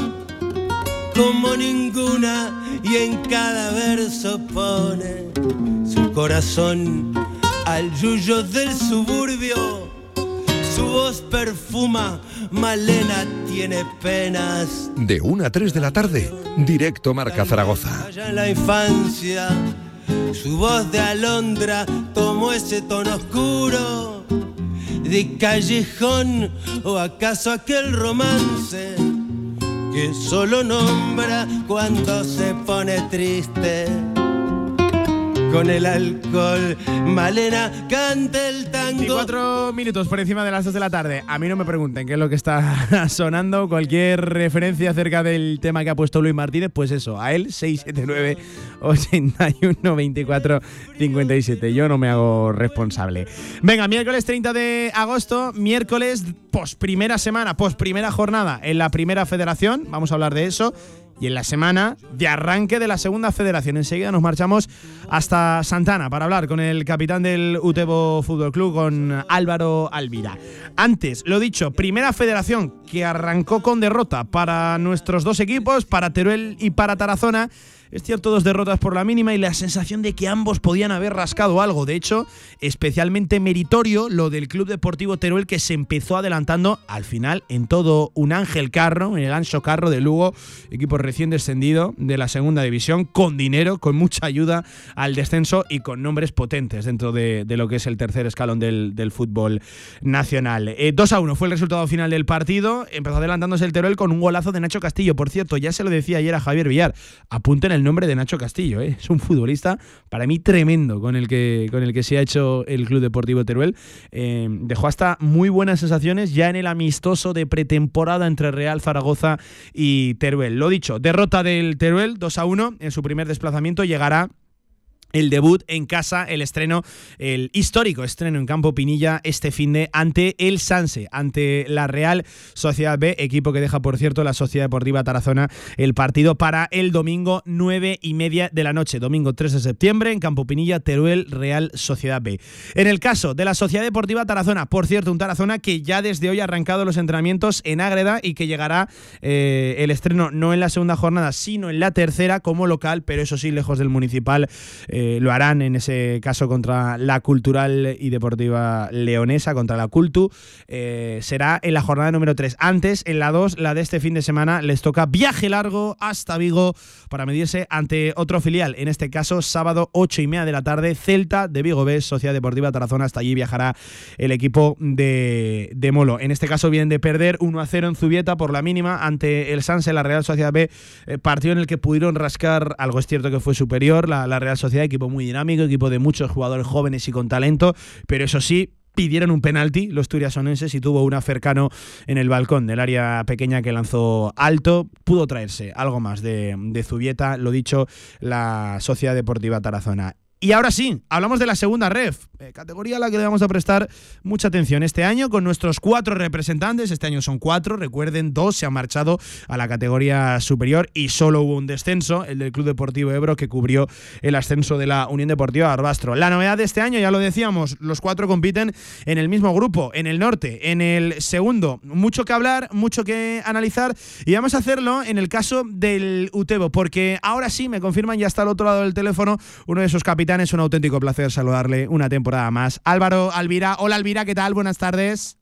como 1.15 1.55
ninguna 1.55 2.79
y 2.83 2.95
en 2.97 3.17
cada 3.25 3.71
verso 3.71 4.39
pone 4.53 5.31
su 5.85 6.11
corazón 6.13 7.13
al 7.65 7.93
yuyo 7.95 8.43
del 8.43 8.73
suburbio. 8.73 9.89
Su 10.75 10.85
voz 10.85 11.21
perfuma, 11.21 12.21
Malena 12.49 13.25
tiene 13.47 13.85
penas. 14.01 14.89
De 14.95 15.21
1 15.21 15.45
a 15.45 15.49
3 15.49 15.73
de 15.73 15.79
la 15.79 15.91
tarde, 15.91 16.33
directo 16.57 17.13
Marca 17.13 17.45
Zaragoza. 17.45 18.05
Allá 18.05 18.29
en 18.29 18.35
la 18.35 18.49
infancia, 18.49 19.49
su 20.33 20.57
voz 20.57 20.91
de 20.91 20.99
alondra 20.99 21.85
tomó 22.13 22.53
ese 22.53 22.81
tono 22.81 23.15
oscuro 23.15 24.25
de 25.03 25.37
callejón 25.37 26.49
o 26.83 26.97
acaso 26.97 27.51
aquel 27.51 27.91
romance 27.91 28.95
que 29.91 30.13
solo 30.13 30.63
nombra 30.63 31.47
cuando 31.67 32.23
se 32.23 32.53
pone 32.65 32.99
triste. 33.09 34.20
Con 35.51 35.69
el 35.69 35.85
alcohol, 35.85 36.77
Malena 37.05 37.71
canta 37.89 38.49
el 38.49 38.71
tango. 38.71 38.97
24 38.99 39.73
minutos 39.73 40.07
por 40.07 40.19
encima 40.19 40.45
de 40.45 40.51
las 40.51 40.63
2 40.63 40.73
de 40.73 40.79
la 40.79 40.89
tarde. 40.89 41.23
A 41.27 41.37
mí 41.39 41.49
no 41.49 41.57
me 41.57 41.65
pregunten 41.65 42.07
qué 42.07 42.13
es 42.13 42.19
lo 42.19 42.29
que 42.29 42.35
está 42.35 43.07
sonando. 43.09 43.67
Cualquier 43.67 44.21
referencia 44.21 44.91
acerca 44.91 45.23
del 45.23 45.59
tema 45.61 45.83
que 45.83 45.89
ha 45.89 45.95
puesto 45.95 46.21
Luis 46.21 46.33
Martínez, 46.33 46.71
pues 46.73 46.91
eso, 46.91 47.19
a 47.19 47.33
él 47.33 47.51
679 47.51 48.37
81 48.81 49.95
24 49.95 50.61
57. 50.97 51.73
Yo 51.73 51.89
no 51.89 51.97
me 51.97 52.09
hago 52.09 52.53
responsable. 52.53 53.27
Venga, 53.61 53.87
miércoles 53.89 54.23
30 54.23 54.53
de 54.53 54.91
agosto, 54.95 55.51
miércoles 55.53 56.23
post 56.51 56.79
primera 56.79 57.17
semana, 57.17 57.57
post 57.57 57.77
primera 57.77 58.11
jornada 58.11 58.59
en 58.63 58.77
la 58.77 58.89
primera 58.89 59.25
federación. 59.25 59.85
Vamos 59.89 60.11
a 60.11 60.15
hablar 60.15 60.33
de 60.33 60.45
eso 60.45 60.73
y 61.21 61.27
en 61.27 61.35
la 61.35 61.43
semana 61.43 61.97
de 62.11 62.27
arranque 62.27 62.79
de 62.79 62.87
la 62.87 62.97
segunda 62.97 63.31
federación. 63.31 63.77
Enseguida 63.77 64.11
nos 64.11 64.23
marchamos 64.23 64.67
hasta 65.07 65.63
Santana 65.63 66.09
para 66.09 66.25
hablar 66.25 66.47
con 66.47 66.59
el 66.59 66.83
capitán 66.83 67.21
del 67.21 67.59
Utebo 67.61 68.23
Fútbol 68.23 68.51
Club, 68.51 68.73
con 68.73 69.23
Álvaro 69.29 69.87
Alvira. 69.93 70.37
Antes, 70.75 71.21
lo 71.27 71.39
dicho, 71.39 71.71
primera 71.71 72.11
federación 72.11 72.73
que 72.89 73.05
arrancó 73.05 73.61
con 73.61 73.79
derrota 73.79 74.23
para 74.23 74.79
nuestros 74.79 75.23
dos 75.23 75.39
equipos, 75.39 75.85
para 75.85 76.09
Teruel 76.09 76.57
y 76.59 76.71
para 76.71 76.95
Tarazona. 76.95 77.49
Es 77.91 78.03
cierto, 78.03 78.31
dos 78.31 78.43
derrotas 78.45 78.79
por 78.79 78.95
la 78.95 79.03
mínima 79.03 79.33
y 79.33 79.37
la 79.37 79.53
sensación 79.53 80.01
de 80.01 80.13
que 80.13 80.29
ambos 80.29 80.59
podían 80.59 80.91
haber 80.91 81.13
rascado 81.13 81.61
algo. 81.61 81.85
De 81.85 81.95
hecho, 81.95 82.25
especialmente 82.61 83.39
meritorio 83.39 84.07
lo 84.09 84.29
del 84.29 84.47
Club 84.47 84.67
Deportivo 84.67 85.17
Teruel 85.17 85.45
que 85.45 85.59
se 85.59 85.73
empezó 85.73 86.15
adelantando 86.15 86.79
al 86.87 87.03
final 87.03 87.43
en 87.49 87.67
todo 87.67 88.11
un 88.13 88.31
Ángel 88.31 88.71
Carro, 88.71 89.17
en 89.17 89.23
el 89.23 89.33
ancho 89.33 89.61
carro 89.61 89.89
de 89.89 89.99
Lugo, 89.99 90.33
equipo 90.69 90.97
recién 90.97 91.29
descendido 91.29 91.93
de 91.97 92.17
la 92.17 92.27
segunda 92.27 92.63
división, 92.63 93.03
con 93.03 93.35
dinero, 93.35 93.77
con 93.77 93.95
mucha 93.95 94.25
ayuda 94.25 94.63
al 94.95 95.15
descenso 95.15 95.65
y 95.69 95.79
con 95.79 96.01
nombres 96.01 96.31
potentes 96.31 96.85
dentro 96.85 97.11
de, 97.11 97.43
de 97.45 97.57
lo 97.57 97.67
que 97.67 97.75
es 97.75 97.87
el 97.87 97.97
tercer 97.97 98.25
escalón 98.25 98.59
del, 98.59 98.95
del 98.95 99.11
fútbol 99.11 99.61
nacional. 100.01 100.69
Eh, 100.69 100.93
2 100.93 101.11
a 101.11 101.19
1 101.19 101.35
fue 101.35 101.47
el 101.47 101.51
resultado 101.51 101.85
final 101.87 102.09
del 102.11 102.25
partido. 102.25 102.85
Empezó 102.91 103.17
adelantándose 103.17 103.65
el 103.65 103.73
Teruel 103.73 103.95
con 103.95 104.11
un 104.11 104.21
golazo 104.21 104.51
de 104.51 104.59
Nacho 104.59 104.79
Castillo. 104.79 105.15
Por 105.15 105.29
cierto, 105.29 105.57
ya 105.57 105.71
se 105.71 105.83
lo 105.83 105.89
decía 105.89 106.19
ayer 106.19 106.35
a 106.35 106.39
Javier 106.39 106.69
Villar. 106.69 106.93
Apunten 107.29 107.71
el 107.71 107.80
nombre 107.83 108.07
de 108.07 108.15
Nacho 108.15 108.37
Castillo. 108.37 108.81
¿eh? 108.81 108.97
Es 108.99 109.09
un 109.09 109.19
futbolista 109.19 109.77
para 110.09 110.27
mí 110.27 110.39
tremendo 110.39 110.99
con 110.99 111.15
el 111.15 111.27
que, 111.27 111.67
con 111.71 111.83
el 111.83 111.93
que 111.93 112.03
se 112.03 112.17
ha 112.17 112.21
hecho 112.21 112.65
el 112.67 112.85
Club 112.85 113.01
Deportivo 113.01 113.45
Teruel. 113.45 113.75
Eh, 114.11 114.47
dejó 114.49 114.87
hasta 114.87 115.17
muy 115.19 115.49
buenas 115.49 115.79
sensaciones 115.79 116.33
ya 116.33 116.49
en 116.49 116.55
el 116.55 116.67
amistoso 116.67 117.33
de 117.33 117.45
pretemporada 117.45 118.27
entre 118.27 118.51
Real 118.51 118.81
Zaragoza 118.81 119.37
y 119.73 120.15
Teruel. 120.15 120.57
Lo 120.57 120.69
dicho, 120.69 120.99
derrota 120.99 121.43
del 121.43 121.77
Teruel 121.77 122.17
2 122.17 122.37
a 122.37 122.45
1 122.45 122.75
en 122.79 122.91
su 122.91 123.01
primer 123.01 123.27
desplazamiento. 123.27 123.83
Llegará 123.83 124.29
el 125.13 125.29
debut 125.29 125.63
en 125.67 125.85
casa, 125.85 126.23
el 126.23 126.41
estreno, 126.41 126.83
el 127.17 127.49
histórico 127.53 128.03
estreno 128.03 128.39
en 128.39 128.45
Campo 128.45 128.73
Pinilla 128.73 129.19
este 129.23 129.51
fin 129.51 129.73
de 129.73 129.89
ante 129.93 130.35
el 130.37 130.59
Sanse, 130.59 131.07
ante 131.11 131.65
la 131.67 131.87
Real 131.87 132.25
Sociedad 132.53 132.97
B, 132.97 133.15
equipo 133.19 133.53
que 133.53 133.61
deja, 133.61 133.81
por 133.81 133.97
cierto, 133.97 134.23
la 134.23 134.33
Sociedad 134.33 134.65
Deportiva 134.65 135.03
Tarazona 135.03 135.49
el 135.77 135.93
partido 135.93 136.35
para 136.35 136.67
el 136.71 136.91
domingo 136.91 137.41
9 137.45 137.99
y 138.01 138.13
media 138.13 138.49
de 138.51 138.63
la 138.63 138.73
noche, 138.73 138.99
domingo 138.99 139.33
3 139.33 139.53
de 139.53 139.59
septiembre, 139.59 140.11
en 140.11 140.19
Campo 140.19 140.45
Pinilla, 140.45 140.79
Teruel, 140.79 141.27
Real 141.29 141.71
Sociedad 141.73 142.21
B. 142.21 142.39
En 142.75 142.87
el 142.87 142.99
caso 142.99 143.33
de 143.33 143.45
la 143.45 143.53
Sociedad 143.53 143.83
Deportiva 143.83 144.25
Tarazona, 144.25 144.65
por 144.65 144.87
cierto, 144.87 145.11
un 145.11 145.17
Tarazona 145.17 145.59
que 145.59 145.81
ya 145.81 146.01
desde 146.01 146.29
hoy 146.29 146.39
ha 146.39 146.45
arrancado 146.45 146.85
los 146.85 146.97
entrenamientos 146.97 147.61
en 147.65 147.81
Ágreda 147.81 148.19
y 148.21 148.33
que 148.33 148.47
llegará 148.47 148.89
eh, 149.21 149.75
el 149.79 149.91
estreno 149.91 150.31
no 150.31 150.53
en 150.53 150.59
la 150.59 150.69
segunda 150.69 150.95
jornada, 150.95 151.31
sino 151.31 151.69
en 151.69 151.79
la 151.79 151.91
tercera 151.91 152.39
como 152.39 152.67
local, 152.67 153.03
pero 153.03 153.21
eso 153.21 153.37
sí, 153.37 153.51
lejos 153.51 153.77
del 153.77 153.89
municipal. 153.89 154.47
eh, 154.87 155.00
lo 155.21 155.31
harán 155.31 155.61
en 155.61 155.75
ese 155.75 156.19
caso 156.21 156.47
contra 156.47 156.97
la 156.97 157.19
Cultural 157.19 157.95
y 157.99 158.09
Deportiva 158.09 158.89
Leonesa, 158.91 159.53
contra 159.53 159.77
la 159.77 159.87
Cultu. 159.87 160.29
Eh, 160.67 161.19
será 161.21 161.59
en 161.61 161.73
la 161.73 161.81
jornada 161.81 162.11
número 162.11 162.35
3. 162.35 162.57
Antes, 162.59 163.03
en 163.05 163.19
la 163.19 163.31
2, 163.31 163.59
la 163.59 163.73
de 163.73 163.81
este 163.81 163.99
fin 163.99 164.13
de 164.13 164.21
semana, 164.21 164.61
les 164.61 164.81
toca 164.81 165.05
viaje 165.05 165.49
largo 165.49 165.97
hasta 165.99 166.37
Vigo 166.37 166.75
para 167.09 167.25
medirse 167.25 167.67
ante 167.69 168.13
otro 168.15 168.41
filial. 168.41 168.75
En 168.77 168.87
este 168.87 169.09
caso, 169.09 169.41
sábado 169.41 169.89
8 169.93 170.21
y 170.21 170.27
media 170.27 170.45
de 170.45 170.51
la 170.51 170.61
tarde, 170.61 170.95
Celta 170.95 171.47
de 171.47 171.61
Vigo 171.61 171.85
B, 171.85 172.01
Sociedad 172.01 172.33
Deportiva 172.33 172.71
Tarazona. 172.71 173.05
Hasta 173.05 173.19
allí 173.19 173.35
viajará 173.35 173.75
el 174.17 174.31
equipo 174.31 174.77
de, 174.79 175.71
de 175.75 175.91
Molo. 175.91 176.19
En 176.19 176.31
este 176.31 176.47
caso, 176.47 176.69
vienen 176.69 176.89
de 176.89 176.99
perder 176.99 177.37
1 177.39 177.59
a 177.59 177.65
0 177.65 177.87
en 177.87 177.95
Zubieta 177.95 178.37
por 178.37 178.51
la 178.51 178.61
mínima 178.61 179.05
ante 179.05 179.53
el 179.53 179.63
Sanse, 179.63 179.93
la 179.93 180.03
Real 180.03 180.23
Sociedad 180.23 180.51
B. 180.51 180.69
eh, 181.07 181.17
partido 181.17 181.53
en 181.53 181.59
el 181.59 181.67
que 181.67 181.77
pudieron 181.77 182.15
rascar 182.15 182.75
algo. 182.77 182.99
Es 182.99 183.07
cierto 183.07 183.31
que 183.31 183.39
fue 183.39 183.55
superior 183.55 184.09
la, 184.09 184.27
la 184.27 184.39
Real 184.39 184.57
Sociedad, 184.57 184.85
equipo 184.91 185.09
muy 185.09 185.25
dinámico, 185.25 185.63
equipo 185.63 185.89
de 185.89 185.99
muchos 185.99 186.29
jugadores 186.29 186.67
jóvenes 186.67 187.07
y 187.07 187.11
con 187.11 187.29
talento, 187.29 187.73
pero 188.07 188.25
eso 188.25 188.41
sí, 188.41 188.73
pidieron 188.95 189.31
un 189.31 189.41
penalti 189.41 189.87
los 189.87 190.09
turiasonenses 190.09 190.73
y 190.75 190.81
tuvo 190.81 191.03
una 191.03 191.21
cercano 191.21 191.69
en 192.07 192.17
el 192.17 192.29
balcón 192.29 192.67
del 192.67 192.79
área 192.79 193.23
pequeña 193.25 193.61
que 193.61 193.71
lanzó 193.71 194.33
alto. 194.35 194.89
Pudo 195.03 195.27
traerse 195.27 195.71
algo 195.75 195.99
más 195.99 196.21
de, 196.21 196.55
de 196.57 196.83
Zubieta, 196.83 197.37
lo 197.37 197.51
dicho, 197.51 197.87
la 198.19 198.77
Sociedad 198.79 199.15
Deportiva 199.15 199.61
Tarazona. 199.61 200.15
Y 200.43 200.53
ahora 200.53 200.71
sí, 200.71 201.03
hablamos 201.07 201.37
de 201.37 201.45
la 201.45 201.55
segunda 201.55 201.87
ref, 201.87 202.25
eh, 202.39 202.51
categoría 202.51 202.95
a 202.95 202.99
la 202.99 203.11
que 203.11 203.17
le 203.19 203.23
vamos 203.23 203.43
prestar 203.47 203.87
mucha 204.23 204.47
atención 204.47 204.81
este 204.81 205.03
año 205.03 205.29
con 205.29 205.43
nuestros 205.43 205.79
cuatro 205.79 206.15
representantes. 206.15 206.89
Este 206.89 207.05
año 207.05 207.21
son 207.21 207.37
cuatro, 207.37 207.77
recuerden, 207.77 208.33
dos 208.33 208.55
se 208.55 208.65
han 208.65 208.73
marchado 208.73 209.19
a 209.47 209.55
la 209.55 209.67
categoría 209.67 210.39
superior 210.39 210.89
y 210.95 211.09
solo 211.09 211.43
hubo 211.43 211.57
un 211.57 211.67
descenso, 211.67 212.25
el 212.25 212.39
del 212.39 212.51
Club 212.51 212.65
Deportivo 212.65 213.11
Ebro, 213.11 213.35
que 213.35 213.47
cubrió 213.47 213.87
el 214.23 214.33
ascenso 214.33 214.79
de 214.79 214.87
la 214.87 215.07
Unión 215.09 215.29
Deportiva 215.29 215.67
Barbastro. 215.67 216.15
La 216.15 216.31
novedad 216.31 216.57
de 216.57 216.63
este 216.63 216.81
año, 216.81 216.97
ya 216.97 217.11
lo 217.11 217.19
decíamos, 217.19 217.77
los 217.79 218.01
cuatro 218.01 218.27
compiten 218.27 218.73
en 219.05 219.19
el 219.19 219.29
mismo 219.29 219.53
grupo, 219.53 219.91
en 219.93 220.07
el 220.07 220.17
norte, 220.17 220.71
en 220.71 220.81
el 220.81 221.21
segundo. 221.21 221.79
Mucho 221.83 222.25
que 222.25 222.33
hablar, 222.33 222.67
mucho 222.71 223.03
que 223.03 223.43
analizar 223.45 223.95
y 224.25 224.33
vamos 224.33 224.55
a 224.55 224.57
hacerlo 224.57 225.03
en 225.03 225.19
el 225.19 225.29
caso 225.29 225.61
del 225.69 226.31
Utebo, 226.33 226.71
porque 226.71 227.19
ahora 227.21 227.51
sí 227.51 227.69
me 227.69 227.79
confirman, 227.79 228.17
ya 228.17 228.25
está 228.25 228.41
al 228.41 228.47
otro 228.47 228.65
lado 228.65 228.81
del 228.81 228.95
teléfono, 228.95 229.37
uno 229.67 229.81
de 229.81 229.89
sus 229.89 230.01
capitanes. 230.03 230.30
Un 230.31 230.61
auténtico 230.61 230.97
placer 231.01 231.29
saludarle 231.29 231.89
una 231.89 232.07
temporada 232.07 232.49
más. 232.51 232.79
Álvaro 232.85 233.31
Alvira. 233.33 233.75
Hola 233.79 233.97
Alvira, 233.97 234.23
¿qué 234.23 234.33
tal? 234.33 234.53
Buenas 234.53 234.77
tardes. 234.77 235.37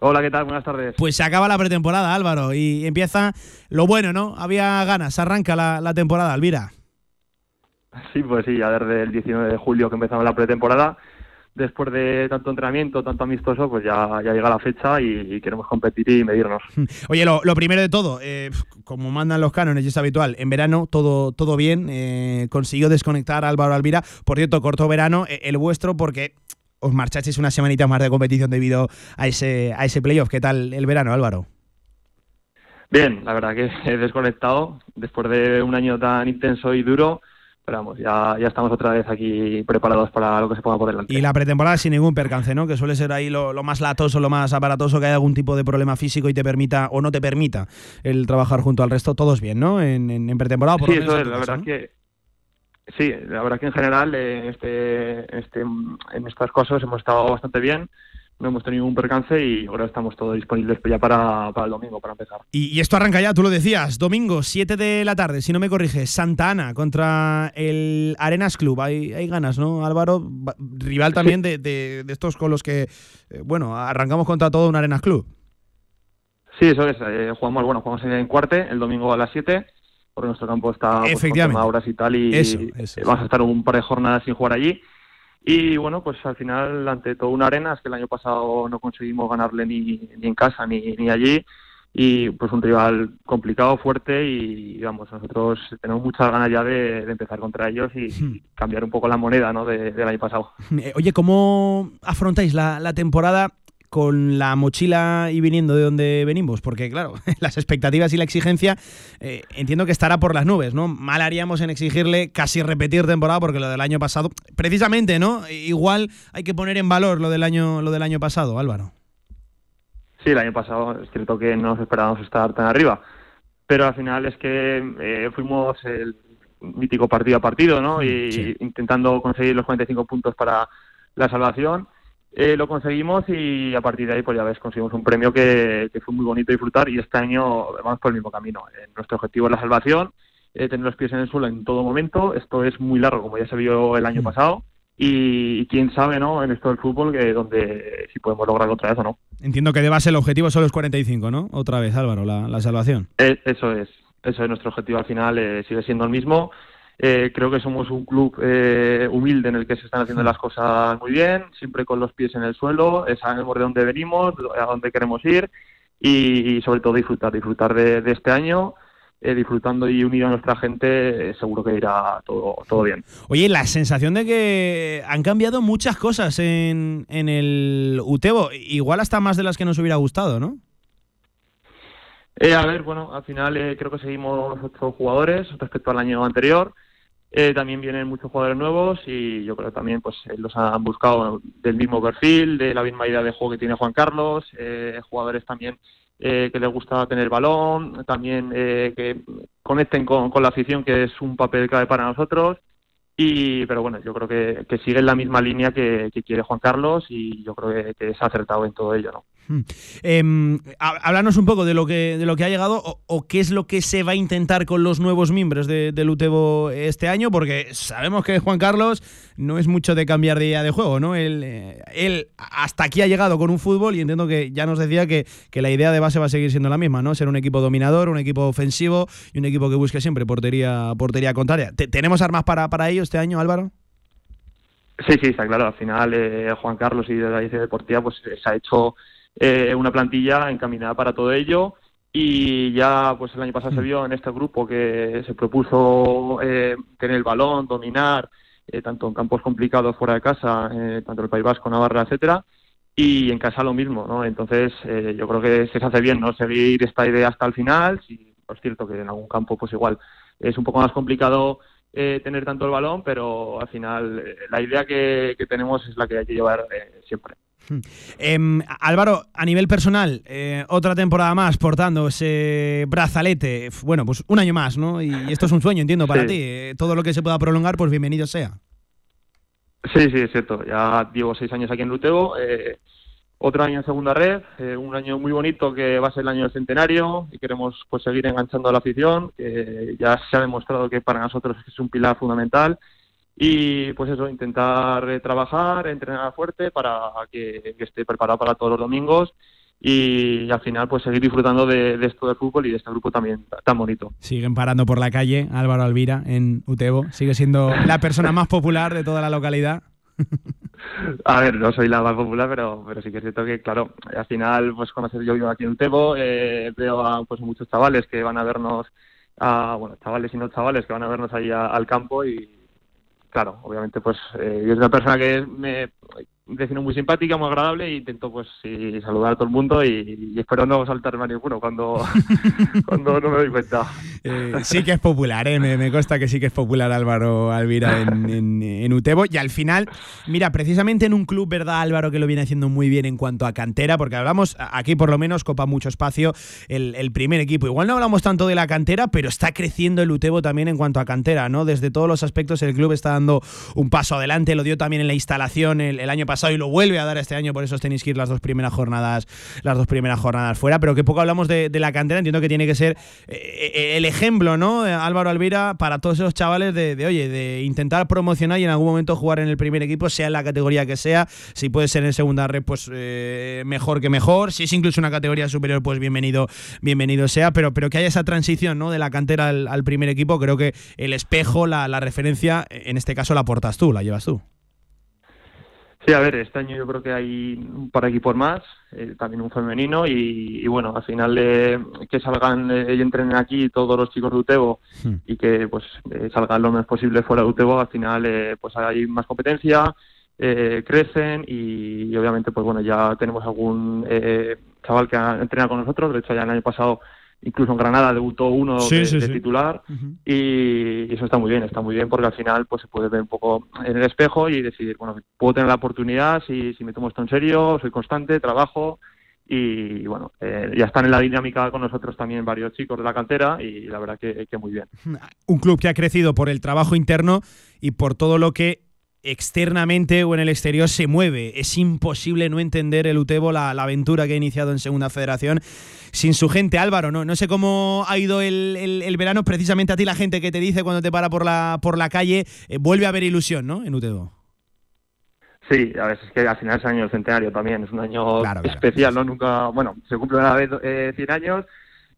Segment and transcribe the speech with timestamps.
[0.00, 0.46] Hola, ¿qué tal?
[0.46, 0.96] Buenas tardes.
[0.98, 3.34] Pues se acaba la pretemporada, Álvaro, y empieza
[3.68, 4.34] lo bueno, ¿no?
[4.36, 6.72] Había ganas, arranca la, la temporada, Alvira.
[8.12, 10.98] Sí, pues sí, ya desde el 19 de julio que empezamos la pretemporada,
[11.58, 16.08] después de tanto entrenamiento, tanto amistoso, pues ya, ya llega la fecha y, queremos competir
[16.08, 16.62] y medirnos.
[17.08, 18.50] Oye, lo, primero de todo, eh,
[18.84, 23.44] como mandan los cánones y es habitual, en verano todo, todo bien, eh, consiguió desconectar
[23.44, 26.34] a Álvaro Alvira, por cierto, corto verano, eh, el vuestro, porque
[26.80, 30.28] os marchasteis una semanita más de competición debido a ese, a ese playoff.
[30.28, 31.46] ¿Qué tal el verano, Álvaro?
[32.90, 37.20] Bien, la verdad que he desconectado después de un año tan intenso y duro
[37.68, 41.04] pero vamos, ya, ya estamos otra vez aquí preparados para lo que se pueda poder
[41.08, 42.66] Y la pretemporada sin ningún percance, ¿no?
[42.66, 45.66] Que suele ser ahí lo, más latoso, lo más aparatoso, que haya algún tipo de
[45.66, 47.66] problema físico y te permita o no te permita
[48.04, 49.14] el trabajar junto al resto.
[49.14, 49.82] Todos bien, ¿no?
[49.82, 50.78] En, en, pretemporada.
[50.78, 51.90] Por sí, eso es, la verdad que
[52.96, 57.60] sí, la verdad que en general en, este, este, en estas cosas hemos estado bastante
[57.60, 57.90] bien
[58.40, 62.12] no hemos tenido ningún percance y ahora estamos todos disponibles ya para, el domingo, para
[62.12, 62.40] empezar.
[62.52, 65.68] Y, esto arranca ya, tú lo decías, domingo, 7 de la tarde, si no me
[65.68, 68.80] corriges, Santa Ana contra el Arenas Club.
[68.80, 70.22] Hay, hay ganas, ¿no, Álvaro?
[70.58, 72.82] Rival también de, estos con los que,
[73.30, 75.26] eh, bueno, arrancamos contra todo un Arenas Club.
[76.60, 76.96] Sí, eso es.
[77.00, 79.66] Eh, jugamos, bueno, jugamos en cuarte el domingo a las 7
[80.14, 81.60] porque nuestro campo está pues, Efectivamente.
[81.60, 82.32] horas y tal y,
[83.04, 84.80] vamos a estar un par de jornadas sin jugar allí
[85.44, 88.78] y bueno, pues al final, ante todo una arena, es que el año pasado no
[88.80, 91.44] conseguimos ganarle ni, ni en casa ni, ni allí.
[91.94, 97.40] Y pues un rival complicado, fuerte y vamos, nosotros tenemos muchas ganas ya de, empezar
[97.40, 98.40] contra ellos y, hmm.
[98.54, 99.64] cambiar un poco la moneda ¿no?
[99.64, 100.52] del año pasado.
[100.78, 103.52] Eh, oye, ¿cómo afrontáis la, la temporada
[103.90, 108.76] con la mochila y viniendo de donde venimos, porque claro, las expectativas y la exigencia
[109.20, 110.88] eh, entiendo que estará por las nubes, ¿no?
[110.88, 115.48] Mal haríamos en exigirle casi repetir temporada porque lo del año pasado, precisamente, ¿no?
[115.48, 118.92] Igual hay que poner en valor lo del año, lo del año pasado, Álvaro.
[120.24, 123.00] Sí, el año pasado es cierto que no nos esperábamos estar tan arriba,
[123.66, 126.16] pero al final es que eh, fuimos el
[126.60, 128.02] mítico partido a partido, ¿no?
[128.02, 130.68] Y intentando conseguir los 45 puntos para
[131.14, 131.86] la salvación
[132.40, 135.90] eh, lo conseguimos y a partir de ahí, pues ya ves, conseguimos un premio que,
[136.04, 138.62] fue muy bonito disfrutar y este año vamos por el mismo camino.
[138.72, 140.12] Eh, nuestro objetivo es la salvación,
[140.54, 142.34] eh, tener los pies en el suelo en todo momento.
[142.34, 144.62] Esto es muy largo, como ya se vio el año pasado.
[144.96, 146.44] Y, quién sabe, ¿no?
[146.44, 149.18] En esto del fútbol, que donde si podemos lograrlo otra vez o no.
[149.40, 151.48] Entiendo que de base el objetivo son los 45, ¿no?
[151.50, 153.08] Otra vez, Álvaro, la, la salvación.
[153.18, 153.88] eso es,
[154.22, 156.52] eso es nuestro objetivo al final, sigue siendo el mismo.
[157.00, 160.36] Eh, creo que somos un club eh, humilde en el que se están haciendo las
[160.36, 164.64] cosas muy bien, siempre con los pies en el suelo, sabemos de dónde venimos, a
[164.64, 165.48] dónde queremos ir
[166.00, 168.74] y, sobre todo disfrutar, disfrutar de, este año.
[169.20, 173.04] Eh, disfrutando y unido a nuestra gente, seguro que irá todo, todo bien.
[173.26, 179.18] Oye, la sensación de que han cambiado muchas cosas en, en el Utebo, igual hasta
[179.18, 180.58] más de las que nos hubiera gustado, ¿no?
[182.40, 186.72] a ver, bueno, al final creo que seguimos ocho jugadores respecto al año anterior.
[187.30, 190.82] Eh, también vienen muchos jugadores nuevos y yo creo que también pues eh, los han
[190.82, 195.00] buscado del mismo perfil, de la misma idea de juego que tiene Juan Carlos, eh,
[195.08, 195.78] jugadores también
[196.20, 199.20] que les gusta tener balón, también que
[199.62, 202.58] conecten con, la afición, que es un papel clave para nosotros.
[203.20, 207.04] Y, pero bueno, yo creo que, sigue en la misma línea que, quiere Juan Carlos
[207.08, 209.24] y yo creo que, que ha acertado en todo ello, ¿no?
[210.02, 210.22] Eh,
[210.78, 213.66] háblanos un poco de lo que, de lo que ha llegado o, qué es lo
[213.66, 217.68] que se va a intentar con los nuevos miembros de, del Utebo este año, porque
[217.72, 219.02] sabemos que Juan Carlos
[219.36, 221.14] no es mucho de cambiar de idea de juego, ¿no?
[221.14, 224.78] Él, eh, él hasta aquí ha llegado con un fútbol y entiendo que ya nos
[224.78, 227.14] decía que, que, la idea de base va a seguir siendo la misma, ¿no?
[227.14, 231.32] Ser un equipo dominador, un equipo ofensivo y un equipo que busque siempre portería, portería
[231.32, 231.72] contraria.
[231.72, 233.70] ¿Tenemos armas para, para ello este año, Álvaro?
[235.06, 235.66] Sí, sí, está claro.
[235.66, 238.96] Al final, eh, Juan Carlos y de la de Deportiva pues se ha hecho
[239.34, 241.74] eh, una plantilla encaminada para todo ello
[242.12, 243.84] y ya pues el año pasado se mm.
[243.84, 248.28] vio en este grupo que se propuso eh, tener el balón, dominar,
[248.66, 250.70] eh, tanto en campos complicados fuera de casa,
[251.06, 252.44] tanto el País Vasco, Navarra, etcétera,
[252.94, 254.22] y en casa lo mismo, ¿no?
[254.24, 254.72] Entonces
[255.16, 256.34] yo creo que se hace bien, ¿no?
[256.34, 259.98] Seguir esta idea hasta el final, si es cierto que en algún campo pues igual
[260.40, 261.60] es un poco más complicado
[262.22, 266.18] tener tanto el balón, pero al final la idea que, que, tenemos es la que
[266.18, 266.66] hay que llevar
[267.06, 267.34] siempre.
[268.18, 274.38] Em, Álvaro, a nivel personal, eh, otra temporada más portando ese brazalete, bueno, pues un
[274.38, 275.02] año más, ¿no?
[275.02, 276.38] Y esto es un sueño, entiendo, para ti.
[276.40, 278.58] Eh, todo lo que se pueda prolongar, pues bienvenido sea.
[279.92, 280.64] Sí, sí, es cierto.
[280.64, 282.78] Ya llevo seis años aquí en Lutego, eh,
[283.38, 284.42] otro año en segunda red,
[284.76, 288.02] un año muy bonito que va a ser el año del centenario y queremos pues
[288.02, 291.88] seguir enganchando a la afición, que ya se ha demostrado que para nosotros es un
[291.88, 292.78] pilar fundamental
[293.40, 298.80] y pues eso, intentar eh, trabajar, entrenar fuerte para que, esté preparado para todos los
[298.80, 299.32] domingos
[299.80, 303.46] y, al final pues seguir disfrutando de, esto del fútbol y de este grupo también
[303.64, 304.12] tan bonito.
[304.18, 308.92] Siguen parando por la calle Álvaro Alvira en Utebo, sigue siendo la persona más popular
[308.92, 309.84] de toda la localidad.
[311.24, 313.90] A ver, no soy la más popular, pero, pero sí que es cierto que, claro,
[314.16, 318.06] al final, pues conocer, yo vivo aquí en Utebo, eh, veo a pues, muchos chavales
[318.06, 318.86] que van a vernos,
[319.38, 322.48] a, bueno, chavales y no chavales que van a vernos ahí al campo y,
[323.30, 325.90] claro, obviamente, pues eh, yo soy una persona que me
[326.48, 328.48] defino muy simpática, muy agradable e intento, pues,
[329.04, 332.04] saludar a todo el mundo y, y espero no saltarme a ninguno cuando,
[332.86, 333.86] cuando no me doy cuenta.
[334.24, 335.60] Eh, sí que es popular, ¿eh?
[335.60, 339.24] me, me consta que sí que es popular Álvaro Alvira en, en- en Utebo.
[339.30, 339.88] Y al final,
[340.26, 343.46] mira, precisamente en un club, ¿verdad, Álvaro, que lo viene haciendo muy bien en cuanto
[343.46, 343.98] a cantera?
[343.98, 346.32] Porque hablamos, aquí por lo menos copa mucho espacio
[346.68, 347.66] el, el primer equipo.
[347.66, 350.98] Igual no hablamos tanto de la cantera, pero está creciendo el Utebo también en cuanto
[351.00, 351.64] a cantera, ¿no?
[351.64, 353.42] Desde todos los aspectos el club está dando
[353.74, 356.68] un paso adelante, lo dio también en la instalación el, el año pasado y lo
[356.68, 359.26] vuelve a dar este año, por eso tenéis que ir las dos primeras jornadas,
[359.62, 362.66] las dos primeras jornadas fuera, pero que poco hablamos de, la cantera, entiendo que tiene
[362.66, 362.96] que ser
[363.28, 364.86] eh, eh, el ejemplo, ¿no?
[364.86, 368.86] Eh, Álvaro Alvira, para todos esos chavales de, oye, de intentar promocionar y en algún
[368.86, 372.04] momento jugar en el primer equipo, sea en la categoría que sea, si puede ser
[372.04, 372.88] en segunda red, pues
[373.64, 376.48] mejor que mejor, si es incluso una categoría superior, pues bienvenido,
[376.80, 378.90] bienvenido sea, pero, pero que haya esa transición, ¿no?
[378.90, 383.14] De la cantera al, primer equipo, creo que el espejo, la, la referencia, en este
[383.14, 384.40] caso la portas tú, la llevas tú.
[386.06, 388.62] Sí, a ver, este año yo creo que hay un par equipos más,
[388.92, 393.34] eh, también un femenino y, y bueno, al final eh, que salgan eh, y entrenen
[393.34, 394.80] aquí todos los chicos de Utebo
[395.26, 398.76] y que pues eh, salgan lo menos posible fuera de Utebo, al final eh, pues
[398.76, 399.92] hay más competencia,
[400.38, 404.56] eh, crecen y, y obviamente pues bueno, ya tenemos algún eh,
[404.86, 407.00] chaval que ha entrenado con nosotros, de hecho ya el año pasado
[407.42, 409.32] incluso en Granada debutó uno Sí, de, sí, de sí.
[409.34, 409.82] titular
[410.24, 413.20] y eso está muy bien, está muy bien porque al final pues se puede ver
[413.22, 416.92] un poco en el espejo y decidir, bueno, puedo tener la oportunidad si, si me
[416.92, 418.98] tomo esto en serio, soy constante, trabajo
[419.50, 423.14] y bueno, eh, ya están en la dinámica con nosotros también varios chicos de la
[423.14, 424.84] cantera y la verdad que, que muy bien.
[425.46, 427.40] un club que ha crecido por el trabajo interno
[427.80, 428.82] y por todo lo que
[429.22, 431.58] externamente o en el exterior se mueve.
[431.60, 435.60] Es imposible no entender el Utebo, la, la aventura que ha iniciado en Segunda Federación,
[436.12, 436.78] sin su gente.
[436.78, 440.14] Álvaro, no, no sé cómo ha ido el, el- el verano, precisamente a ti la
[440.14, 443.10] gente que te dice cuando te para por la, por la calle, eh, vuelve a
[443.10, 443.84] haber ilusión, ¿no?
[443.84, 444.32] En Utebo.
[445.70, 448.42] Sí, a ver, es que al final es año del centenario también, es un año
[448.64, 449.22] especial, ¿no?
[449.22, 451.66] Nunca, bueno, se cumple una vez eh, 100 años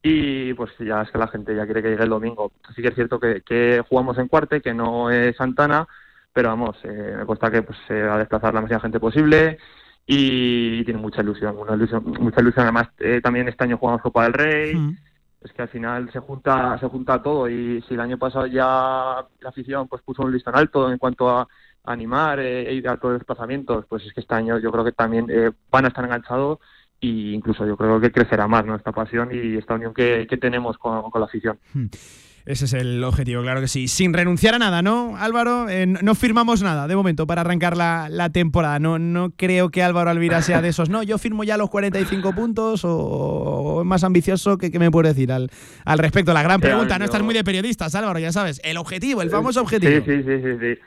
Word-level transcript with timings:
y 0.03 0.55
pues 0.55 0.71
ya 0.79 1.03
es 1.03 1.11
que 1.11 1.19
la 1.19 1.27
gente 1.27 1.55
ya 1.57 1.65
quiere 1.65 1.83
que 1.83 1.89
llegue 1.91 2.05
el 2.05 2.11
domingo. 2.11 2.53
Sí 2.77 2.81
que 2.81 2.89
es 2.89 2.95
cierto 2.95 3.19
que, 3.19 3.43
que 3.45 3.83
jugamos 3.89 4.19
en 4.19 4.29
cuarte, 4.29 4.61
que 4.61 4.73
no 4.73 5.11
es 5.11 5.37
Santana, 5.37 5.89
pero 6.33 6.49
vamos, 6.49 6.77
eh, 6.85 7.15
me 7.19 7.25
cuesta 7.27 7.51
que 7.51 7.63
pues, 7.63 7.79
se 7.87 8.03
va 8.03 8.15
a 8.15 8.19
desplazar 8.19 8.55
la 8.55 8.61
máxima 8.61 8.81
gente 8.81 9.01
posible 9.01 9.59
y, 10.07 10.85
tiene 10.85 11.01
mucha 11.01 11.23
ilusión, 11.23 11.57
una 11.57 11.75
ilusión, 11.75 12.05
mucha 12.19 12.41
ilusión. 12.41 12.65
Además, 12.65 12.89
eh, 12.99 13.21
también 13.23 13.49
este 13.49 13.65
año 13.65 13.79
jugamos 13.79 14.03
Copa 14.03 14.25
del 14.25 14.33
Rey. 14.33 14.97
Es 15.41 15.53
que 15.53 15.63
al 15.63 15.69
final 15.69 16.11
se 16.13 16.19
junta 16.19 16.77
se 16.79 16.87
junta 16.87 17.23
todo 17.23 17.49
y 17.49 17.81
si 17.89 17.95
el 17.95 18.01
año 18.01 18.19
pasado 18.19 18.47
ya 18.47 19.25
la 19.41 19.49
afición 19.49 19.89
pues 19.89 20.03
puso 20.03 20.23
un 20.23 20.33
listón 20.33 20.55
alto 20.55 20.93
en 20.93 20.99
cuanto 20.99 21.31
a 21.31 21.49
animar 21.85 22.41
eh, 22.41 22.69
e 22.69 22.75
ir 22.75 22.87
a 22.89 22.99
todos 22.99 23.13
los 23.13 23.21
desplazamientos, 23.21 23.87
pues 23.87 24.05
es 24.05 24.13
que 24.13 24.21
este 24.21 24.35
año 24.35 24.59
yo 24.59 24.71
creo 24.71 24.85
que 24.85 24.93
también 24.93 25.27
eh, 25.31 25.51
van 25.71 25.87
a 25.87 25.89
estar 25.89 26.05
enganchados 26.05 26.59
e 27.01 27.07
incluso 27.07 27.67
yo 27.67 27.77
creo 27.77 27.99
que 28.01 28.13
crecerá 28.13 28.47
más 28.47 28.67
¿no? 28.67 28.75
esta 28.75 28.93
pasión 28.93 29.31
y 29.33 29.57
esta 29.57 29.75
unión 29.75 29.95
que, 29.95 30.27
que 30.29 30.37
tenemos 30.37 30.77
con, 30.77 31.11
con 31.11 31.21
la 31.21 31.27
afición. 31.27 31.59
Ese 32.47 32.65
es 32.65 32.73
el 32.73 33.05
objetivo, 33.05 33.43
claro 33.43 33.61
que 33.61 33.69
sí. 33.69 33.87
Sin 33.89 34.13
renunciar 34.15 34.55
a 34.55 34.59
nada, 34.59 34.83
¿no, 34.83 35.17
Álvaro? 35.17 35.69
Eh, 35.69 35.87
no- 35.87 36.15
firmamos 36.15 36.63
nada 36.63 36.89
de 36.89 36.97
momento 36.97 37.27
para 37.27 37.43
arrancar 37.43 37.77
la, 37.77 38.09
la 38.11 38.31
temporada. 38.31 38.79
No, 38.79 38.99
no 38.99 39.31
creo 39.37 39.71
que 39.71 39.83
Álvaro 39.83 40.11
Alvira 40.11 40.41
sea 40.43 40.63
de 40.63 40.69
esos. 40.69 40.89
No, 40.89 41.03
yo 41.03 41.19
firmo 41.19 41.45
ya 41.45 41.57
los 41.57 41.71
45 41.71 42.33
puntos 42.35 42.81
o, 42.85 43.81
es 43.83 43.87
más 43.87 44.05
ambicioso. 44.05 44.59
que 44.59 44.71
qué 44.71 44.79
me 44.79 44.91
puede 44.91 45.09
decir 45.11 45.31
al, 45.33 45.51
al 45.85 45.99
respecto? 45.99 46.33
La 46.33 46.43
gran 46.43 46.61
pregunta, 46.61 46.99
no 46.99 47.05
estás 47.05 47.23
muy 47.23 47.35
de 47.35 47.45
periodistas, 47.45 47.95
Álvaro, 47.95 48.19
ya 48.19 48.33
sabes. 48.33 48.61
El 48.65 48.77
objetivo, 48.79 49.23
el 49.23 49.31
famoso 49.31 49.61
objetivo. 49.61 49.93
Sí, 49.93 50.03
sí, 50.05 50.23
sí, 50.23 50.43
sí, 50.43 50.59
sí. 50.61 50.81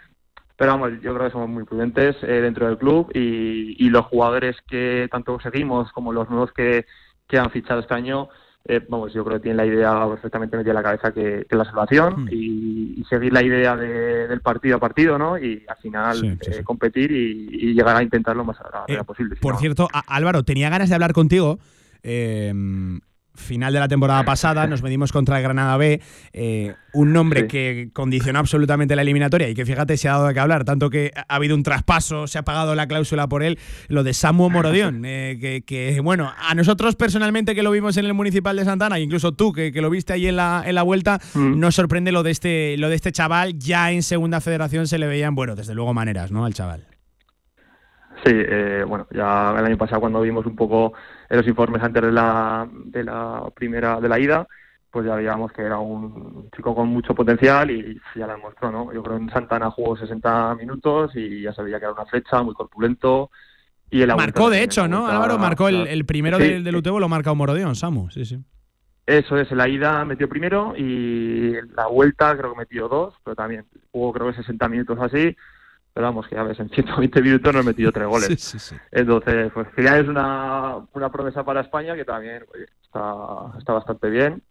Pero 0.55 0.71
vamos, 0.71 0.91
yo 1.01 1.13
creo 1.15 1.27
que 1.27 1.31
somos 1.31 1.49
muy 1.49 1.63
prudentes 1.65 2.15
eh, 2.21 2.27
dentro 2.41 2.67
del 2.67 2.77
club 2.77 3.09
y, 3.13 3.75
y 3.83 3.89
los 3.89 4.05
jugadores 4.05 4.55
que 4.69 5.07
tanto 5.11 5.39
seguimos 5.39 5.91
como 5.91 6.13
los 6.13 6.29
nuevos 6.29 6.51
que, 6.53 6.85
que 7.27 7.39
han 7.39 7.49
fichado 7.49 7.79
este 7.79 7.93
año, 7.95 8.29
eh, 8.65 8.81
vamos, 8.87 9.13
yo 9.13 9.25
creo 9.25 9.37
que 9.37 9.43
tienen 9.43 9.57
la 9.57 9.65
idea 9.65 10.07
perfectamente 10.07 10.55
metida 10.55 10.71
en 10.71 10.75
la 10.75 10.83
cabeza 10.83 11.11
que, 11.11 11.45
la 11.49 11.65
salvación 11.65 12.29
y, 12.31 12.95
y 13.01 13.03
seguir 13.09 13.33
la 13.33 13.43
idea 13.43 13.75
de- 13.75 14.27
del 14.27 14.39
partido 14.41 14.77
a 14.77 14.79
partido, 14.79 15.17
¿no? 15.17 15.37
Y 15.37 15.65
al 15.67 15.77
final 15.77 16.15
Sí, 16.17 16.37
sí, 16.41 16.59
eh, 16.59 16.63
competir 16.63 17.11
y, 17.11 17.49
y 17.51 17.73
llegar 17.73 17.97
a 17.97 18.03
intentar 18.03 18.35
lo 18.37 18.45
más 18.45 18.57
arriba 18.61 19.03
posible. 19.03 19.35
si 19.35 19.41
Por 19.41 19.55
no- 19.55 19.59
cierto, 19.59 19.89
a- 19.91 20.03
Álvaro, 20.15 20.43
tenía 20.43 20.69
ganas 20.69 20.87
de 20.89 20.95
hablar 20.95 21.11
contigo. 21.13 21.59
Final 23.35 23.73
de 23.73 23.79
la 23.79 23.87
temporada 23.87 24.23
pasada, 24.23 24.67
nos 24.67 24.83
medimos 24.83 25.11
contra 25.11 25.37
el 25.37 25.43
Granada 25.43 25.77
B. 25.77 26.01
eh, 26.33 26.73
un 26.93 27.11
nombre 27.11 27.47
que 27.47 27.89
condicionó 27.91 28.37
absolutamente 28.39 28.95
la 28.95 29.01
eliminatoria 29.01 29.49
y 29.49 29.55
que 29.55 29.65
fíjate 29.65 29.97
se 29.97 30.07
ha 30.07 30.11
dado 30.11 30.27
de 30.27 30.33
qué 30.35 30.39
hablar, 30.39 30.63
tanto 30.63 30.91
que 30.91 31.11
ha 31.15 31.35
habido 31.35 31.55
un 31.55 31.63
traspaso, 31.63 32.27
se 32.27 32.37
ha 32.37 32.43
pagado 32.43 32.75
la 32.75 32.87
cláusula 32.87 33.27
por 33.27 33.41
él, 33.41 33.57
lo 33.87 34.03
de 34.03 34.13
Samu 34.13 34.49
Morodión, 34.49 35.03
eh, 35.05 35.37
que, 35.41 35.63
que, 35.63 35.99
bueno, 36.01 36.31
a 36.37 36.53
nosotros 36.53 36.95
personalmente 36.95 37.55
que 37.55 37.63
lo 37.63 37.71
vimos 37.71 37.97
en 37.97 38.05
el 38.05 38.13
Municipal 38.13 38.55
de 38.55 38.65
Santana, 38.65 38.99
incluso 38.99 39.31
tú 39.31 39.53
que, 39.53 39.71
que 39.71 39.81
lo 39.81 39.89
viste 39.89 40.13
ahí 40.13 40.27
en 40.27 40.35
la, 40.35 40.63
en 40.65 40.75
la 40.75 40.83
vuelta, 40.83 41.19
nos 41.33 41.75
sorprende 41.75 42.11
lo 42.11 42.21
de, 42.21 42.31
este, 42.31 42.77
lo 42.77 42.89
de 42.89 42.95
este 42.95 43.11
chaval. 43.11 43.57
Ya 43.57 43.91
en 43.91 44.03
Segunda 44.03 44.39
Federación 44.39 44.87
se 44.87 44.99
le 44.99 45.07
veían, 45.07 45.33
bueno, 45.33 45.55
desde 45.55 45.73
luego 45.73 45.93
maneras, 45.93 46.31
¿no? 46.31 46.45
Al 46.45 46.53
chaval. 46.53 46.92
Sí, 48.23 48.31
eh, 48.33 48.85
bueno, 48.87 49.05
ya 49.11 49.53
el 49.57 49.65
año 49.65 49.77
pasado 49.77 49.99
cuando 49.99 50.21
vimos 50.21 50.45
un 50.45 50.55
poco 50.55 50.93
los 51.29 51.45
informes 51.45 51.81
antes 51.83 52.03
de 52.03 52.11
la, 52.11 52.67
de 52.71 53.03
la 53.03 53.49
primera, 53.53 53.99
de 53.99 54.07
la 54.07 54.19
ida, 54.19 54.47
pues 54.89 55.05
ya 55.05 55.15
veíamos 55.15 55.51
que 55.51 55.63
era 55.63 55.79
un 55.79 56.49
chico 56.55 56.73
con 56.73 56.87
mucho 56.87 57.13
potencial 57.13 57.69
y 57.71 57.99
ya 58.15 58.27
lo 58.27 58.33
demostró, 58.33 58.71
¿no? 58.71 58.93
Yo 58.93 59.03
creo 59.03 59.17
que 59.17 59.23
en 59.23 59.29
Santana 59.29 59.71
jugó 59.71 59.97
60 59.97 60.55
minutos 60.55 61.11
y 61.15 61.41
ya 61.41 61.53
sabía 61.53 61.79
que 61.79 61.85
era 61.85 61.93
una 61.93 62.05
flecha, 62.05 62.41
muy 62.43 62.53
corpulento. 62.53 63.29
Y 63.89 64.01
el 64.01 64.15
Marcó, 64.15 64.49
de 64.49 64.63
hecho, 64.63 64.87
¿no? 64.87 65.07
Álvaro 65.07 65.37
marcó 65.37 65.67
el, 65.67 65.87
el 65.87 66.05
primero 66.05 66.37
Sí, 66.37 66.43
del, 66.43 66.63
del 66.63 66.75
Utebo, 66.75 66.99
lo 66.99 67.09
marca 67.09 67.33
Morodión, 67.33 67.75
Samu, 67.75 68.09
sí, 68.09 68.25
sí. 68.25 68.39
Eso 69.05 69.37
es, 69.37 69.51
en 69.51 69.57
la 69.57 69.67
ida 69.67 70.05
metió 70.05 70.29
primero 70.29 70.73
y 70.77 71.55
en 71.55 71.73
la 71.75 71.87
vuelta 71.87 72.37
creo 72.37 72.53
que 72.53 72.59
metió 72.59 72.87
dos, 72.87 73.13
pero 73.23 73.35
también 73.35 73.65
jugó 73.91 74.13
creo 74.13 74.27
que 74.27 74.37
60 74.37 74.69
minutos 74.69 74.97
así. 75.01 75.35
Pero 75.93 76.07
vamos, 76.07 76.27
que 76.27 76.35
ya 76.35 76.43
ves, 76.43 76.59
en 76.59 76.69
120 76.69 77.21
minutos 77.21 77.53
nos 77.53 77.65
metió 77.65 77.91
tres 77.91 78.07
goles. 78.07 78.27
Sí, 78.27 78.35
sí, 78.37 78.59
sí. 78.59 78.75
Entonces, 78.91 79.51
pues 79.53 79.67
que 79.75 79.83
ya 79.83 79.99
es 79.99 80.07
una, 80.07 80.77
una 80.93 81.11
promesa 81.11 81.43
para 81.43 81.61
España 81.61 81.93
que 81.95 82.03
también 82.05 82.43
oye, 82.53 82.65
está, 82.83 83.57
está 83.59 83.73
bastante 83.73 84.09
bien. 84.09 84.41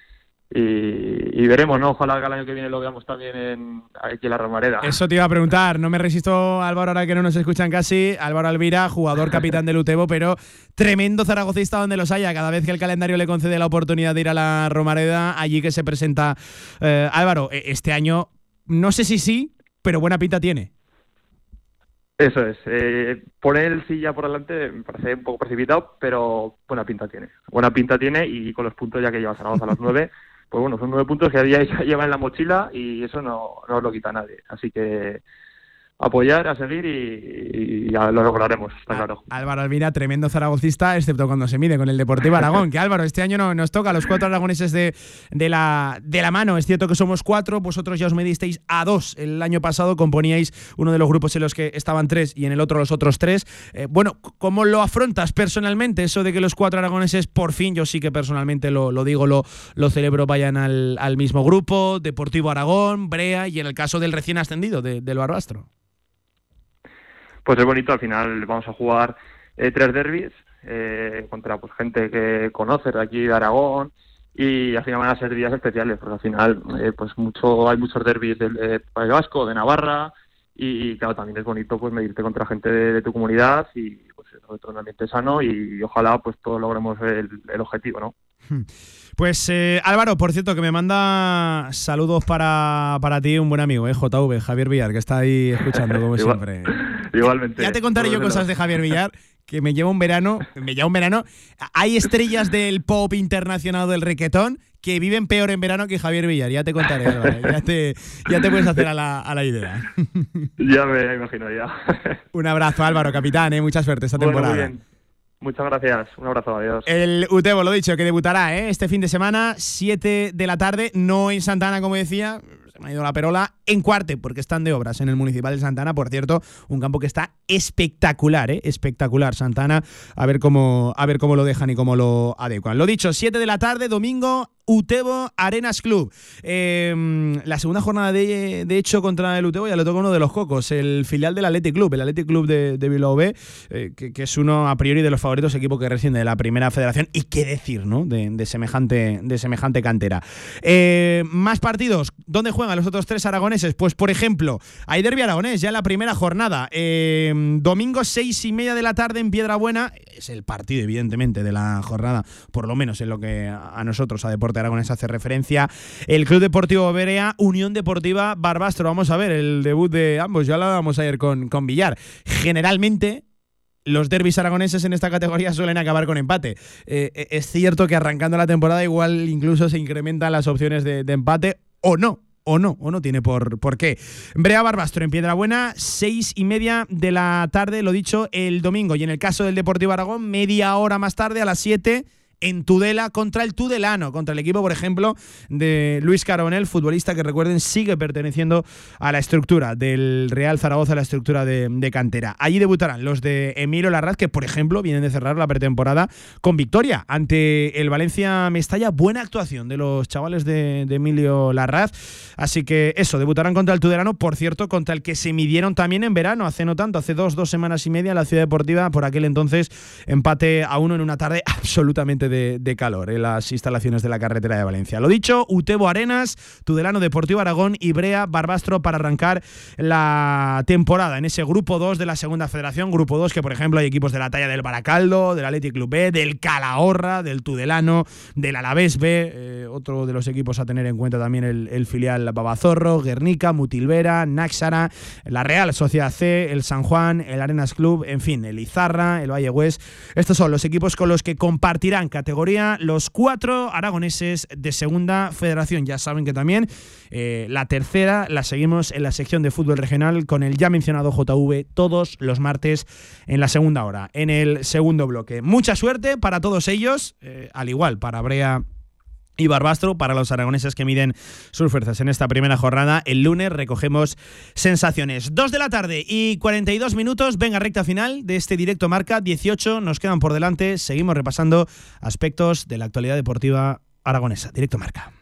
Y, 0.54 1.42
y 1.42 1.46
veremos, 1.48 1.80
¿no? 1.80 1.92
Ojalá 1.92 2.20
que 2.20 2.26
el 2.26 2.32
año 2.34 2.44
que 2.44 2.52
viene 2.52 2.68
lo 2.68 2.78
veamos 2.78 3.06
también 3.06 3.34
en, 3.34 3.82
aquí 4.02 4.26
en 4.26 4.30
la 4.30 4.36
Romareda. 4.36 4.80
Eso 4.82 5.08
te 5.08 5.14
iba 5.14 5.24
a 5.24 5.28
preguntar, 5.28 5.78
no 5.80 5.88
me 5.88 5.96
resisto, 5.96 6.62
Álvaro, 6.62 6.90
ahora 6.90 7.06
que 7.06 7.14
no 7.14 7.22
nos 7.22 7.34
escuchan 7.36 7.70
casi. 7.70 8.14
Álvaro 8.20 8.48
Alvira, 8.48 8.86
jugador 8.90 9.30
capitán 9.32 9.64
del 9.64 9.78
Utebo, 9.78 10.06
pero 10.06 10.36
tremendo 10.74 11.24
zaragocista 11.24 11.78
donde 11.78 11.96
los 11.96 12.12
haya. 12.12 12.34
Cada 12.34 12.50
vez 12.50 12.66
que 12.66 12.70
el 12.70 12.78
calendario 12.78 13.16
le 13.16 13.26
concede 13.26 13.58
la 13.58 13.64
oportunidad 13.66 14.14
de 14.14 14.20
ir 14.20 14.28
a 14.28 14.34
la 14.34 14.68
Romareda, 14.68 15.40
allí 15.40 15.62
que 15.62 15.70
se 15.72 15.84
presenta 15.84 16.36
eh, 16.80 17.08
Álvaro. 17.10 17.48
eh, 17.50 17.62
Este 17.66 17.92
año, 17.94 18.28
no 18.66 18.92
sé 18.92 19.04
si 19.04 19.18
sí, 19.18 19.56
pero 19.80 20.00
buena 20.00 20.18
pinta 20.18 20.38
tiene. 20.38 20.72
Eso 22.22 22.46
es. 22.46 22.56
Eh, 22.66 23.20
poner 23.40 23.72
el 23.72 23.86
silla 23.88 24.12
por 24.12 24.26
delante 24.26 24.70
me 24.70 24.84
parece 24.84 25.14
un 25.14 25.24
poco 25.24 25.38
precipitado, 25.38 25.96
pero 25.98 26.58
buena 26.68 26.84
pinta 26.84 27.08
tiene. 27.08 27.30
Buena 27.48 27.72
pinta 27.72 27.98
tiene 27.98 28.24
y 28.24 28.52
con 28.52 28.64
los 28.64 28.74
puntos 28.74 29.02
ya 29.02 29.10
que 29.10 29.18
lleva 29.18 29.34
Zaragoza 29.34 29.64
a 29.64 29.68
las 29.68 29.80
nueve, 29.80 30.08
pues 30.48 30.60
bueno, 30.60 30.78
son 30.78 30.90
nueve 30.90 31.04
puntos 31.04 31.30
que 31.30 31.38
a 31.38 31.44
ya 31.44 31.62
lleva 31.82 32.04
en 32.04 32.10
la 32.10 32.18
mochila 32.18 32.70
y 32.72 33.02
eso 33.02 33.20
no, 33.20 33.62
no 33.68 33.80
lo 33.80 33.90
quita 33.90 34.12
nadie. 34.12 34.40
Así 34.48 34.70
que 34.70 35.22
apoyar, 36.02 36.48
a 36.48 36.56
seguir 36.56 36.84
y, 36.84 37.86
y 37.86 37.92
ya 37.92 38.10
lo 38.10 38.22
lograremos, 38.24 38.72
está 38.78 38.96
claro. 38.96 39.22
Álvaro 39.30 39.62
Alvira, 39.62 39.92
tremendo 39.92 40.28
zaragocista, 40.28 40.96
excepto 40.96 41.26
cuando 41.26 41.46
se 41.46 41.58
mide 41.58 41.78
con 41.78 41.88
el 41.88 41.96
Deportivo 41.96 42.36
Aragón. 42.36 42.70
que 42.70 42.78
Álvaro, 42.78 43.04
este 43.04 43.22
año 43.22 43.38
no, 43.38 43.54
nos 43.54 43.70
toca 43.70 43.90
a 43.90 43.92
los 43.92 44.06
cuatro 44.06 44.26
aragoneses 44.26 44.72
de, 44.72 44.94
de, 45.30 45.48
la, 45.48 45.98
de 46.02 46.20
la 46.20 46.30
mano. 46.30 46.58
Es 46.58 46.66
cierto 46.66 46.88
que 46.88 46.96
somos 46.96 47.22
cuatro, 47.22 47.60
vosotros 47.60 47.98
ya 47.98 48.06
os 48.06 48.14
medisteis 48.14 48.60
a 48.66 48.84
dos. 48.84 49.14
El 49.16 49.40
año 49.42 49.60
pasado 49.60 49.96
componíais 49.96 50.52
uno 50.76 50.90
de 50.90 50.98
los 50.98 51.08
grupos 51.08 51.36
en 51.36 51.42
los 51.42 51.54
que 51.54 51.70
estaban 51.74 52.08
tres 52.08 52.32
y 52.34 52.46
en 52.46 52.52
el 52.52 52.60
otro 52.60 52.78
los 52.80 52.90
otros 52.90 53.18
tres. 53.18 53.46
Eh, 53.72 53.86
bueno, 53.88 54.18
¿cómo 54.38 54.64
lo 54.64 54.82
afrontas 54.82 55.32
personalmente? 55.32 56.02
Eso 56.02 56.24
de 56.24 56.32
que 56.32 56.40
los 56.40 56.56
cuatro 56.56 56.80
aragoneses, 56.80 57.28
por 57.28 57.52
fin, 57.52 57.74
yo 57.74 57.86
sí 57.86 58.00
que 58.00 58.10
personalmente 58.10 58.72
lo, 58.72 58.90
lo 58.90 59.04
digo, 59.04 59.28
lo, 59.28 59.44
lo 59.76 59.90
celebro, 59.90 60.26
vayan 60.26 60.56
al, 60.56 60.96
al, 60.98 61.16
mismo 61.16 61.44
grupo, 61.44 62.00
Deportivo 62.00 62.50
Aragón, 62.50 63.08
Brea 63.08 63.46
y 63.46 63.60
en 63.60 63.66
el 63.66 63.74
caso 63.74 64.00
del 64.00 64.12
recién 64.12 64.38
ascendido, 64.38 64.82
de, 64.82 65.00
del 65.00 65.18
Barbastro 65.18 65.68
pues 67.44 67.58
es 67.58 67.64
bonito. 67.64 67.92
Al 67.92 67.98
final 67.98 68.46
vamos 68.46 68.66
a 68.68 68.72
jugar 68.72 69.16
eh, 69.56 69.70
tres 69.70 69.92
derbis 69.92 70.32
eh, 70.64 71.26
contra 71.30 71.58
pues 71.58 71.72
gente 71.74 72.10
que 72.10 72.50
conoces 72.52 72.92
de 72.92 73.00
aquí 73.00 73.20
de 73.20 73.32
Aragón 73.32 73.92
y 74.34 74.74
al 74.76 74.84
final 74.84 75.00
van 75.00 75.10
a 75.10 75.18
ser 75.18 75.34
días 75.34 75.52
especiales 75.52 75.98
porque 75.98 76.14
al 76.14 76.20
final 76.20 76.62
eh, 76.80 76.92
pues 76.92 77.16
mucho 77.18 77.68
hay 77.68 77.76
muchos 77.76 78.02
derbis 78.04 78.38
del 78.38 78.82
País 78.92 79.10
Vasco, 79.10 79.44
de 79.44 79.54
Navarra 79.54 80.12
y, 80.54 80.96
claro 80.98 81.14
también 81.14 81.36
es 81.36 81.44
bonito 81.44 81.78
pues 81.78 81.92
medirte 81.92 82.22
contra 82.22 82.46
gente 82.46 82.70
de, 82.70 82.92
de 82.94 83.02
tu 83.02 83.12
comunidad 83.12 83.68
y 83.74 83.90
pues 84.14 84.28
un 84.64 84.78
ambiente 84.78 85.06
sano 85.08 85.42
y, 85.42 85.82
ojalá 85.82 86.18
pues 86.18 86.36
todos 86.42 86.60
logremos 86.60 87.00
el, 87.02 87.42
el 87.48 87.60
objetivo, 87.60 88.00
¿no? 88.00 88.14
Pues 89.16 89.46
eh, 89.50 89.80
Álvaro, 89.84 90.16
por 90.16 90.32
cierto, 90.32 90.54
que 90.54 90.60
me 90.62 90.72
manda 90.72 91.68
saludos 91.72 92.24
para, 92.24 92.98
para 93.00 93.20
ti, 93.20 93.38
un 93.38 93.48
buen 93.48 93.60
amigo, 93.60 93.86
eh, 93.88 93.92
JV, 93.94 94.40
Javier 94.40 94.68
Villar, 94.68 94.92
que 94.92 94.98
está 94.98 95.18
ahí 95.18 95.50
escuchando 95.50 96.00
como 96.00 96.16
siempre. 96.18 96.62
Igualmente. 97.12 97.62
Ya 97.62 97.72
te 97.72 97.82
contaré 97.82 98.10
yo 98.10 98.20
cosas 98.22 98.46
de 98.46 98.54
Javier 98.54 98.80
Villar, 98.80 99.10
que 99.44 99.60
me 99.60 99.74
lleva 99.74 99.90
un 99.90 99.98
verano, 99.98 100.38
me 100.54 100.74
lleva 100.74 100.86
un 100.86 100.92
verano. 100.94 101.24
Hay 101.74 101.96
estrellas 101.96 102.50
del 102.50 102.82
pop 102.82 103.12
internacional 103.12 103.88
del 103.88 104.00
requetón 104.00 104.58
que 104.80 104.98
viven 104.98 105.26
peor 105.28 105.50
en 105.50 105.60
verano 105.60 105.86
que 105.86 105.98
Javier 105.98 106.26
Villar. 106.26 106.50
Ya 106.50 106.64
te 106.64 106.72
contaré, 106.72 107.06
Álvaro. 107.06 107.38
Ya 107.42 107.60
te, 107.60 107.94
ya 108.30 108.40
te 108.40 108.50
puedes 108.50 108.66
hacer 108.66 108.86
a 108.88 108.94
la, 108.94 109.20
a 109.20 109.34
la 109.34 109.44
idea. 109.44 109.92
Ya 110.58 110.86
me 110.86 111.14
imagino, 111.14 111.46
ya. 111.50 111.66
Un 112.32 112.46
abrazo, 112.46 112.82
Álvaro, 112.82 113.12
capitán, 113.12 113.52
¿eh? 113.52 113.60
mucha 113.60 113.82
suerte 113.82 114.06
esta 114.06 114.16
Bueno, 114.16 114.32
temporada. 114.32 114.54
muy 114.54 114.72
bien. 114.72 114.91
Muchas 115.42 115.66
gracias. 115.66 116.08
Un 116.16 116.28
abrazo, 116.28 116.56
adiós. 116.56 116.84
El 116.86 117.26
Utebo, 117.28 117.64
lo 117.64 117.72
dicho, 117.72 117.96
que 117.96 118.04
debutará 118.04 118.56
¿eh? 118.56 118.68
este 118.68 118.88
fin 118.88 119.00
de 119.00 119.08
semana, 119.08 119.56
7 119.58 120.30
de 120.32 120.46
la 120.46 120.56
tarde, 120.56 120.92
no 120.94 121.32
en 121.32 121.42
Santana, 121.42 121.80
como 121.80 121.96
decía, 121.96 122.40
se 122.72 122.78
me 122.78 122.88
ha 122.88 122.92
ido 122.92 123.02
la 123.02 123.12
perola, 123.12 123.54
en 123.66 123.82
Cuarte, 123.82 124.16
porque 124.16 124.40
están 124.40 124.62
de 124.62 124.72
obras 124.72 125.00
en 125.00 125.08
el 125.08 125.16
Municipal 125.16 125.52
de 125.52 125.60
Santana, 125.60 125.94
por 125.94 126.10
cierto, 126.10 126.42
un 126.68 126.78
campo 126.78 127.00
que 127.00 127.08
está 127.08 127.34
espectacular, 127.48 128.52
¿eh? 128.52 128.60
espectacular, 128.62 129.34
Santana, 129.34 129.82
a 130.14 130.26
ver 130.26 130.38
cómo, 130.38 130.94
a 130.96 131.06
ver 131.06 131.18
cómo 131.18 131.34
lo 131.34 131.44
dejan 131.44 131.70
y 131.70 131.74
cómo 131.74 131.96
lo 131.96 132.36
adecuan. 132.38 132.78
Lo 132.78 132.86
dicho, 132.86 133.12
7 133.12 133.36
de 133.36 133.46
la 133.46 133.58
tarde, 133.58 133.88
domingo, 133.88 134.48
Utebo 134.66 135.30
Arenas 135.36 135.82
Club. 135.82 136.12
Eh, 136.42 137.40
la 137.44 137.58
segunda 137.58 137.80
jornada 137.80 138.12
de, 138.12 138.64
de, 138.66 138.78
hecho 138.78 139.02
contra 139.02 139.38
el 139.38 139.46
Utebo 139.46 139.68
ya 139.68 139.76
le 139.76 139.84
toca 139.84 139.98
uno 139.98 140.12
de 140.12 140.18
los 140.18 140.32
cocos, 140.32 140.70
el 140.70 141.04
filial 141.04 141.34
del 141.34 141.44
Athletic 141.44 141.74
Club, 141.74 141.94
el 141.94 142.00
Athletic 142.02 142.26
Club 142.26 142.46
de, 142.46 142.78
de 142.78 142.88
Bilbao 142.88 143.16
B, 143.16 143.34
eh, 143.70 143.92
que, 143.96 144.22
es 144.22 144.36
uno 144.36 144.68
a 144.68 144.76
priori 144.76 145.02
de 145.02 145.10
los 145.10 145.20
favoritos, 145.20 145.54
equipo 145.54 145.78
que 145.78 145.88
resciende 145.88 146.18
de 146.18 146.24
la 146.24 146.36
primera 146.36 146.70
federación 146.70 147.08
y 147.12 147.22
qué 147.22 147.44
decir, 147.44 147.86
¿no? 147.86 148.04
De, 148.04 148.46
semejante, 148.46 149.20
de 149.22 149.38
semejante 149.38 149.82
cantera. 149.82 150.22
Eh, 150.62 151.24
más 151.26 151.60
partidos, 151.60 152.12
¿dónde 152.26 152.50
juegan 152.50 152.76
los 152.76 152.86
otros 152.86 153.06
tres 153.06 153.26
aragoneses? 153.26 153.74
Pues 153.74 153.94
por 153.94 154.10
ejemplo, 154.10 154.60
hay 154.86 155.02
Derby 155.02 155.22
Aragonés, 155.22 155.60
ya 155.60 155.68
en 155.68 155.74
la 155.74 155.82
primera 155.82 156.14
jornada. 156.14 156.68
Eh, 156.70 157.32
domingo 157.60 158.04
seis 158.04 158.44
y 158.44 158.52
media 158.52 158.74
de 158.74 158.82
la 158.82 158.94
tarde 158.94 159.20
en 159.20 159.30
Piedrabuena, 159.30 159.92
es 160.16 160.28
el 160.28 160.42
partido 160.44 160.82
evidentemente 160.82 161.42
de 161.42 161.52
la 161.52 161.80
jornada, 161.82 162.24
por 162.50 162.68
lo 162.68 162.76
menos 162.76 163.00
en 163.00 163.08
lo 163.08 163.18
que 163.18 163.48
a 163.48 163.82
nosotros, 163.84 164.24
a 164.24 164.28
Deporte 164.52 164.60
Aragonés 164.60 164.90
hace 164.90 165.06
referencia. 165.06 165.68
El 166.06 166.26
Club 166.26 166.40
Deportivo 166.40 166.92
Berea, 166.92 167.34
Unión 167.38 167.72
Deportiva 167.72 168.34
Barbastro. 168.36 168.84
Vamos 168.88 169.10
a 169.10 169.16
ver 169.16 169.32
el 169.32 169.62
debut 169.62 169.90
de 169.90 170.20
ambos. 170.20 170.46
Ya 170.46 170.58
lo 170.58 170.66
vamos 170.66 170.98
a 170.98 171.06
ir 171.06 171.18
con, 171.18 171.48
con 171.48 171.66
Villar. 171.66 171.98
Generalmente, 172.24 173.24
los 173.84 174.08
derbis 174.08 174.38
aragoneses 174.38 174.84
en 174.84 174.92
esta 174.92 175.10
categoría 175.10 175.52
suelen 175.52 175.78
acabar 175.78 176.06
con 176.06 176.18
empate. 176.18 176.56
Eh, 176.86 177.28
es 177.30 177.46
cierto 177.46 177.86
que 177.86 177.96
arrancando 177.96 178.36
la 178.36 178.46
temporada 178.46 178.84
igual 178.84 179.28
incluso 179.28 179.68
se 179.68 179.78
incrementan 179.78 180.32
las 180.32 180.46
opciones 180.46 180.84
de, 180.84 181.04
empate 181.08 181.58
o 181.80 181.96
no. 181.96 182.20
O 182.44 182.58
no, 182.58 182.76
o 182.80 182.90
no 182.90 183.00
tiene 183.00 183.22
por, 183.22 183.60
por 183.60 183.76
qué. 183.78 184.00
Brea 184.34 184.62
Barbastro 184.62 185.04
en 185.04 185.12
Piedrabuena, 185.12 185.74
seis 185.76 186.32
y 186.34 186.42
media 186.44 186.86
de 186.90 187.12
la 187.12 187.48
tarde, 187.52 187.84
lo 187.84 187.92
dicho, 187.92 188.28
el 188.32 188.62
domingo. 188.62 188.96
Y 188.96 189.04
en 189.04 189.10
el 189.10 189.20
caso 189.20 189.44
del 189.44 189.54
Deportivo 189.54 189.92
Aragón, 189.92 190.28
media 190.28 190.74
hora 190.74 190.98
más 190.98 191.14
tarde, 191.14 191.40
a 191.40 191.44
las 191.44 191.60
7, 191.60 192.04
en 192.42 192.64
Tudela 192.64 193.08
contra 193.10 193.44
el 193.44 193.54
Tudelano, 193.54 194.12
contra 194.12 194.32
el 194.32 194.38
equipo, 194.38 194.60
por 194.60 194.72
ejemplo, 194.72 195.16
de 195.48 196.00
Luis 196.02 196.24
Caronel, 196.24 196.66
futbolista 196.66 197.14
que 197.14 197.22
recuerden 197.22 197.60
sigue 197.60 197.96
perteneciendo 197.96 198.64
a 198.98 199.12
la 199.12 199.18
estructura 199.18 199.74
del 199.74 200.28
Real 200.30 200.58
Zaragoza, 200.58 200.94
la 200.94 201.02
estructura 201.02 201.44
de, 201.44 201.68
de 201.70 201.90
cantera. 201.90 202.36
Allí 202.38 202.58
debutarán 202.58 203.04
los 203.04 203.20
de 203.20 203.54
Emilio 203.56 203.90
Larraz, 203.90 204.16
que 204.16 204.28
por 204.28 204.44
ejemplo 204.44 204.82
vienen 204.82 205.02
de 205.02 205.10
cerrar 205.10 205.36
la 205.36 205.46
pretemporada 205.46 206.08
con 206.40 206.56
victoria 206.56 207.04
ante 207.08 207.80
el 207.80 207.88
Valencia 207.88 208.50
Mestalla. 208.50 208.90
Buena 208.90 209.20
actuación 209.20 209.68
de 209.68 209.76
los 209.76 210.08
chavales 210.08 210.44
de, 210.44 210.84
de 210.86 210.94
Emilio 210.96 211.52
Larraz. 211.52 211.92
Así 212.36 212.64
que 212.64 212.94
eso, 212.96 213.18
debutarán 213.18 213.54
contra 213.54 213.74
el 213.74 213.80
Tudelano, 213.80 214.14
por 214.14 214.36
cierto, 214.36 214.68
contra 214.68 214.94
el 214.94 215.02
que 215.02 215.14
se 215.14 215.32
midieron 215.32 215.74
también 215.74 216.04
en 216.04 216.14
verano, 216.14 216.46
hace 216.46 216.64
no 216.64 216.76
tanto, 216.76 216.98
hace 216.98 217.14
dos, 217.14 217.34
dos 217.34 217.50
semanas 217.50 217.86
y 217.86 217.90
media, 217.90 218.10
en 218.10 218.16
la 218.16 218.24
Ciudad 218.24 218.42
Deportiva, 218.42 218.90
por 218.90 219.04
aquel 219.04 219.24
entonces 219.24 219.70
empate 220.06 220.64
a 220.64 220.78
uno 220.78 220.94
en 220.94 221.00
una 221.00 221.16
tarde 221.16 221.42
absolutamente 221.46 222.28
de, 222.32 222.76
calor 222.76 223.10
en 223.10 223.22
las 223.22 223.52
instalaciones 223.52 224.02
de 224.02 224.08
la 224.08 224.18
carretera 224.18 224.56
de 224.56 224.64
Valencia. 224.64 224.98
Lo 224.98 225.08
dicho, 225.08 225.46
Utebo 225.48 225.88
Arenas, 225.88 226.36
Tudelano 226.64 227.00
Deportivo 227.00 227.40
Aragón 227.40 227.76
y 227.78 227.92
Brea 227.92 228.26
Barbastro 228.26 228.82
para 228.82 228.96
arrancar 228.96 229.42
la 229.76 230.64
temporada 230.66 231.18
en 231.18 231.26
ese 231.26 231.44
grupo 231.44 231.78
2 231.78 231.98
de 231.98 232.06
la 232.06 232.16
segunda 232.16 232.48
federación. 232.48 232.90
Grupo 232.90 233.18
2 233.18 233.32
que, 233.32 233.42
por 233.42 233.52
ejemplo, 233.52 233.78
hay 233.78 233.86
equipos 233.86 234.12
de 234.12 234.18
la 234.18 234.30
talla 234.30 234.48
del 234.48 234.62
Baracaldo, 234.62 235.34
del 235.34 235.44
Athletic 235.44 235.74
Club 235.74 235.90
B, 235.90 236.10
del 236.10 236.40
Calahorra, 236.40 237.22
del 237.22 237.42
Tudelano, 237.42 238.04
del 238.34 238.56
Alavés 238.56 238.98
B, 238.98 239.32
eh, 239.34 239.66
otro 239.70 240.06
de 240.06 240.12
los 240.12 240.26
equipos 240.26 240.58
a 240.58 240.64
tener 240.64 240.86
en 240.86 240.96
cuenta 240.96 241.18
también 241.18 241.44
el, 241.44 241.68
el 241.68 241.86
filial 241.86 242.30
Babazorro, 242.32 243.00
Guernica, 243.00 243.52
Mutilvera, 243.52 244.24
Náxara, 244.26 244.90
la 245.24 245.44
Real 245.44 245.72
Sociedad 245.74 246.10
C, 246.10 246.50
el 246.50 246.62
San 246.62 246.82
Juan, 246.82 247.20
el 247.20 247.40
Arenas 247.40 247.74
Club, 247.74 248.04
en 248.06 248.20
fin, 248.20 248.44
el 248.44 248.58
Izarra, 248.58 249.22
el 249.22 249.30
Valle 249.30 249.50
West. 249.50 249.82
Estos 250.14 250.36
son 250.36 250.50
los 250.50 250.64
equipos 250.64 250.96
con 250.96 251.08
los 251.08 251.22
que 251.22 251.36
compartirán 251.36 252.08
categoría 252.22 252.78
los 252.80 253.10
cuatro 253.10 253.74
aragoneses 253.74 254.46
de 254.56 254.70
segunda 254.70 255.32
federación. 255.32 255.84
Ya 255.86 255.98
saben 255.98 256.24
que 256.24 256.32
también 256.32 256.68
eh, 257.10 257.46
la 257.50 257.66
tercera 257.66 258.26
la 258.30 258.44
seguimos 258.44 258.92
en 258.92 259.02
la 259.02 259.10
sección 259.10 259.42
de 259.42 259.50
fútbol 259.50 259.76
regional 259.76 260.24
con 260.24 260.44
el 260.44 260.56
ya 260.56 260.70
mencionado 260.70 261.10
JV 261.10 261.66
todos 261.74 262.16
los 262.20 262.38
martes 262.38 262.86
en 263.26 263.40
la 263.40 263.48
segunda 263.48 263.84
hora, 263.84 264.08
en 264.12 264.30
el 264.30 264.64
segundo 264.64 265.08
bloque. 265.08 265.42
Mucha 265.42 265.74
suerte 265.74 266.16
para 266.16 266.40
todos 266.40 266.68
ellos, 266.68 267.16
eh, 267.22 267.50
al 267.54 267.68
igual 267.68 267.98
para 267.98 268.20
Brea 268.22 268.62
y 269.36 269.46
Barbastro 269.46 269.96
para 269.96 270.14
los 270.14 270.32
aragoneses 270.32 270.74
que 270.74 270.84
miden 270.84 271.14
sus 271.50 271.70
fuerzas 271.70 272.00
en 272.00 272.08
esta 272.08 272.28
primera 272.28 272.56
jornada. 272.56 273.02
El 273.04 273.22
lunes 273.22 273.50
recogemos 273.50 274.16
sensaciones. 274.54 275.34
2 275.34 275.50
de 275.50 275.58
la 275.58 275.68
tarde 275.68 276.04
y 276.06 276.38
42 276.38 276.94
minutos. 276.94 277.38
Venga, 277.38 277.58
recta 277.58 277.84
final 277.84 278.26
de 278.26 278.36
este 278.36 278.56
directo 278.56 278.88
marca. 278.88 279.20
18 279.20 279.80
nos 279.80 280.00
quedan 280.00 280.18
por 280.18 280.32
delante. 280.32 280.78
Seguimos 280.78 281.16
repasando 281.16 281.68
aspectos 282.00 282.68
de 282.68 282.78
la 282.78 282.86
actualidad 282.86 283.16
deportiva 283.16 283.80
aragonesa. 284.04 284.50
Directo 284.52 284.78
marca. 284.78 285.21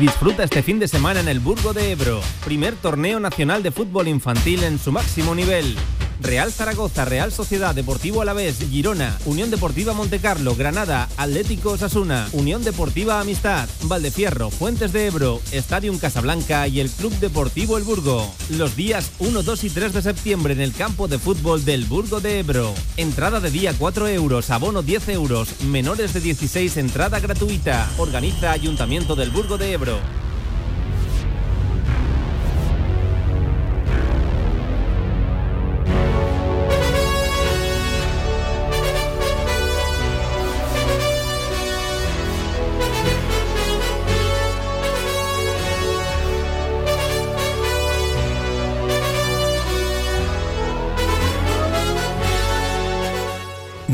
Disfruta 0.00 0.44
este 0.44 0.62
fin 0.62 0.78
de 0.78 0.88
semana 0.88 1.20
en 1.20 1.28
el 1.28 1.40
Burgo 1.40 1.72
de 1.72 1.92
Ebro, 1.92 2.20
primer 2.44 2.74
torneo 2.76 3.18
nacional 3.18 3.62
de 3.62 3.70
fútbol 3.70 4.08
infantil 4.08 4.62
en 4.62 4.78
su 4.78 4.92
máximo 4.92 5.34
nivel. 5.34 5.74
Real 6.20 6.52
Zaragoza, 6.52 7.04
Real 7.04 7.32
Sociedad, 7.32 7.74
Deportivo 7.74 8.22
Alavés, 8.22 8.58
Girona, 8.70 9.18
Unión 9.26 9.50
Deportiva 9.50 9.92
Montecarlo, 9.92 10.56
Granada, 10.56 11.08
Atlético 11.16 11.70
Osasuna, 11.72 12.28
Unión 12.32 12.64
Deportiva 12.64 13.20
Amistad, 13.20 13.68
Valdefierro, 13.82 14.50
Fuentes 14.50 14.92
de 14.92 15.06
Ebro, 15.06 15.40
Stadium 15.52 15.98
Casablanca 15.98 16.66
y 16.68 16.80
el 16.80 16.90
Club 16.90 17.12
Deportivo 17.20 17.76
El 17.76 17.84
Burgo. 17.84 18.32
Los 18.50 18.76
días 18.76 19.10
1, 19.18 19.42
2 19.42 19.64
y 19.64 19.70
3 19.70 19.92
de 19.92 20.02
septiembre 20.02 20.54
en 20.54 20.60
el 20.60 20.72
campo 20.72 21.08
de 21.08 21.18
fútbol 21.18 21.64
del 21.64 21.84
Burgo 21.84 22.20
de 22.20 22.40
Ebro. 22.40 22.74
Entrada 22.96 23.40
de 23.40 23.50
día 23.50 23.74
4 23.78 24.08
euros, 24.08 24.50
abono 24.50 24.82
10 24.82 25.08
euros, 25.10 25.60
menores 25.62 26.14
de 26.14 26.20
16 26.20 26.76
entrada 26.76 27.20
gratuita. 27.20 27.88
Organiza 27.98 28.52
Ayuntamiento 28.52 29.16
del 29.16 29.30
Burgo 29.30 29.58
de 29.58 29.72
Ebro. 29.72 30.25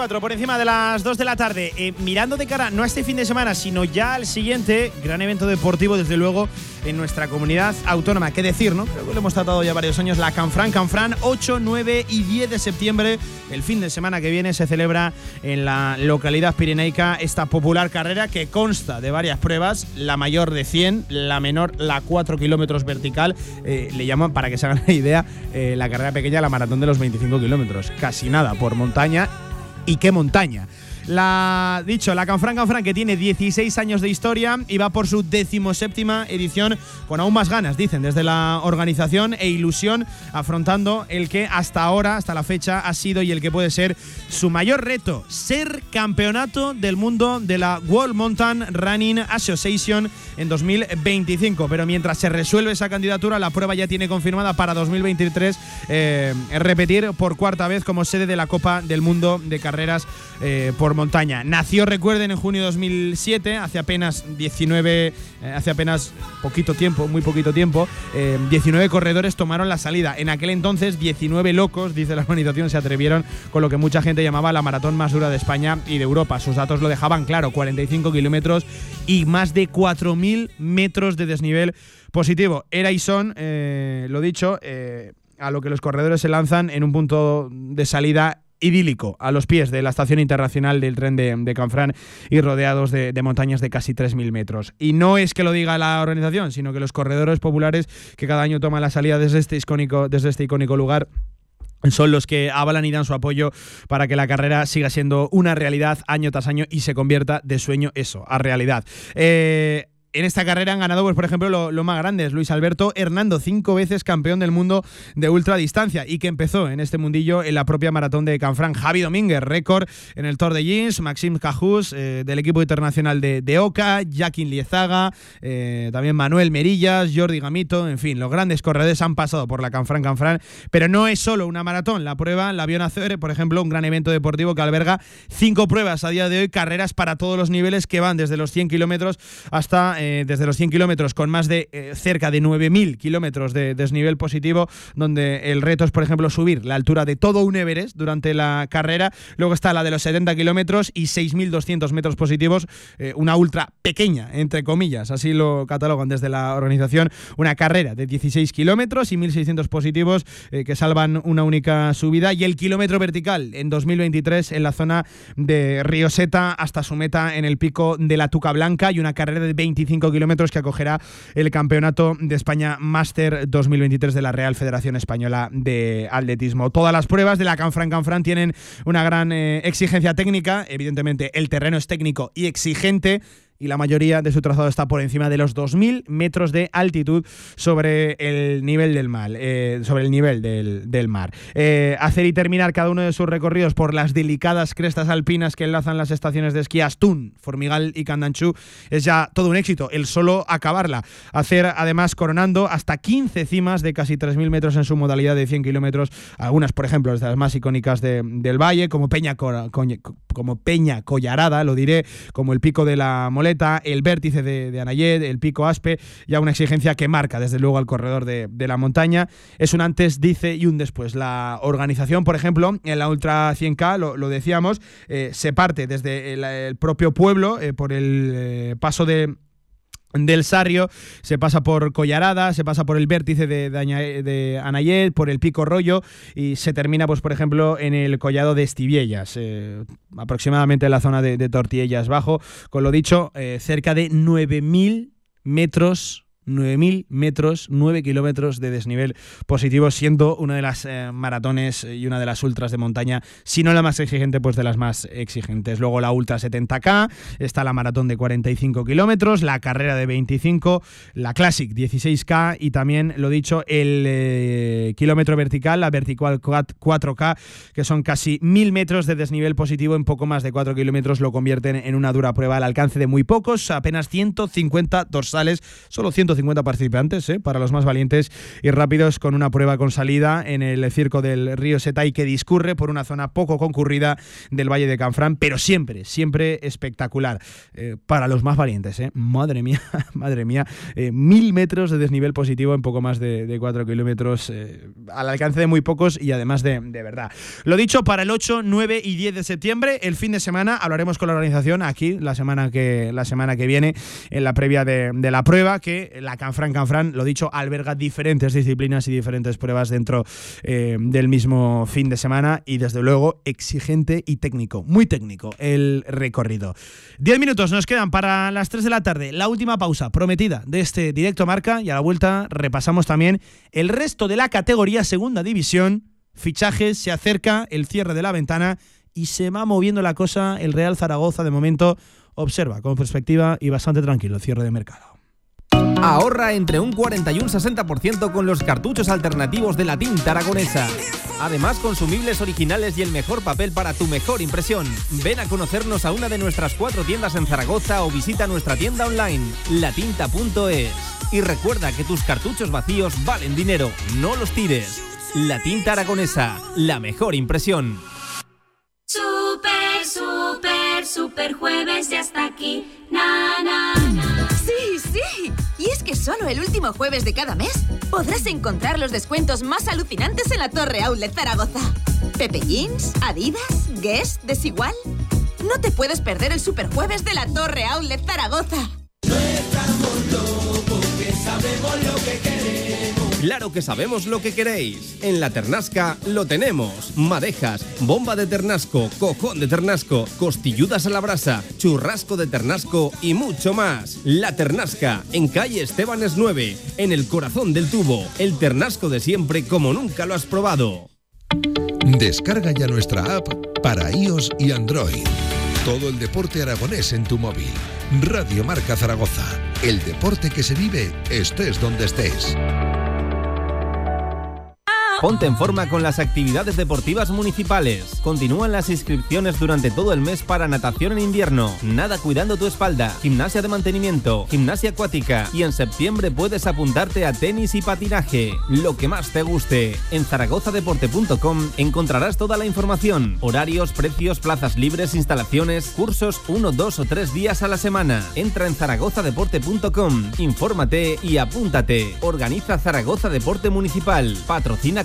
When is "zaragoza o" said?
347.46-348.10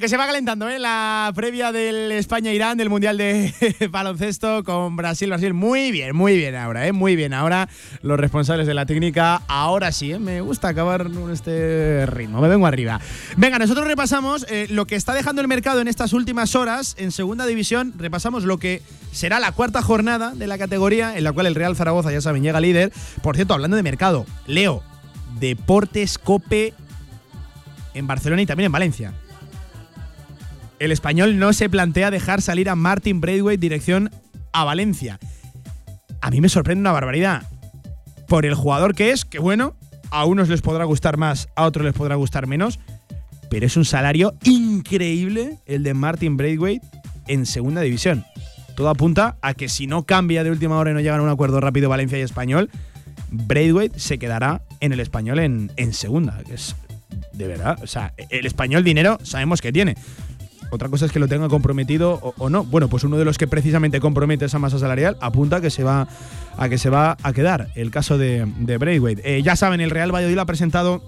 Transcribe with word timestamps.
Que 0.00 0.08
se 0.08 0.16
va 0.16 0.26
calentando 0.26 0.68
¿eh? 0.68 0.78
la 0.78 1.32
previa 1.34 1.72
del 1.72 2.12
España-Irán 2.12 2.78
del 2.78 2.88
Mundial 2.88 3.16
de 3.16 3.52
Baloncesto 3.90 4.62
con 4.62 4.94
Brasil-Brasil. 4.94 5.54
Muy 5.54 5.90
bien, 5.90 6.14
muy 6.14 6.36
bien 6.36 6.54
ahora, 6.54 6.86
¿eh? 6.86 6.92
muy 6.92 7.16
bien 7.16 7.34
ahora. 7.34 7.68
Los 8.02 8.20
responsables 8.20 8.68
de 8.68 8.74
la 8.74 8.86
técnica, 8.86 9.42
ahora 9.48 9.90
sí, 9.90 10.12
¿eh? 10.12 10.20
me 10.20 10.40
gusta 10.40 10.68
acabar 10.68 11.10
con 11.10 11.32
este 11.32 12.06
ritmo, 12.06 12.40
me 12.40 12.46
vengo 12.46 12.68
arriba. 12.68 13.00
Venga, 13.36 13.58
nosotros 13.58 13.88
repasamos 13.88 14.46
eh, 14.48 14.68
lo 14.70 14.86
que 14.86 14.94
está 14.94 15.14
dejando 15.14 15.42
el 15.42 15.48
mercado 15.48 15.80
en 15.80 15.88
estas 15.88 16.12
últimas 16.12 16.54
horas 16.54 16.94
en 16.96 17.10
segunda 17.10 17.44
división. 17.44 17.92
Repasamos 17.98 18.44
lo 18.44 18.58
que 18.58 18.82
será 19.10 19.40
la 19.40 19.50
cuarta 19.50 19.82
jornada 19.82 20.32
de 20.32 20.46
la 20.46 20.58
categoría 20.58 21.16
en 21.16 21.24
la 21.24 21.32
cual 21.32 21.46
el 21.46 21.56
Real 21.56 21.74
Zaragoza, 21.74 22.12
ya 22.12 22.20
saben, 22.20 22.44
llega 22.44 22.60
líder. 22.60 22.92
Por 23.20 23.34
cierto, 23.34 23.54
hablando 23.54 23.76
de 23.76 23.82
mercado, 23.82 24.26
Leo, 24.46 24.84
Deportes 25.40 26.18
Cope 26.18 26.72
en 27.94 28.06
Barcelona 28.06 28.42
y 28.42 28.46
también 28.46 28.66
en 28.66 28.72
Valencia. 28.72 29.12
El 30.78 30.92
español 30.92 31.38
no 31.38 31.52
se 31.52 31.68
plantea 31.68 32.10
dejar 32.10 32.40
salir 32.40 32.68
a 32.70 32.76
Martin 32.76 33.20
Braithwaite 33.20 33.60
dirección 33.60 34.10
a 34.52 34.64
Valencia. 34.64 35.18
A 36.20 36.30
mí 36.30 36.40
me 36.40 36.48
sorprende 36.48 36.80
una 36.80 36.92
barbaridad. 36.92 37.42
Por 38.28 38.46
el 38.46 38.54
jugador 38.54 38.94
que 38.94 39.10
es, 39.10 39.24
que 39.24 39.38
bueno, 39.38 39.74
a 40.10 40.24
unos 40.24 40.48
les 40.48 40.62
podrá 40.62 40.84
gustar 40.84 41.16
más, 41.16 41.48
a 41.56 41.64
otros 41.64 41.84
les 41.84 41.94
podrá 41.94 42.14
gustar 42.14 42.46
menos, 42.46 42.78
pero 43.50 43.66
es 43.66 43.76
un 43.76 43.84
salario 43.84 44.34
increíble 44.44 45.58
el 45.66 45.82
de 45.82 45.94
Martin 45.94 46.36
Braithwaite 46.36 46.86
en 47.26 47.46
segunda 47.46 47.80
división. 47.80 48.24
Todo 48.76 48.88
apunta 48.88 49.36
a 49.42 49.54
que 49.54 49.68
si 49.68 49.86
no 49.88 50.04
cambia 50.04 50.44
de 50.44 50.50
última 50.50 50.78
hora 50.78 50.92
y 50.92 50.94
no 50.94 51.00
llegan 51.00 51.20
a 51.20 51.24
un 51.24 51.28
acuerdo 51.28 51.60
rápido 51.60 51.88
Valencia 51.88 52.18
y 52.18 52.22
Español, 52.22 52.70
Braithwaite 53.30 53.98
se 53.98 54.18
quedará 54.18 54.62
en 54.80 54.92
el 54.92 55.00
español 55.00 55.40
en, 55.40 55.72
en 55.76 55.92
segunda. 55.92 56.40
Es 56.52 56.76
de 57.32 57.46
verdad. 57.46 57.78
O 57.82 57.86
sea, 57.86 58.12
el 58.30 58.46
español 58.46 58.84
dinero 58.84 59.18
sabemos 59.22 59.60
que 59.60 59.72
tiene. 59.72 59.96
Otra 60.70 60.88
cosa 60.88 61.06
es 61.06 61.12
que 61.12 61.18
lo 61.18 61.28
tenga 61.28 61.48
comprometido 61.48 62.34
o, 62.36 62.50
no. 62.50 62.64
Bueno, 62.64 62.88
pues 62.88 63.04
uno 63.04 63.16
de 63.16 63.24
los 63.24 63.38
que 63.38 63.46
precisamente 63.46 64.00
compromete 64.00 64.44
esa 64.44 64.58
masa 64.58 64.78
salarial 64.78 65.16
apunta 65.20 65.60
que 65.60 65.70
se 65.70 65.82
va 65.82 66.08
a, 66.56 66.68
que 66.68 66.78
se 66.78 66.90
va 66.90 67.16
a 67.22 67.32
quedar. 67.32 67.68
El 67.74 67.90
caso 67.90 68.18
de, 68.18 68.44
Braithwaite. 68.78 69.36
Eh, 69.36 69.42
ya 69.42 69.56
saben, 69.56 69.80
el 69.80 69.90
Real 69.90 70.14
Valladolid 70.14 70.38
ha 70.38 70.44
presentado 70.44 71.02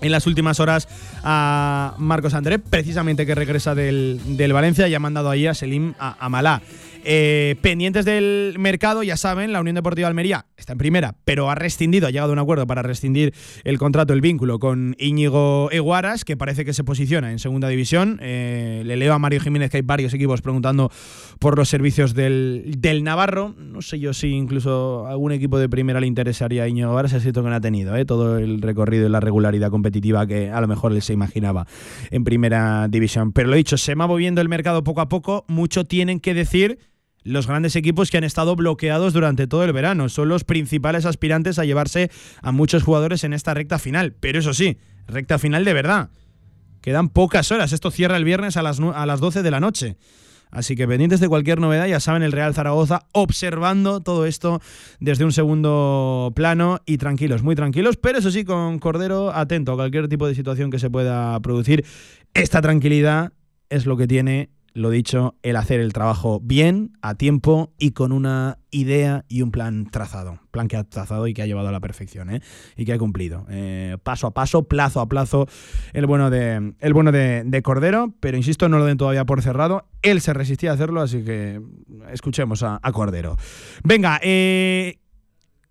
en 0.00 0.10
las 0.10 0.26
últimas 0.26 0.60
horas 0.60 0.88
a 1.22 1.94
Marcos 1.98 2.34
André, 2.34 2.58
precisamente 2.58 3.24
que 3.24 3.34
regresa 3.34 3.74
del, 3.74 4.20
del 4.36 4.52
Valencia 4.52 4.88
y 4.88 4.94
ha 4.94 4.98
mandado 4.98 5.30
ahí 5.30 5.46
a 5.46 5.54
Selim 5.54 5.94
a, 5.98 6.16
a 6.18 6.28
Malá. 6.28 6.60
Eh, 7.04 7.56
pendientes 7.62 8.04
del 8.04 8.54
mercado, 8.58 9.02
ya 9.02 9.16
saben, 9.16 9.52
la 9.52 9.60
Unión 9.60 9.74
Deportiva 9.74 10.06
Almería 10.06 10.46
está 10.56 10.72
en 10.72 10.78
primera, 10.78 11.16
pero 11.24 11.50
ha 11.50 11.56
rescindido, 11.56 12.06
ha 12.06 12.10
llegado 12.10 12.30
a 12.30 12.32
un 12.32 12.38
acuerdo 12.38 12.66
para 12.66 12.82
rescindir 12.82 13.34
el 13.64 13.76
contrato, 13.78 14.12
el 14.12 14.20
vínculo 14.20 14.60
con 14.60 14.94
Íñigo 14.98 15.68
Eguaras, 15.72 16.24
que 16.24 16.36
parece 16.36 16.64
que 16.64 16.72
se 16.72 16.84
posiciona 16.84 17.32
en 17.32 17.40
segunda 17.40 17.68
división. 17.68 18.20
Eh, 18.22 18.82
le 18.86 18.96
leo 18.96 19.14
a 19.14 19.18
Mario 19.18 19.40
Jiménez 19.40 19.70
que 19.70 19.78
hay 19.78 19.82
varios 19.82 20.14
equipos 20.14 20.42
preguntando 20.42 20.92
por 21.40 21.58
los 21.58 21.68
servicios 21.68 22.14
del, 22.14 22.76
del 22.78 23.02
Navarro. 23.02 23.56
No 23.58 23.82
sé 23.82 23.98
yo 23.98 24.14
si 24.14 24.28
incluso 24.28 25.06
algún 25.08 25.32
equipo 25.32 25.58
de 25.58 25.68
primera 25.68 25.98
le 25.98 26.06
interesaría 26.06 26.62
a 26.62 26.68
Íñigo 26.68 26.90
Eguaras, 26.90 27.12
es 27.14 27.22
cierto 27.22 27.42
que 27.42 27.50
no 27.50 27.56
ha 27.56 27.60
tenido 27.60 27.96
eh, 27.96 28.04
todo 28.04 28.38
el 28.38 28.62
recorrido 28.62 29.08
y 29.08 29.10
la 29.10 29.20
regularidad 29.20 29.70
competitiva 29.70 30.24
que 30.28 30.50
a 30.50 30.60
lo 30.60 30.68
mejor 30.68 30.92
él 30.92 31.02
se 31.02 31.12
imaginaba 31.12 31.66
en 32.12 32.22
primera 32.22 32.86
división. 32.86 33.32
Pero 33.32 33.48
lo 33.48 33.56
dicho, 33.56 33.76
se 33.76 33.96
va 33.96 34.06
moviendo 34.06 34.40
el 34.40 34.48
mercado 34.48 34.84
poco 34.84 35.00
a 35.00 35.08
poco, 35.08 35.44
mucho 35.48 35.84
tienen 35.84 36.20
que 36.20 36.34
decir 36.34 36.78
los 37.24 37.46
grandes 37.46 37.76
equipos 37.76 38.10
que 38.10 38.18
han 38.18 38.24
estado 38.24 38.56
bloqueados 38.56 39.12
durante 39.12 39.46
todo 39.46 39.64
el 39.64 39.72
verano. 39.72 40.08
Son 40.08 40.28
los 40.28 40.44
principales 40.44 41.04
aspirantes 41.04 41.58
a 41.58 41.64
llevarse 41.64 42.10
a 42.40 42.52
muchos 42.52 42.82
jugadores 42.82 43.24
en 43.24 43.32
esta 43.32 43.54
recta 43.54 43.78
final. 43.78 44.14
Pero 44.18 44.38
eso 44.38 44.54
sí, 44.54 44.78
recta 45.06 45.38
final 45.38 45.64
de 45.64 45.72
verdad. 45.72 46.10
Quedan 46.80 47.08
pocas 47.08 47.52
horas. 47.52 47.72
Esto 47.72 47.90
cierra 47.90 48.16
el 48.16 48.24
viernes 48.24 48.56
a 48.56 48.62
las, 48.62 48.80
a 48.80 49.06
las 49.06 49.20
12 49.20 49.42
de 49.42 49.50
la 49.50 49.60
noche. 49.60 49.96
Así 50.52 50.76
que 50.76 50.86
pendientes 50.86 51.18
de 51.20 51.30
cualquier 51.30 51.58
novedad, 51.60 51.86
ya 51.86 51.98
saben, 51.98 52.22
el 52.22 52.30
Real 52.30 52.52
Zaragoza 52.52 53.06
observando 53.12 54.00
todo 54.00 54.26
esto 54.26 54.60
desde 55.00 55.24
un 55.24 55.32
segundo 55.32 56.30
plano 56.36 56.80
y 56.84 56.98
tranquilos, 56.98 57.42
muy 57.42 57.54
tranquilos, 57.56 57.96
pero 57.96 58.18
eso 58.18 58.30
sí, 58.30 58.44
con 58.44 58.78
Cordero 58.78 59.34
atento 59.34 59.72
a 59.72 59.76
cualquier 59.76 60.08
tipo 60.08 60.26
de 60.28 60.34
situación 60.34 60.70
que 60.70 60.78
se 60.78 60.90
pueda 60.90 61.40
producir. 61.40 61.86
Esta 62.34 62.60
tranquilidad 62.60 63.32
es 63.70 63.86
lo 63.86 63.96
que 63.96 64.06
tiene 64.06 64.50
lo 64.74 64.90
dicho, 64.90 65.36
el 65.42 65.56
hacer 65.56 65.80
el 65.80 65.92
trabajo 65.92 66.40
bien, 66.42 66.92
a 67.02 67.14
tiempo 67.14 67.72
y 67.78 67.90
con 67.90 68.12
una 68.12 68.58
idea 68.70 69.24
y 69.28 69.42
un 69.42 69.50
plan 69.50 69.86
trazado. 69.90 70.40
Plan 70.50 70.68
que 70.68 70.76
ha 70.76 70.84
trazado 70.84 71.26
y 71.26 71.34
que 71.34 71.42
ha 71.42 71.46
llevado 71.46 71.68
a 71.68 71.72
la 71.72 71.80
perfección, 71.80 72.30
¿eh? 72.30 72.40
Y 72.76 72.84
que 72.84 72.92
ha 72.92 72.98
cumplido. 72.98 73.46
Eh, 73.50 73.96
paso 74.02 74.26
a 74.26 74.32
paso, 74.32 74.64
plazo 74.64 75.00
a 75.00 75.08
plazo, 75.08 75.46
el 75.92 76.06
bueno, 76.06 76.30
de, 76.30 76.74
el 76.80 76.94
bueno 76.94 77.12
de, 77.12 77.42
de, 77.44 77.62
Cordero, 77.62 78.14
pero 78.20 78.36
insisto, 78.36 78.68
no 78.68 78.78
lo 78.78 78.84
den 78.86 78.98
todavía 78.98 79.24
por 79.24 79.42
cerrado. 79.42 79.86
Él 80.02 80.20
se 80.20 80.32
resistía 80.32 80.70
a 80.70 80.74
hacerlo, 80.74 81.00
así 81.00 81.22
que 81.24 81.60
escuchemos 82.10 82.62
a, 82.62 82.80
Cordero. 82.92 83.36
Venga, 83.84 84.18
eh, 84.22 84.98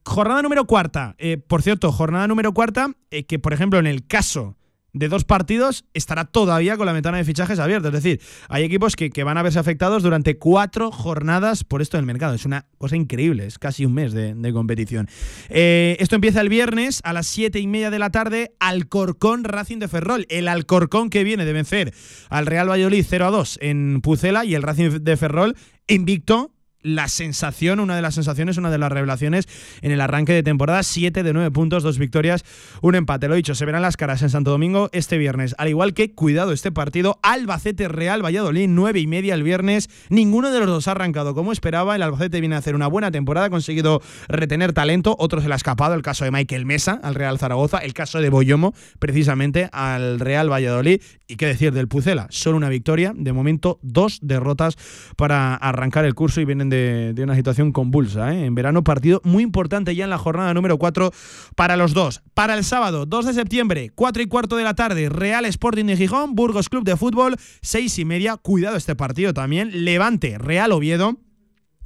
Jornada 0.03 0.41
número 0.41 0.65
cuarta. 0.65 1.15
Eh, 1.19 1.37
por 1.37 1.61
cierto, 1.61 1.91
jornada 1.91 2.27
número 2.27 2.53
cuarta, 2.53 2.91
que 3.27 3.39
por 3.39 3.53
ejemplo 3.53 3.77
en 3.77 3.85
el 3.85 4.07
caso 4.07 4.57
de 4.93 5.07
dos 5.07 5.23
partidos 5.23 5.85
estará 5.93 6.26
todavía 6.26 6.77
con 6.77 6.85
la 6.85 6.93
ventana 6.93 7.18
de 7.18 7.23
fichajes 7.23 7.59
abierta. 7.59 7.88
Es 7.88 7.93
decir, 7.93 8.22
hay 8.49 8.63
equipos 8.63 8.95
que, 8.95 9.09
que, 9.09 9.23
van 9.23 9.38
a 9.38 9.43
verse 9.43 9.59
afectados 9.59 10.03
durante 10.03 10.38
cuatro 10.38 10.91
jornadas 10.91 11.63
por 11.63 11.81
esto 11.81 11.97
del 11.97 12.05
mercado. 12.05 12.34
Es 12.34 12.45
una 12.45 12.65
cosa 12.77 12.95
increíble, 12.95 13.45
es 13.45 13.57
casi 13.57 13.85
un 13.85 13.93
mes 13.93 14.13
de, 14.13 14.51
competición. 14.51 15.07
Eh, 15.49 15.95
esto 15.99 16.15
empieza 16.15 16.41
el 16.41 16.49
viernes 16.49 16.99
a 17.05 17.13
las 17.13 17.27
siete 17.27 17.59
y 17.59 17.68
media 17.68 17.89
de 17.89 17.99
la 17.99 18.09
tarde. 18.09 18.53
Alcorcón 18.59 19.43
Racing 19.43 19.80
de 19.80 19.88
Ferrol. 19.88 20.26
El 20.30 20.47
Alcorcón 20.47 21.09
que 21.09 21.23
viene 21.23 21.45
de 21.45 21.53
vencer 21.53 21.93
al 22.30 22.45
Real 22.45 22.69
Valladolid 22.69 23.05
0 23.07 23.27
a 23.27 23.31
2 23.31 23.59
en 23.61 24.01
Pucela 24.01 24.43
y 24.45 24.55
el 24.55 24.63
Racing 24.63 24.89
de 25.01 25.18
Ferrol 25.18 25.55
invicto 25.88 26.51
la 26.83 27.07
sensación, 27.07 27.79
una 27.79 27.95
de 27.95 28.01
las 28.01 28.15
sensaciones, 28.15 28.57
una 28.57 28.71
de 28.71 28.77
las 28.77 28.91
revelaciones 28.91 29.47
en 29.81 29.91
el 29.91 30.01
arranque 30.01 30.33
de 30.33 30.43
temporada. 30.43 30.83
7 30.83 31.23
de 31.23 31.33
9 31.33 31.51
puntos, 31.51 31.83
dos 31.83 31.97
victorias, 31.97 32.43
un 32.81 32.95
empate. 32.95 33.27
Lo 33.27 33.35
dicho, 33.35 33.55
se 33.55 33.65
verán 33.65 33.81
las 33.81 33.97
caras 33.97 34.21
en 34.21 34.29
Santo 34.29 34.51
Domingo 34.51 34.89
este 34.91 35.17
viernes. 35.17 35.55
Al 35.57 35.69
igual 35.69 35.93
que, 35.93 36.13
cuidado, 36.13 36.51
este 36.51 36.71
partido, 36.71 37.19
Albacete 37.23 37.87
Real 37.87 38.23
Valladolid, 38.23 38.67
9 38.69 38.99
y 38.99 39.07
media 39.07 39.35
el 39.35 39.43
viernes. 39.43 39.89
Ninguno 40.09 40.51
de 40.51 40.59
los 40.59 40.67
dos 40.67 40.87
ha 40.87 40.91
arrancado 40.91 41.35
como 41.35 41.51
esperaba. 41.51 41.95
El 41.95 42.01
Albacete 42.01 42.39
viene 42.39 42.55
a 42.55 42.59
hacer 42.59 42.75
una 42.75 42.87
buena 42.87 43.11
temporada, 43.11 43.47
ha 43.47 43.49
conseguido 43.49 44.01
retener 44.27 44.73
talento. 44.73 45.15
Otro 45.19 45.41
se 45.41 45.47
le 45.47 45.53
ha 45.53 45.57
escapado, 45.57 45.93
el 45.93 46.01
caso 46.01 46.25
de 46.25 46.31
Michael 46.31 46.65
Mesa 46.65 46.99
al 47.03 47.15
Real 47.15 47.37
Zaragoza, 47.37 47.77
el 47.79 47.93
caso 47.93 48.19
de 48.19 48.29
Boyomo, 48.29 48.73
precisamente 48.99 49.69
al 49.71 50.19
Real 50.19 50.51
Valladolid. 50.51 51.01
Y 51.27 51.35
qué 51.35 51.45
decir 51.45 51.71
del 51.71 51.87
Pucela, 51.87 52.27
solo 52.29 52.57
una 52.57 52.69
victoria. 52.69 53.13
De 53.15 53.33
momento, 53.33 53.79
dos 53.81 54.19
derrotas 54.21 54.77
para 55.15 55.55
arrancar 55.55 56.05
el 56.05 56.15
curso 56.15 56.41
y 56.41 56.45
vienen 56.45 56.70
de, 56.72 57.23
una 57.23 57.35
situación 57.35 57.72
convulsa. 57.72 58.34
¿eh? 58.34 58.45
En 58.45 58.56
verano, 58.56 58.84
partido 58.84 59.22
muy 59.23 59.43
importante 59.43 59.95
ya 59.95 60.06
en 60.06 60.10
la 60.10 60.18
jornada 60.18 60.53
número 60.56 60.80
4 60.80 61.11
para 61.56 61.77
los 61.77 61.93
dos. 61.93 62.23
Para 62.34 62.56
el 62.56 62.64
sábado, 62.64 63.06
2 63.06 63.27
de 63.27 63.34
septiembre, 63.34 63.91
4 63.93 64.23
y 64.23 64.26
cuarto 64.26 64.56
de 64.56 64.64
la 64.64 64.73
tarde, 64.73 65.10
Real 65.10 65.45
Sporting 65.45 65.85
de 65.85 65.98
Gijón, 65.98 66.34
Burgos 66.34 66.69
Club 66.69 66.84
de 66.84 66.98
Fútbol, 66.98 67.35
6 67.61 67.99
y 67.99 68.06
media. 68.06 68.38
Cuidado 68.38 68.77
este 68.77 68.95
partido 68.95 69.34
también. 69.34 69.85
Levante, 69.85 70.39
Real 70.39 70.72
Oviedo. 70.72 71.19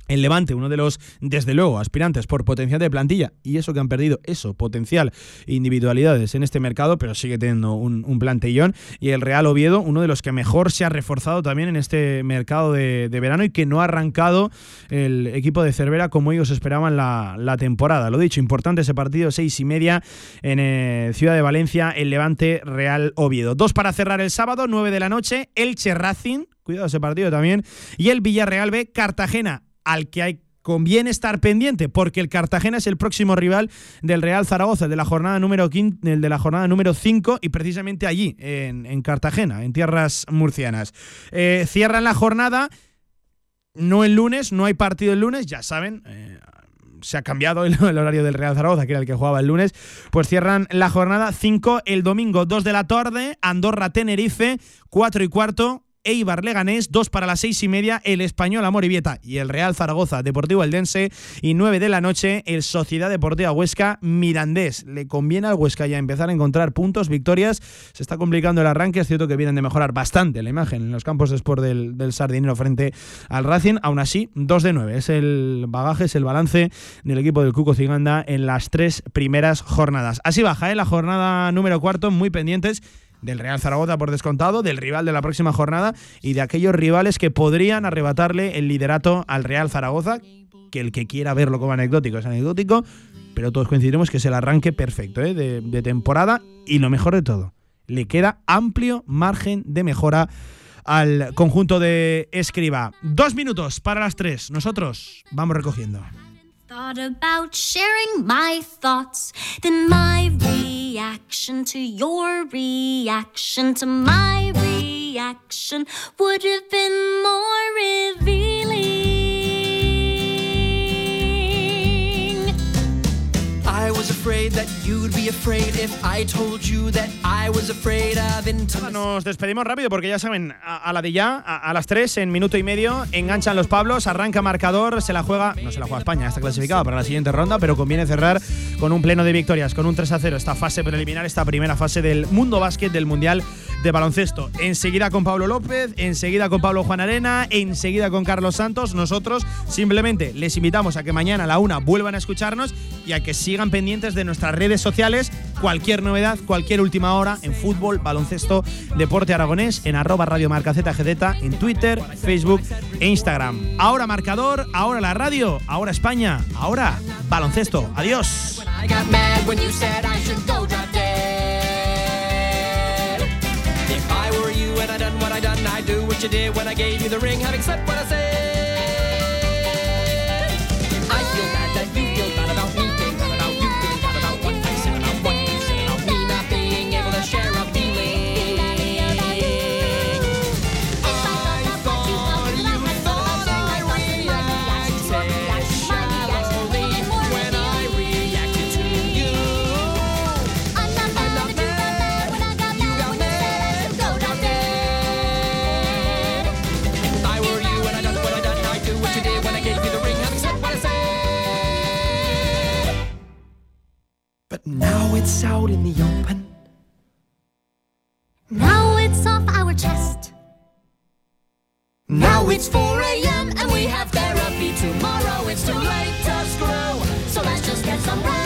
El 0.08 0.22
Levante, 0.22 0.54
uno 0.54 0.70
de 0.70 0.78
los, 0.78 1.00
desde 1.20 1.54
luego, 1.54 1.80
aspirantes 1.80 2.28
por 2.28 2.46
potencial 2.46 2.80
de 2.80 2.90
plantilla, 2.90 3.34
y 3.44 3.58
eso 3.58 3.74
que 3.74 3.80
han 3.80 3.90
perdido, 3.90 4.20
eso, 4.24 4.54
potencial, 4.54 5.12
individualidades 5.48 6.36
en 6.36 6.44
este 6.44 6.60
mercado, 6.60 6.98
pero 6.98 7.16
sigue 7.16 7.38
teniendo 7.38 7.74
un, 7.74 8.04
un 8.06 8.20
plantillón. 8.20 8.76
Y 9.00 9.10
el 9.10 9.22
Real 9.22 9.46
Oviedo, 9.46 9.82
uno 9.82 10.02
de 10.02 10.08
los 10.08 10.22
que 10.22 10.32
mejor 10.32 10.72
se 10.72 10.86
ha 10.86 10.90
reforzado 10.90 11.42
también 11.42 11.70
en 11.70 11.76
este 11.76 12.24
mercado 12.24 12.72
de, 12.72 13.10
verano 13.10 13.44
y 13.44 13.50
que 13.50 13.66
no 13.66 13.82
ha 13.82 13.86
arrancado 13.86 14.52
el 14.90 15.28
equipo 15.28 15.64
de 15.64 15.74
Cervera 15.74 16.10
como 16.10 16.32
ellos 16.32 16.50
esperaban 16.50 16.98
la, 16.98 17.36
la 17.40 17.58
temporada. 17.58 18.10
Lo 18.10 18.18
dicho, 18.18 18.40
importante 18.40 18.82
ese 18.82 18.94
partido, 18.94 19.32
seis 19.32 19.60
y 19.60 19.66
media 19.66 20.04
en 20.42 20.60
eh, 20.60 21.12
Ciudad 21.14 21.34
de 21.34 21.42
Valencia, 21.42 21.92
el 21.92 22.10
Levante 22.10 22.62
Real 22.64 23.14
Oviedo. 23.16 23.56
Dos 23.56 23.74
para 23.74 23.94
cerrar 23.94 24.22
el 24.22 24.32
sábado, 24.32 24.68
nueve 24.68 24.92
de 24.92 25.00
la 25.00 25.10
noche, 25.10 25.50
Elche 25.56 25.94
Racing, 25.94 26.46
cuidado 26.64 26.88
ese 26.88 27.00
partido 27.00 27.32
también, 27.32 27.64
y 27.98 28.10
el 28.10 28.22
Villarreal 28.22 28.72
B 28.72 28.92
Cartagena 28.92 29.64
al 29.86 30.10
que 30.10 30.42
conviene 30.66 31.12
estar 31.12 31.40
pendiente 31.40 31.90
porque 31.90 32.20
el 32.20 32.28
Cartagena 32.28 32.80
es 32.80 32.88
el 32.88 32.98
próximo 32.98 33.36
rival 33.36 33.70
del 34.02 34.24
Real 34.24 34.48
Zaragoza, 34.48 34.86
el 34.86 34.90
de 34.92 34.98
la 34.98 35.06
jornada 35.06 35.40
número 35.40 35.70
5, 35.72 36.00
el 36.08 36.22
de 36.22 36.30
la 36.30 36.40
jornada 36.40 36.68
número 36.68 36.96
5 36.96 37.38
y 37.40 37.50
precisamente 37.50 38.08
allí 38.08 38.36
en, 38.40 38.88
en, 38.88 39.04
Cartagena, 39.04 39.64
en 39.64 39.74
tierras 39.74 40.26
murcianas. 40.30 40.92
Eh, 41.32 41.66
cierran 41.68 42.04
la 42.04 42.16
jornada 42.16 42.70
no 43.76 44.04
el 44.04 44.16
lunes, 44.16 44.52
no 44.52 44.66
hay 44.66 44.74
partido 44.74 45.14
el 45.14 45.20
lunes, 45.20 45.46
ya 45.46 45.62
saben, 45.62 46.02
eh, 46.08 46.40
se 47.02 47.18
ha 47.18 47.22
cambiado 47.22 47.66
el, 47.66 47.74
el, 47.74 47.98
horario 48.00 48.24
del 48.24 48.34
Real 48.34 48.56
Zaragoza, 48.56 48.88
que 48.88 48.94
era 48.94 49.02
el 49.02 49.06
que 49.06 49.14
jugaba 49.14 49.42
el 49.42 49.46
lunes, 49.46 49.74
pues 50.12 50.28
cierran 50.28 50.68
la 50.72 50.90
jornada 50.90 51.32
5 51.32 51.82
el 51.86 52.02
domingo 52.02 52.48
2 52.48 52.64
de 52.64 52.74
la 52.74 52.88
tarde, 52.88 53.38
Andorra 53.42 53.92
Tenerife, 53.92 54.58
4 54.90 55.24
y 55.24 55.28
cuarto, 55.28 55.85
Eibar 56.06 56.46
Leganés, 56.46 56.92
2 56.92 57.10
para 57.10 57.28
las 57.28 57.42
6 57.42 57.64
y 57.64 57.68
media, 57.68 58.02
el 58.06 58.22
Español 58.22 58.64
Amoribieta 58.64 59.20
y 59.22 59.38
el 59.38 59.50
Real 59.50 59.76
Zaragoza 59.76 60.24
Deportivo 60.24 60.64
Eldense, 60.64 61.12
y 61.42 61.54
9 61.54 61.80
de 61.80 61.90
la 61.90 62.02
noche, 62.02 62.44
el 62.46 62.64
Sociedad 62.64 63.10
Deportiva 63.10 63.52
Huesca 63.52 64.00
Mirandés. 64.02 64.86
Le 64.86 65.08
conviene 65.08 65.48
al 65.48 65.56
Huesca 65.56 65.88
ya 65.88 65.98
empezar 65.98 66.30
a 66.30 66.34
encontrar 66.34 66.74
puntos, 66.74 67.10
victorias, 67.10 67.62
se 67.94 68.04
está 68.04 68.18
complicando 68.18 68.62
el 68.62 68.68
arranque, 68.68 69.02
es 69.02 69.08
cierto 69.08 69.28
que 69.28 69.36
vienen 69.36 69.56
de 69.56 69.62
mejorar 69.62 69.92
bastante 69.92 70.42
la 70.44 70.50
imagen 70.50 70.84
en 70.84 70.92
los 70.92 71.04
campos 71.04 71.30
de 71.30 71.36
sport 71.36 71.62
del, 71.62 71.98
del 71.98 72.14
Sardinero 72.14 72.56
frente 72.56 72.94
al 73.30 73.44
Racing, 73.44 73.76
aún 73.82 74.00
así, 74.00 74.30
2 74.36 74.64
de 74.64 74.74
9, 74.74 74.98
es 74.98 75.10
el 75.10 75.66
bagaje, 75.68 76.06
es 76.06 76.16
el 76.16 76.24
balance 76.24 76.72
del 77.04 77.18
equipo 77.18 77.44
del 77.44 77.54
Cuco 77.54 77.74
Ciganda 77.74 78.24
en 78.28 78.46
las 78.46 78.70
tres 78.70 79.04
primeras 79.14 79.62
jornadas. 79.62 80.22
Así 80.24 80.42
baja, 80.44 80.72
¿eh? 80.72 80.76
la 80.76 80.86
jornada 80.86 81.52
número 81.52 81.80
cuarto, 81.80 82.12
muy 82.12 82.30
pendientes 82.30 82.84
del 83.26 83.40
Real 83.40 83.60
Zaragoza 83.60 83.98
por 83.98 84.12
descontado, 84.12 84.62
del 84.64 84.78
rival 84.78 85.06
de 85.06 85.12
la 85.12 85.22
próxima 85.22 85.52
jornada 85.52 85.94
y 86.22 86.34
de 86.34 86.42
aquellos 86.42 86.74
rivales 86.74 87.18
que 87.18 87.32
podrían 87.32 87.86
arrebatarle 87.86 88.58
el 88.58 88.68
liderato 88.68 89.26
al 89.28 89.44
Real 89.44 89.70
Zaragoza, 89.70 90.20
que 90.72 90.80
el 90.80 90.92
que 90.92 91.08
quiera 91.08 91.34
verlo 91.34 91.60
como 91.60 91.74
anecdótico 91.74 92.18
es 92.18 92.26
anecdótico, 92.26 92.86
pero 93.34 93.52
todos 93.52 93.68
coincidiremos 93.68 94.10
que 94.10 94.18
es 94.18 94.26
el 94.26 94.34
arranque 94.34 94.72
perfecto 94.72 95.22
¿eh? 95.22 95.34
de, 95.34 95.62
de 95.62 95.82
temporada 95.82 96.42
y 96.66 96.80
lo 96.80 96.90
mejor 96.90 97.16
de 97.16 97.22
todo, 97.22 97.54
le 97.88 98.08
queda 98.08 98.40
amplio 98.46 99.04
margen 99.08 99.64
de 99.66 99.84
mejora 99.84 100.30
al 100.86 101.34
conjunto 101.34 101.80
de 101.80 102.30
Escriba. 102.32 102.92
Dos 103.02 103.36
minutos 103.36 103.80
para 103.80 104.00
las 104.00 104.16
tres. 104.16 104.52
Nosotros 104.52 105.24
vamos 105.32 105.58
recogiendo. 105.58 106.02
Reaction 110.96 111.66
to 111.66 111.78
your 111.78 112.46
reaction 112.46 113.74
to 113.74 113.86
my 113.86 114.54
reaction 114.56 115.86
would 116.18 116.42
have 116.42 116.70
been 116.70 117.22
more 117.22 117.74
revealing. 117.76 118.75
Was. 128.82 128.92
Nos 128.92 129.24
despedimos 129.24 129.66
rápido 129.66 129.90
porque 129.90 130.08
ya 130.08 130.20
saben, 130.20 130.54
a, 130.64 130.92
la 130.94 131.02
de 131.02 131.12
ya, 131.12 131.38
a, 131.38 131.74
las 131.74 131.88
3, 131.88 132.18
en 132.18 132.32
minuto 132.32 132.58
y 132.58 132.64
medio, 132.64 133.06
enganchan 133.12 133.56
los 133.56 133.68
Pablos, 133.68 134.08
arranca 134.08 134.42
marcador, 134.42 135.02
se 135.02 135.14
la 135.14 135.24
juega, 135.24 135.56
no 135.62 135.72
se 135.72 135.80
la 135.80 135.86
juega 135.86 136.00
España, 136.00 136.28
está 136.28 136.42
clasificada 136.42 136.84
para 136.84 136.98
la 136.98 137.04
siguiente 137.04 137.32
ronda, 137.32 137.60
pero 137.60 137.76
conviene 137.76 138.06
cerrar 138.06 138.42
con 138.80 138.92
un 138.92 139.02
pleno 139.02 139.24
de 139.24 139.32
victorias, 139.32 139.74
con 139.74 139.86
un 139.86 139.96
3 139.96 140.12
a 140.12 140.20
0 140.20 140.38
esta 140.38 140.56
fase 140.56 140.84
preliminar, 140.84 141.26
esta 141.26 141.46
primera 141.46 141.76
fase 141.76 142.02
del 142.02 142.28
mundo 142.28 142.60
básquet 142.60 142.92
del 142.92 143.06
Mundial 143.06 143.44
de 143.86 143.92
baloncesto. 143.92 144.50
Enseguida 144.60 145.12
con 145.12 145.24
Pablo 145.24 145.46
López, 145.46 145.94
enseguida 145.96 146.50
con 146.50 146.60
Pablo 146.60 146.84
Juan 146.84 147.00
Arena, 147.00 147.46
enseguida 147.52 148.10
con 148.10 148.26
Carlos 148.26 148.56
Santos. 148.56 148.96
Nosotros 148.96 149.46
simplemente 149.70 150.34
les 150.34 150.58
invitamos 150.58 150.98
a 150.98 151.04
que 151.04 151.14
mañana 151.14 151.44
a 151.44 151.48
la 151.48 151.60
una 151.60 151.78
vuelvan 151.78 152.16
a 152.16 152.18
escucharnos 152.18 152.74
y 153.06 153.14
a 153.14 153.22
que 153.22 153.36
sigan 153.36 153.70
pendientes 153.70 154.16
de 154.16 154.24
nuestras 154.24 154.56
redes 154.56 154.82
sociales. 154.82 155.32
Cualquier 155.62 156.02
novedad, 156.02 156.40
cualquier 156.48 156.82
última 156.82 157.14
hora 157.14 157.38
en 157.44 157.54
fútbol, 157.54 158.00
baloncesto, 158.00 158.64
deporte 158.98 159.36
aragonés, 159.36 159.86
en 159.86 159.96
arroba 159.96 160.26
Radio 160.26 160.50
Marca 160.50 160.74
ZGZ, 160.74 161.44
en 161.44 161.52
Twitter, 161.60 162.02
Facebook 162.02 162.62
e 163.00 163.08
Instagram. 163.08 163.76
Ahora 163.78 164.08
marcador, 164.08 164.66
ahora 164.74 165.00
la 165.00 165.14
radio, 165.14 165.60
ahora 165.68 165.92
España, 165.92 166.44
ahora 166.56 166.98
baloncesto. 167.30 167.88
Adiós. 167.96 168.64
If 174.06 174.12
I 174.12 174.30
were 174.40 174.52
you 174.52 174.80
and 174.80 174.92
I 174.92 174.98
done 175.00 175.20
what 175.20 175.32
I 175.32 175.40
done, 175.40 175.66
I'd 175.66 175.88
do 175.88 176.06
what 176.06 176.22
you 176.22 176.30
did 176.30 176.56
when 176.56 176.68
I 176.68 176.76
gave 176.76 177.02
you 177.02 177.10
the 177.10 177.18
ring, 177.20 177.40
having 177.40 177.62
slept 177.62 177.88
what 177.88 177.98
I 177.98 178.06
said. 178.06 178.22
I 181.10 181.24
feel 181.34 181.48
bad 181.56 181.70
that 181.76 181.88
you 181.96 182.16
feel 182.16 182.30
bad 182.38 182.50
about 182.52 182.72
me, 182.76 182.85
now 214.66 215.16
it's 215.16 215.44
out 215.44 215.70
in 215.70 215.84
the 215.84 215.92
open. 215.92 216.46
Now 218.50 218.98
it's 218.98 219.26
off 219.26 219.48
our 219.50 219.74
chest. 219.74 220.34
Now 222.08 222.50
it's 222.50 222.68
4 222.68 223.02
a.m. 223.02 223.54
and 223.58 223.72
we 223.72 223.86
have 223.86 224.12
therapy 224.12 224.74
tomorrow. 224.76 225.48
It's 225.48 225.66
too 225.66 225.74
late 225.74 226.16
to 226.26 226.46
screw. 226.46 227.28
So 227.28 227.42
let's 227.42 227.66
just 227.66 227.84
get 227.84 228.00
some 228.00 228.22
rest. 228.24 228.45